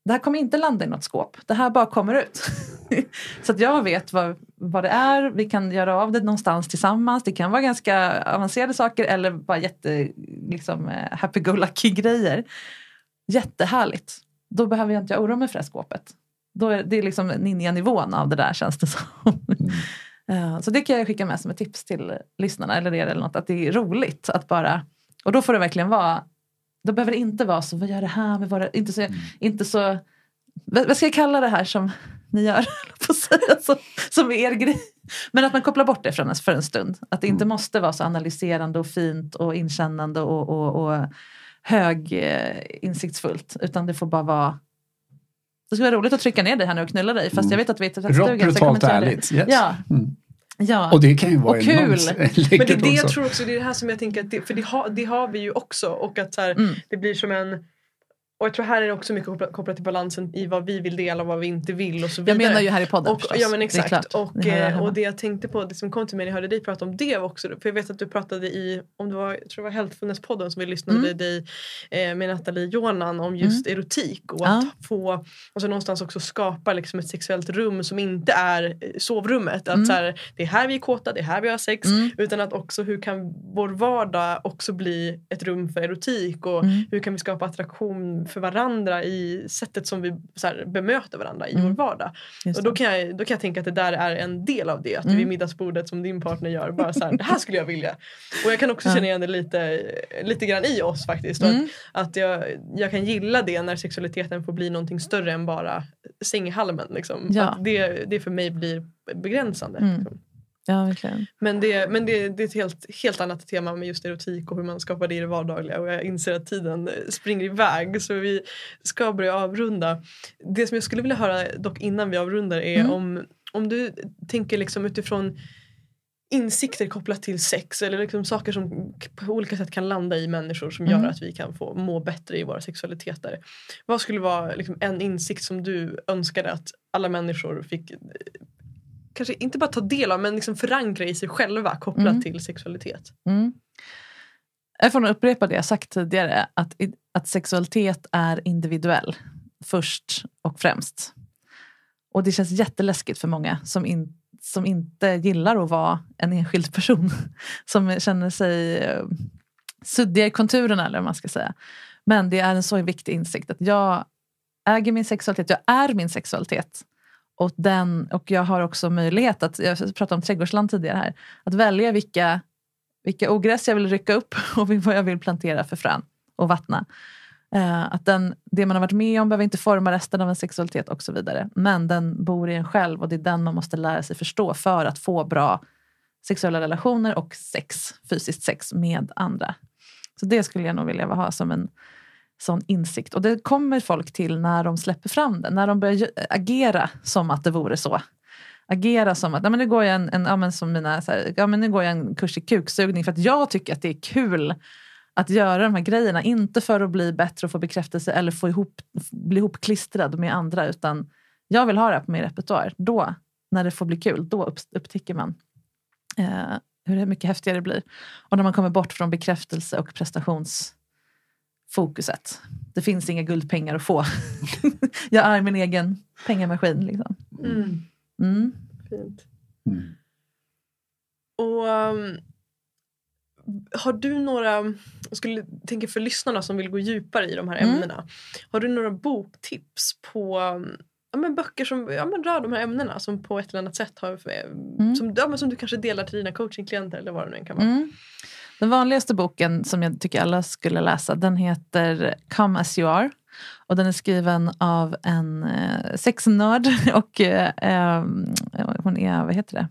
det 0.04 0.12
här 0.12 0.18
kommer 0.18 0.38
inte 0.38 0.56
landa 0.56 0.84
i 0.84 0.88
något 0.88 1.04
skåp. 1.04 1.36
Det 1.46 1.54
här 1.54 1.70
bara 1.70 1.86
kommer 1.86 2.14
ut. 2.14 2.42
så 3.42 3.52
att 3.52 3.60
jag 3.60 3.82
vet 3.82 4.12
vad, 4.12 4.36
vad 4.54 4.84
det 4.84 4.88
är. 4.88 5.30
Vi 5.30 5.44
kan 5.44 5.72
göra 5.72 6.02
av 6.02 6.12
det 6.12 6.20
någonstans 6.20 6.68
tillsammans. 6.68 7.22
Det 7.22 7.32
kan 7.32 7.50
vara 7.50 7.62
ganska 7.62 8.22
avancerade 8.22 8.74
saker 8.74 9.04
eller 9.04 9.30
bara 9.30 9.58
jätte 9.58 10.08
liksom, 10.48 10.88
eh, 10.88 11.18
happy-go-lucky 11.18 11.90
grejer. 11.90 12.44
Jättehärligt. 13.28 14.18
Då 14.50 14.66
behöver 14.66 14.94
jag 14.94 15.02
inte 15.02 15.18
oroa 15.18 15.36
mig 15.36 15.48
för 15.48 15.52
det 15.52 15.58
här 15.58 15.66
skåpet. 15.66 16.14
Då 16.58 16.68
är 16.68 16.82
det 16.82 16.96
är 16.96 17.02
liksom 17.02 17.26
ninja-nivån 17.28 18.14
av 18.14 18.28
det 18.28 18.36
där 18.36 18.52
känns 18.52 18.78
det 18.78 18.86
som. 18.86 19.02
Eh, 20.32 20.60
Så 20.60 20.70
det 20.70 20.80
kan 20.80 20.98
jag 20.98 21.06
skicka 21.06 21.26
med 21.26 21.40
som 21.40 21.50
ett 21.50 21.56
tips 21.56 21.84
till 21.84 22.12
lyssnarna 22.38 22.76
eller 22.76 22.94
er 22.94 23.06
eller 23.06 23.20
något. 23.20 23.36
Att 23.36 23.46
det 23.46 23.66
är 23.68 23.72
roligt 23.72 24.28
att 24.28 24.48
bara, 24.48 24.86
och 25.24 25.32
då 25.32 25.42
får 25.42 25.52
det 25.52 25.58
verkligen 25.58 25.88
vara, 25.88 26.24
då 26.84 26.92
behöver 26.92 27.12
det 27.12 27.18
inte 27.18 27.44
vara 27.44 27.62
så, 27.62 27.76
vad 27.76 27.88
gör 27.88 28.00
det 28.00 28.06
här 28.06 28.38
med 28.38 28.48
våra, 28.50 28.68
inte 28.70 28.92
så, 28.92 29.06
inte 29.40 29.64
så 29.64 29.98
vad 30.64 30.96
ska 30.96 31.06
jag 31.06 31.12
kalla 31.12 31.40
det 31.40 31.48
här 31.48 31.64
som 31.64 31.90
ni 32.32 32.42
gör? 32.44 32.66
på 33.06 33.14
säga, 33.14 33.60
som, 33.60 33.76
som 34.10 34.30
är 34.30 34.34
er 34.34 34.52
grej. 34.52 34.78
Men 35.32 35.44
att 35.44 35.52
man 35.52 35.62
kopplar 35.62 35.84
bort 35.84 36.02
det 36.02 36.12
för 36.12 36.22
en, 36.22 36.34
för 36.34 36.52
en 36.52 36.62
stund. 36.62 36.98
Att 37.10 37.20
det 37.20 37.26
inte 37.26 37.44
Mm. 37.44 37.48
måste 37.48 37.80
vara 37.80 37.92
så 37.92 38.04
analyserande 38.04 38.78
och 38.78 38.86
fint 38.86 39.34
och 39.34 39.54
inkännande 39.54 40.20
och, 40.20 40.48
och, 40.48 40.84
och 40.86 41.06
hög 41.62 42.12
eh. 42.12 42.90
Utan 43.60 43.86
det 43.86 43.94
får 43.94 44.06
bara 44.06 44.22
vara 44.22 44.58
det 45.70 45.76
skulle 45.76 45.90
vara 45.90 46.00
roligt 46.00 46.12
att 46.12 46.20
trycka 46.20 46.42
ner 46.42 46.56
dig 46.56 46.66
här 46.66 46.74
nu 46.74 46.82
och 46.82 46.88
knulla 46.88 47.12
dig 47.12 47.30
fast 47.30 47.50
jag 47.50 47.58
vet 47.58 47.70
att 47.70 47.80
vi 47.80 47.86
är 47.86 47.90
i 47.90 47.92
Mm. 47.98 48.12
Rått, 48.12 48.28
tvättstugan. 48.28 48.54
kommer 48.54 48.72
brutalt 48.72 48.80
det. 48.80 49.06
ärligt. 49.06 49.32
Yes. 49.32 49.44
Ja, 49.48 49.76
Mm. 49.90 50.06
ja. 50.58 50.90
Och 50.92 51.00
det 51.00 51.14
kan 51.14 51.30
ju 51.30 51.36
vara 51.36 51.58
Och 51.58 51.64
kul. 51.64 51.74
enormt 51.74 52.50
Men 52.50 52.66
det 52.66 52.74
det 52.74 52.88
jag 52.88 53.08
tror 53.08 53.24
också, 53.26 53.44
det 53.44 53.52
är 53.52 53.58
det 53.58 53.64
här 53.64 53.72
som 53.72 53.88
jag 53.88 53.98
tänker 53.98 54.20
att 54.24 54.30
det, 54.30 54.40
för 54.46 54.54
det, 54.54 54.64
har- 54.64 54.88
det 54.88 55.04
har 55.04 55.28
vi 55.28 55.38
ju 55.38 55.50
också 55.50 55.88
och 55.88 56.18
att 56.18 56.34
så 56.34 56.40
här, 56.40 56.50
Mm. 56.50 56.74
det 56.88 56.96
blir 56.96 57.14
som 57.14 57.32
en 57.32 57.64
och 58.38 58.46
jag 58.46 58.54
tror 58.54 58.64
här 58.66 58.82
är 58.82 58.86
det 58.86 58.92
också 58.92 59.12
mycket 59.12 59.52
kopplat, 59.52 59.76
till 59.76 59.84
balansen 59.84 60.34
i 60.36 60.46
vad 60.46 60.66
vi 60.66 60.80
vill 60.80 60.96
dela 60.96 61.22
och 61.22 61.26
vad 61.28 61.38
vi 61.38 61.46
inte 61.46 61.72
vill 61.72 62.04
och 62.04 62.10
så 62.10 62.22
vidare. 62.22 62.42
Jag 62.42 62.48
menar 62.48 62.60
ju 62.60 62.68
här 62.70 62.80
i 62.80 62.86
podden 62.86 63.12
och, 63.12 63.20
förstås. 63.20 63.38
ja 63.40 63.48
men 63.48 63.58
Det 63.60 63.64
exakt. 63.64 63.88
klart. 63.88 64.06
Och, 64.14 64.44
här 64.44 64.70
eh, 64.70 64.82
och 64.82 64.92
det 64.92 65.00
jag 65.00 65.18
tänkte 65.18 65.48
på, 65.48 65.64
det 65.64 65.74
som 65.74 65.90
kom 65.90 66.06
till 66.06 66.16
mig 66.16 66.26
när 66.26 66.30
jag 66.30 66.34
hörde 66.34 66.48
dig 66.48 66.60
prata 66.60 66.84
om 66.84 66.96
det 66.96 67.18
var 67.18 67.24
också, 67.26 67.48
för 67.48 67.68
jag 67.68 67.74
vet 67.74 67.90
att 67.90 67.98
du 67.98 68.06
pratade 68.06 68.46
i, 68.46 68.82
om 68.96 69.08
det 69.08 69.14
var, 69.16 69.30
jag 69.40 69.50
tror 69.50 69.64
det 69.64 69.70
var 69.70 69.82
Healthfulness-podden 69.82 70.50
som 70.50 70.60
vi 70.60 70.66
lyssnade 70.66 70.98
Mm. 70.98 71.16
dig 71.18 71.44
eh, 71.90 72.14
med 72.14 72.28
Nathalie 72.28 72.66
Jonan 72.66 73.20
om 73.20 73.36
just 73.36 73.66
erotik 73.66 74.32
och 74.32 74.40
Ja. 74.46 74.58
att 74.78 74.86
få, 74.86 75.12
alltså 75.12 75.68
någonstans 75.68 76.00
också 76.00 76.20
skapa 76.20 76.72
liksom 76.72 76.98
ett 77.00 77.08
sexuellt 77.08 77.50
rum 77.50 77.84
som 77.84 77.98
inte 77.98 78.32
är 78.32 78.64
eh, 78.64 78.90
sovrummet. 78.98 79.68
Att 79.68 79.74
Mm. 79.74 79.86
så 79.86 79.92
här, 79.92 80.20
det 80.36 80.42
är 80.42 80.46
här 80.46 80.68
vi 80.68 80.74
är 80.74 80.78
kåta, 80.78 81.12
det 81.12 81.20
är 81.20 81.24
här 81.24 81.40
vi 81.40 81.48
har 81.48 81.58
sex. 81.58 81.88
Mm. 81.88 82.10
Utan 82.18 82.40
att 82.40 82.52
också 82.52 82.82
hur 82.82 83.02
kan 83.02 83.34
vår 83.54 83.68
vardag 83.68 84.40
också 84.44 84.72
bli 84.72 85.20
ett 85.28 85.42
rum 85.42 85.68
för 85.68 85.80
erotik 85.80 86.46
och 86.46 86.64
Mm. 86.64 86.84
hur 86.90 87.00
kan 87.00 87.12
vi 87.12 87.18
skapa 87.18 87.44
attraktion 87.44 88.25
för 88.26 88.40
varandra 88.40 89.04
i 89.04 89.46
sättet 89.48 89.86
som 89.86 90.02
vi 90.02 90.14
så 90.34 90.46
här, 90.46 90.64
bemöter 90.66 91.18
varandra 91.18 91.48
i 91.48 91.52
Mm. 91.54 91.66
vår 91.66 91.72
vardag. 91.74 92.10
Just 92.44 92.58
Och 92.58 92.64
då 92.64 92.72
kan, 92.72 92.86
jag, 93.00 93.16
då 93.16 93.24
kan 93.24 93.34
jag 93.34 93.40
tänka 93.40 93.60
att 93.60 93.64
det 93.64 93.70
där 93.70 93.92
är 93.92 94.16
en 94.16 94.44
del 94.44 94.68
av 94.70 94.82
det. 94.82 94.96
Att 94.96 95.04
Mm. 95.04 95.16
vid 95.16 95.26
middagsbordet 95.26 95.88
som 95.88 96.02
din 96.02 96.20
partner 96.20 96.50
gör, 96.50 96.70
bara 96.70 96.92
så 96.92 97.04
här, 97.04 97.12
det 97.16 97.24
här 97.24 97.38
skulle 97.38 97.58
jag 97.58 97.64
vilja. 97.64 97.96
Och 98.46 98.52
jag 98.52 98.58
kan 98.60 98.70
också 98.70 98.88
Ja. 98.88 98.94
känna 98.94 99.06
igen 99.06 99.20
det 99.20 99.26
lite, 99.26 99.80
lite 100.22 100.46
grann 100.46 100.64
i 100.64 100.82
oss 100.82 101.06
faktiskt. 101.06 101.42
Mm. 101.42 101.68
Att, 101.92 102.06
att 102.08 102.16
jag, 102.16 102.44
jag 102.76 102.90
kan 102.90 103.04
gilla 103.04 103.42
det 103.42 103.62
när 103.62 103.76
sexualiteten 103.76 104.44
får 104.44 104.52
bli 104.52 104.70
någonting 104.70 105.00
större 105.00 105.32
än 105.32 105.46
bara 105.46 105.82
sänghalmen. 106.24 106.86
Liksom. 106.90 107.26
Ja. 107.30 107.42
Att 107.42 107.64
det, 107.64 107.88
det 108.10 108.20
för 108.20 108.30
mig 108.30 108.50
blir 108.50 108.86
begränsande. 109.14 109.78
Mm. 109.78 109.98
Liksom. 109.98 110.20
Ja, 110.66 110.84
verkligen. 110.84 111.26
Men, 111.40 111.60
det, 111.60 111.90
men 111.90 112.06
det, 112.06 112.28
det 112.28 112.42
är 112.42 112.46
ett 112.46 112.54
helt, 112.54 112.86
helt 113.02 113.20
annat 113.20 113.46
tema 113.48 113.76
med 113.76 113.88
just 113.88 114.04
erotik 114.04 114.50
och 114.50 114.56
hur 114.56 114.64
man 114.64 114.80
skapar 114.80 115.08
det 115.08 115.14
i 115.14 115.20
det 115.20 115.26
vardagliga. 115.26 115.80
Och 115.80 115.88
jag 115.92 116.02
inser 116.02 116.32
att 116.32 116.46
tiden 116.46 116.88
eh, 116.88 116.94
springer 117.08 117.44
iväg 117.44 118.02
så 118.02 118.14
vi 118.14 118.40
ska 118.82 119.12
börja 119.12 119.34
avrunda. 119.34 120.02
Det 120.54 120.66
som 120.66 120.76
jag 120.76 120.82
skulle 120.84 121.02
vilja 121.02 121.16
höra 121.16 121.44
dock 121.58 121.80
innan 121.80 122.10
vi 122.10 122.16
avrundar 122.16 122.58
är 122.60 122.80
Mm. 122.80 122.92
om, 122.92 123.24
om 123.52 123.68
du 123.68 123.92
tänker 124.28 124.58
liksom 124.58 124.84
utifrån 124.86 125.38
insikter 126.30 126.86
kopplat 126.86 127.22
till 127.22 127.40
sex 127.44 127.82
eller 127.82 127.98
liksom 127.98 128.24
saker 128.24 128.52
som 128.52 128.94
på 129.16 129.32
olika 129.32 129.56
sätt 129.56 129.70
kan 129.70 129.88
landa 129.88 130.16
i 130.16 130.28
människor 130.28 130.70
som 130.70 130.86
Mm. 130.86 131.02
gör 131.02 131.10
att 131.10 131.22
vi 131.22 131.32
kan 131.32 131.54
få 131.54 131.74
må 131.74 132.00
bättre 132.00 132.38
i 132.38 132.42
våra 132.44 132.60
sexualiteter. 132.60 133.38
Vad 133.86 134.00
skulle 134.00 134.20
vara 134.20 134.54
liksom 134.54 134.76
en 134.80 135.00
insikt 135.00 135.42
som 135.42 135.62
du 135.62 135.98
önskade 136.06 136.52
att 136.52 136.68
alla 136.90 137.08
människor 137.08 137.62
fick 137.62 137.90
eh, 137.90 137.96
kanske 139.16 139.34
inte 139.34 139.58
bara 139.58 139.70
ta 139.70 139.80
del 139.80 140.12
av 140.12 140.20
men 140.20 140.34
liksom 140.34 140.56
förankra 140.56 141.04
i 141.04 141.14
sig 141.14 141.28
själva 141.28 141.76
kopplat 141.76 142.06
Mm. 142.06 142.22
till 142.22 142.44
sexualitet. 142.44 143.08
Mm. 143.28 143.52
Jag 144.78 144.92
får 144.92 145.00
nog 145.00 145.10
upprepa 145.10 145.46
det 145.46 145.54
jag 145.54 145.64
sagt 145.64 145.90
tidigare. 145.90 146.48
Att, 146.54 146.76
att 147.14 147.28
sexualitet 147.28 148.06
är 148.12 148.48
individuell. 148.48 149.16
Först 149.64 150.24
och 150.42 150.60
främst. 150.60 151.14
Och 152.14 152.22
det 152.22 152.32
känns 152.32 152.50
jätteläskigt 152.50 153.18
för 153.18 153.28
många 153.28 153.58
som, 153.64 153.86
in, 153.86 154.14
som 154.40 154.66
inte 154.66 155.06
gillar 155.08 155.64
att 155.64 155.70
vara 155.70 156.04
en 156.18 156.32
enskild 156.32 156.74
person. 156.74 157.10
Som 157.64 158.00
känner 158.00 158.30
sig 158.30 158.76
eh, 158.76 159.04
suddiga 159.84 160.26
i 160.26 160.30
konturerna 160.30 160.86
eller 160.86 160.98
vad 160.98 161.04
man 161.04 161.14
ska 161.14 161.28
säga. 161.28 161.54
Men 162.04 162.30
det 162.30 162.38
är 162.38 162.54
en 162.54 162.62
så 162.62 162.82
viktig 162.82 163.12
insikt 163.12 163.50
att 163.50 163.56
jag 163.60 164.04
äger 164.68 164.92
min 164.92 165.04
sexualitet, 165.04 165.50
jag 165.50 165.74
är 165.74 165.94
min 165.94 166.08
sexualitet. 166.08 166.82
Och, 167.36 167.50
den, 167.56 168.08
och 168.12 168.30
jag 168.30 168.42
har 168.42 168.60
också 168.60 168.90
möjlighet 168.90 169.42
att, 169.42 169.58
jag 169.58 169.78
pratade 169.78 170.14
om 170.14 170.22
trädgårdsland 170.22 170.70
tidigare 170.70 170.96
här, 170.96 171.14
att 171.44 171.54
välja 171.54 171.92
vilka, 171.92 172.40
vilka 173.04 173.30
ogräs 173.30 173.68
jag 173.68 173.74
vill 173.74 173.88
rycka 173.88 174.14
upp 174.14 174.34
och 174.56 174.68
vad 174.68 174.96
jag 174.96 175.02
vill 175.02 175.18
plantera 175.18 175.64
för 175.64 175.76
frön 175.76 176.02
och 176.36 176.48
vattna. 176.48 176.84
Eh, 177.54 177.94
att 177.94 178.04
den, 178.04 178.34
det 178.44 178.66
man 178.66 178.76
har 178.76 178.80
varit 178.80 178.92
med 178.92 179.22
om 179.22 179.28
behöver 179.28 179.44
inte 179.44 179.58
forma 179.58 179.92
resten 179.92 180.20
av 180.20 180.28
en 180.28 180.36
sexualitet 180.36 180.88
och 180.88 181.02
så 181.02 181.12
vidare. 181.12 181.48
Men 181.54 181.88
den 181.88 182.24
bor 182.24 182.50
i 182.50 182.54
en 182.54 182.64
själv 182.64 183.00
och 183.00 183.08
det 183.08 183.16
är 183.16 183.18
den 183.18 183.44
man 183.44 183.54
måste 183.54 183.76
lära 183.76 184.02
sig 184.02 184.16
förstå 184.16 184.54
för 184.54 184.84
att 184.84 184.98
få 184.98 185.24
bra 185.24 185.62
sexuella 186.26 186.60
relationer 186.60 187.18
och 187.18 187.34
sex, 187.34 187.94
fysiskt 188.10 188.42
sex 188.42 188.72
med 188.72 189.12
andra. 189.16 189.54
Så 190.20 190.26
det 190.26 190.42
skulle 190.42 190.66
jag 190.66 190.76
nog 190.76 190.86
vilja 190.86 191.06
ha 191.06 191.30
som 191.30 191.50
en 191.50 191.68
sån 192.42 192.60
insikt. 192.66 193.14
Och 193.14 193.22
det 193.22 193.44
kommer 193.44 193.80
folk 193.80 194.12
till 194.12 194.40
när 194.40 194.64
de 194.64 194.76
släpper 194.76 195.08
fram 195.08 195.42
det, 195.42 195.50
när 195.50 195.66
de 195.66 195.80
börjar 195.80 196.10
agera 196.30 196.90
som 197.02 197.30
att 197.30 197.44
det 197.44 197.50
vore 197.50 197.76
så. 197.76 198.02
Agera 198.68 199.14
som 199.14 199.34
att, 199.34 199.42
ja, 199.44 199.50
men 199.50 199.58
nu 199.58 199.66
går 199.66 199.84
jag 199.84 199.94
en, 199.94 200.08
en, 200.08 200.24
ja, 200.24 200.36
men 200.36 200.52
som 200.52 200.72
mina, 200.72 201.00
här, 201.08 201.34
ja, 201.36 201.46
men 201.46 201.60
nu 201.60 201.68
går 201.68 201.82
jag 201.82 201.92
en 201.92 202.14
kurs 202.14 202.38
i 202.38 202.40
kuksugning 202.40 203.04
för 203.04 203.12
att 203.12 203.18
jag 203.18 203.50
tycker 203.50 203.72
att 203.72 203.82
det 203.82 203.88
är 203.88 204.00
kul 204.00 204.54
att 205.14 205.30
göra 205.30 205.62
de 205.62 205.74
här 205.74 205.82
grejerna. 205.82 206.22
Inte 206.22 206.60
för 206.60 206.80
att 206.80 206.90
bli 206.90 207.12
bättre 207.12 207.46
och 207.46 207.50
få 207.50 207.58
bekräftelse 207.58 208.12
eller 208.12 208.32
få 208.32 208.48
ihop, 208.48 208.82
bli 209.10 209.38
ihopklistrad 209.38 210.18
med 210.18 210.34
andra. 210.34 210.66
Utan 210.66 211.10
jag 211.48 211.66
vill 211.66 211.78
ha 211.78 211.88
det 211.88 211.94
här 211.94 212.00
på 212.00 212.10
min 212.10 212.22
repertoar. 212.22 212.72
Då, 212.76 213.14
när 213.50 213.64
det 213.64 213.70
får 213.70 213.86
bli 213.86 213.96
kul, 213.96 214.28
då 214.28 214.54
upptäcker 214.72 215.14
man 215.14 215.34
eh, 216.16 216.58
hur 216.84 217.06
mycket 217.06 217.28
häftigare 217.28 217.58
det 217.58 217.62
blir. 217.62 217.82
Och 218.28 218.36
när 218.36 218.44
man 218.44 218.52
kommer 218.52 218.70
bort 218.70 218.92
från 218.92 219.10
bekräftelse 219.10 219.78
och 219.78 219.94
prestations 219.94 220.75
prestationsfokuset. 221.66 222.40
Det 222.74 222.82
finns 222.82 223.10
inga 223.10 223.22
guldpengar 223.22 223.74
att 223.74 223.82
få. 223.82 224.04
jag 225.10 225.24
är 225.26 225.42
min 225.42 225.56
egen 225.56 225.96
pengamaskin. 226.26 226.80
Liksom. 226.80 227.16
Mm. 227.44 227.80
Mm. 228.22 228.52
Fint. 228.90 229.24
Mm. 229.70 229.82
Och 231.38 231.66
um, 231.66 232.18
har 233.74 233.92
du 233.92 234.18
några, 234.18 234.50
jag 235.10 235.16
skulle 235.16 235.44
tänka 235.66 235.88
för 235.88 236.00
lyssnarna 236.00 236.42
som 236.42 236.56
vill 236.56 236.68
gå 236.70 236.78
djupare 236.78 237.30
i 237.30 237.34
de 237.34 237.48
här 237.48 237.56
Mm. 237.56 237.74
ämnena. 237.74 238.08
Har 238.50 238.60
du 238.60 238.68
några 238.68 238.90
boktips 238.90 239.92
på 240.12 240.40
um, 240.40 240.76
ja, 241.12 241.18
men 241.18 241.34
böcker 241.34 241.64
som 241.64 241.88
ja, 241.92 242.06
men 242.06 242.24
rör 242.24 242.40
de 242.40 242.52
här 242.52 242.60
ämnena 242.62 242.98
som 242.98 243.22
på 243.22 243.38
ett 243.38 243.48
eller 243.50 243.58
annat 243.58 243.76
sätt 243.76 243.98
har, 243.98 244.20
Mm. 244.78 244.96
som, 244.96 245.14
ja, 245.16 245.28
men 245.28 245.38
som 245.38 245.48
du 245.48 245.56
kanske 245.56 245.76
delar 245.76 246.04
till 246.04 246.16
dina 246.16 246.32
coachingklienter 246.32 246.98
eller 246.98 247.12
vad 247.12 247.26
det 247.26 247.30
nu 247.30 247.36
än 247.36 247.44
kan 247.44 247.56
vara. 247.56 247.88
Den 248.60 248.70
vanligaste 248.70 249.14
boken 249.14 249.64
som 249.64 249.82
jag 249.82 250.00
tycker 250.00 250.22
alla 250.22 250.42
skulle 250.42 250.80
läsa 250.80 251.14
den 251.14 251.36
heter 251.36 252.14
Come 252.28 252.60
as 252.60 252.78
you 252.78 252.90
are. 252.90 253.10
Och 253.66 253.76
den 253.76 253.86
är 253.86 253.92
skriven 253.92 254.50
av 254.58 254.96
en 255.02 255.42
eh, 255.42 255.96
sexnörd 255.96 256.66
och 256.94 257.20
eh, 257.20 257.52
ehm, 257.56 258.34
hon 258.84 258.96
är, 258.96 259.24
vad 259.24 259.34
heter 259.34 259.54
det, 259.56 259.68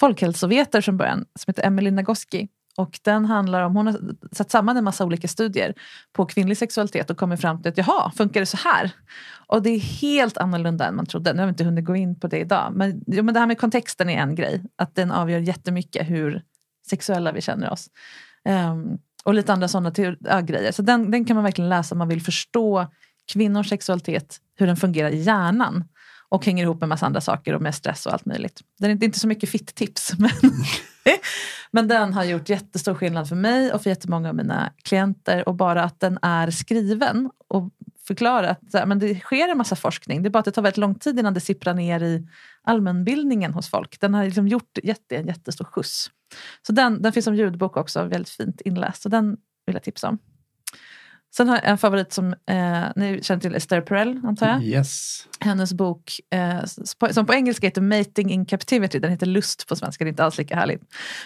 folkhälsovetare 0.00 0.82
från 0.82 0.96
början 0.96 1.24
som 1.38 1.50
heter 1.50 1.66
Emily 1.66 1.90
Nagoski. 1.90 2.48
Och 2.76 3.00
den 3.02 3.24
handlar 3.24 3.62
om, 3.62 3.76
hon 3.76 3.86
har 3.86 4.00
satt 4.32 4.50
samman 4.50 4.76
en 4.76 4.84
massa 4.84 5.04
olika 5.04 5.28
studier 5.28 5.74
på 6.12 6.26
kvinnlig 6.26 6.56
sexualitet 6.58 7.10
och 7.10 7.16
kommit 7.16 7.40
fram 7.40 7.62
till 7.62 7.68
att 7.68 7.78
jaha, 7.78 8.10
funkar 8.10 8.40
det 8.40 8.46
så 8.46 8.56
här? 8.56 8.90
Och 9.46 9.62
det 9.62 9.70
är 9.70 9.78
helt 9.78 10.36
annorlunda 10.36 10.86
än 10.86 10.96
man 10.96 11.06
trodde. 11.06 11.32
Nu 11.32 11.38
har 11.38 11.46
vi 11.46 11.50
inte 11.50 11.64
hunnit 11.64 11.84
gå 11.84 11.96
in 11.96 12.20
på 12.20 12.26
det 12.26 12.38
idag. 12.38 12.72
Men, 12.74 13.02
jo, 13.06 13.22
men 13.22 13.34
det 13.34 13.40
här 13.40 13.46
med 13.46 13.58
kontexten 13.58 14.10
är 14.10 14.22
en 14.22 14.34
grej. 14.34 14.62
Att 14.76 14.94
den 14.94 15.10
avgör 15.10 15.38
jättemycket 15.38 16.10
hur 16.10 16.42
sexuella 16.92 17.32
vi 17.32 17.40
känner 17.40 17.70
oss. 17.70 17.88
Um, 18.48 18.98
och 19.24 19.34
lite 19.34 19.52
andra 19.52 19.68
sådana 19.68 19.92
ja, 20.20 20.40
grejer. 20.40 20.72
Så 20.72 20.82
den, 20.82 21.10
den 21.10 21.24
kan 21.24 21.36
man 21.36 21.44
verkligen 21.44 21.68
läsa 21.68 21.94
om 21.94 21.98
man 21.98 22.08
vill 22.08 22.22
förstå 22.22 22.86
kvinnors 23.32 23.68
sexualitet, 23.68 24.40
hur 24.58 24.66
den 24.66 24.76
fungerar 24.76 25.10
i 25.10 25.22
hjärnan. 25.22 25.84
Och 26.28 26.46
hänger 26.46 26.64
ihop 26.64 26.80
med 26.80 26.88
massa 26.88 27.06
andra 27.06 27.20
saker 27.20 27.54
och 27.54 27.62
med 27.62 27.74
stress 27.74 28.06
och 28.06 28.12
allt 28.12 28.26
möjligt. 28.26 28.60
Det 28.78 28.86
är 28.86 28.90
inte, 28.90 29.04
inte 29.04 29.18
så 29.18 29.28
mycket 29.28 29.48
fitt-tips. 29.48 30.12
Men, 30.18 30.30
men 31.70 31.88
den 31.88 32.12
har 32.12 32.24
gjort 32.24 32.48
jättestor 32.48 32.94
skillnad 32.94 33.28
för 33.28 33.36
mig 33.36 33.72
och 33.72 33.82
för 33.82 33.90
jättemånga 33.90 34.28
av 34.28 34.34
mina 34.34 34.72
klienter. 34.82 35.48
Och 35.48 35.54
bara 35.54 35.82
att 35.82 36.00
den 36.00 36.18
är 36.22 36.50
skriven 36.50 37.30
och 37.48 37.70
förklara 38.06 38.50
att 38.50 38.88
men 38.88 38.98
det 38.98 39.20
sker 39.20 39.48
en 39.48 39.58
massa 39.58 39.76
forskning. 39.76 40.22
Det 40.22 40.28
är 40.28 40.30
bara 40.30 40.38
att 40.38 40.44
det 40.44 40.52
tar 40.52 40.62
väldigt 40.62 40.76
lång 40.76 40.94
tid 40.94 41.18
innan 41.18 41.34
det 41.34 41.40
sipprar 41.40 41.74
ner 41.74 42.02
i 42.02 42.28
allmänbildningen 42.64 43.54
hos 43.54 43.68
folk. 43.68 44.00
Den 44.00 44.14
har 44.14 44.24
liksom 44.24 44.48
gjort 44.48 44.78
jätte, 44.82 45.16
en 45.16 45.26
jättestor 45.26 45.64
skjuts. 45.64 46.10
Så 46.66 46.72
den, 46.72 47.02
den 47.02 47.12
finns 47.12 47.24
som 47.24 47.34
ljudbok 47.34 47.76
också, 47.76 48.04
väldigt 48.04 48.28
fint 48.28 48.60
inläst. 48.60 49.02
Så 49.02 49.08
den 49.08 49.36
vill 49.66 49.74
jag 49.74 49.82
tipsa 49.82 50.08
om. 50.08 50.18
Sen 51.36 51.48
har 51.48 51.56
jag 51.56 51.68
en 51.68 51.78
favorit 51.78 52.12
som 52.12 52.34
eh, 52.46 52.84
ni 52.96 53.20
känner 53.22 53.40
till, 53.40 53.54
Esther 53.54 53.80
Perel 53.80 54.20
antar 54.24 54.48
jag. 54.48 54.62
Yes. 54.62 55.26
Hennes 55.40 55.72
bok 55.72 56.20
eh, 56.30 56.64
som 57.10 57.26
på 57.26 57.34
engelska 57.34 57.66
heter 57.66 57.80
Mating 57.80 58.30
in 58.30 58.46
Captivity, 58.46 58.98
den 58.98 59.10
heter 59.10 59.26
Lust 59.26 59.68
på 59.68 59.76
svenska, 59.76 60.04
det 60.04 60.08
är 60.08 60.12
inte 60.12 60.24
alls 60.24 60.38
lika 60.38 60.56
härligt. 60.56 60.82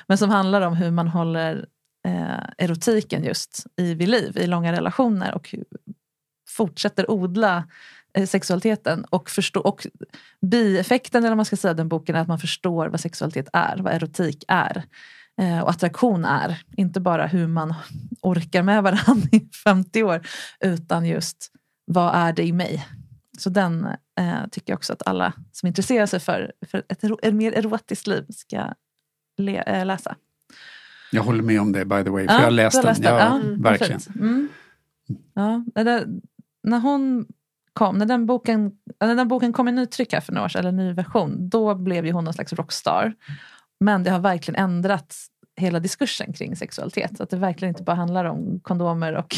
Men 0.06 0.18
som 0.18 0.30
handlar 0.30 0.60
om 0.60 0.76
hur 0.76 0.90
man 0.90 1.08
håller 1.08 1.66
eh, 2.06 2.44
erotiken 2.58 3.24
just 3.24 3.66
i 3.76 3.94
vid 3.94 4.08
liv, 4.08 4.36
i 4.36 4.46
långa 4.46 4.72
relationer 4.72 5.34
och 5.34 5.48
hur, 5.48 5.64
fortsätter 6.48 7.10
odla 7.10 7.64
sexualiteten 8.24 9.05
och, 9.05 9.30
förstå, 9.30 9.60
och 9.60 9.86
bieffekten 10.40 11.24
eller 11.24 11.36
man 11.36 11.44
ska 11.44 11.56
säga 11.56 11.74
den 11.74 11.88
boken 11.88 12.16
är 12.16 12.20
att 12.20 12.28
man 12.28 12.38
förstår 12.38 12.86
vad 12.88 13.01
sexualitet 13.01 13.48
är, 13.52 13.76
vad 13.76 13.93
erotik 13.94 14.44
är 14.48 14.82
eh, 15.40 15.60
och 15.60 15.70
attraktion 15.70 16.24
är. 16.24 16.62
Inte 16.76 17.01
bara 17.01 17.26
hur 17.26 17.47
man 17.47 17.74
orkar 18.22 18.62
med 18.62 18.82
varandra 18.82 19.28
i 19.32 19.48
50 19.64 20.02
år 20.02 20.26
utan 20.60 21.06
just 21.06 21.52
vad 21.84 22.14
är 22.14 22.32
det 22.32 22.43
i 22.43 22.52
mig? 22.52 22.86
Så 23.38 23.51
den 23.51 23.86
eh, 24.18 24.47
tycker 24.51 24.72
jag 24.72 24.76
också 24.76 24.93
att 24.93 25.06
alla 25.06 25.32
som 25.52 25.66
intresserar 25.66 26.06
sig 26.06 26.20
för, 26.20 26.52
för 26.70 26.82
ett, 26.88 27.05
ett 27.05 27.34
mer 27.34 27.52
erotiskt 27.52 28.06
liv 28.06 28.26
ska 28.28 28.72
le, 29.36 29.56
eh, 29.66 29.86
läsa. 29.86 30.16
Jag 31.12 31.22
håller 31.22 31.43
med 31.43 31.60
om 31.60 31.72
det 31.72 31.84
by 31.84 32.05
the 32.05 32.10
way, 32.10 32.26
för 32.26 32.34
Ja, 32.34 32.43
jag 32.43 32.52
läst 32.52 32.76
den. 32.76 32.84
läst 32.84 33.02
den. 33.02 33.14
Ja, 33.14 33.20
Ja, 33.20 33.36
Mm, 33.36 33.62
verkligen. 33.62 34.01
Mm. 34.14 34.48
Ja, 35.34 35.64
där, 35.74 36.06
när 36.62 36.78
hon 36.78 37.26
kom, 37.77 37.98
när 37.98 38.07
den, 38.07 38.27
boken, 38.27 38.73
när 39.01 39.15
den 39.15 39.28
boken 39.28 39.53
kom 39.53 39.69
i 39.69 39.73
nytryck 39.73 40.12
här 40.12 40.20
för 40.20 40.32
några 40.32 40.44
år 40.44 40.48
sedan, 40.48 40.61
eller 40.61 40.73
ny 40.73 40.93
version, 40.93 41.48
då 41.48 41.74
blev 41.74 42.07
ju 42.07 42.12
hon 42.12 42.24
någon 42.24 42.35
slags 42.35 42.53
rockstar. 42.53 43.15
Men 43.81 44.03
det 44.03 44.11
har 44.11 44.19
verkligen 44.19 44.61
ändrat 44.61 45.16
hela 45.57 45.81
diskursen 45.81 46.32
kring 46.32 46.57
sexualitet. 46.57 47.20
Att 47.20 47.31
det 47.31 47.36
verkligen 47.36 47.70
inte 47.70 47.82
bara 47.82 47.97
handlar 47.97 48.24
om 48.24 48.61
kondomer 48.62 49.12
och 49.12 49.36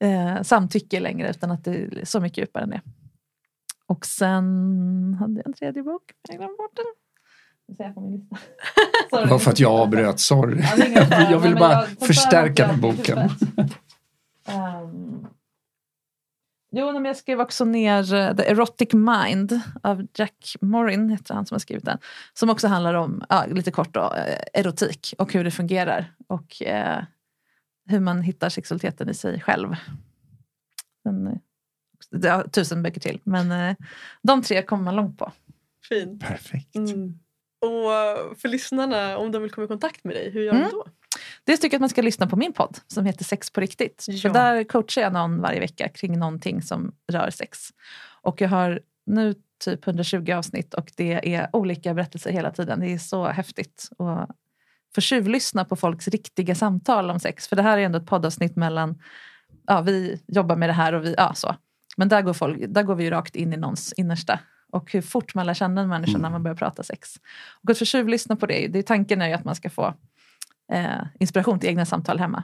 eh, 0.00 0.42
samtycke 0.42 1.00
längre, 1.00 1.30
utan 1.30 1.50
att 1.50 1.64
det 1.64 1.74
är 1.74 2.04
så 2.04 2.20
mycket 2.20 2.38
djupare 2.38 2.64
än 2.64 2.70
det. 2.70 2.80
Och 3.86 4.06
sen 4.06 5.16
hade 5.20 5.36
jag 5.36 5.46
en 5.46 5.52
tredje 5.52 5.82
bok, 5.82 6.02
jag 6.28 6.38
glömde 6.38 6.56
bort 6.56 6.76
den. 6.76 6.84
Det 9.10 9.30
var 9.30 9.38
för 9.38 9.50
att 9.50 9.60
jag 9.60 9.72
avbröt, 9.72 10.20
sorry. 10.20 10.62
Jag 11.30 11.38
vill 11.38 11.50
men 11.50 11.60
bara 11.60 11.82
förstärka 11.82 12.66
den 12.66 12.80
boken. 12.80 13.18
huvudet. 13.18 13.76
Jo, 16.70 16.92
men 16.92 17.04
jag 17.04 17.16
skrev 17.16 17.40
också 17.40 17.64
ner 17.64 18.14
eh, 18.14 18.36
The 18.36 18.42
Erotic 18.50 18.92
Mind 18.92 19.60
av 19.82 20.06
Jack 20.14 20.56
Morin, 20.60 21.10
heter 21.10 21.34
han 21.34 21.46
som 21.46 21.54
har 21.54 21.58
skrivit 21.60 21.84
den. 21.84 21.98
Som 22.34 22.50
också 22.50 22.68
handlar 22.68 22.94
om, 22.94 23.24
ja, 23.28 23.46
lite 23.46 23.70
kort 23.70 23.94
då, 23.94 24.14
eh, 24.14 24.38
erotik 24.60 25.14
och 25.18 25.32
hur 25.32 25.44
det 25.44 25.50
fungerar. 25.50 26.12
Och 26.26 26.62
eh, 26.62 27.02
hur 27.86 28.00
man 28.00 28.22
hittar 28.22 28.48
sexualiteten 28.48 29.08
i 29.08 29.14
sig 29.14 29.40
själv. 29.40 29.76
Den, 31.04 31.26
eh, 31.26 31.32
det 32.10 32.28
har 32.28 32.42
tusen 32.44 32.82
böcker 32.82 33.00
till, 33.00 33.20
men 33.24 33.52
eh, 33.52 33.76
de 34.22 34.42
tre 34.42 34.62
kommer 34.62 34.84
man 34.84 34.96
långt 34.96 35.18
på. 35.18 35.32
Fint. 35.88 36.22
Perfekt. 36.22 36.76
Mm. 36.76 37.18
Och 37.60 38.38
för 38.40 38.48
lyssnarna, 38.48 39.18
om 39.18 39.32
de 39.32 39.42
vill 39.42 39.50
komma 39.50 39.64
i 39.64 39.68
kontakt 39.68 40.04
med 40.04 40.16
dig, 40.16 40.30
hur 40.30 40.42
gör 40.42 40.52
Mm. 40.52 40.64
de 40.64 40.70
då? 40.70 40.86
Dels 41.44 41.60
tycker 41.60 41.74
jag 41.74 41.78
att 41.78 41.80
man 41.82 41.88
ska 41.88 42.02
lyssna 42.02 42.26
på 42.26 42.36
min 42.36 42.52
podd 42.52 42.78
som 42.86 43.06
heter 43.06 43.24
Sex 43.24 43.50
på 43.50 43.60
riktigt. 43.60 44.04
Ja. 44.08 44.18
För 44.18 44.28
där 44.28 44.64
coachar 44.64 45.02
jag 45.02 45.12
någon 45.12 45.40
varje 45.40 45.60
vecka 45.60 45.88
kring 45.88 46.18
någonting 46.18 46.62
som 46.62 46.92
rör 47.12 47.30
sex. 47.30 47.68
Och 48.22 48.40
jag 48.40 48.48
har 48.48 48.80
nu 49.06 49.34
typ 49.64 49.86
120 49.86 50.32
avsnitt 50.32 50.74
och 50.74 50.92
det 50.96 51.34
är 51.34 51.48
olika 51.52 51.94
berättelser 51.94 52.30
hela 52.30 52.50
tiden. 52.50 52.80
Det 52.80 52.92
är 52.92 52.98
så 52.98 53.26
häftigt. 53.26 53.88
Och 53.98 54.28
få 54.94 55.00
tjuvlyssna 55.00 55.64
på 55.64 55.76
folks 55.76 56.08
riktiga 56.08 56.54
samtal 56.54 57.10
om 57.10 57.20
sex. 57.20 57.48
För 57.48 57.56
det 57.56 57.62
här 57.62 57.78
är 57.78 57.82
ändå 57.82 57.98
ett 57.98 58.06
poddavsnitt 58.06 58.56
mellan, 58.56 59.02
ja 59.66 59.80
vi 59.80 60.22
jobbar 60.26 60.56
med 60.56 60.68
det 60.68 60.72
här 60.72 60.92
och 60.92 61.04
vi, 61.04 61.14
ja 61.16 61.34
så. 61.34 61.56
Men 61.96 62.08
där 62.08 62.22
går, 62.22 62.32
folk, 62.32 62.64
där 62.68 62.82
går 62.82 62.94
vi 62.94 63.04
ju 63.04 63.10
rakt 63.10 63.36
in 63.36 63.52
i 63.52 63.56
någons 63.56 63.92
innersta. 63.92 64.40
Och 64.72 64.92
hur 64.92 65.02
fort 65.02 65.34
man 65.34 65.46
lär 65.46 65.54
känna 65.54 65.80
en 65.80 65.88
människa 65.88 66.18
när 66.18 66.30
man 66.30 66.42
börjar 66.42 66.56
prata 66.56 66.82
sex. 66.82 67.16
Och 67.62 67.70
att 67.70 67.78
få 67.78 67.84
tjuvlyssna 67.84 68.36
på 68.36 68.46
det, 68.46 68.68
det 68.68 68.78
är 68.78 68.82
tanken 68.82 69.22
är 69.22 69.28
ju 69.28 69.34
att 69.34 69.44
man 69.44 69.54
ska 69.54 69.70
få 69.70 69.94
eh, 70.72 71.00
inspiration 71.20 71.60
till 71.60 71.68
egna 71.68 71.86
samtal 71.86 72.18
hemma. 72.18 72.42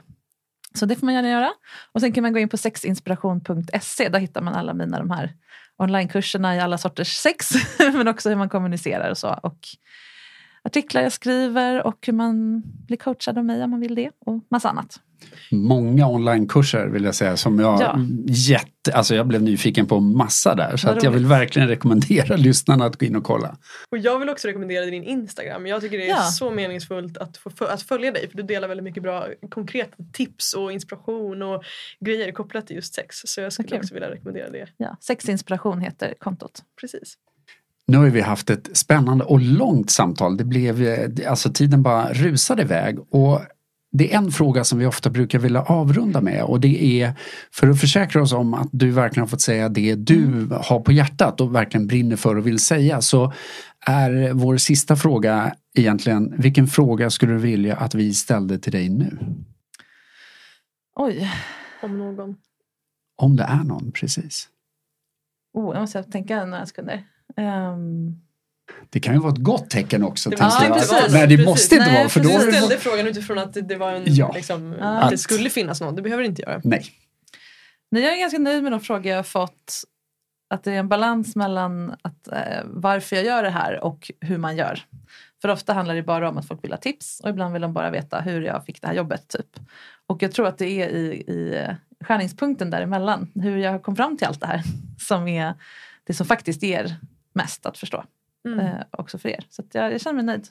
Så 0.73 0.85
det 0.85 0.95
får 0.95 1.05
man 1.05 1.13
gärna 1.13 1.29
göra. 1.29 1.53
Och 1.91 2.01
sen 2.01 2.11
kan 2.11 2.21
man 2.21 2.33
gå 2.33 2.39
in 2.39 2.49
på 2.49 2.57
sexinspiration.se. 2.57 4.09
Där 4.09 4.19
hittar 4.19 4.41
man 4.41 4.53
alla 4.53 4.73
mina 4.73 4.99
de 4.99 5.11
här 5.11 5.33
onlinekurserna 5.77 6.55
i 6.55 6.59
alla 6.59 6.77
sorters 6.77 7.15
sex. 7.15 7.49
men 7.79 8.07
också 8.07 8.29
hur 8.29 8.35
man 8.35 8.49
kommunicerar 8.49 9.09
och 9.09 9.17
så. 9.17 9.39
Och 9.43 9.59
artiklar 10.63 11.01
jag 11.01 11.11
skriver 11.11 11.87
och 11.87 12.07
hur 12.07 12.13
man 12.13 12.63
blir 12.87 12.97
coachad 12.97 13.37
av 13.37 13.45
mig 13.45 13.63
om 13.63 13.71
man 13.71 13.79
vill 13.79 13.95
det. 13.95 14.11
Och 14.25 14.45
massa 14.49 14.69
annat. 14.69 14.99
Många 15.51 16.07
onlinekurser 16.07 16.87
vill 16.87 17.03
jag 17.03 17.15
säga 17.15 17.37
som 17.37 17.59
jag 17.59 17.81
Ja. 17.81 17.99
jätte, 18.27 18.93
alltså 18.93 19.15
jag 19.15 19.27
blev 19.27 19.41
nyfiken 19.41 19.85
på 19.85 19.99
massa 19.99 20.55
där. 20.55 20.77
Så 20.77 20.87
Vad 20.87 20.97
att 20.97 21.03
jag 21.03 21.11
vill 21.11 21.25
verkligen 21.25 21.67
rekommendera 21.67 22.35
lyssnarna 22.37 22.85
att 22.85 22.97
gå 22.99 23.05
in 23.05 23.15
och 23.15 23.23
kolla. 23.23 23.57
Och 23.91 23.97
jag 23.97 24.19
vill 24.19 24.29
också 24.29 24.47
rekommendera 24.47 24.85
din 24.85 25.03
Instagram. 25.03 25.67
Jag 25.67 25.81
tycker 25.81 25.97
det 25.97 26.05
är 26.05 26.09
Ja. 26.09 26.21
så 26.21 26.51
meningsfullt 26.51 27.17
att, 27.17 27.37
få, 27.37 27.65
att 27.65 27.81
följa 27.81 28.11
dig 28.11 28.29
för 28.29 28.37
du 28.37 28.43
delar 28.43 28.67
väldigt 28.67 28.83
mycket 28.83 29.03
bra 29.03 29.27
konkreta 29.49 29.95
tips 30.13 30.53
och 30.53 30.71
inspiration 30.71 31.41
och 31.41 31.63
grejer 31.99 32.31
kopplat 32.31 32.67
till 32.67 32.75
just 32.75 32.93
sex. 32.95 33.15
Så 33.25 33.41
jag 33.41 33.53
skulle 33.53 33.67
Okej. 33.67 33.79
också 33.79 33.93
vilja 33.93 34.11
rekommendera 34.11 34.49
det. 34.49 34.67
Ja, 34.77 34.97
sexinspiration 35.01 35.81
heter 35.81 36.13
kontot. 36.19 36.59
Precis. 36.81 37.13
Nu 37.87 37.97
har 37.97 38.05
vi 38.05 38.21
haft 38.21 38.49
ett 38.49 38.77
spännande 38.77 39.23
och 39.23 39.39
långt 39.41 39.89
samtal. 39.91 40.37
Det 40.37 40.43
blev, 40.43 40.83
alltså 41.27 41.49
tiden 41.53 41.83
bara 41.83 42.13
rusade 42.13 42.61
iväg. 42.61 42.99
Och 43.13 43.41
det 43.97 44.13
är 44.13 44.17
en 44.17 44.31
fråga 44.31 44.63
som 44.63 44.79
vi 44.79 44.85
ofta 44.85 45.09
brukar 45.09 45.39
vilja 45.39 45.61
avrunda 45.61 46.21
med 46.21 46.43
och 46.43 46.59
det 46.59 47.01
är 47.01 47.13
för 47.51 47.69
att 47.69 47.79
försäkra 47.81 48.21
oss 48.21 48.33
om 48.33 48.53
att 48.53 48.69
du 48.71 48.91
verkligen 48.91 49.21
har 49.21 49.27
fått 49.27 49.41
säga 49.41 49.69
det 49.69 49.95
du 49.95 50.47
har 50.51 50.79
på 50.79 50.91
hjärtat 50.91 51.41
och 51.41 51.55
verkligen 51.55 51.87
brinner 51.87 52.15
för 52.15 52.35
och 52.35 52.47
vill 52.47 52.59
säga 52.59 53.01
så 53.01 53.33
är 53.79 54.33
vår 54.33 54.57
sista 54.57 54.95
fråga 54.95 55.55
egentligen 55.77 56.33
vilken 56.37 56.67
fråga 56.67 57.09
skulle 57.09 57.33
du 57.33 57.39
vilja 57.39 57.75
att 57.75 57.95
vi 57.95 58.13
ställde 58.13 58.59
till 58.59 58.71
dig 58.71 58.89
nu? 58.89 59.17
Oj, 60.95 61.31
Om 61.83 61.97
någon. 61.97 62.35
Om 63.17 63.35
det 63.35 63.43
är 63.43 63.63
någon, 63.63 63.91
precis. 63.91 64.49
oh, 65.53 65.73
jag 65.73 65.81
måste 65.81 66.03
tänka 66.03 66.45
några 66.45 66.65
sekunder. 66.65 67.03
Ehm, 67.37 68.24
Det 68.89 68.99
kan 68.99 69.13
ju 69.13 69.19
vara 69.19 69.31
ett 69.33 69.37
gott 69.43 69.69
tecken 69.69 70.03
också. 70.03 70.29
Det 70.29 70.35
jag. 70.39 70.47
inte 70.47 70.87
vara- 70.93 71.01
Nej, 71.09 71.27
det 71.27 71.35
precis. 71.35 71.45
måste 71.45 71.75
inte 71.75 71.87
Nej, 71.87 71.97
vara. 71.99 72.09
För 72.09 72.19
då 72.19 72.29
det 72.29 72.39
ställde 72.39 72.61
varit... 72.61 72.79
frågan 72.79 73.07
utifrån 73.07 73.37
att 73.39 73.53
det- 73.53 73.61
det 73.61 73.75
var 73.75 73.93
en, 73.93 74.03
Ja. 74.05 74.31
liksom, 74.35 74.75
Ja. 74.79 74.85
att 74.85 75.09
det 75.09 75.13
Att- 75.13 75.19
skulle 75.19 75.49
finnas 75.49 75.81
någon. 75.81 75.95
Det 75.95 76.01
behöver 76.01 76.23
det 76.23 76.27
inte 76.29 76.41
göra. 76.41 76.61
Nej. 76.63 76.85
Nej, 77.91 78.03
jag 78.03 78.13
är 78.13 78.19
ganska 78.19 78.39
nöjd 78.39 78.63
med 78.63 78.71
de 78.71 78.79
frågor 78.81 79.05
jag 79.07 79.15
har 79.17 79.23
fått. 79.23 79.81
Att 80.49 80.63
det 80.63 80.71
är 80.71 80.79
en 80.79 80.89
balans 80.89 81.35
mellan 81.35 81.95
att, 82.01 82.27
eh, 82.27 82.61
varför 82.65 83.15
jag 83.15 83.25
gör 83.25 83.43
det 83.43 83.49
här 83.49 83.83
och 83.83 84.11
hur 84.21 84.37
man 84.37 84.57
gör. 84.57 84.79
För 85.41 85.49
ofta 85.49 85.73
handlar 85.73 85.95
det 85.95 86.03
bara 86.03 86.29
om 86.29 86.37
att 86.37 86.47
folk 86.47 86.63
vill 86.63 86.71
ha 86.71 86.77
tips 86.77 87.19
och 87.19 87.29
ibland 87.29 87.53
vill 87.53 87.61
de 87.61 87.73
bara 87.73 87.91
veta 87.91 88.21
hur 88.21 88.41
jag 88.41 88.65
fick 88.65 88.81
det 88.81 88.87
här 88.87 88.93
jobbet. 88.95 89.27
Typ. 89.27 89.59
Och 90.07 90.23
jag 90.23 90.31
tror 90.31 90.47
att 90.47 90.57
det 90.57 90.65
är 90.81 90.89
i, 90.89 91.23
i 91.27 91.55
eh, 91.63 91.75
skärningspunkten 92.07 92.69
däremellan, 92.69 93.31
hur 93.35 93.57
jag 93.57 93.83
kom 93.83 93.95
fram 93.95 94.17
till 94.17 94.27
allt 94.27 94.39
det 94.41 94.47
här, 94.47 94.61
som 94.99 95.27
är 95.27 95.53
det 96.03 96.13
som 96.13 96.25
faktiskt 96.27 96.63
ger 96.63 96.95
mest 97.33 97.65
att 97.65 97.77
förstå. 97.77 98.03
Mm. 98.45 98.59
Eh, 98.59 98.81
också 98.91 99.17
för 99.17 99.29
er. 99.29 99.45
Så 99.49 99.61
att 99.61 99.75
jag, 99.75 99.93
jag 99.93 100.01
känner 100.01 100.15
mig 100.15 100.25
nöjd. 100.25 100.47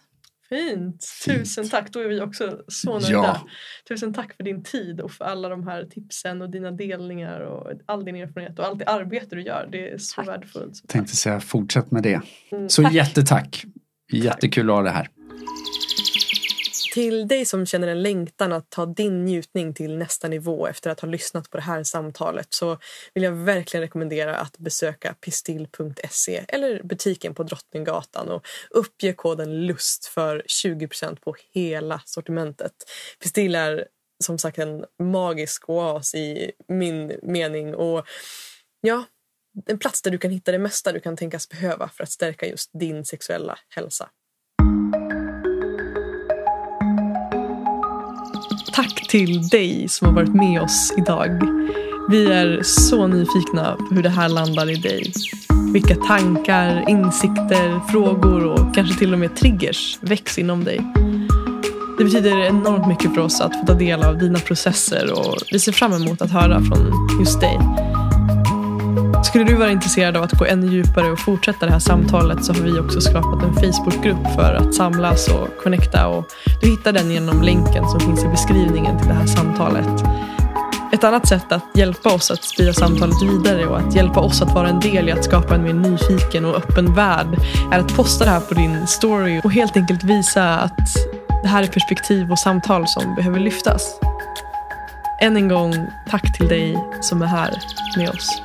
Fint. 0.49 1.07
Tusen 1.27 1.69
tack. 1.69 1.91
Då 1.93 2.01
är 2.01 2.09
vi 2.09 2.21
också 2.21 2.63
så 2.69 2.93
nöjda. 2.99 3.13
Ja. 3.13 3.47
Tusen 3.89 4.15
tack 4.15 4.37
för 4.37 4.45
din 4.45 4.63
tid 4.63 5.01
och 5.01 5.13
för 5.13 5.25
alla 5.25 5.49
de 5.49 5.67
här 5.67 5.85
tipsen 5.85 6.43
och 6.43 6.51
dina 6.51 6.71
delningar 6.71 7.41
och 7.41 7.73
all 7.87 8.05
din 8.05 8.17
erfarenhet 8.17 8.59
och 8.59 8.67
allt 8.67 8.79
det 8.79 8.85
arbete 8.85 9.37
du 9.37 9.43
gör. 9.43 9.69
Det 9.73 9.91
är 9.91 9.99
så 9.99 10.15
Tack. 10.17 10.29
värdefullt. 10.29 10.77
Så 10.77 10.87
Tänkte 10.87 11.17
säga 11.17 11.41
fortsätt 11.41 11.91
med 11.91 12.03
det. 12.03 12.21
Mm, 12.53 12.69
Så 12.69 12.83
tack. 12.83 12.93
jättetack. 12.93 13.65
Jättekul 14.13 14.71
att 14.71 14.77
ha 14.77 14.83
det 14.83 14.91
här. 14.91 15.09
Till 16.95 17.29
dig 17.29 17.45
som 17.45 17.67
känner 17.67 17.89
en 17.89 18.03
längtan 18.03 18.53
att 18.53 18.71
ta 18.71 18.87
din 18.87 19.25
njutning 19.25 19.75
till 19.75 19.99
nästa 19.99 20.29
nivå 20.29 20.67
efter 20.67 20.91
att 20.91 21.01
ha 21.01 21.09
lyssnat 21.09 21.51
på 21.51 21.57
det 21.57 21.63
här 21.63 21.83
samtalet 21.83 22.47
så 22.51 22.79
vill 23.15 23.25
jag 23.25 23.33
verkligen 23.33 23.83
rekommendera 23.83 24.37
att 24.37 24.59
besöka 24.59 25.15
pistill.se 25.15 26.45
eller 26.49 26.83
butiken 26.83 27.35
på 27.35 27.43
Drottninggatan 27.43 28.29
och 28.29 28.47
uppge 28.71 29.13
koden 29.13 29.67
LUST 29.67 30.07
för 30.07 30.45
20% 30.65 31.21
på 31.21 31.37
hela 31.53 32.03
sortimentet. 32.05 32.73
Pistill 33.23 33.55
är 33.55 33.89
som 34.25 34.39
sagt 34.39 34.59
en 34.59 34.85
magisk 35.03 35.69
oas 35.69 36.15
i 36.15 36.53
min 36.69 37.19
mening 37.23 37.75
och 37.75 38.07
ja, 38.81 39.05
en 39.67 39.79
plats 39.79 40.03
där 40.03 40.11
du 40.11 40.19
kan 40.19 40.31
hitta 40.31 40.53
det 40.53 40.59
mesta 40.59 40.93
du 40.93 41.01
kan 41.01 41.17
tänkas 41.17 41.49
behöva 41.49 41.89
för 41.89 42.03
att 42.03 42.11
stärka 42.11 42.47
just 42.47 42.71
din 42.73 43.05
sexuella 43.05 43.59
hälsa. 43.69 44.11
Tack 48.85 49.09
till 49.09 49.49
dig 49.49 49.89
som 49.89 50.07
har 50.07 50.15
varit 50.15 50.35
med 50.35 50.63
oss 50.63 50.93
idag. 50.99 51.31
Vi 52.11 52.33
är 52.33 52.63
så 52.63 53.07
nyfikna 53.07 53.77
på 53.77 53.95
hur 53.95 54.03
det 54.03 54.09
här 54.09 54.29
landar 54.29 54.71
i 54.71 54.75
dig. 54.75 55.13
Vilka 55.73 55.95
tankar, 55.95 56.85
insikter, 56.89 57.91
frågor 57.91 58.45
och 58.45 58.75
kanske 58.75 58.99
till 58.99 59.13
och 59.13 59.19
med 59.19 59.37
triggers 59.37 59.99
väcks 60.01 60.39
inom 60.39 60.65
dig. 60.65 60.81
Det 61.99 62.05
betyder 62.05 62.45
enormt 62.45 62.89
mycket 62.89 63.15
för 63.15 63.21
oss 63.21 63.41
att 63.41 63.61
få 63.61 63.67
ta 63.67 63.75
del 63.75 64.03
av 64.03 64.19
dina 64.19 64.39
processer 64.39 65.13
och 65.13 65.37
vi 65.53 65.59
ser 65.59 65.73
fram 65.73 65.93
emot 65.93 66.23
att 66.23 66.31
höra 66.31 66.61
från 66.61 67.09
just 67.21 67.41
dig. 67.41 67.59
Skulle 69.25 69.45
du 69.45 69.55
vara 69.55 69.71
intresserad 69.71 70.17
av 70.17 70.23
att 70.23 70.33
gå 70.33 70.45
ännu 70.45 70.67
djupare 70.67 71.11
och 71.11 71.19
fortsätta 71.19 71.67
det 71.67 71.73
här 71.73 71.79
samtalet 71.79 72.45
så 72.45 72.53
har 72.53 72.61
vi 72.61 72.79
också 72.79 73.01
skapat 73.01 73.43
en 73.43 73.55
Facebookgrupp 73.55 74.35
för 74.35 74.55
att 74.55 74.75
samlas 74.75 75.29
och 75.29 75.49
connecta 75.63 76.07
och 76.09 76.25
du 76.61 76.71
hittar 76.71 76.93
den 76.93 77.11
genom 77.11 77.43
länken 77.43 77.89
som 77.89 78.01
finns 78.01 78.25
i 78.25 78.29
beskrivningen 78.29 78.99
till 78.99 79.09
det 79.09 79.15
här 79.15 79.27
samtalet. 79.27 80.05
Ett 80.93 81.05
annat 81.05 81.29
sätt 81.29 81.53
att 81.53 81.65
hjälpa 81.75 82.15
oss 82.15 82.31
att 82.31 82.45
sprida 82.45 82.73
samtalet 82.73 83.23
vidare 83.23 83.67
och 83.67 83.79
att 83.79 83.95
hjälpa 83.95 84.21
oss 84.21 84.43
att 84.43 84.55
vara 84.55 84.69
en 84.69 84.81
del 84.81 85.09
i 85.09 85.13
att 85.13 85.25
skapa 85.25 85.55
en 85.55 85.63
mer 85.63 85.75
nyfiken 85.75 86.45
och 86.45 86.57
öppen 86.57 86.95
värld 86.95 87.37
är 87.73 87.79
att 87.79 87.97
posta 87.97 88.25
det 88.25 88.31
här 88.31 88.41
på 88.41 88.55
din 88.55 88.87
story 88.87 89.41
och 89.45 89.53
helt 89.53 89.77
enkelt 89.77 90.05
visa 90.05 90.59
att 90.59 90.97
det 91.43 91.49
här 91.49 91.63
är 91.63 91.67
perspektiv 91.67 92.33
och 92.33 92.39
samtal 92.39 92.89
som 92.89 93.15
behöver 93.15 93.41
lyftas. 93.41 94.01
Än 95.21 95.37
en 95.37 95.49
gång, 95.49 95.75
tack 96.11 96.37
till 96.37 96.49
dig 96.49 96.79
som 97.01 97.23
är 97.23 97.27
här 97.27 97.51
med 97.97 98.11
oss. 98.11 98.41